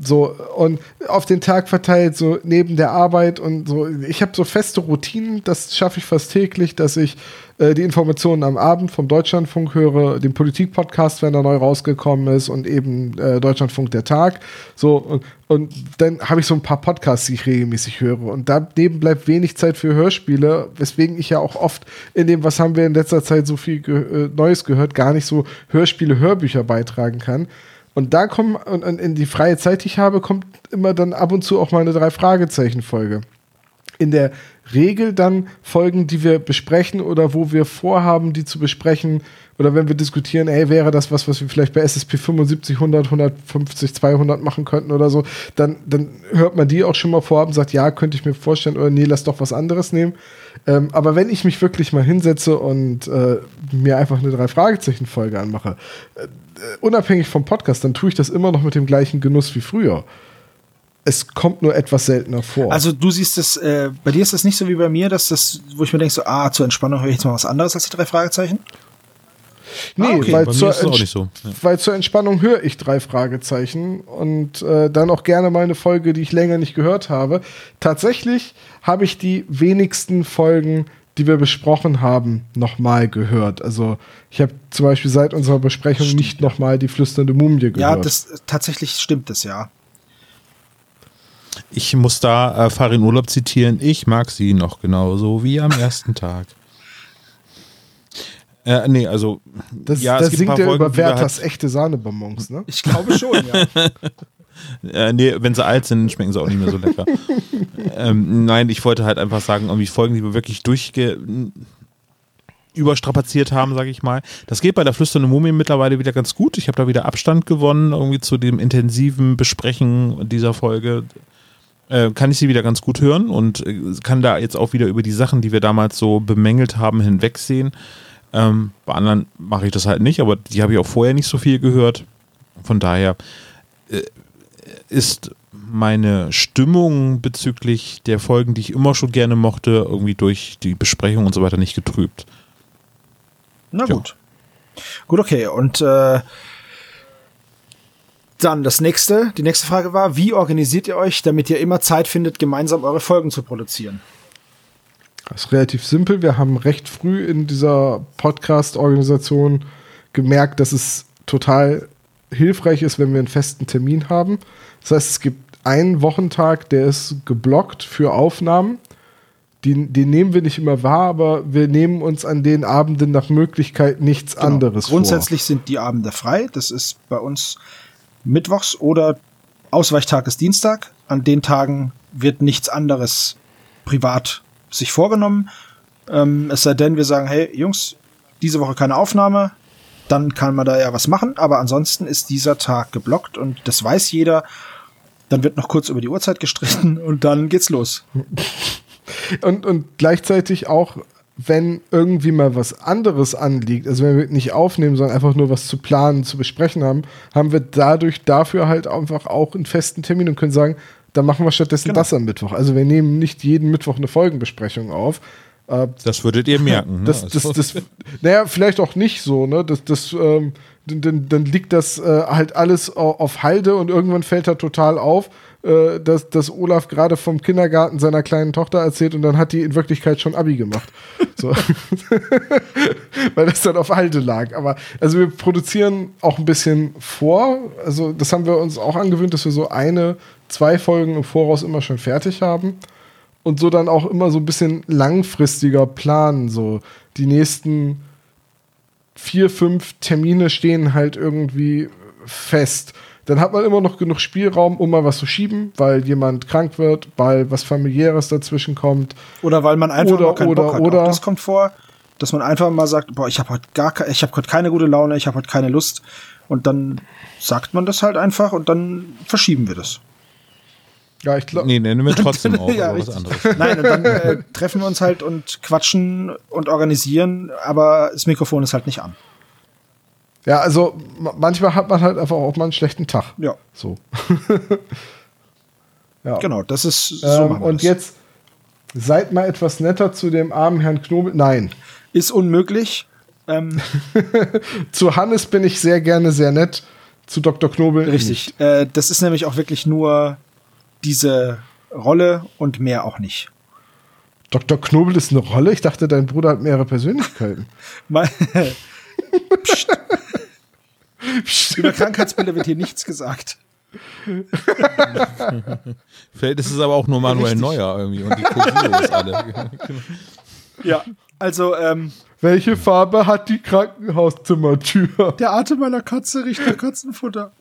so 0.00 0.34
und 0.56 0.80
auf 1.08 1.26
den 1.26 1.40
Tag 1.40 1.68
verteilt, 1.68 2.16
so 2.16 2.38
neben 2.42 2.76
der 2.76 2.90
Arbeit 2.90 3.40
und 3.40 3.68
so. 3.68 3.86
Ich 3.86 4.22
habe 4.22 4.32
so 4.34 4.44
feste 4.44 4.80
Routinen, 4.80 5.42
das 5.44 5.76
schaffe 5.76 5.98
ich 5.98 6.04
fast 6.04 6.32
täglich, 6.32 6.74
dass 6.74 6.96
ich 6.96 7.16
äh, 7.58 7.74
die 7.74 7.82
Informationen 7.82 8.42
am 8.42 8.56
Abend 8.56 8.90
vom 8.90 9.06
Deutschlandfunk 9.06 9.74
höre, 9.74 10.18
den 10.18 10.32
Politik-Podcast, 10.32 11.20
wenn 11.20 11.34
er 11.34 11.42
neu 11.42 11.56
rausgekommen 11.56 12.34
ist 12.34 12.48
und 12.48 12.66
eben 12.66 13.18
äh, 13.18 13.38
Deutschlandfunk 13.38 13.90
der 13.90 14.04
Tag. 14.04 14.40
So 14.74 14.96
und, 14.96 15.24
und 15.48 15.74
dann 15.98 16.20
habe 16.20 16.40
ich 16.40 16.46
so 16.46 16.54
ein 16.54 16.62
paar 16.62 16.80
Podcasts, 16.80 17.26
die 17.26 17.34
ich 17.34 17.44
regelmäßig 17.44 18.00
höre. 18.00 18.22
Und 18.22 18.48
daneben 18.48 18.98
bleibt 18.98 19.28
wenig 19.28 19.58
Zeit 19.58 19.76
für 19.76 19.94
Hörspiele, 19.94 20.70
weswegen 20.76 21.18
ich 21.18 21.28
ja 21.28 21.38
auch 21.38 21.56
oft 21.56 21.84
in 22.14 22.26
dem, 22.26 22.42
was 22.44 22.58
haben 22.58 22.76
wir 22.76 22.86
in 22.86 22.94
letzter 22.94 23.22
Zeit 23.22 23.46
so 23.46 23.58
viel 23.58 23.80
ge 23.80 24.24
äh, 24.24 24.30
Neues 24.34 24.64
gehört, 24.64 24.94
gar 24.94 25.12
nicht 25.12 25.26
so 25.26 25.44
Hörspiele, 25.68 26.18
Hörbücher 26.18 26.64
beitragen 26.64 27.18
kann. 27.18 27.48
Und 27.94 28.14
da 28.14 28.26
kommen, 28.26 28.56
und, 28.56 28.82
in 28.82 29.14
die 29.14 29.26
freie 29.26 29.56
Zeit, 29.56 29.84
die 29.84 29.88
ich 29.88 29.98
habe, 29.98 30.20
kommt 30.20 30.46
immer 30.70 30.94
dann 30.94 31.12
ab 31.12 31.32
und 31.32 31.42
zu 31.42 31.60
auch 31.60 31.72
mal 31.72 31.80
eine 31.80 31.92
Drei-Fragezeichen-Folge. 31.92 33.20
In 33.98 34.10
der 34.10 34.32
Regel 34.72 35.12
dann 35.12 35.48
Folgen, 35.62 36.06
die 36.06 36.22
wir 36.22 36.38
besprechen 36.38 37.00
oder 37.00 37.34
wo 37.34 37.52
wir 37.52 37.64
vorhaben, 37.64 38.32
die 38.32 38.44
zu 38.44 38.58
besprechen, 38.58 39.22
oder 39.58 39.74
wenn 39.74 39.86
wir 39.86 39.94
diskutieren, 39.94 40.48
ey, 40.48 40.68
wäre 40.68 40.90
das 40.90 41.10
was, 41.10 41.28
was 41.28 41.40
wir 41.40 41.48
vielleicht 41.48 41.74
bei 41.74 41.82
SSP 41.82 42.16
75, 42.16 42.76
100, 42.76 43.04
150, 43.06 43.94
200 43.94 44.42
machen 44.42 44.64
könnten 44.64 44.90
oder 44.90 45.10
so, 45.10 45.24
dann, 45.56 45.76
dann 45.86 46.08
hört 46.32 46.56
man 46.56 46.66
die 46.68 46.84
auch 46.84 46.94
schon 46.94 47.10
mal 47.10 47.20
vorab 47.20 47.48
und 47.48 47.54
sagt, 47.54 47.72
ja, 47.72 47.90
könnte 47.90 48.16
ich 48.16 48.24
mir 48.24 48.34
vorstellen, 48.34 48.76
oder 48.76 48.90
nee, 48.90 49.04
lass 49.04 49.24
doch 49.24 49.40
was 49.40 49.52
anderes 49.52 49.92
nehmen. 49.92 50.14
Ähm, 50.66 50.88
aber 50.92 51.14
wenn 51.14 51.28
ich 51.28 51.44
mich 51.44 51.60
wirklich 51.60 51.92
mal 51.92 52.04
hinsetze 52.04 52.58
und 52.58 53.08
äh, 53.08 53.38
mir 53.72 53.96
einfach 53.96 54.18
eine 54.18 54.30
Drei-Fragezeichen-Folge 54.30 55.40
anmache, 55.40 55.76
äh, 56.14 56.26
unabhängig 56.80 57.28
vom 57.28 57.44
Podcast, 57.44 57.84
dann 57.84 57.94
tue 57.94 58.10
ich 58.10 58.14
das 58.14 58.28
immer 58.28 58.52
noch 58.52 58.62
mit 58.62 58.74
dem 58.74 58.86
gleichen 58.86 59.20
Genuss 59.20 59.54
wie 59.54 59.60
früher. 59.60 60.04
Es 61.04 61.26
kommt 61.26 61.62
nur 61.62 61.74
etwas 61.74 62.06
seltener 62.06 62.42
vor. 62.42 62.72
Also 62.72 62.92
du 62.92 63.10
siehst 63.10 63.36
es, 63.38 63.56
äh, 63.56 63.90
bei 64.04 64.12
dir 64.12 64.22
ist 64.22 64.32
das 64.32 64.44
nicht 64.44 64.56
so 64.56 64.68
wie 64.68 64.76
bei 64.76 64.88
mir, 64.88 65.08
dass 65.08 65.28
das, 65.28 65.60
wo 65.76 65.82
ich 65.82 65.92
mir 65.92 65.98
denke, 65.98 66.14
so, 66.14 66.24
ah, 66.24 66.52
zur 66.52 66.64
Entspannung 66.64 67.00
höre 67.00 67.08
ich 67.08 67.16
jetzt 67.16 67.24
mal 67.24 67.32
was 67.32 67.46
anderes 67.46 67.74
als 67.74 67.88
die 67.88 67.96
drei 67.96 68.06
Fragezeichen. 68.06 68.60
Nee, 69.96 70.06
ah, 70.06 70.16
okay, 70.16 70.32
weil, 70.32 70.44
bei 70.46 70.52
mir 70.52 70.58
zur 70.58 70.70
ist 70.70 70.78
es 70.78 70.84
auch 70.84 70.94
Ents- 70.94 71.00
nicht 71.00 71.10
so, 71.10 71.28
ja. 71.44 71.50
weil 71.62 71.78
zur 71.78 71.94
Entspannung 71.94 72.40
höre 72.40 72.62
ich 72.62 72.76
drei 72.76 73.00
Fragezeichen 73.00 74.00
und 74.00 74.62
äh, 74.62 74.90
dann 74.90 75.10
auch 75.10 75.22
gerne 75.22 75.50
mal 75.50 75.64
eine 75.64 75.74
Folge, 75.74 76.12
die 76.12 76.22
ich 76.22 76.32
länger 76.32 76.58
nicht 76.58 76.74
gehört 76.74 77.08
habe. 77.08 77.40
Tatsächlich 77.80 78.54
habe 78.82 79.04
ich 79.04 79.18
die 79.18 79.44
wenigsten 79.48 80.24
Folgen, 80.24 80.86
die 81.18 81.26
wir 81.26 81.36
besprochen 81.36 82.00
haben, 82.00 82.42
nochmal 82.54 83.08
gehört. 83.08 83.62
Also 83.62 83.98
ich 84.30 84.40
habe 84.40 84.52
zum 84.70 84.86
Beispiel 84.86 85.10
seit 85.10 85.34
unserer 85.34 85.58
Besprechung 85.58 86.08
nicht 86.14 86.40
nochmal 86.40 86.78
die 86.78 86.88
flüsternde 86.88 87.34
Mumie 87.34 87.58
gehört. 87.58 87.78
Ja, 87.78 87.96
das 87.96 88.42
tatsächlich 88.46 88.92
stimmt 88.92 89.28
das 89.28 89.42
ja. 89.42 89.70
Ich 91.70 91.94
muss 91.94 92.20
da 92.20 92.66
äh, 92.66 92.70
Farin 92.70 93.02
Urlaub 93.02 93.28
zitieren. 93.28 93.78
Ich 93.80 94.06
mag 94.06 94.30
sie 94.30 94.54
noch 94.54 94.80
genauso 94.80 95.44
wie 95.44 95.60
am 95.60 95.70
ersten 95.72 96.14
Tag. 96.14 96.46
Äh, 98.64 98.88
nee, 98.88 99.06
also. 99.06 99.40
das, 99.72 100.02
ja, 100.02 100.18
das 100.18 100.32
es 100.32 100.38
singt 100.38 100.50
er 100.50 100.66
Folgen, 100.66 100.84
über 100.84 100.96
Werthers 100.96 101.38
halt- 101.38 101.46
echte 101.46 101.68
Sahnebonbons, 101.68 102.50
ne? 102.50 102.62
Ich 102.66 102.82
glaube 102.82 103.18
schon, 103.18 103.34
ja. 103.34 103.88
Äh, 104.84 105.12
nee, 105.12 105.34
wenn 105.38 105.54
sie 105.54 105.64
alt 105.64 105.86
sind, 105.86 106.12
schmecken 106.12 106.32
sie 106.32 106.40
auch 106.40 106.46
nicht 106.46 106.58
mehr 106.60 106.70
so 106.70 106.76
lecker. 106.76 107.04
ähm, 107.96 108.44
nein, 108.44 108.68
ich 108.68 108.84
wollte 108.84 109.04
halt 109.04 109.18
einfach 109.18 109.40
sagen, 109.40 109.66
irgendwie 109.66 109.86
Folgen, 109.86 110.14
die 110.14 110.22
wir 110.22 110.34
wirklich 110.34 110.62
durchge 110.62 111.18
überstrapaziert 112.74 113.52
haben, 113.52 113.74
sage 113.74 113.90
ich 113.90 114.02
mal. 114.02 114.22
Das 114.46 114.60
geht 114.60 114.74
bei 114.74 114.84
der 114.84 114.92
flüsternde 114.94 115.28
Mumie 115.28 115.52
mittlerweile 115.52 115.98
wieder 115.98 116.12
ganz 116.12 116.34
gut. 116.34 116.56
Ich 116.58 116.68
habe 116.68 116.76
da 116.76 116.86
wieder 116.86 117.04
Abstand 117.04 117.44
gewonnen, 117.46 117.92
irgendwie 117.92 118.20
zu 118.20 118.38
dem 118.38 118.58
intensiven 118.58 119.36
Besprechen 119.36 120.28
dieser 120.28 120.54
Folge. 120.54 121.04
Äh, 121.88 122.12
kann 122.12 122.30
ich 122.30 122.38
sie 122.38 122.48
wieder 122.48 122.62
ganz 122.62 122.80
gut 122.80 123.00
hören 123.00 123.28
und 123.28 123.66
äh, 123.66 123.78
kann 124.02 124.22
da 124.22 124.38
jetzt 124.38 124.56
auch 124.56 124.72
wieder 124.72 124.86
über 124.86 125.02
die 125.02 125.12
Sachen, 125.12 125.42
die 125.42 125.52
wir 125.52 125.60
damals 125.60 125.98
so 125.98 126.20
bemängelt 126.20 126.78
haben, 126.78 127.00
hinwegsehen. 127.00 127.72
Ähm, 128.32 128.72
bei 128.86 128.94
anderen 128.94 129.26
mache 129.38 129.66
ich 129.66 129.72
das 129.72 129.86
halt 129.86 130.02
nicht, 130.02 130.20
aber 130.20 130.36
die 130.36 130.62
habe 130.62 130.72
ich 130.72 130.78
auch 130.78 130.86
vorher 130.86 131.14
nicht 131.14 131.26
so 131.26 131.38
viel 131.38 131.58
gehört. 131.58 132.04
Von 132.62 132.80
daher 132.80 133.16
äh, 133.88 134.02
ist 134.88 135.30
meine 135.52 136.32
Stimmung 136.32 137.20
bezüglich 137.20 138.02
der 138.06 138.18
Folgen, 138.18 138.54
die 138.54 138.60
ich 138.60 138.72
immer 138.72 138.94
schon 138.94 139.12
gerne 139.12 139.36
mochte, 139.36 139.70
irgendwie 139.70 140.14
durch 140.14 140.58
die 140.62 140.74
Besprechung 140.74 141.26
und 141.26 141.34
so 141.34 141.42
weiter 141.42 141.56
nicht 141.56 141.74
getrübt. 141.74 142.26
Na 143.70 143.86
gut. 143.86 144.16
Gut, 145.06 145.20
okay. 145.20 145.46
Und 145.46 145.80
äh, 145.80 146.20
dann 148.38 148.62
das 148.62 148.80
nächste, 148.80 149.32
die 149.36 149.42
nächste 149.42 149.66
Frage 149.66 149.92
war, 149.92 150.16
wie 150.16 150.32
organisiert 150.32 150.88
ihr 150.88 150.96
euch, 150.96 151.22
damit 151.22 151.50
ihr 151.50 151.58
immer 151.58 151.80
Zeit 151.80 152.08
findet, 152.08 152.38
gemeinsam 152.38 152.84
eure 152.84 153.00
Folgen 153.00 153.30
zu 153.30 153.42
produzieren? 153.42 154.00
Das 155.32 155.46
ist 155.46 155.52
relativ 155.52 155.84
simpel. 155.84 156.20
Wir 156.20 156.36
haben 156.36 156.56
recht 156.56 156.88
früh 156.88 157.24
in 157.24 157.46
dieser 157.46 158.04
Podcast-Organisation 158.18 159.64
gemerkt, 160.12 160.60
dass 160.60 160.72
es 160.72 161.06
total 161.26 161.88
hilfreich 162.30 162.82
ist, 162.82 162.98
wenn 162.98 163.12
wir 163.12 163.18
einen 163.18 163.28
festen 163.28 163.66
Termin 163.66 164.08
haben. 164.08 164.38
Das 164.82 164.90
heißt, 164.90 165.10
es 165.10 165.20
gibt 165.20 165.38
einen 165.64 166.02
Wochentag, 166.02 166.68
der 166.68 166.86
ist 166.86 167.16
geblockt 167.24 167.82
für 167.82 168.12
Aufnahmen. 168.12 168.78
Den, 169.64 169.92
den 169.92 170.10
nehmen 170.10 170.34
wir 170.34 170.42
nicht 170.42 170.58
immer 170.58 170.82
wahr, 170.82 171.06
aber 171.06 171.52
wir 171.52 171.68
nehmen 171.68 172.02
uns 172.02 172.24
an 172.24 172.42
den 172.42 172.64
Abenden 172.64 173.12
nach 173.12 173.30
Möglichkeit 173.30 174.00
nichts 174.00 174.34
Genau. 174.34 174.46
anderes 174.48 174.86
Grundsätzlich 174.86 175.44
sind 175.44 175.68
die 175.68 175.78
Abende 175.78 176.10
frei. 176.10 176.48
Das 176.52 176.70
ist 176.70 176.96
bei 177.08 177.18
uns 177.18 177.58
mittwochs 178.24 178.78
oder 178.80 179.18
Ausweichtag 179.70 180.26
ist 180.26 180.40
Dienstag. 180.40 180.90
An 181.06 181.22
den 181.22 181.42
Tagen 181.42 181.92
wird 182.12 182.42
nichts 182.42 182.68
anderes 182.68 183.36
privat 183.84 184.42
sich 184.72 184.92
vorgenommen. 184.92 185.50
Ähm, 186.10 186.50
es 186.50 186.62
sei 186.62 186.74
denn, 186.74 186.96
wir 186.96 187.04
sagen, 187.04 187.28
hey 187.28 187.50
Jungs, 187.56 187.96
diese 188.40 188.58
Woche 188.60 188.74
keine 188.74 188.96
Aufnahme, 188.96 189.52
dann 190.08 190.34
kann 190.34 190.54
man 190.54 190.66
da 190.66 190.78
ja 190.78 190.92
was 190.92 191.08
machen. 191.08 191.36
Aber 191.36 191.58
ansonsten 191.58 192.06
ist 192.06 192.30
dieser 192.30 192.58
Tag 192.58 192.92
geblockt 192.92 193.38
und 193.38 193.60
das 193.64 193.82
weiß 193.82 194.10
jeder. 194.12 194.44
Dann 195.28 195.42
wird 195.44 195.56
noch 195.56 195.68
kurz 195.68 195.88
über 195.88 196.00
die 196.00 196.08
Uhrzeit 196.08 196.40
gestritten 196.40 196.98
und 197.06 197.24
dann 197.24 197.48
geht's 197.48 197.70
los. 197.70 198.04
Und, 199.40 199.64
und 199.64 199.98
gleichzeitig 199.98 200.66
auch, 200.68 200.98
wenn 201.38 201.80
irgendwie 201.90 202.32
mal 202.32 202.54
was 202.54 202.82
anderes 202.82 203.34
anliegt, 203.34 203.86
also 203.86 204.04
wenn 204.04 204.18
wir 204.18 204.26
nicht 204.26 204.52
aufnehmen, 204.52 204.96
sondern 204.96 205.14
einfach 205.14 205.34
nur 205.34 205.48
was 205.48 205.66
zu 205.66 205.78
planen, 205.78 206.24
zu 206.24 206.36
besprechen 206.36 206.84
haben, 206.84 207.02
haben 207.34 207.52
wir 207.52 207.60
dadurch 207.60 208.22
dafür 208.24 208.68
halt 208.68 208.86
einfach 208.86 209.26
auch 209.26 209.54
einen 209.54 209.64
festen 209.64 210.02
Termin 210.02 210.28
und 210.28 210.36
können 210.36 210.52
sagen, 210.52 210.76
dann 211.12 211.26
machen 211.26 211.44
wir 211.46 211.50
stattdessen 211.52 211.88
Genau. 211.88 212.00
das 212.00 212.12
am 212.14 212.24
Mittwoch. 212.24 212.52
Also 212.52 212.74
wir 212.74 212.84
nehmen 212.84 213.18
nicht 213.18 213.44
jeden 213.44 213.70
Mittwoch 213.70 213.96
eine 213.96 214.08
Folgenbesprechung 214.08 214.90
auf. 214.90 215.20
Äh, 215.68 215.88
Das 216.04 216.24
würdet 216.24 216.48
ihr 216.48 216.58
merken. 216.60 217.00
Ne? 217.00 217.04
das, 217.04 217.22
das, 217.26 217.46
Also- 217.46 217.52
das, 217.52 217.74
naja, 218.20 218.46
vielleicht 218.46 218.80
auch 218.80 218.94
nicht 218.96 219.22
so, 219.22 219.46
ne? 219.46 219.64
Das, 219.64 219.84
das, 219.84 220.12
ähm, 220.12 220.52
dann, 220.86 221.28
dann, 221.28 221.44
liegt 221.44 221.72
das 221.72 221.98
äh, 222.00 222.02
halt 222.26 222.56
alles 222.56 222.96
au- 222.96 223.12
auf 223.20 223.44
Halde 223.44 223.76
und 223.76 223.88
irgendwann 223.88 224.24
fällt 224.24 224.48
er 224.48 224.58
total 224.58 224.98
auf, 224.98 225.30
äh, 225.62 226.00
dass, 226.00 226.28
dass 226.30 226.50
Olaf 226.50 226.88
gerade 226.88 227.16
vom 227.16 227.40
Kindergarten 227.40 228.00
seiner 228.00 228.24
kleinen 228.24 228.52
Tochter 228.52 228.80
erzählt 228.80 229.14
und 229.14 229.22
dann 229.22 229.36
hat 229.38 229.52
die 229.52 229.60
in 229.62 229.76
Wirklichkeit 229.76 230.20
schon 230.20 230.34
Abi 230.34 230.56
gemacht. 230.56 230.88
So. 231.40 231.52
Weil 233.34 233.46
das 233.46 233.62
dann 233.62 233.76
auf 233.76 233.90
Halde 233.90 234.18
lag. 234.20 234.54
Aber 234.56 234.76
also 235.00 235.18
wir 235.18 235.28
produzieren 235.30 236.10
auch 236.20 236.38
ein 236.38 236.44
bisschen 236.44 236.94
vor. 236.98 237.58
Also 237.84 238.12
das 238.12 238.32
haben 238.32 238.46
wir 238.46 238.58
uns 238.58 238.78
auch 238.78 238.96
angewöhnt, 238.96 239.32
dass 239.34 239.44
wir 239.44 239.52
so 239.52 239.68
eine, 239.68 240.16
zwei 240.52 240.78
Folgen 240.78 241.16
im 241.16 241.24
Voraus 241.24 241.62
immer 241.62 241.80
schon 241.82 241.98
fertig 241.98 242.42
haben 242.42 242.78
und 243.42 243.58
so 243.60 243.70
dann 243.70 243.88
auch 243.88 244.06
immer 244.06 244.30
so 244.30 244.38
ein 244.38 244.44
bisschen 244.46 244.82
langfristiger 244.86 245.86
planen. 245.86 246.48
So 246.48 246.80
die 247.16 247.26
nächsten 247.26 248.00
vier, 249.14 249.50
fünf 249.50 249.94
Termine 250.00 250.50
stehen 250.50 250.94
halt 250.94 251.16
irgendwie 251.16 251.88
fest. 252.26 252.92
Dann 253.26 253.38
hat 253.38 253.52
man 253.52 253.64
immer 253.64 253.80
noch 253.80 253.98
genug 253.98 254.20
Spielraum, 254.20 254.76
um 254.78 254.90
mal 254.90 255.04
was 255.04 255.18
zu 255.18 255.26
schieben, 255.26 255.72
weil 255.76 256.04
jemand 256.04 256.48
krank 256.48 256.78
wird, 256.78 257.08
weil 257.16 257.50
was 257.50 257.62
familiäres 257.62 258.28
dazwischen 258.28 258.74
kommt. 258.74 259.14
Oder 259.42 259.62
weil 259.62 259.76
man 259.76 259.90
einfach 259.92 260.14
Oder- 260.14 260.26
mal 260.26 260.34
keinen 260.34 260.48
oder- 260.48 260.62
Bock 260.64 260.74
hat. 260.74 260.80
oder- 260.80 261.02
Auch 261.02 261.06
das 261.06 261.22
kommt 261.22 261.38
vor, 261.38 261.72
dass 262.18 262.32
man 262.32 262.42
einfach 262.42 262.70
mal 262.70 262.86
sagt, 262.86 263.14
boah, 263.14 263.28
ich 263.28 263.38
habe 263.38 263.50
heute 263.50 263.68
gar 263.74 263.94
ich 264.08 264.22
habe 264.22 264.32
heute 264.36 264.48
keine 264.48 264.70
gute 264.70 264.86
Laune, 264.86 265.16
ich 265.16 265.26
habe 265.26 265.36
heute 265.38 265.48
keine 265.48 265.68
Lust 265.68 266.02
und 266.48 266.66
dann 266.66 267.00
sagt 267.38 267.74
man 267.74 267.86
das 267.86 268.02
halt 268.02 268.16
einfach 268.16 268.52
und 268.52 268.68
dann 268.68 269.14
verschieben 269.24 269.68
wir 269.68 269.74
das. 269.76 270.00
Ja, 271.22 271.36
ich 271.38 271.46
glaube. 271.46 271.66
nee, 271.68 271.78
nennen 271.78 272.04
wir 272.04 272.14
trotzdem 272.16 272.58
auch 272.58 272.68
Ja, 272.72 272.96
was 272.98 273.08
anderes. 273.10 273.38
Nein, 273.58 273.78
und 273.78 273.84
dann 273.84 274.04
äh, 274.04 274.38
treffen 274.52 274.80
wir 274.80 274.86
uns 274.88 275.00
halt 275.00 275.22
und 275.22 275.62
quatschen 275.62 276.34
und 276.50 276.68
organisieren, 276.68 277.50
aber 277.64 278.10
das 278.12 278.26
Mikrofon 278.26 278.62
ist 278.62 278.74
halt 278.74 278.86
nicht 278.86 279.00
an. 279.00 279.14
Ja, 280.44 280.58
also 280.58 280.96
ma- 281.20 281.34
manchmal 281.38 281.74
hat 281.76 281.88
man 281.88 282.00
halt 282.00 282.18
einfach 282.18 282.34
auch 282.34 282.56
mal 282.56 282.64
einen 282.64 282.72
schlechten 282.72 283.06
Tag. 283.06 283.34
Ja, 283.38 283.54
So. 283.72 283.94
ja. 286.24 286.38
genau, 286.38 286.62
das 286.62 286.84
ist 286.84 287.08
so. 287.08 287.26
Ähm, 287.26 287.62
und 287.62 287.76
das. 287.76 287.82
jetzt 287.82 288.14
seid 288.94 289.32
mal 289.32 289.46
etwas 289.46 289.80
netter 289.80 290.12
zu 290.12 290.30
dem 290.30 290.52
armen 290.52 290.80
Herrn 290.80 291.02
Knobel. 291.02 291.32
Nein. 291.34 291.70
ist 292.12 292.30
unmöglich. 292.30 293.06
Ähm, 293.48 293.80
Zu 294.92 295.16
Hannes 295.16 295.46
bin 295.46 295.64
ich 295.64 295.80
sehr 295.80 296.00
gerne 296.00 296.30
sehr 296.30 296.52
nett. 296.52 296.82
Zu 297.26 297.40
Dr. 297.40 297.70
Knobel. 297.70 298.08
richtig. 298.08 298.54
Äh, 298.60 298.86
das 298.92 299.10
ist 299.10 299.20
nämlich 299.22 299.46
auch 299.46 299.56
wirklich 299.56 299.86
nur 299.86 300.36
diese 301.04 301.58
Rolle 301.92 302.46
und 302.58 302.80
mehr 302.80 303.04
auch 303.04 303.18
nicht. 303.18 303.50
Dr. 304.50 304.80
Knobel 304.80 305.16
ist 305.16 305.30
eine 305.30 305.40
Rolle. 305.40 305.72
Ich 305.72 305.80
dachte, 305.80 306.08
dein 306.08 306.26
Bruder 306.26 306.50
hat 306.50 306.60
mehrere 306.60 306.84
Persönlichkeiten. 306.84 307.66
Mal 308.08 308.28
Psst. 311.44 311.78
Über 311.78 311.92
Krankheitsbilder 311.92 312.54
wird 312.54 312.66
hier 312.66 312.76
nichts 312.76 313.04
gesagt. 313.04 313.56
Vielleicht 316.34 316.60
ist 316.60 316.70
es 316.70 316.80
aber 316.80 316.94
auch 316.94 317.06
nur 317.06 317.20
Manuel 317.20 317.52
Richtig. 317.52 317.60
Neuer 317.60 317.98
irgendwie 317.98 318.22
und 318.22 318.38
die 318.38 318.42
Cosilos 318.42 319.10
alle. 319.10 319.70
Ja, 320.84 321.04
also 321.38 321.76
ähm, 321.76 322.12
Welche 322.40 322.76
Farbe 322.76 323.26
hat 323.26 323.48
die 323.48 323.60
Krankenhauszimmertür? 323.60 325.32
der 325.38 325.52
Atem 325.52 325.78
meiner 325.78 326.00
Katze 326.00 326.44
riecht 326.44 326.66
nach 326.66 326.76
Katzenfutter. 326.76 327.52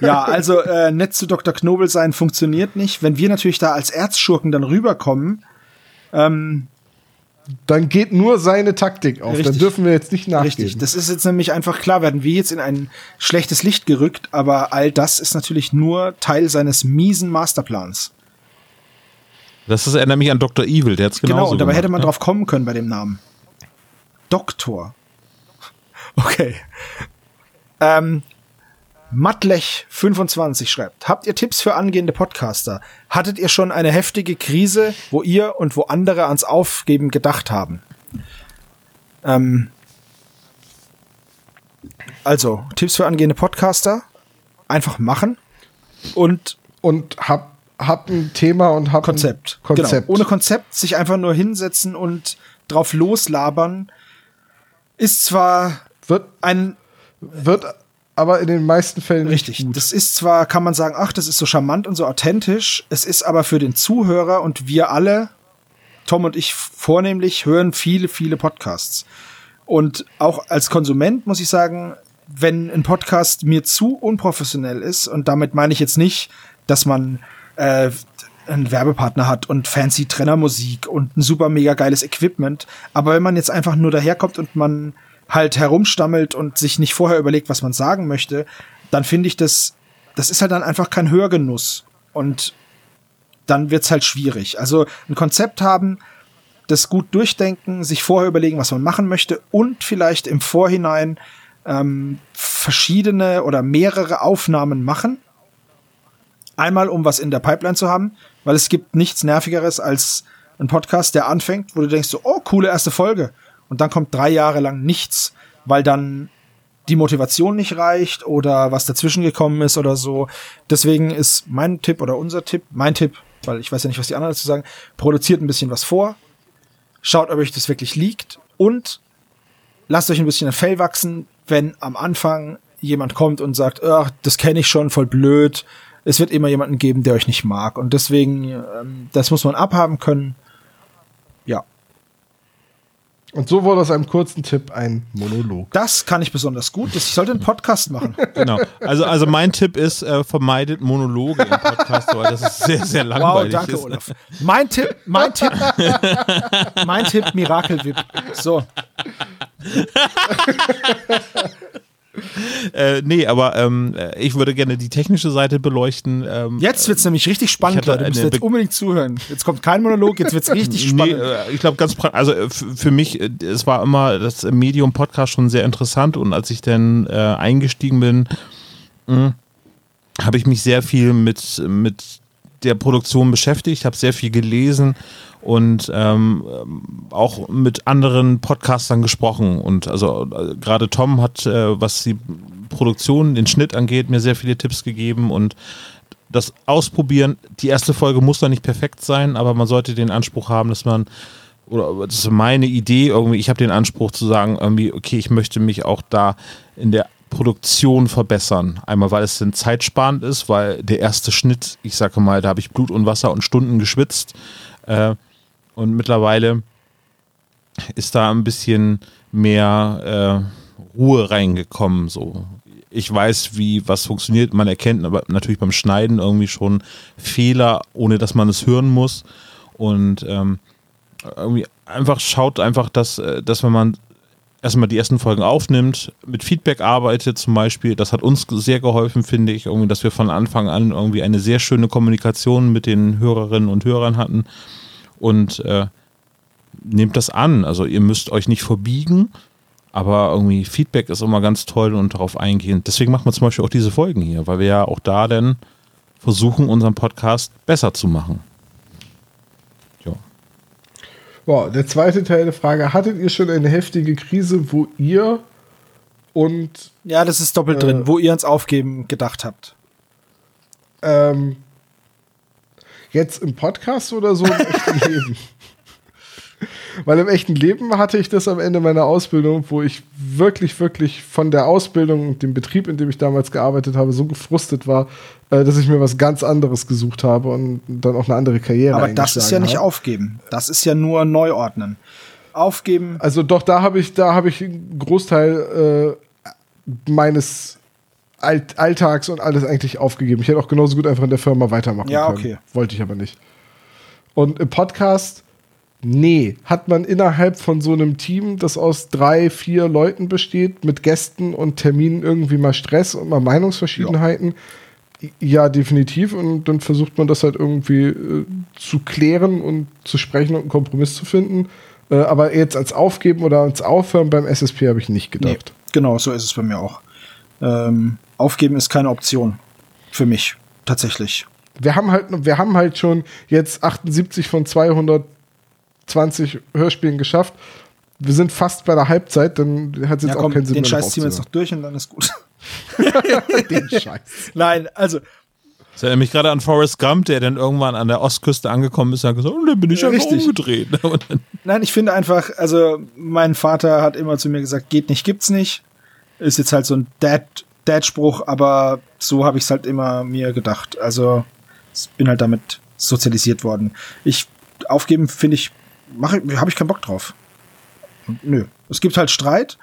Ja, 0.00 0.24
also 0.24 0.60
äh, 0.60 0.90
nett 0.90 1.14
zu 1.14 1.26
Dr. 1.26 1.54
Knobel 1.54 1.88
sein 1.88 2.12
funktioniert 2.12 2.76
nicht. 2.76 3.02
Wenn 3.02 3.16
wir 3.16 3.28
natürlich 3.28 3.58
da 3.58 3.72
als 3.72 3.90
Erzschurken 3.90 4.50
dann 4.52 4.64
rüberkommen, 4.64 5.44
ähm, 6.12 6.66
Dann 7.66 7.88
geht 7.88 8.12
nur 8.12 8.38
seine 8.40 8.74
Taktik 8.74 9.22
auf. 9.22 9.32
Richtig. 9.34 9.46
Dann 9.46 9.58
dürfen 9.58 9.84
wir 9.84 9.92
jetzt 9.92 10.10
nicht 10.10 10.26
nachgeben. 10.26 10.46
Richtig, 10.48 10.78
das 10.78 10.94
ist 10.96 11.08
jetzt 11.08 11.24
nämlich 11.24 11.52
einfach 11.52 11.78
klar, 11.78 12.02
werden 12.02 12.24
wir 12.24 12.32
jetzt 12.32 12.50
in 12.50 12.58
ein 12.58 12.90
schlechtes 13.18 13.62
Licht 13.62 13.86
gerückt, 13.86 14.28
aber 14.32 14.72
all 14.72 14.90
das 14.90 15.20
ist 15.20 15.34
natürlich 15.34 15.72
nur 15.72 16.14
Teil 16.18 16.48
seines 16.48 16.82
miesen 16.82 17.30
Masterplans. 17.30 18.12
Das 19.68 19.86
ist, 19.86 19.94
erinnert 19.94 20.18
mich 20.18 20.30
an 20.30 20.38
Dr. 20.38 20.64
Evil, 20.64 20.96
der 20.96 21.06
hat's 21.06 21.20
genauso 21.20 21.36
Genau, 21.36 21.50
und 21.52 21.58
dabei 21.58 21.72
gemacht, 21.72 21.78
hätte 21.78 21.88
man 21.92 22.00
ne? 22.00 22.04
drauf 22.04 22.18
kommen 22.18 22.46
können 22.46 22.64
bei 22.64 22.72
dem 22.72 22.88
Namen. 22.88 23.18
Doktor. 24.28 24.94
Okay. 26.16 26.54
Ähm, 27.78 28.22
Mattlech25 29.14 30.66
schreibt, 30.66 31.08
habt 31.08 31.26
ihr 31.26 31.34
Tipps 31.34 31.60
für 31.60 31.74
angehende 31.74 32.12
Podcaster? 32.12 32.80
Hattet 33.08 33.38
ihr 33.38 33.48
schon 33.48 33.70
eine 33.70 33.92
heftige 33.92 34.36
Krise, 34.36 34.94
wo 35.10 35.22
ihr 35.22 35.56
und 35.58 35.76
wo 35.76 35.82
andere 35.82 36.26
ans 36.26 36.44
Aufgeben 36.44 37.10
gedacht 37.10 37.50
haben? 37.50 37.82
Ähm, 39.24 39.70
also, 42.24 42.64
Tipps 42.74 42.96
für 42.96 43.06
angehende 43.06 43.34
Podcaster? 43.34 44.02
Einfach 44.68 44.98
machen 44.98 45.38
und 46.14 46.58
Und 46.80 47.16
hab, 47.18 47.52
hab 47.78 48.08
ein 48.10 48.32
Thema 48.34 48.70
und 48.70 48.92
hab 48.92 49.04
Konzept. 49.04 49.60
ein 49.62 49.66
Konzept. 49.66 50.06
Genau. 50.06 50.18
Ohne 50.18 50.24
Konzept 50.24 50.74
sich 50.74 50.96
einfach 50.96 51.16
nur 51.16 51.34
hinsetzen 51.34 51.94
und 51.94 52.36
drauf 52.68 52.92
loslabern 52.92 53.92
ist 54.96 55.24
zwar 55.24 55.80
wird, 56.06 56.28
ein 56.40 56.76
wird 57.20 57.64
aber 58.16 58.40
in 58.40 58.46
den 58.46 58.64
meisten 58.64 59.02
Fällen 59.02 59.28
richtig. 59.28 59.58
nicht 59.58 59.66
gut. 59.66 59.76
Das 59.76 59.92
ist 59.92 60.16
zwar 60.16 60.46
kann 60.46 60.64
man 60.64 60.74
sagen, 60.74 60.94
ach, 60.98 61.12
das 61.12 61.28
ist 61.28 61.38
so 61.38 61.46
charmant 61.46 61.86
und 61.86 61.94
so 61.94 62.06
authentisch. 62.06 62.84
Es 62.88 63.04
ist 63.04 63.22
aber 63.22 63.44
für 63.44 63.58
den 63.58 63.74
Zuhörer 63.74 64.42
und 64.42 64.66
wir 64.66 64.90
alle, 64.90 65.28
Tom 66.06 66.24
und 66.24 66.34
ich 66.34 66.54
vornehmlich, 66.54 67.44
hören 67.44 67.72
viele, 67.72 68.08
viele 68.08 68.36
Podcasts. 68.36 69.04
Und 69.66 70.06
auch 70.18 70.46
als 70.48 70.70
Konsument 70.70 71.26
muss 71.26 71.40
ich 71.40 71.48
sagen, 71.48 71.94
wenn 72.26 72.70
ein 72.70 72.82
Podcast 72.82 73.44
mir 73.44 73.64
zu 73.64 73.96
unprofessionell 73.96 74.80
ist, 74.80 75.08
und 75.08 75.28
damit 75.28 75.54
meine 75.54 75.72
ich 75.72 75.78
jetzt 75.78 75.98
nicht, 75.98 76.30
dass 76.66 76.86
man 76.86 77.20
äh, 77.56 77.90
einen 78.46 78.70
Werbepartner 78.70 79.28
hat 79.28 79.48
und 79.48 79.68
fancy 79.68 80.06
Trennermusik 80.06 80.86
und 80.86 81.16
ein 81.16 81.22
super 81.22 81.48
mega 81.48 81.74
geiles 81.74 82.02
Equipment, 82.02 82.66
aber 82.94 83.14
wenn 83.14 83.22
man 83.22 83.36
jetzt 83.36 83.50
einfach 83.50 83.76
nur 83.76 83.90
daherkommt 83.90 84.38
und 84.38 84.56
man 84.56 84.94
halt 85.28 85.56
herumstammelt 85.56 86.34
und 86.34 86.58
sich 86.58 86.78
nicht 86.78 86.94
vorher 86.94 87.18
überlegt, 87.18 87.48
was 87.48 87.62
man 87.62 87.72
sagen 87.72 88.06
möchte, 88.06 88.46
dann 88.90 89.04
finde 89.04 89.26
ich 89.26 89.36
das, 89.36 89.74
das 90.14 90.30
ist 90.30 90.40
halt 90.40 90.52
dann 90.52 90.62
einfach 90.62 90.90
kein 90.90 91.10
Hörgenuss. 91.10 91.84
Und 92.12 92.54
dann 93.46 93.70
wird's 93.70 93.90
halt 93.90 94.04
schwierig. 94.04 94.58
Also 94.58 94.86
ein 95.08 95.14
Konzept 95.14 95.60
haben, 95.60 95.98
das 96.66 96.88
gut 96.88 97.06
durchdenken, 97.12 97.84
sich 97.84 98.02
vorher 98.02 98.28
überlegen, 98.28 98.58
was 98.58 98.72
man 98.72 98.82
machen 98.82 99.06
möchte 99.06 99.40
und 99.50 99.84
vielleicht 99.84 100.26
im 100.26 100.40
Vorhinein 100.40 101.18
ähm, 101.64 102.18
verschiedene 102.32 103.44
oder 103.44 103.62
mehrere 103.62 104.20
Aufnahmen 104.20 104.84
machen. 104.84 105.18
Einmal, 106.56 106.88
um 106.88 107.04
was 107.04 107.18
in 107.18 107.30
der 107.30 107.40
Pipeline 107.40 107.76
zu 107.76 107.88
haben, 107.88 108.16
weil 108.44 108.56
es 108.56 108.68
gibt 108.68 108.96
nichts 108.96 109.24
Nervigeres 109.24 109.78
als 109.78 110.24
ein 110.58 110.68
Podcast, 110.68 111.14
der 111.14 111.28
anfängt, 111.28 111.76
wo 111.76 111.82
du 111.82 111.86
denkst 111.86 112.08
so, 112.08 112.20
oh, 112.24 112.40
coole 112.40 112.68
erste 112.68 112.90
Folge. 112.90 113.32
Und 113.68 113.80
dann 113.80 113.90
kommt 113.90 114.14
drei 114.14 114.28
Jahre 114.28 114.60
lang 114.60 114.82
nichts, 114.82 115.34
weil 115.64 115.82
dann 115.82 116.30
die 116.88 116.96
Motivation 116.96 117.56
nicht 117.56 117.76
reicht 117.76 118.26
oder 118.26 118.70
was 118.70 118.86
dazwischen 118.86 119.22
gekommen 119.22 119.60
ist 119.62 119.76
oder 119.76 119.96
so. 119.96 120.28
Deswegen 120.70 121.10
ist 121.10 121.44
mein 121.48 121.82
Tipp 121.82 122.00
oder 122.00 122.16
unser 122.16 122.44
Tipp, 122.44 122.62
mein 122.70 122.94
Tipp, 122.94 123.16
weil 123.44 123.58
ich 123.60 123.72
weiß 123.72 123.82
ja 123.82 123.88
nicht, 123.88 123.98
was 123.98 124.06
die 124.06 124.14
anderen 124.14 124.32
dazu 124.32 124.46
sagen, 124.46 124.64
produziert 124.96 125.40
ein 125.40 125.46
bisschen 125.46 125.70
was 125.70 125.84
vor, 125.84 126.14
schaut, 127.00 127.30
ob 127.30 127.38
euch 127.38 127.52
das 127.52 127.68
wirklich 127.68 127.96
liegt 127.96 128.38
und 128.56 129.00
lasst 129.88 130.10
euch 130.10 130.18
ein 130.18 130.26
bisschen 130.26 130.48
ein 130.48 130.52
Fell 130.52 130.78
wachsen, 130.78 131.26
wenn 131.46 131.76
am 131.80 131.96
Anfang 131.96 132.58
jemand 132.80 133.14
kommt 133.14 133.40
und 133.40 133.54
sagt, 133.54 133.82
ach, 133.82 134.10
das 134.22 134.36
kenne 134.36 134.60
ich 134.60 134.66
schon, 134.66 134.90
voll 134.90 135.06
blöd. 135.06 135.64
Es 136.04 136.20
wird 136.20 136.30
immer 136.30 136.48
jemanden 136.48 136.78
geben, 136.78 137.02
der 137.02 137.14
euch 137.14 137.26
nicht 137.26 137.44
mag. 137.44 137.78
Und 137.78 137.92
deswegen, 137.92 138.50
ähm, 138.50 139.08
das 139.12 139.30
muss 139.30 139.44
man 139.44 139.54
abhaben 139.54 139.98
können. 139.98 140.36
Und 143.36 143.50
so 143.50 143.62
wurde 143.62 143.82
aus 143.82 143.90
einem 143.90 144.06
kurzen 144.06 144.42
Tipp 144.42 144.70
ein 144.72 145.04
Monolog. 145.12 145.70
Das 145.72 146.06
kann 146.06 146.22
ich 146.22 146.32
besonders 146.32 146.72
gut. 146.72 146.96
Ich 146.96 147.04
sollte 147.04 147.32
einen 147.32 147.40
Podcast 147.40 147.90
machen. 147.90 148.16
Genau. 148.34 148.58
Also, 148.80 149.04
also 149.04 149.26
mein 149.26 149.52
Tipp 149.52 149.76
ist, 149.76 150.02
äh, 150.02 150.24
vermeidet 150.24 150.80
Monologe 150.80 151.42
im 151.42 151.48
Podcast, 151.48 152.14
weil 152.14 152.30
das 152.32 152.42
ist 152.42 152.64
sehr, 152.64 152.84
sehr 152.84 153.04
Wow, 153.04 153.10
langweilig. 153.18 153.52
danke, 153.52 153.72
ist. 153.72 153.84
Olaf. 153.84 154.10
Mein 154.40 154.68
Tipp, 154.68 154.94
mein 155.06 155.32
Tipp, 155.32 155.52
mein 156.86 157.04
Tipp, 157.04 157.34
Miracle 157.34 157.82
Whip. 157.84 157.96
So. 158.34 158.62
Äh, 162.72 163.02
nee, 163.04 163.26
aber 163.26 163.56
ähm, 163.56 163.94
äh, 163.96 164.18
ich 164.20 164.34
würde 164.34 164.54
gerne 164.54 164.76
die 164.76 164.88
technische 164.88 165.30
Seite 165.30 165.60
beleuchten. 165.60 166.24
Ähm, 166.28 166.58
Jetzt 166.60 166.88
wird's 166.88 167.04
nämlich 167.04 167.26
richtig 167.28 167.50
spannend, 167.50 167.86
Leute. 167.86 168.04
Ihr 168.04 168.08
müsst 168.08 168.22
jetzt 168.22 168.40
Be- 168.40 168.44
unbedingt 168.46 168.72
zuhören. 168.72 169.18
Jetzt 169.28 169.44
kommt 169.44 169.62
kein 169.62 169.82
Monolog, 169.82 170.18
jetzt 170.18 170.32
wird's 170.32 170.50
richtig 170.54 170.92
Nee, 170.92 171.02
spannend. 171.10 171.20
äh, 171.22 171.50
ich 171.52 171.60
glaube 171.60 171.76
ganz 171.76 171.92
pra- 171.94 172.10
also 172.10 172.32
äh, 172.32 172.48
für 172.50 172.90
mich, 172.90 173.20
äh, 173.20 173.30
es 173.44 173.66
war 173.66 173.82
immer 173.82 174.18
das 174.18 174.42
Medium 174.44 174.92
Podcast 174.92 175.32
schon 175.32 175.48
sehr 175.50 175.64
interessant 175.64 176.16
und 176.16 176.32
als 176.32 176.50
ich 176.50 176.60
dann 176.60 177.06
äh, 177.06 177.12
eingestiegen 177.12 178.00
bin, 178.00 178.28
mh, 179.06 179.34
habe 180.22 180.36
ich 180.38 180.46
mich 180.46 180.62
sehr 180.62 180.82
viel 180.82 181.12
mit, 181.12 181.62
mit 181.68 182.02
der 182.62 182.74
Produktion 182.74 183.30
beschäftigt, 183.30 183.84
habe 183.84 183.96
sehr 183.96 184.12
viel 184.12 184.30
gelesen 184.30 184.94
und 185.46 185.90
ähm, 185.94 186.44
auch 187.10 187.48
mit 187.48 187.86
anderen 187.86 188.40
Podcastern 188.40 189.00
gesprochen. 189.00 189.60
Und 189.60 189.86
also 189.86 190.26
äh, 190.34 190.56
gerade 190.56 190.90
Tom 190.90 191.20
hat, 191.20 191.46
äh, 191.46 191.80
was 191.80 192.02
die 192.02 192.18
Produktion, 192.68 193.36
den 193.36 193.46
Schnitt 193.46 193.76
angeht, 193.76 194.10
mir 194.10 194.18
sehr 194.18 194.34
viele 194.34 194.58
Tipps 194.58 194.82
gegeben 194.82 195.30
und 195.30 195.54
das 196.28 196.52
Ausprobieren, 196.66 197.38
die 197.60 197.68
erste 197.68 197.94
Folge 197.94 198.20
muss 198.20 198.40
da 198.40 198.48
nicht 198.48 198.64
perfekt 198.64 199.04
sein, 199.04 199.36
aber 199.36 199.54
man 199.54 199.68
sollte 199.68 199.94
den 199.94 200.10
Anspruch 200.10 200.48
haben, 200.48 200.70
dass 200.70 200.84
man, 200.84 201.06
oder 201.68 202.06
das 202.06 202.18
ist 202.18 202.30
meine 202.30 202.66
Idee, 202.66 203.06
irgendwie, 203.06 203.38
ich 203.38 203.48
habe 203.48 203.58
den 203.58 203.70
Anspruch 203.70 204.10
zu 204.10 204.26
sagen, 204.26 204.58
irgendwie, 204.60 204.92
okay, 204.92 205.16
ich 205.16 205.30
möchte 205.30 205.60
mich 205.60 205.84
auch 205.84 206.02
da 206.10 206.34
in 206.74 206.90
der 206.90 207.06
Produktion 207.30 208.08
verbessern. 208.08 208.80
Einmal, 208.84 209.12
weil 209.12 209.22
es 209.22 209.38
dann 209.38 209.52
zeitsparend 209.52 210.24
ist, 210.24 210.48
weil 210.48 210.82
der 210.82 210.98
erste 210.98 211.30
Schnitt, 211.30 211.78
ich 211.84 211.94
sage 211.94 212.20
mal, 212.20 212.42
da 212.42 212.48
habe 212.48 212.60
ich 212.60 212.70
Blut 212.70 212.90
und 212.90 213.06
Wasser 213.06 213.30
und 213.30 213.42
Stunden 213.42 213.78
geschwitzt. 213.78 214.34
Äh, 214.86 215.14
und 215.76 215.94
mittlerweile 215.94 216.62
ist 217.94 218.14
da 218.14 218.30
ein 218.30 218.42
bisschen 218.42 218.98
mehr 219.30 220.42
äh, 220.74 220.98
Ruhe 220.98 221.30
reingekommen. 221.30 222.08
So. 222.08 222.46
Ich 222.90 223.12
weiß, 223.12 223.56
wie 223.56 223.86
was 223.86 224.06
funktioniert. 224.06 224.54
Man 224.54 224.68
erkennt 224.68 225.04
aber 225.04 225.22
natürlich 225.28 225.58
beim 225.58 225.72
Schneiden 225.72 226.18
irgendwie 226.18 226.48
schon 226.48 226.82
Fehler, 227.18 227.82
ohne 227.92 228.16
dass 228.18 228.34
man 228.34 228.48
es 228.48 228.66
hören 228.66 228.88
muss. 228.88 229.24
Und 229.74 230.24
ähm, 230.26 230.58
irgendwie 231.36 231.66
einfach 231.84 232.20
schaut 232.20 232.58
einfach, 232.58 232.88
dass, 232.88 233.18
äh, 233.18 233.42
dass 233.42 233.62
wenn 233.62 233.72
man 233.72 233.98
erstmal 234.62 234.88
die 234.88 234.96
ersten 234.96 235.18
Folgen 235.18 235.42
aufnimmt, 235.42 236.10
mit 236.26 236.42
Feedback 236.42 236.80
arbeitet 236.80 237.36
zum 237.36 237.52
Beispiel, 237.52 237.94
das 237.94 238.14
hat 238.14 238.22
uns 238.22 238.46
sehr 238.48 238.80
geholfen, 238.80 239.22
finde 239.22 239.52
ich, 239.52 239.66
irgendwie, 239.66 239.88
dass 239.88 240.02
wir 240.02 240.10
von 240.10 240.30
Anfang 240.30 240.70
an 240.70 240.92
irgendwie 240.92 241.22
eine 241.22 241.38
sehr 241.38 241.58
schöne 241.58 241.88
Kommunikation 241.88 242.72
mit 242.72 242.86
den 242.86 243.18
Hörerinnen 243.18 243.68
und 243.68 243.84
Hörern 243.84 244.16
hatten 244.16 244.46
und 245.18 245.60
äh, 245.60 245.86
nehmt 246.84 247.16
das 247.16 247.30
an. 247.30 247.64
Also 247.64 247.84
ihr 247.84 248.00
müsst 248.00 248.30
euch 248.30 248.48
nicht 248.48 248.62
verbiegen, 248.62 249.30
aber 249.92 250.30
irgendwie 250.32 250.64
Feedback 250.64 251.08
ist 251.08 251.22
immer 251.22 251.40
ganz 251.40 251.64
toll 251.66 251.94
und 251.94 252.14
darauf 252.14 252.38
eingehen. 252.38 252.82
Deswegen 252.86 253.10
machen 253.12 253.24
wir 253.24 253.32
zum 253.32 253.46
Beispiel 253.46 253.64
auch 253.64 253.70
diese 253.70 253.90
Folgen 253.90 254.20
hier, 254.22 254.46
weil 254.46 254.58
wir 254.58 254.66
ja 254.66 254.84
auch 254.84 255.00
da 255.00 255.26
dann 255.28 255.56
versuchen, 256.18 256.68
unseren 256.68 256.94
Podcast 256.94 257.52
besser 257.66 257.94
zu 257.94 258.08
machen. 258.08 258.40
Ja. 260.04 260.12
Wow, 261.46 261.70
der 261.70 261.86
zweite 261.86 262.24
Teil 262.24 262.44
der 262.44 262.52
Frage: 262.52 262.92
Hattet 262.92 263.18
ihr 263.18 263.28
schon 263.30 263.48
eine 263.50 263.68
heftige 263.68 264.14
Krise, 264.16 264.72
wo 264.72 264.88
ihr 264.98 265.40
und 266.34 266.90
Ja, 267.04 267.24
das 267.24 267.40
ist 267.40 267.56
doppelt 267.56 267.82
Äh, 267.82 267.86
drin, 267.86 268.06
wo 268.06 268.18
ihr 268.18 268.30
ans 268.30 268.44
Aufgeben 268.44 269.08
gedacht 269.08 269.44
habt. 269.44 269.74
ähm, 271.02 271.56
jetzt 273.12 273.42
im 273.42 273.54
Podcast 273.54 274.12
oder 274.12 274.34
so 274.34 274.44
im 274.46 274.52
echten 274.52 274.98
Leben? 275.10 275.36
Weil 277.04 277.18
im 277.18 277.28
echten 277.28 277.54
Leben 277.54 277.98
hatte 277.98 278.16
ich 278.16 278.30
das 278.30 278.48
am 278.48 278.58
Ende 278.58 278.80
meiner 278.80 279.04
Ausbildung, 279.04 279.64
wo 279.68 279.82
ich 279.82 280.02
wirklich, 280.16 280.80
wirklich 280.80 281.22
von 281.22 281.50
der 281.50 281.66
Ausbildung 281.66 282.28
und 282.28 282.42
dem 282.42 282.54
Betrieb, 282.54 282.88
in 282.88 282.96
dem 282.96 283.10
ich 283.10 283.18
damals 283.18 283.50
gearbeitet 283.50 283.96
habe, 283.96 284.12
so 284.12 284.24
gefrustet 284.24 284.86
war, 284.86 285.06
äh, 285.50 285.62
dass 285.62 285.76
ich 285.76 285.88
mir 285.88 286.00
was 286.00 286.16
ganz 286.16 286.42
anderes 286.42 286.86
gesucht 286.86 287.22
habe 287.24 287.50
und 287.50 287.82
dann 287.86 288.16
auch 288.16 288.26
eine 288.28 288.36
andere 288.36 288.60
Karriere 288.60 288.96
Aber 288.96 289.08
das 289.08 289.36
ist 289.36 289.50
ja 289.50 289.58
nicht 289.58 289.76
habe. 289.76 289.84
aufgeben. 289.84 290.40
Das 290.50 290.70
ist 290.70 290.84
ja 290.86 290.94
nur 290.94 291.24
Neuordnen. 291.26 291.96
Aufgeben, 292.54 293.16
Also 293.18 293.42
doch, 293.42 293.60
da 293.60 293.82
habe 293.82 293.98
ich, 293.98 294.14
da 294.14 294.32
habe 294.32 294.48
ich 294.48 294.64
einen 294.64 294.98
Großteil 294.98 296.16
äh, 296.16 297.10
meines 297.10 297.75
Alt 298.46 298.78
Alltags 298.78 299.28
und 299.28 299.40
alles 299.40 299.64
eigentlich 299.64 299.98
aufgegeben. 299.98 300.40
Ich 300.40 300.48
hätte 300.48 300.58
auch 300.58 300.68
genauso 300.68 300.96
gut 300.96 301.06
einfach 301.06 301.24
in 301.24 301.30
der 301.30 301.38
Firma 301.38 301.70
weitermachen 301.70 302.08
Ja, 302.08 302.26
können. 302.26 302.38
okay. 302.38 302.58
Wollte 302.72 302.94
ich 302.94 303.02
aber 303.02 303.14
nicht. 303.14 303.36
Und 304.34 304.58
im 304.60 304.68
Podcast, 304.68 305.42
nee, 306.02 306.56
hat 306.64 306.88
man 306.88 307.04
innerhalb 307.04 307.58
von 307.58 307.80
so 307.80 307.92
einem 307.92 308.16
Team, 308.16 308.58
das 308.58 308.78
aus 308.78 309.08
drei, 309.08 309.50
vier 309.50 309.88
Leuten 309.88 310.28
besteht, 310.28 310.84
mit 310.84 311.02
Gästen 311.02 311.54
und 311.54 311.76
Terminen 311.76 312.22
irgendwie 312.22 312.58
mal 312.58 312.72
Stress 312.74 313.14
und 313.14 313.28
mal 313.28 313.40
Meinungsverschiedenheiten. 313.40 314.54
Ja, 315.40 315.68
definitiv. 315.70 316.34
Und 316.34 316.64
dann 316.68 316.80
versucht 316.80 317.16
man 317.18 317.26
das 317.26 317.42
halt 317.42 317.56
irgendwie 317.56 318.04
äh, 318.08 318.44
zu 318.76 318.98
klären 319.00 319.60
und 319.62 319.86
zu 320.04 320.18
sprechen 320.18 320.54
und 320.54 320.60
einen 320.62 320.68
Kompromiss 320.68 321.14
zu 321.14 321.24
finden. 321.24 321.68
Äh, 322.10 322.16
aber 322.16 322.54
jetzt 322.54 322.76
als 322.76 322.92
Aufgeben 322.92 323.42
oder 323.42 323.60
als 323.60 323.80
Aufhören 323.82 324.28
beim 324.30 324.46
SSP 324.46 324.88
habe 324.88 325.00
ich 325.00 325.08
nicht 325.08 325.34
nee, 325.34 325.40
gedacht. 325.48 325.72
genau, 325.92 326.18
so 326.18 326.32
ist 326.32 326.44
es 326.44 326.52
bei 326.52 326.62
mir 326.62 326.78
auch. 326.78 327.00
Ähm, 327.62 328.18
aufgeben 328.38 328.76
ist 328.76 328.88
keine 328.88 329.10
Option. 329.10 329.58
Für 330.10 330.26
mich, 330.26 330.56
tatsächlich. 330.84 331.46
Wir 331.78 331.94
haben 331.94 332.10
halt, 332.10 332.26
wir 332.30 332.56
haben 332.58 332.76
halt 332.76 332.96
schon 332.96 333.24
jetzt 333.48 333.82
78 333.84 334.48
von 334.48 334.64
220 334.64 336.60
Hörspielen 336.74 337.18
geschafft. 337.18 337.54
Wir 338.18 338.32
sind 338.32 338.50
fast 338.50 338.86
bei 338.86 338.94
der 338.94 339.08
Halbzeit, 339.08 339.58
dann 339.58 340.08
hat 340.08 340.18
es 340.18 340.22
jetzt 340.24 340.30
Ja, 340.32 340.36
auch 340.36 340.42
komm, 340.44 340.52
keinen 340.54 340.64
Sinn 340.64 340.74
den 340.74 340.82
mehr. 340.82 340.88
Scheiß 340.90 341.10
ziehen 341.10 341.22
wir 341.24 341.28
jetzt 341.28 341.38
noch 341.38 341.44
durch 341.46 341.72
und 341.74 341.82
dann 341.82 341.94
ist 341.94 342.08
gut. 342.08 342.30
Den 343.70 343.88
Scheiß. 343.90 344.52
Nein, 344.54 344.88
also, 344.94 345.20
Das 345.92 346.02
erinnert 346.02 346.20
mich 346.20 346.30
gerade 346.32 346.50
an 346.50 346.60
Forrest 346.62 346.98
Gump, 346.98 347.26
der 347.26 347.40
dann 347.40 347.58
irgendwann 347.58 347.94
an 347.94 348.08
der 348.08 348.22
Ostküste 348.22 348.70
angekommen 348.70 349.12
ist 349.12 349.24
und 349.24 349.28
hat 349.28 349.36
gesagt, 349.36 349.54
oh, 349.54 349.66
dann 349.66 349.78
bin 349.78 349.90
ich 349.90 350.00
Ja, 350.00 350.08
einfach 350.08 350.24
richtig. 350.24 350.40
umgedreht. 350.42 350.88
Nein, 351.64 351.82
ich 351.82 351.92
finde 351.92 352.14
einfach, 352.14 352.50
also, 352.56 353.00
mein 353.16 353.54
Vater 353.54 354.00
hat 354.00 354.16
immer 354.16 354.38
zu 354.38 354.48
mir 354.48 354.60
gesagt, 354.60 354.88
geht 354.88 355.10
nicht, 355.10 355.24
gibt's 355.24 355.50
nicht. 355.50 355.82
Ist 356.38 356.56
jetzt 356.56 356.72
halt 356.72 356.86
so 356.86 356.96
ein 356.96 357.06
Dad, 357.20 357.44
Dad-Spruch, 357.88 358.42
aber 358.46 359.00
so 359.18 359.44
habe 359.44 359.58
ich 359.58 359.64
es 359.64 359.70
halt 359.70 359.86
immer 359.86 360.24
mir 360.24 360.52
gedacht. 360.52 360.98
Also, 360.98 361.44
ich 361.94 362.08
bin 362.10 362.28
halt 362.28 362.40
damit 362.40 362.80
sozialisiert 362.96 363.64
worden. 363.64 363.94
Ich, 364.24 364.46
aufgeben 364.88 365.28
finde 365.28 365.54
ich, 365.54 365.70
mache, 366.16 366.42
habe 366.56 366.70
ich 366.70 366.76
keinen 366.76 366.88
Bock 366.88 367.00
drauf. 367.02 367.34
Nö. 368.42 368.66
Es 368.88 369.00
gibt 369.00 369.16
halt 369.16 369.30
Streit 369.30 369.78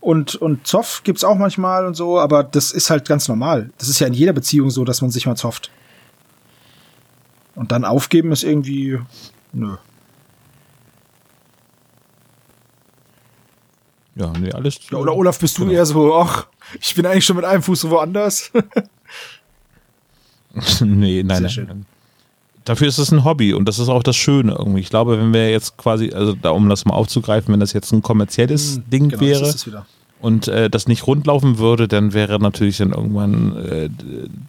Und, 0.00 0.34
und 0.34 0.66
Zoff 0.66 1.02
gibt's 1.04 1.22
auch 1.24 1.36
manchmal 1.36 1.86
und 1.86 1.94
so, 1.94 2.18
aber 2.18 2.42
das 2.42 2.72
ist 2.72 2.90
halt 2.90 3.06
ganz 3.06 3.28
normal. 3.28 3.70
Das 3.78 3.88
ist 3.88 4.00
ja 4.00 4.06
in 4.08 4.14
jeder 4.14 4.32
Beziehung 4.32 4.70
so, 4.70 4.84
dass 4.84 5.00
man 5.00 5.10
sich 5.10 5.26
mal 5.26 5.36
zofft. 5.36 5.70
Und 7.54 7.70
dann 7.70 7.84
aufgeben 7.84 8.32
ist 8.32 8.42
irgendwie, 8.42 8.98
nö. 9.52 9.76
Ja, 14.14 14.32
nee, 14.38 14.52
alles. 14.52 14.80
Ja, 14.90 14.98
oder 14.98 15.14
Olaf, 15.14 15.38
bist 15.38 15.58
du 15.58 15.62
Genau. 15.62 15.74
eher 15.74 15.86
so, 15.86 16.14
ach, 16.16 16.46
ich 16.80 16.94
bin 16.94 17.06
eigentlich 17.06 17.24
schon 17.24 17.36
mit 17.36 17.44
einem 17.44 17.62
Fuß 17.62 17.88
woanders. 17.88 18.50
nee, 20.80 21.22
nein, 21.22 21.48
Sehr 21.48 21.64
nein. 21.64 21.86
Dafür 22.64 22.86
ist 22.86 22.98
es 22.98 23.10
ein 23.10 23.24
Hobby 23.24 23.54
und 23.54 23.66
das 23.66 23.80
ist 23.80 23.88
auch 23.88 24.04
das 24.04 24.14
Schöne 24.14 24.54
irgendwie. 24.56 24.80
Ich 24.80 24.88
glaube, 24.88 25.18
wenn 25.18 25.32
wir 25.32 25.50
jetzt 25.50 25.76
quasi, 25.76 26.12
also 26.12 26.34
da, 26.34 26.50
um 26.50 26.68
das 26.68 26.84
mal 26.84 26.94
aufzugreifen, 26.94 27.52
wenn 27.52 27.58
das 27.58 27.72
jetzt 27.72 27.92
ein 27.92 28.02
kommerzielles 28.02 28.80
Ding 28.86 29.08
Genau, 29.08 29.20
wäre, 29.20 29.54
und 30.22 30.46
äh, 30.46 30.70
das 30.70 30.86
nicht 30.86 31.06
rundlaufen 31.06 31.58
würde, 31.58 31.88
dann 31.88 32.14
wäre 32.14 32.38
natürlich 32.38 32.76
dann 32.76 32.92
irgendwann 32.92 33.56
äh, 33.56 33.90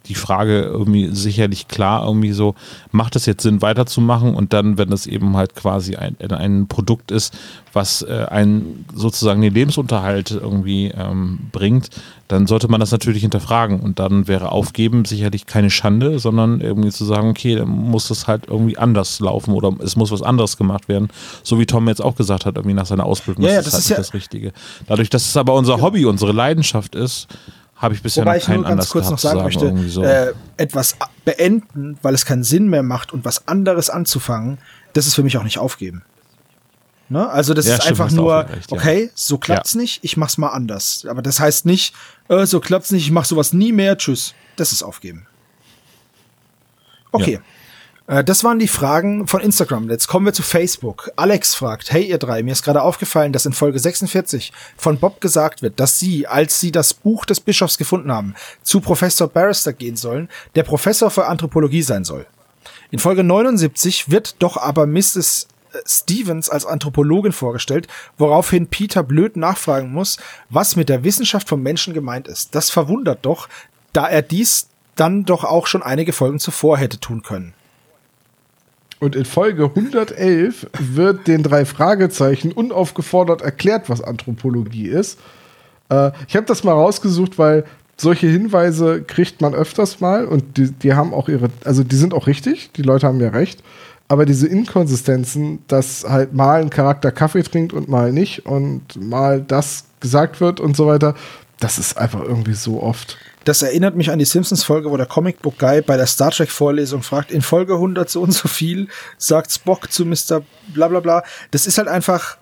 die 0.06 0.14
Frage 0.14 0.62
irgendwie 0.62 1.08
sicherlich 1.08 1.66
klar, 1.66 2.06
irgendwie 2.06 2.30
so, 2.30 2.54
macht 2.92 3.16
es 3.16 3.26
jetzt 3.26 3.42
Sinn 3.42 3.60
weiterzumachen? 3.60 4.36
Und 4.36 4.52
dann, 4.52 4.78
wenn 4.78 4.88
das 4.88 5.06
eben 5.06 5.36
halt 5.36 5.56
quasi 5.56 5.96
ein, 5.96 6.16
ein 6.30 6.68
Produkt 6.68 7.10
ist, 7.10 7.36
was 7.72 8.02
äh, 8.02 8.26
einen 8.30 8.84
sozusagen 8.94 9.42
den 9.42 9.52
Lebensunterhalt 9.52 10.30
irgendwie 10.30 10.92
ähm, 10.96 11.40
bringt, 11.50 11.90
dann 12.28 12.46
sollte 12.46 12.68
man 12.68 12.80
das 12.80 12.90
natürlich 12.90 13.20
hinterfragen 13.22 13.80
und 13.80 13.98
dann 13.98 14.28
wäre 14.28 14.50
Aufgeben 14.50 15.04
sicherlich 15.04 15.44
keine 15.46 15.68
Schande, 15.70 16.18
sondern 16.18 16.60
irgendwie 16.60 16.90
zu 16.90 17.04
sagen, 17.04 17.28
okay, 17.28 17.54
dann 17.56 17.68
muss 17.68 18.08
das 18.08 18.26
halt 18.26 18.46
irgendwie 18.48 18.78
anders 18.78 19.20
laufen 19.20 19.52
oder 19.52 19.72
es 19.82 19.94
muss 19.96 20.10
was 20.10 20.22
anderes 20.22 20.56
gemacht 20.56 20.88
werden, 20.88 21.08
so 21.42 21.58
wie 21.58 21.66
Tom 21.66 21.86
jetzt 21.88 22.00
auch 22.02 22.16
gesagt 22.16 22.46
hat, 22.46 22.56
irgendwie 22.56 22.74
nach 22.74 22.86
seiner 22.86 23.04
Ausbildung, 23.04 23.44
Ja, 23.44 23.50
ja, 23.52 23.56
das 23.58 23.66
ist 23.66 23.72
das 23.74 23.74
halt 23.74 23.80
ist 23.82 23.88
nicht 23.90 23.96
ja- 23.98 24.02
das 24.02 24.14
Richtige. 24.14 24.52
Dadurch, 24.86 25.10
dass 25.10 25.26
es 25.28 25.36
aber 25.36 25.54
unser 25.54 25.80
Hobby, 25.82 26.06
unsere 26.06 26.32
Leidenschaft 26.32 26.94
ist, 26.94 27.26
habe 27.76 27.92
ich 27.94 28.02
bisher 28.02 28.22
Wobei 28.24 28.36
noch 28.36 28.40
ich 28.40 28.46
keinen 28.46 28.60
nur 28.62 28.70
ganz 28.70 28.88
kurz 28.88 29.10
noch 29.10 29.18
sagen 29.18 29.50
sagen, 29.50 29.74
möchte, 29.74 29.88
so. 29.90 30.02
äh, 30.04 30.32
etwas 30.56 30.96
beenden, 31.26 31.98
weil 32.02 32.14
es 32.14 32.24
keinen 32.24 32.44
Sinn 32.44 32.68
mehr 32.68 32.82
macht 32.82 33.12
und 33.12 33.24
was 33.26 33.48
anderes 33.48 33.90
anzufangen, 33.90 34.58
das 34.94 35.06
ist 35.06 35.14
für 35.14 35.22
mich 35.24 35.36
auch 35.36 35.42
nicht 35.44 35.58
aufgeben. 35.58 36.02
Ne? 37.10 37.28
Also 37.28 37.52
das 37.52 37.66
Ja, 37.66 37.74
ist 37.74 37.82
stimmt, 37.84 38.00
einfach 38.00 38.14
nur, 38.14 38.48
recht, 38.48 38.70
ja. 38.70 38.78
okay, 38.78 39.10
so 39.14 39.36
klappt's 39.36 39.74
nicht, 39.74 40.02
ich 40.02 40.16
mach's 40.16 40.38
mal 40.38 40.48
anders. 40.48 41.04
Aber 41.08 41.20
das 41.20 41.38
heißt 41.38 41.66
nicht, 41.66 41.94
äh, 42.28 42.46
so 42.46 42.60
klappt's 42.60 42.90
nicht, 42.90 43.04
ich 43.04 43.10
mach 43.12 43.24
sowas 43.24 43.52
nie 43.52 43.72
mehr, 43.72 43.96
tschüss. 43.96 44.34
Das 44.56 44.72
ist 44.72 44.82
aufgeben. 44.82 45.26
Okay. 47.12 47.40
Äh, 48.06 48.22
Das 48.24 48.44
waren 48.44 48.58
die 48.58 48.68
Fragen 48.68 49.26
von 49.26 49.40
Instagram. 49.40 49.88
Jetzt 49.88 50.08
kommen 50.08 50.26
wir 50.26 50.34
zu 50.34 50.42
Facebook. 50.42 51.10
Alex 51.16 51.54
fragt, 51.54 51.90
hey 51.90 52.04
ihr 52.04 52.18
drei, 52.18 52.42
mir 52.42 52.52
ist 52.52 52.62
gerade 52.62 52.82
aufgefallen, 52.82 53.32
dass 53.32 53.46
in 53.46 53.52
Folge 53.54 53.78
46 53.78 54.52
von 54.76 54.98
Bob 54.98 55.20
gesagt 55.20 55.62
wird, 55.62 55.80
dass 55.80 55.98
sie, 55.98 56.26
als 56.26 56.60
sie 56.60 56.70
das 56.70 56.92
Buch 56.92 57.24
des 57.24 57.40
Bischofs 57.40 57.78
gefunden 57.78 58.12
haben, 58.12 58.34
zu 58.62 58.80
Professor 58.80 59.28
Barrister 59.28 59.72
gehen 59.72 59.96
sollen, 59.96 60.28
der 60.54 60.64
Professor 60.64 61.10
für 61.10 61.26
Anthropologie 61.26 61.82
sein 61.82 62.04
soll. 62.04 62.26
In 62.90 62.98
Folge 62.98 63.24
79 63.24 64.10
wird 64.10 64.36
doch 64.40 64.56
aber 64.56 64.86
Mrs. 64.86 65.48
Stevens 65.86 66.50
als 66.50 66.66
Anthropologin 66.66 67.32
vorgestellt, 67.32 67.88
woraufhin 68.18 68.68
Peter 68.68 69.02
blöd 69.02 69.36
nachfragen 69.36 69.92
muss, 69.92 70.18
was 70.50 70.76
mit 70.76 70.88
der 70.88 71.04
Wissenschaft 71.04 71.48
vom 71.48 71.62
Menschen 71.62 71.94
gemeint 71.94 72.28
ist. 72.28 72.54
Das 72.54 72.70
verwundert 72.70 73.20
doch, 73.22 73.48
da 73.92 74.08
er 74.08 74.22
dies 74.22 74.68
dann 74.96 75.24
doch 75.24 75.44
auch 75.44 75.66
schon 75.66 75.82
einige 75.82 76.12
Folgen 76.12 76.38
zuvor 76.38 76.78
hätte 76.78 77.00
tun 77.00 77.22
können. 77.22 77.54
Und 79.00 79.16
in 79.16 79.24
Folge 79.24 79.64
111 79.64 80.68
wird 80.78 81.26
den 81.26 81.42
drei 81.42 81.64
Fragezeichen 81.64 82.52
unaufgefordert 82.52 83.42
erklärt, 83.42 83.90
was 83.90 84.00
Anthropologie 84.00 84.88
ist. 84.88 85.18
Äh, 85.90 86.12
ich 86.28 86.36
habe 86.36 86.46
das 86.46 86.64
mal 86.64 86.72
rausgesucht, 86.72 87.38
weil 87.38 87.64
solche 87.96 88.26
Hinweise 88.26 89.02
kriegt 89.02 89.40
man 89.40 89.54
öfters 89.54 90.00
mal 90.00 90.24
und 90.24 90.56
die, 90.56 90.70
die 90.70 90.94
haben 90.94 91.12
auch 91.14 91.28
ihre, 91.28 91.50
also 91.64 91.84
die 91.84 91.96
sind 91.96 92.14
auch 92.14 92.26
richtig, 92.26 92.70
die 92.72 92.82
Leute 92.82 93.06
haben 93.06 93.20
ja 93.20 93.28
recht. 93.28 93.62
Aber 94.08 94.26
diese 94.26 94.46
Inkonsistenzen, 94.46 95.60
dass 95.66 96.04
halt 96.06 96.34
mal 96.34 96.60
ein 96.60 96.70
Charakter 96.70 97.10
Kaffee 97.10 97.42
trinkt 97.42 97.72
und 97.72 97.88
mal 97.88 98.12
nicht 98.12 98.46
und 98.46 98.96
mal 98.96 99.40
das 99.40 99.84
gesagt 100.00 100.40
wird 100.40 100.60
und 100.60 100.76
so 100.76 100.86
weiter, 100.86 101.14
das 101.58 101.78
ist 101.78 101.96
einfach 101.96 102.20
irgendwie 102.20 102.54
so 102.54 102.82
oft. 102.82 103.16
Das 103.44 103.62
erinnert 103.62 103.94
mich 103.94 104.10
an 104.10 104.18
die 104.18 104.24
Simpsons-Folge, 104.24 104.90
wo 104.90 104.96
der 104.96 105.06
Comicbook 105.06 105.58
Guy 105.58 105.82
bei 105.82 105.96
der 105.96 106.06
Star 106.06 106.30
Trek-Vorlesung 106.30 107.02
fragt, 107.02 107.30
in 107.30 107.42
Folge 107.42 107.74
100 107.74 108.08
so 108.08 108.22
und 108.22 108.32
so 108.32 108.48
viel, 108.48 108.88
sagt 109.18 109.52
Spock 109.52 109.92
zu 109.92 110.04
Mr. 110.06 110.42
bla 110.72 110.88
bla 110.88 111.00
bla. 111.00 111.22
Das 111.50 111.66
ist 111.66 111.78
halt 111.78 111.88
einfach, 111.88 112.38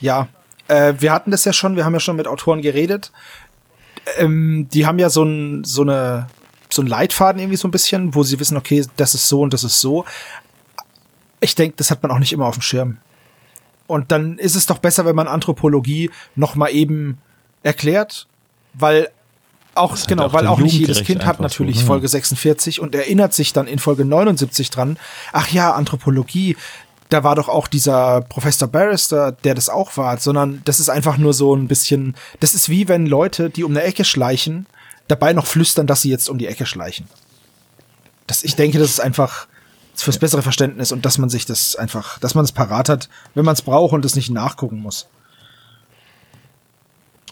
ja, 0.00 0.28
äh, 0.68 0.94
wir 0.98 1.12
hatten 1.12 1.30
das 1.30 1.44
ja 1.44 1.52
schon, 1.52 1.76
wir 1.76 1.84
haben 1.84 1.92
ja 1.92 2.00
schon 2.00 2.16
mit 2.16 2.26
Autoren 2.26 2.62
geredet. 2.62 3.12
Ähm, 4.16 4.68
die 4.72 4.86
haben 4.86 4.98
ja 4.98 5.10
so 5.10 5.22
ein, 5.22 5.64
so 5.64 5.82
eine, 5.82 6.28
so 6.70 6.82
ein 6.82 6.86
Leitfaden 6.86 7.40
irgendwie 7.40 7.56
so 7.56 7.68
ein 7.68 7.72
bisschen, 7.72 8.14
wo 8.14 8.22
sie 8.22 8.40
wissen, 8.40 8.56
okay, 8.56 8.84
das 8.96 9.14
ist 9.14 9.28
so 9.28 9.42
und 9.42 9.52
das 9.52 9.64
ist 9.64 9.80
so. 9.80 10.04
Ich 11.40 11.54
denke, 11.54 11.76
das 11.76 11.90
hat 11.90 12.02
man 12.02 12.12
auch 12.12 12.18
nicht 12.18 12.32
immer 12.32 12.46
auf 12.46 12.56
dem 12.56 12.62
Schirm. 12.62 12.98
Und 13.86 14.12
dann 14.12 14.38
ist 14.38 14.54
es 14.54 14.66
doch 14.66 14.78
besser, 14.78 15.06
wenn 15.06 15.16
man 15.16 15.28
Anthropologie 15.28 16.10
noch 16.36 16.54
mal 16.54 16.68
eben 16.68 17.18
erklärt, 17.62 18.26
weil 18.74 19.08
auch 19.74 19.92
halt 19.92 20.08
genau, 20.08 20.26
auch 20.26 20.32
weil 20.32 20.46
auch 20.46 20.58
nicht 20.58 20.74
jedes 20.74 21.04
Kind 21.04 21.20
hat 21.24 21.38
einfach 21.38 21.50
so, 21.50 21.62
natürlich 21.62 21.80
ne? 21.80 21.86
Folge 21.86 22.08
46 22.08 22.80
und 22.80 22.94
erinnert 22.94 23.32
sich 23.32 23.52
dann 23.52 23.66
in 23.66 23.78
Folge 23.78 24.04
79 24.04 24.70
dran. 24.70 24.98
Ach 25.32 25.48
ja, 25.48 25.72
Anthropologie, 25.72 26.56
da 27.08 27.24
war 27.24 27.34
doch 27.34 27.48
auch 27.48 27.68
dieser 27.68 28.20
Professor 28.22 28.68
Barrister, 28.68 29.32
der 29.32 29.54
das 29.54 29.68
auch 29.68 29.96
war, 29.96 30.18
sondern 30.18 30.60
das 30.64 30.80
ist 30.80 30.90
einfach 30.90 31.16
nur 31.16 31.32
so 31.32 31.54
ein 31.54 31.68
bisschen, 31.68 32.16
das 32.40 32.54
ist 32.54 32.68
wie 32.68 32.88
wenn 32.88 33.06
Leute, 33.06 33.50
die 33.50 33.64
um 33.64 33.70
eine 33.70 33.82
Ecke 33.82 34.04
schleichen, 34.04 34.66
dabei 35.06 35.32
noch 35.32 35.46
flüstern, 35.46 35.86
dass 35.86 36.02
sie 36.02 36.10
jetzt 36.10 36.28
um 36.28 36.38
die 36.38 36.46
Ecke 36.46 36.66
schleichen. 36.66 37.08
Das, 38.26 38.44
ich 38.44 38.56
denke, 38.56 38.78
das 38.78 38.90
ist 38.90 39.00
einfach 39.00 39.46
fürs 40.02 40.18
bessere 40.18 40.42
Verständnis 40.42 40.92
und 40.92 41.04
dass 41.04 41.18
man 41.18 41.28
sich 41.28 41.46
das 41.46 41.76
einfach, 41.76 42.18
dass 42.18 42.34
man 42.34 42.44
es 42.44 42.52
parat 42.52 42.88
hat, 42.88 43.08
wenn 43.34 43.44
man 43.44 43.54
es 43.54 43.62
braucht 43.62 43.92
und 43.92 44.04
es 44.04 44.16
nicht 44.16 44.30
nachgucken 44.30 44.80
muss. 44.80 45.06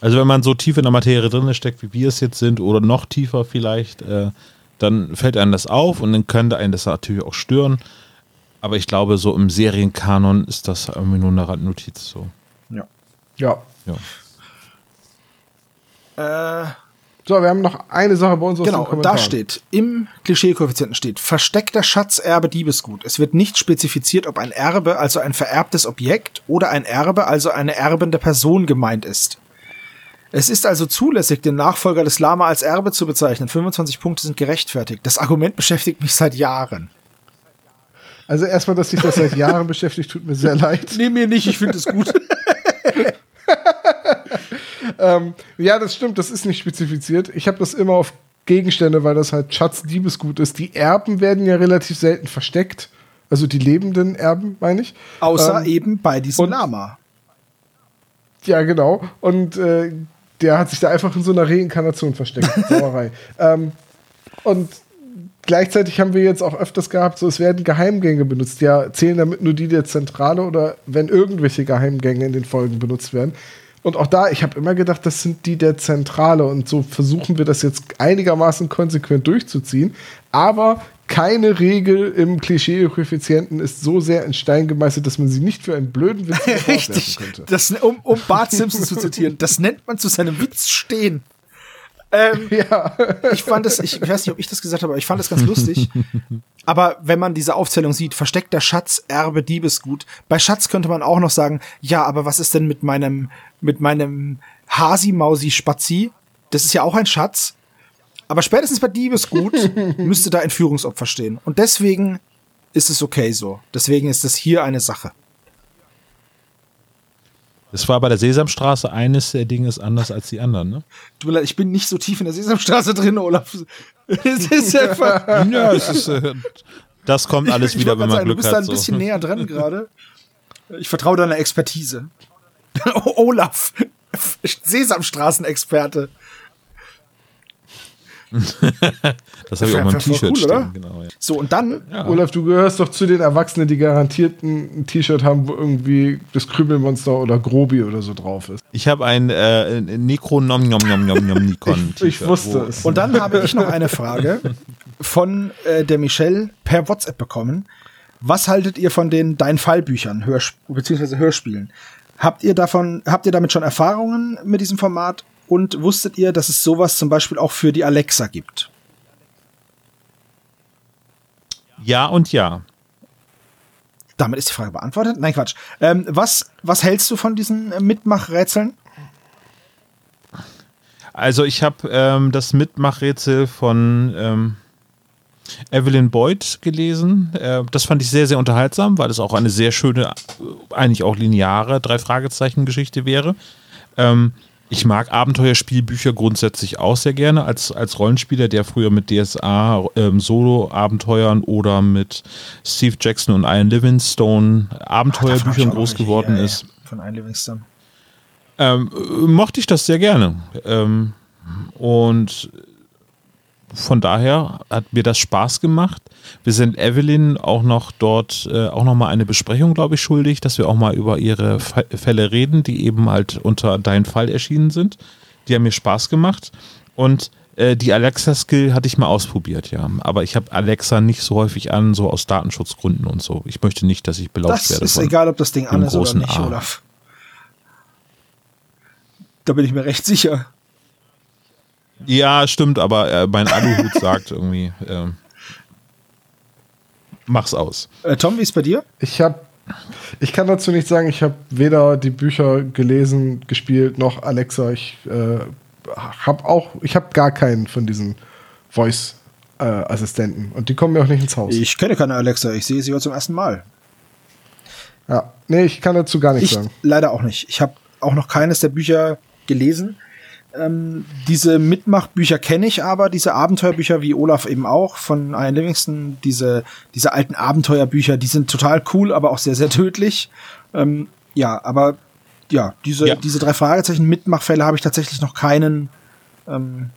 Also 0.01 0.19
wenn 0.19 0.27
man 0.27 0.43
so 0.43 0.53
tief 0.53 0.77
in 0.77 0.83
der 0.83 0.91
Materie 0.91 1.29
drin 1.29 1.51
steckt, 1.53 1.81
wie 1.81 1.93
wir 1.93 2.09
es 2.09 2.19
jetzt 2.19 2.37
sind, 2.37 2.59
oder 2.59 2.81
noch 2.81 3.05
tiefer 3.05 3.45
vielleicht, 3.45 4.01
äh, 4.03 4.31
dann 4.77 5.15
fällt 5.15 5.37
einem 5.37 5.51
das 5.51 5.65
auf 5.65 6.01
und 6.01 6.13
dann 6.13 6.27
könnte 6.27 6.57
einen 6.57 6.71
das 6.71 6.85
natürlich 6.85 7.23
auch 7.23 7.33
stören. 7.33 7.79
Aber 8.61 8.75
ich 8.75 8.85
glaube, 8.87 9.17
so 9.17 9.35
im 9.35 9.49
Serienkanon 9.49 10.45
ist 10.45 10.67
das 10.67 10.89
irgendwie 10.89 11.19
nur 11.19 11.31
eine 11.31 11.47
Randnotiz. 11.47 12.09
So. 12.09 12.27
Ja. 12.69 12.85
Ja. 13.37 13.61
Ja. 13.85 13.95
Äh, 16.63 16.67
So, 17.27 17.41
wir 17.41 17.49
haben 17.49 17.59
noch 17.59 17.89
eine 17.89 18.15
Sache 18.15 18.37
bei 18.37 18.45
uns 18.45 18.59
Genau, 18.63 18.87
und 18.87 19.03
da 19.03 19.17
steht, 19.17 19.61
im 19.69 20.07
Klischee-Koeffizienten 20.23 20.95
steht, 20.95 21.19
versteckter 21.19 21.83
Schatz, 21.83 22.19
Erbe, 22.19 22.47
Diebesgut. 22.47 23.03
Es 23.03 23.19
wird 23.19 23.33
nicht 23.33 23.57
spezifiziert, 23.57 24.27
ob 24.27 24.37
ein 24.37 24.51
Erbe, 24.51 24.97
also 24.97 25.19
ein 25.19 25.33
vererbtes 25.33 25.85
Objekt, 25.85 26.41
oder 26.47 26.69
ein 26.69 26.85
Erbe, 26.85 27.27
also 27.27 27.51
eine 27.51 27.75
erbende 27.75 28.17
Person 28.17 28.65
gemeint 28.65 29.03
ist. 29.03 29.39
Es 30.31 30.49
ist 30.49 30.65
also 30.65 30.85
zulässig, 30.85 31.41
den 31.41 31.55
Nachfolger 31.55 32.05
des 32.05 32.19
Lama 32.19 32.47
als 32.47 32.61
Erbe 32.61 32.93
zu 32.93 33.05
bezeichnen. 33.05 33.49
25 33.49 33.99
Punkte 33.99 34.23
sind 34.23 34.37
gerechtfertigt. 34.37 35.01
Das 35.03 35.17
Argument 35.17 35.57
beschäftigt 35.57 36.01
mich 36.01 36.15
seit 36.15 36.33
Jahren. 36.33 36.89
Also 38.27 38.45
erstmal, 38.45 38.75
dass 38.75 38.89
sich 38.89 39.01
das 39.01 39.15
seit 39.15 39.35
Jahren 39.35 39.67
beschäftigt, 39.67 40.11
tut 40.11 40.25
mir 40.25 40.35
sehr 40.35 40.55
leid. 40.55 40.93
Nee, 40.97 41.09
mir 41.09 41.27
nicht, 41.27 41.47
ich 41.47 41.57
finde 41.57 41.77
es 41.77 41.85
gut. 41.85 42.13
Ähm, 44.99 45.33
ja, 45.57 45.79
das 45.79 45.95
stimmt, 45.95 46.17
das 46.17 46.31
ist 46.31 46.45
nicht 46.45 46.59
spezifiziert. 46.59 47.29
Ich 47.35 47.47
habe 47.47 47.57
das 47.59 47.73
immer 47.73 47.93
auf 47.93 48.13
Gegenstände, 48.45 49.03
weil 49.03 49.15
das 49.15 49.33
halt 49.33 49.53
Schatz 49.53 49.83
Diebesgut 49.83 50.39
ist. 50.39 50.57
Die 50.59 50.73
Erben 50.75 51.19
werden 51.19 51.45
ja 51.45 51.55
relativ 51.57 51.97
selten 51.97 52.27
versteckt. 52.27 52.89
Also 53.29 53.45
die 53.45 53.59
lebenden 53.59 54.15
Erben, 54.15 54.55
meine 54.59 54.81
ich. 54.81 54.93
Außer 55.19 55.59
Ähm, 55.61 55.65
eben 55.65 55.97
bei 56.01 56.19
diesem 56.21 56.45
und- 56.45 56.51
Lama. 56.51 56.97
Ja, 58.45 58.61
genau. 58.63 59.01
Und 59.19 59.57
äh, 59.57 59.91
der 60.39 60.57
hat 60.57 60.69
sich 60.69 60.79
da 60.79 60.89
einfach 60.89 61.13
in 61.15 61.23
so 61.23 61.31
einer 61.31 61.49
Reinkarnation 61.49 62.13
versteckt. 62.15 62.49
Sauerei. 62.69 63.11
ähm, 63.37 63.73
und 64.43 64.69
gleichzeitig 65.41 65.99
haben 65.99 66.13
wir 66.13 66.23
jetzt 66.23 66.41
auch 66.41 66.53
öfters 66.57 66.89
gehabt, 66.89 67.19
so 67.19 67.27
es 67.27 67.39
werden 67.39 67.65
Geheimgänge 67.65 68.23
benutzt. 68.23 68.61
Ja, 68.61 68.93
zählen 68.93 69.17
damit 69.17 69.41
nur 69.41 69.53
die 69.53 69.67
der 69.67 69.83
Zentrale 69.83 70.43
oder 70.43 70.77
wenn 70.85 71.09
irgendwelche 71.09 71.65
Geheimgänge 71.65 72.25
in 72.25 72.31
den 72.33 72.45
Folgen 72.45 72.79
benutzt 72.79 73.13
werden. 73.13 73.33
Und 73.83 73.95
auch 73.95 74.07
da, 74.07 74.29
ich 74.29 74.43
habe 74.43 74.57
immer 74.57 74.75
gedacht, 74.75 75.05
das 75.05 75.21
sind 75.21 75.45
die 75.45 75.55
der 75.55 75.77
Zentrale 75.77 76.45
und 76.45 76.67
so 76.67 76.83
versuchen 76.83 77.37
wir 77.37 77.45
das 77.45 77.61
jetzt 77.61 77.83
einigermaßen 77.99 78.69
konsequent 78.69 79.27
durchzuziehen. 79.27 79.95
Aber 80.31 80.81
keine 81.07 81.59
Regel 81.59 82.11
im 82.11 82.41
Klischee-Koeffizienten 82.41 83.59
ist 83.59 83.81
so 83.81 83.99
sehr 83.99 84.25
in 84.25 84.33
Stein 84.33 84.67
gemeißelt, 84.67 85.07
dass 85.07 85.17
man 85.17 85.29
sie 85.29 85.39
nicht 85.39 85.63
für 85.63 85.75
einen 85.75 85.91
blöden 85.91 86.27
Witz 86.27 86.37
Richtig. 86.67 87.17
könnte. 87.17 87.43
Das, 87.47 87.71
um, 87.71 87.97
um 88.03 88.19
Bart 88.27 88.51
Simpson 88.51 88.83
zu 88.83 88.95
zitieren, 88.97 89.37
das 89.37 89.59
nennt 89.59 89.87
man 89.87 89.97
zu 89.97 90.09
seinem 90.09 90.39
Witz 90.41 90.67
stehen. 90.67 91.23
Ähm, 92.11 92.47
Ja. 92.51 92.97
ich 93.31 93.43
fand 93.43 93.65
das, 93.65 93.79
ich, 93.79 94.01
weiß 94.01 94.25
nicht, 94.25 94.31
ob 94.31 94.39
ich 94.39 94.47
das 94.47 94.61
gesagt 94.61 94.83
habe, 94.83 94.93
aber 94.93 94.97
ich 94.97 95.05
fand 95.05 95.19
das 95.19 95.29
ganz 95.29 95.41
lustig. 95.43 95.89
Aber 96.65 96.97
wenn 97.01 97.17
man 97.17 97.33
diese 97.33 97.55
Aufzählung 97.55 97.93
sieht, 97.93 98.13
versteckter 98.13 98.59
Schatz, 98.59 99.01
Erbe, 99.07 99.41
Diebesgut. 99.41 100.05
Bei 100.27 100.37
Schatz 100.37 100.67
könnte 100.67 100.89
man 100.89 101.01
auch 101.01 101.19
noch 101.19 101.29
sagen, 101.29 101.61
ja, 101.79 102.03
aber 102.03 102.25
was 102.25 102.41
ist 102.41 102.53
denn 102.53 102.67
mit 102.67 102.83
meinem, 102.83 103.31
mit 103.61 103.79
meinem 103.79 104.39
Hasi 104.67 105.13
Mausi 105.13 105.49
Spazi. 105.49 106.11
Das 106.49 106.65
ist 106.65 106.73
ja 106.73 106.83
auch 106.83 106.95
ein 106.95 107.05
Schatz. 107.05 107.55
Aber 108.27 108.41
spätestens 108.41 108.81
bei 108.81 108.89
Diebesgut 108.89 109.53
müsste 109.97 110.29
da 110.29 110.39
Entführungsopfer 110.39 111.05
stehen. 111.05 111.39
Und 111.45 111.57
deswegen 111.57 112.19
ist 112.73 112.89
es 112.89 113.01
okay 113.01 113.31
so. 113.31 113.61
Deswegen 113.73 114.09
ist 114.09 114.25
es 114.25 114.35
hier 114.35 114.63
eine 114.63 114.81
Sache. 114.81 115.11
Das 117.71 117.87
war 117.89 117.99
bei 117.99 118.07
der 118.09 118.17
Sesamstraße 118.17 118.91
eines 118.91 119.31
der 119.31 119.45
Dinge 119.45 119.67
ist 119.67 119.79
anders 119.79 120.09
als 120.11 120.29
die 120.29 120.39
anderen, 120.39 120.69
ne? 120.69 120.83
Tut 121.19 121.27
mir 121.29 121.35
leid, 121.39 121.43
ich 121.43 121.55
bin 121.57 121.71
nicht 121.71 121.87
so 121.89 121.97
tief 121.97 122.21
in 122.21 122.25
der 122.25 122.33
Sesamstraße 122.33 122.93
drin, 122.93 123.17
Olaf. 123.17 123.57
Es 124.07 124.47
ist 124.49 124.75
einfach. 124.77 125.27
Ja, 125.51 125.73
es 125.73 125.89
ist, 125.89 126.07
äh, 126.07 126.33
das 127.05 127.27
kommt 127.27 127.49
alles 127.49 127.73
Ich 127.75 127.81
wieder, 127.81 127.91
wollte 127.91 128.01
wenn 128.03 128.09
man 128.09 128.15
sagen, 128.17 128.25
Glück 128.25 128.37
Du 128.37 128.41
bist 128.41 128.51
da 128.51 128.57
hat. 128.57 128.63
ein 128.63 128.65
So. 128.65 128.71
bisschen 128.71 128.97
näher 128.97 129.19
dran 129.19 129.45
gerade. 129.45 129.89
Ich 130.79 130.87
vertraue 130.89 131.17
deiner 131.17 131.37
Expertise. 131.37 132.07
Olaf, 133.15 133.73
Sesamstraßenexperte. 134.63 136.09
Das 139.49 139.61
habe 139.61 139.71
ich 139.71 139.77
auch 139.77 139.83
mal 139.85 139.91
voll 139.91 140.01
T-Shirt 140.01 140.29
cool, 140.31 140.35
stehen. 140.35 140.51
oder? 140.51 140.71
Genau, 140.73 141.01
ja. 141.01 141.07
So, 141.19 141.39
und 141.39 141.53
dann 141.53 141.81
Olaf, 142.07 142.31
du 142.31 142.43
gehörst 142.43 142.79
doch 142.79 142.89
zu 142.89 143.05
den 143.05 143.21
Erwachsenen, 143.21 143.67
die 143.67 143.77
garantiert 143.77 144.43
ein, 144.43 144.79
ein 144.79 144.85
T-Shirt 144.85 145.23
haben, 145.23 145.47
wo 145.47 145.53
irgendwie 145.53 146.19
das 146.33 146.47
Krümelmonster 146.47 147.13
oder 147.13 147.39
Grobi 147.39 147.83
oder 147.83 148.01
so 148.01 148.13
drauf 148.13 148.49
ist. 148.49 148.63
Ich 148.71 148.87
habe 148.87 149.05
ein 149.05 149.29
äh, 149.29 149.79
Necro 149.81 150.41
Nom 150.41 150.67
Nom 150.67 150.81
Nom 150.85 151.05
Nom 151.05 151.25
Nom 151.25 151.37
Nikon. 151.45 151.93
Ich, 151.97 152.03
ich 152.03 152.27
wusste 152.27 152.65
es. 152.69 152.83
Und 152.83 152.97
dann 152.97 153.19
habe 153.19 153.39
ich 153.39 153.53
noch 153.53 153.67
eine 153.67 153.87
Frage 153.87 154.41
von 154.99 155.51
äh, 155.65 155.85
der 155.85 155.97
Michelle 155.97 156.49
per 156.63 156.89
WhatsApp 156.89 157.17
bekommen. 157.17 157.65
Was 158.19 158.47
haltet 158.47 158.77
ihr 158.77 158.91
von 158.91 159.09
den 159.09 159.37
Dein 159.37 159.57
Fallbüchern, 159.57 160.25
Hörsp 160.25 160.55
beziehungsweise 160.67 161.17
Hörspielen? 161.17 161.71
Habt 162.17 162.43
ihr 162.43 162.55
davon, 162.55 163.03
habt 163.05 163.27
ihr 163.27 163.31
damit 163.31 163.51
schon 163.51 163.63
Erfahrungen 163.63 164.39
mit 164.43 164.59
diesem 164.59 164.77
Format? 164.77 165.23
Und 165.47 165.81
wusstet 165.81 166.17
ihr, 166.17 166.33
dass 166.33 166.49
es 166.49 166.63
sowas 166.63 166.97
zum 166.97 167.09
Beispiel 167.09 167.37
auch 167.37 167.51
für 167.51 167.71
die 167.71 167.83
Alexa 167.83 168.27
gibt? 168.27 168.69
Ja 171.83 172.05
und 172.07 172.31
ja. 172.31 172.61
Damit 174.17 174.39
ist 174.39 174.49
die 174.49 174.53
Frage 174.53 174.71
beantwortet. 174.71 175.17
Nein, 175.19 175.33
Quatsch. 175.33 175.53
Ähm, 175.79 176.05
was, 176.09 176.51
was 176.63 176.83
hältst 176.83 177.09
du 177.11 177.15
von 177.15 177.35
diesen 177.35 177.71
äh, 177.71 177.79
Mitmachrätseln? 177.79 178.73
Also 181.13 181.45
ich 181.45 181.63
habe 181.63 181.87
ähm, 181.89 182.31
das 182.31 182.53
Mitmachrätsel 182.53 183.47
von 183.47 184.13
ähm, 184.17 184.55
Evelyn 185.71 186.09
Boyd 186.09 186.59
gelesen. 186.61 187.31
Äh, 187.33 187.63
das 187.71 187.85
fand 187.85 188.01
ich 188.01 188.09
sehr, 188.09 188.27
sehr 188.27 188.37
unterhaltsam, 188.37 188.97
weil 188.97 189.09
es 189.09 189.19
auch 189.19 189.33
eine 189.33 189.49
sehr 189.49 189.71
schöne, 189.71 190.09
äh, 190.09 190.73
eigentlich 190.73 191.03
auch 191.03 191.15
lineare 191.15 191.79
Drei-Fragezeichen-Geschichte 191.79 193.05
wäre. 193.05 193.35
Ähm, 193.97 194.33
ich 194.69 194.85
mag 194.85 195.11
Abenteuerspielbücher 195.11 196.13
grundsätzlich 196.13 196.79
auch 196.79 196.97
sehr 196.97 197.13
gerne 197.13 197.45
als, 197.45 197.71
als 197.71 197.99
Rollenspieler, 197.99 198.47
der 198.47 198.63
früher 198.63 198.89
mit 198.89 199.09
DSA 199.09 199.85
ähm, 199.95 200.19
Solo-Abenteuern 200.19 201.43
oder 201.43 201.81
mit 201.81 202.23
Steve 202.65 202.95
Jackson 202.99 203.35
und 203.35 203.43
Ian 203.43 203.69
Livingstone 203.69 204.67
Abenteuerbüchern 204.79 205.69
groß 205.69 205.95
geworden 205.95 206.35
ist. 206.35 206.65
Von 206.83 206.99
Ian 206.99 207.15
Livingstone. 207.15 207.61
Ähm, 208.57 208.89
äh, 208.93 209.27
mochte 209.27 209.59
ich 209.59 209.67
das 209.67 209.85
sehr 209.85 209.99
gerne. 209.99 210.41
Ähm, 210.65 211.13
und 211.75 212.49
von 213.73 213.99
daher 214.01 214.59
hat 214.69 214.91
mir 214.93 215.03
das 215.03 215.17
Spaß 215.17 215.59
gemacht. 215.59 216.01
Wir 216.43 216.53
sind 216.53 216.77
Evelyn 216.77 217.37
auch 217.37 217.63
noch 217.63 217.91
dort, 217.91 218.47
äh, 218.51 218.67
auch 218.67 218.83
noch 218.83 218.95
mal 218.95 219.07
eine 219.09 219.25
Besprechung, 219.25 219.73
glaube 219.73 219.95
ich, 219.95 220.01
schuldig, 220.01 220.39
dass 220.41 220.57
wir 220.57 220.67
auch 220.69 220.75
mal 220.75 220.93
über 220.95 221.17
ihre 221.19 221.59
Fälle 221.59 222.31
reden, 222.31 222.63
die 222.63 222.85
eben 222.85 223.09
halt 223.09 223.37
unter 223.37 223.77
Dein 223.77 224.05
Fall 224.05 224.29
erschienen 224.29 224.69
sind. 224.69 224.97
Die 225.47 225.55
haben 225.55 225.63
mir 225.63 225.71
Spaß 225.71 226.09
gemacht. 226.09 226.51
Und 226.95 227.29
äh, 227.57 227.75
die 227.75 227.91
Alexa-Skill 227.93 228.73
hatte 228.73 228.87
ich 228.87 228.97
mal 228.97 229.07
ausprobiert, 229.07 229.71
ja. 229.71 229.89
Aber 229.99 230.23
ich 230.23 230.35
habe 230.35 230.51
Alexa 230.51 231.01
nicht 231.01 231.21
so 231.21 231.35
häufig 231.35 231.73
an, 231.73 231.93
so 231.93 232.09
aus 232.11 232.25
Datenschutzgründen 232.27 233.05
und 233.05 233.21
so. 233.21 233.41
Ich 233.45 233.61
möchte 233.61 233.85
nicht, 233.85 234.07
dass 234.07 234.19
ich 234.19 234.31
belauscht 234.31 234.63
Das 234.65 234.69
werde. 234.71 234.85
ist 234.85 234.93
von- 234.93 235.03
egal, 235.03 235.27
ob 235.27 235.37
das 235.37 235.51
Ding 235.51 235.67
an 235.67 235.81
ist 235.83 235.95
oder 235.95 236.13
nicht, 236.15 236.29
A. 236.37 236.47
Olaf. 236.47 236.81
Da 239.45 239.53
bin 239.53 239.65
ich 239.65 239.71
mir 239.73 239.85
recht 239.85 240.05
sicher. 240.05 240.45
Ja, 242.05 242.47
stimmt, 242.47 242.79
aber 242.79 243.11
äh, 243.11 243.27
mein 243.27 243.47
Aluhut 243.47 243.93
sagt 243.99 244.31
irgendwie, 244.31 244.71
ähm, 244.87 245.15
mach's 247.25 247.53
aus. 247.53 247.89
Äh, 248.03 248.15
Tom, 248.17 248.37
wie 248.37 248.41
ist 248.41 248.53
bei 248.53 248.61
dir? 248.61 248.83
Ich 248.99 249.19
habe, 249.21 249.39
ich 250.19 250.31
kann 250.33 250.47
dazu 250.47 250.71
nicht 250.71 250.87
sagen, 250.87 251.07
ich 251.07 251.23
habe 251.23 251.35
weder 251.49 251.97
die 251.97 252.09
Bücher 252.11 252.63
gelesen, 252.63 253.41
gespielt, 253.47 253.97
noch 253.97 254.23
Alexa. 254.23 254.71
Ich 254.71 254.97
äh, 255.05 255.39
habe 255.95 256.45
auch, 256.45 256.69
ich 256.81 256.95
habe 256.95 257.07
gar 257.13 257.31
keinen 257.31 257.67
von 257.67 257.85
diesen 257.85 258.15
Voice-Assistenten 258.69 260.51
und 260.53 260.69
die 260.69 260.75
kommen 260.75 260.93
mir 260.93 261.01
auch 261.01 261.07
nicht 261.07 261.21
ins 261.21 261.35
Haus. 261.37 261.55
Ich 261.55 261.77
kenne 261.77 261.95
keine 261.95 262.13
Alexa, 262.15 262.51
ich 262.53 262.65
sehe 262.65 262.81
sie 262.81 262.93
heute 262.93 263.03
zum 263.03 263.13
ersten 263.13 263.33
Mal. 263.33 263.63
ja, 265.07 265.33
nee, 265.47 265.65
ich 265.65 265.81
kann 265.81 265.95
dazu 265.95 266.19
gar 266.19 266.33
nichts 266.33 266.49
Ich 266.51 266.55
sagen. 266.55 266.69
leider 266.83 267.11
auch 267.11 267.21
nicht. 267.21 267.47
Ich 267.49 267.61
habe 267.61 267.73
auch 267.99 268.13
noch 268.13 268.27
keines 268.27 268.59
der 268.59 268.69
Bücher 268.69 269.17
gelesen. 269.47 269.97
Ähm, 270.53 271.05
diese 271.27 271.59
Mitmachbücher 271.59 272.39
kenne 272.39 272.65
ich 272.67 272.83
aber, 272.83 273.09
diese 273.09 273.33
Abenteuerbücher 273.33 274.01
wie 274.01 274.13
Olaf 274.13 274.45
eben 274.45 274.65
auch 274.65 274.95
von 274.97 275.31
Ian 275.31 275.53
Livingston, 275.55 276.17
diese, 276.23 276.63
diese 276.95 277.13
alten 277.13 277.35
Abenteuerbücher, 277.35 278.17
die 278.17 278.27
sind 278.27 278.49
total 278.49 278.81
cool, 278.93 279.13
aber 279.13 279.31
auch 279.31 279.37
sehr, 279.37 279.55
sehr 279.55 279.69
tödlich. 279.69 280.29
Ähm, 280.73 281.09
ja, 281.35 281.63
aber 281.63 281.97
ja, 282.49 282.73
diese, 282.85 283.07
Ja. 283.07 283.15
diese 283.15 283.39
drei 283.39 283.53
Fragezeichen 283.53 284.05
Mitmachfälle 284.07 284.63
habe 284.65 284.77
ich 284.77 284.81
tatsächlich 284.81 285.21
noch 285.21 285.33
keinen 285.33 285.89
ähm, 286.47 286.91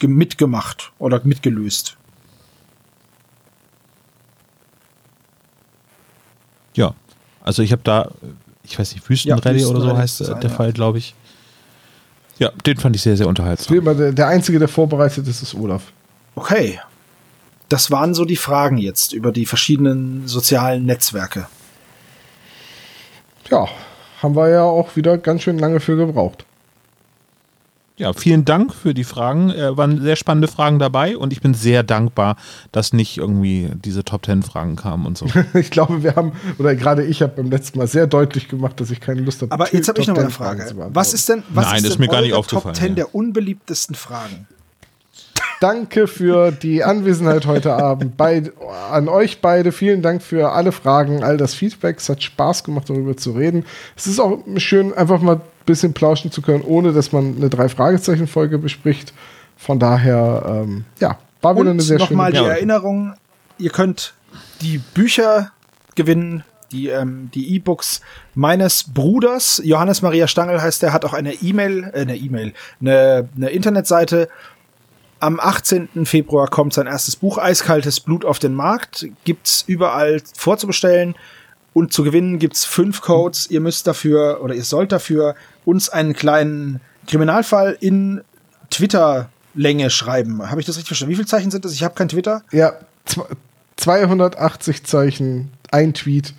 ge- 0.00 0.10
mitgemacht 0.10 0.92
oder 0.98 1.20
mitgelöst. 1.24 1.96
Ja, 6.74 6.94
also 7.42 7.62
ich 7.62 7.72
habe 7.72 7.82
da, 7.84 8.10
ich 8.64 8.78
weiß 8.78 8.92
nicht, 8.94 9.08
Wüstenrallye 9.08 9.60
Ja, 9.60 9.66
oder 9.68 9.80
so 9.80 9.96
heißt 9.96 10.20
der 10.20 10.36
eine, 10.36 10.50
Fall, 10.50 10.72
glaube 10.72 10.98
ich. 10.98 11.14
Ja, 12.40 12.50
den 12.66 12.78
fand 12.78 12.96
ich 12.96 13.02
sehr, 13.02 13.18
sehr 13.18 13.28
unterhaltsam. 13.28 14.14
der 14.14 14.26
Einzige, 14.26 14.58
der 14.58 14.68
vorbereitet 14.68 15.28
ist, 15.28 15.42
ist 15.42 15.54
Olaf. 15.54 15.92
Okay. 16.34 16.80
Das 17.68 17.90
waren 17.90 18.14
so 18.14 18.24
die 18.24 18.36
Fragen 18.36 18.78
jetzt 18.78 19.12
über 19.12 19.30
die 19.30 19.44
verschiedenen 19.44 20.26
sozialen 20.26 20.86
Netzwerke. 20.86 21.46
Ja, 23.50 23.68
haben 24.22 24.34
wir 24.34 24.48
ja 24.48 24.62
auch 24.62 24.96
wieder 24.96 25.18
ganz 25.18 25.42
schön 25.42 25.58
lange 25.58 25.80
für 25.80 25.96
gebraucht. 25.96 26.46
Ja, 28.00 28.14
vielen 28.14 28.46
Dank 28.46 28.74
für 28.74 28.94
die 28.94 29.04
Fragen. 29.04 29.50
Äh, 29.50 29.76
waren 29.76 30.00
sehr 30.00 30.16
spannende 30.16 30.48
Fragen 30.48 30.78
dabei 30.78 31.18
und 31.18 31.34
ich 31.34 31.42
bin 31.42 31.52
sehr 31.52 31.82
dankbar, 31.82 32.36
dass 32.72 32.94
nicht 32.94 33.18
irgendwie 33.18 33.68
diese 33.74 34.04
Top 34.04 34.22
Ten 34.22 34.42
Fragen 34.42 34.74
kamen 34.76 35.04
und 35.04 35.18
so. 35.18 35.26
Ich 35.54 35.70
glaube, 35.70 36.02
wir 36.02 36.16
haben, 36.16 36.32
oder 36.58 36.74
gerade 36.74 37.04
ich 37.04 37.20
habe 37.20 37.34
beim 37.36 37.50
letzten 37.50 37.78
Mal 37.78 37.86
sehr 37.86 38.06
deutlich 38.06 38.48
gemacht, 38.48 38.80
dass 38.80 38.90
ich 38.90 39.00
keine 39.00 39.20
Lust 39.20 39.42
habe. 39.42 39.52
Aber 39.52 39.70
jetzt 39.74 39.86
habe 39.88 40.00
ich 40.00 40.06
noch 40.06 40.14
mal 40.14 40.22
eine 40.22 40.30
Top 40.30 40.38
10 40.38 40.46
Fragen 40.46 40.78
Frage. 40.78 40.94
Was 40.94 41.12
ist 41.12 41.28
denn, 41.28 41.42
was 41.50 41.66
Nein, 41.66 41.76
ist 41.76 41.84
ist 41.84 41.92
denn 41.92 42.00
mir 42.00 42.08
gar 42.08 42.22
nicht 42.22 42.32
aufgefallen, 42.32 42.74
Top 42.74 42.82
10 42.82 42.88
ja. 42.88 42.94
der 42.94 43.14
unbeliebtesten 43.14 43.94
Fragen? 43.94 44.46
Danke 45.60 46.06
für 46.06 46.52
die 46.52 46.82
Anwesenheit 46.82 47.44
heute 47.44 47.74
Abend. 47.74 48.16
Bei, 48.16 48.50
an 48.90 49.10
euch 49.10 49.42
beide 49.42 49.72
vielen 49.72 50.00
Dank 50.00 50.22
für 50.22 50.52
alle 50.52 50.72
Fragen, 50.72 51.22
all 51.22 51.36
das 51.36 51.52
Feedback. 51.52 51.98
Es 51.98 52.08
hat 52.08 52.22
Spaß 52.22 52.64
gemacht, 52.64 52.88
darüber 52.88 53.14
zu 53.14 53.32
reden. 53.32 53.66
Es 53.94 54.06
ist 54.06 54.20
auch 54.20 54.38
schön, 54.56 54.94
einfach 54.94 55.20
mal 55.20 55.42
bisschen 55.70 55.94
plauschen 55.94 56.30
zu 56.30 56.42
können, 56.42 56.62
ohne 56.62 56.92
dass 56.92 57.12
man 57.12 57.36
eine 57.36 57.48
Drei-Fragezeichen-Folge 57.48 58.58
bespricht. 58.58 59.14
Von 59.56 59.78
daher, 59.78 60.64
ähm, 60.64 60.84
ja, 60.98 61.18
war 61.40 61.56
wieder 61.58 61.70
eine 61.70 61.82
sehr 61.82 61.98
schöne 61.98 62.10
nochmal 62.10 62.32
die. 62.32 62.38
Erinnerung, 62.38 63.14
ihr 63.58 63.70
könnt 63.70 64.14
die 64.60 64.78
Bücher 64.78 65.52
gewinnen, 65.94 66.44
die 66.72 66.88
ähm, 66.88 67.30
die 67.34 67.54
E-Books 67.54 68.00
meines 68.34 68.84
Bruders, 68.84 69.60
Johannes 69.64 70.02
Maria 70.02 70.26
Stangl 70.26 70.60
heißt 70.60 70.82
der, 70.82 70.92
hat 70.92 71.04
auch 71.04 71.12
eine 71.12 71.34
E-Mail, 71.34 71.90
äh, 71.92 72.00
eine 72.00 72.16
E-Mail, 72.16 72.52
eine, 72.80 73.28
eine 73.36 73.50
Internetseite. 73.50 74.28
Am 75.18 75.38
18. 75.38 76.06
Februar 76.06 76.48
kommt 76.48 76.72
sein 76.72 76.86
erstes 76.86 77.16
Buch 77.16 77.36
Eiskaltes 77.36 78.00
Blut 78.00 78.24
auf 78.24 78.38
den 78.38 78.54
Markt. 78.54 79.06
Gibt's 79.24 79.64
überall 79.66 80.22
vorzubestellen. 80.34 81.14
Und 81.72 81.92
zu 81.92 82.02
gewinnen 82.02 82.38
gibt's 82.38 82.64
fünf 82.64 83.02
Codes. 83.02 83.50
Ihr 83.50 83.60
müsst 83.60 83.86
dafür 83.86 84.40
oder 84.42 84.54
ihr 84.54 84.64
sollt 84.64 84.92
dafür 84.92 85.34
uns 85.64 85.88
einen 85.88 86.14
kleinen 86.14 86.80
Kriminalfall 87.06 87.76
in 87.80 88.22
Twitter-Länge 88.70 89.90
schreiben. 89.90 90.48
Habe 90.50 90.60
ich 90.60 90.66
das 90.66 90.76
richtig 90.76 90.88
verstanden? 90.88 91.12
Wie 91.12 91.16
viele 91.16 91.26
Zeichen 91.26 91.50
sind 91.50 91.64
das? 91.64 91.72
Ich 91.72 91.82
habe 91.84 91.94
kein 91.94 92.08
Twitter. 92.08 92.42
Ja, 92.52 92.72
zw- 93.06 93.26
280 93.76 94.84
Zeichen, 94.84 95.50
ein 95.70 95.94
Tweet 95.94 96.34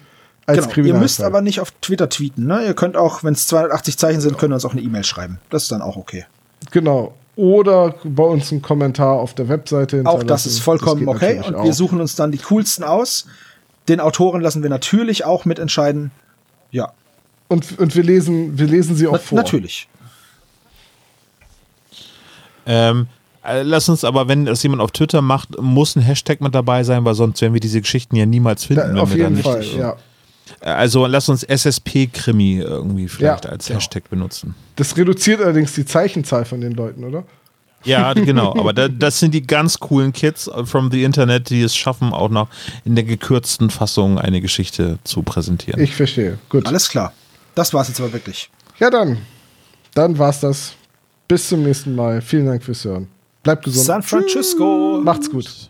als 0.46 0.70
Genau. 0.70 0.88
Ihr 0.88 0.94
müsst 0.96 1.22
aber 1.24 1.42
nicht 1.42 1.60
auf 1.60 1.72
Twitter 1.82 2.10
tweeten. 2.10 2.46
Ne? 2.46 2.66
Ihr 2.66 2.74
könnt 2.74 2.98
auch, 2.98 3.24
wenn 3.24 3.34
es 3.34 3.48
280 3.48 3.98
Zeichen 3.98 4.22
sind, 4.22 4.38
könnt 4.38 4.52
ihr 4.52 4.56
uns 4.56 4.66
auch 4.66 4.74
eine 4.74 4.82
E-Mail 4.82 5.04
schreiben. 5.04 5.40
Das 5.50 5.64
ist 5.64 5.72
dann 5.72 5.82
auch 5.82 5.98
okay. 5.98 6.26
Genau. 6.72 7.14
Oder 7.36 7.96
bei 8.04 8.24
uns 8.24 8.52
einen 8.52 8.62
Kommentar 8.62 9.14
auf 9.14 9.34
der 9.34 9.48
Webseite 9.48 10.02
Auch 10.06 10.24
das 10.24 10.46
ist 10.46 10.60
vollkommen 10.60 11.00
geht 11.02 11.08
okay. 11.08 11.38
Und 11.46 11.54
wir 11.54 11.72
auch. 11.72 11.74
suchen 11.74 12.02
uns 12.02 12.16
dann 12.16 12.32
die 12.32 12.38
coolsten 12.40 12.84
aus. 12.84 13.26
Den 13.88 14.00
Autoren 14.00 14.42
lassen 14.42 14.62
wir 14.62 14.70
natürlich 14.70 15.24
auch 15.26 15.46
mitentscheiden. 15.46 16.12
Ja, 16.72 16.92
Und, 17.52 17.78
und 17.80 17.96
wir 17.98 18.04
lesen, 18.04 18.58
wir 18.58 18.66
lesen 18.68 18.96
sie 18.96 19.08
auch 19.08 19.12
na, 19.14 19.18
vor. 19.20 19.38
natürlich. 19.40 19.90
Ähm, 22.66 23.08
äh, 23.44 23.64
lass 23.64 23.90
uns 23.90 24.04
aber, 24.06 24.28
wenn 24.30 24.46
das 24.46 24.64
jemand 24.64 24.82
auf 24.82 24.92
Twitter 24.92 25.22
macht, 25.22 25.60
muss 25.60 25.96
ein 25.98 26.02
Hashtag 26.02 26.40
mit 26.40 26.56
dabei 26.56 26.84
sein, 26.84 27.04
weil 27.04 27.14
sonst 27.16 27.42
werden 27.42 27.54
wir 27.54 27.60
diese 27.60 27.82
Geschichten 27.82 28.16
ja 28.16 28.26
niemals 28.26 28.64
finden. 28.66 28.84
Da, 28.84 28.90
wenn 28.90 29.00
auf 29.00 29.14
wir 29.14 29.24
jeden 29.30 29.38
Fall, 29.44 29.60
nicht, 29.60 29.76
ja. 29.76 29.98
Äh, 30.62 30.70
Also 30.70 31.06
lass 31.08 31.28
uns 31.28 31.44
SSP-Krimi 31.44 32.60
irgendwie 32.60 33.10
vielleicht 33.10 33.44
Ja. 33.46 33.52
als 33.52 33.70
Hashtag 33.70 34.10
benutzen. 34.10 34.56
Das 34.78 34.96
reduziert 34.96 35.42
allerdings 35.42 35.74
die 35.74 35.86
Zeichenzahl 35.86 36.46
von 36.46 36.62
den 36.62 36.72
Leuten, 36.72 37.04
oder? 37.04 37.26
Ja, 37.84 38.14
genau. 38.14 38.56
Aber 38.58 38.72
da, 38.72 38.88
das 38.88 39.20
sind 39.20 39.34
die 39.34 39.46
ganz 39.46 39.78
coolen 39.80 40.14
Kids 40.14 40.50
from 40.64 40.90
the 40.90 41.04
Internet, 41.04 41.50
die 41.50 41.64
es 41.64 41.76
schaffen, 41.76 42.14
auch 42.14 42.30
noch 42.30 42.48
in 42.86 42.96
der 42.96 43.04
gekürzten 43.04 43.72
Fassung 43.72 44.20
eine 44.20 44.40
Geschichte 44.40 45.00
zu 45.04 45.24
präsentieren. 45.24 45.82
Ich 45.82 45.96
verstehe. 45.96 46.38
Gut. 46.48 46.66
Alles 46.68 46.88
klar. 46.88 47.12
Das 47.56 47.74
war's 47.74 47.88
jetzt 47.90 48.00
aber 48.00 48.14
wirklich. 48.14 48.50
Ja, 48.80 48.90
dann. 48.90 49.18
Dann 49.94 50.18
war's 50.18 50.40
das. 50.40 50.74
Bis 51.28 51.48
zum 51.50 51.64
nächsten 51.64 51.96
Mal. 51.96 52.22
Vielen 52.22 52.46
Dank 52.46 52.64
fürs 52.64 52.84
Hören. 52.86 53.08
Bleibt 53.44 53.66
gesund. 53.66 53.86
San 53.86 54.04
Francisco. 54.04 55.02
Macht's 55.04 55.30
gut. 55.30 55.70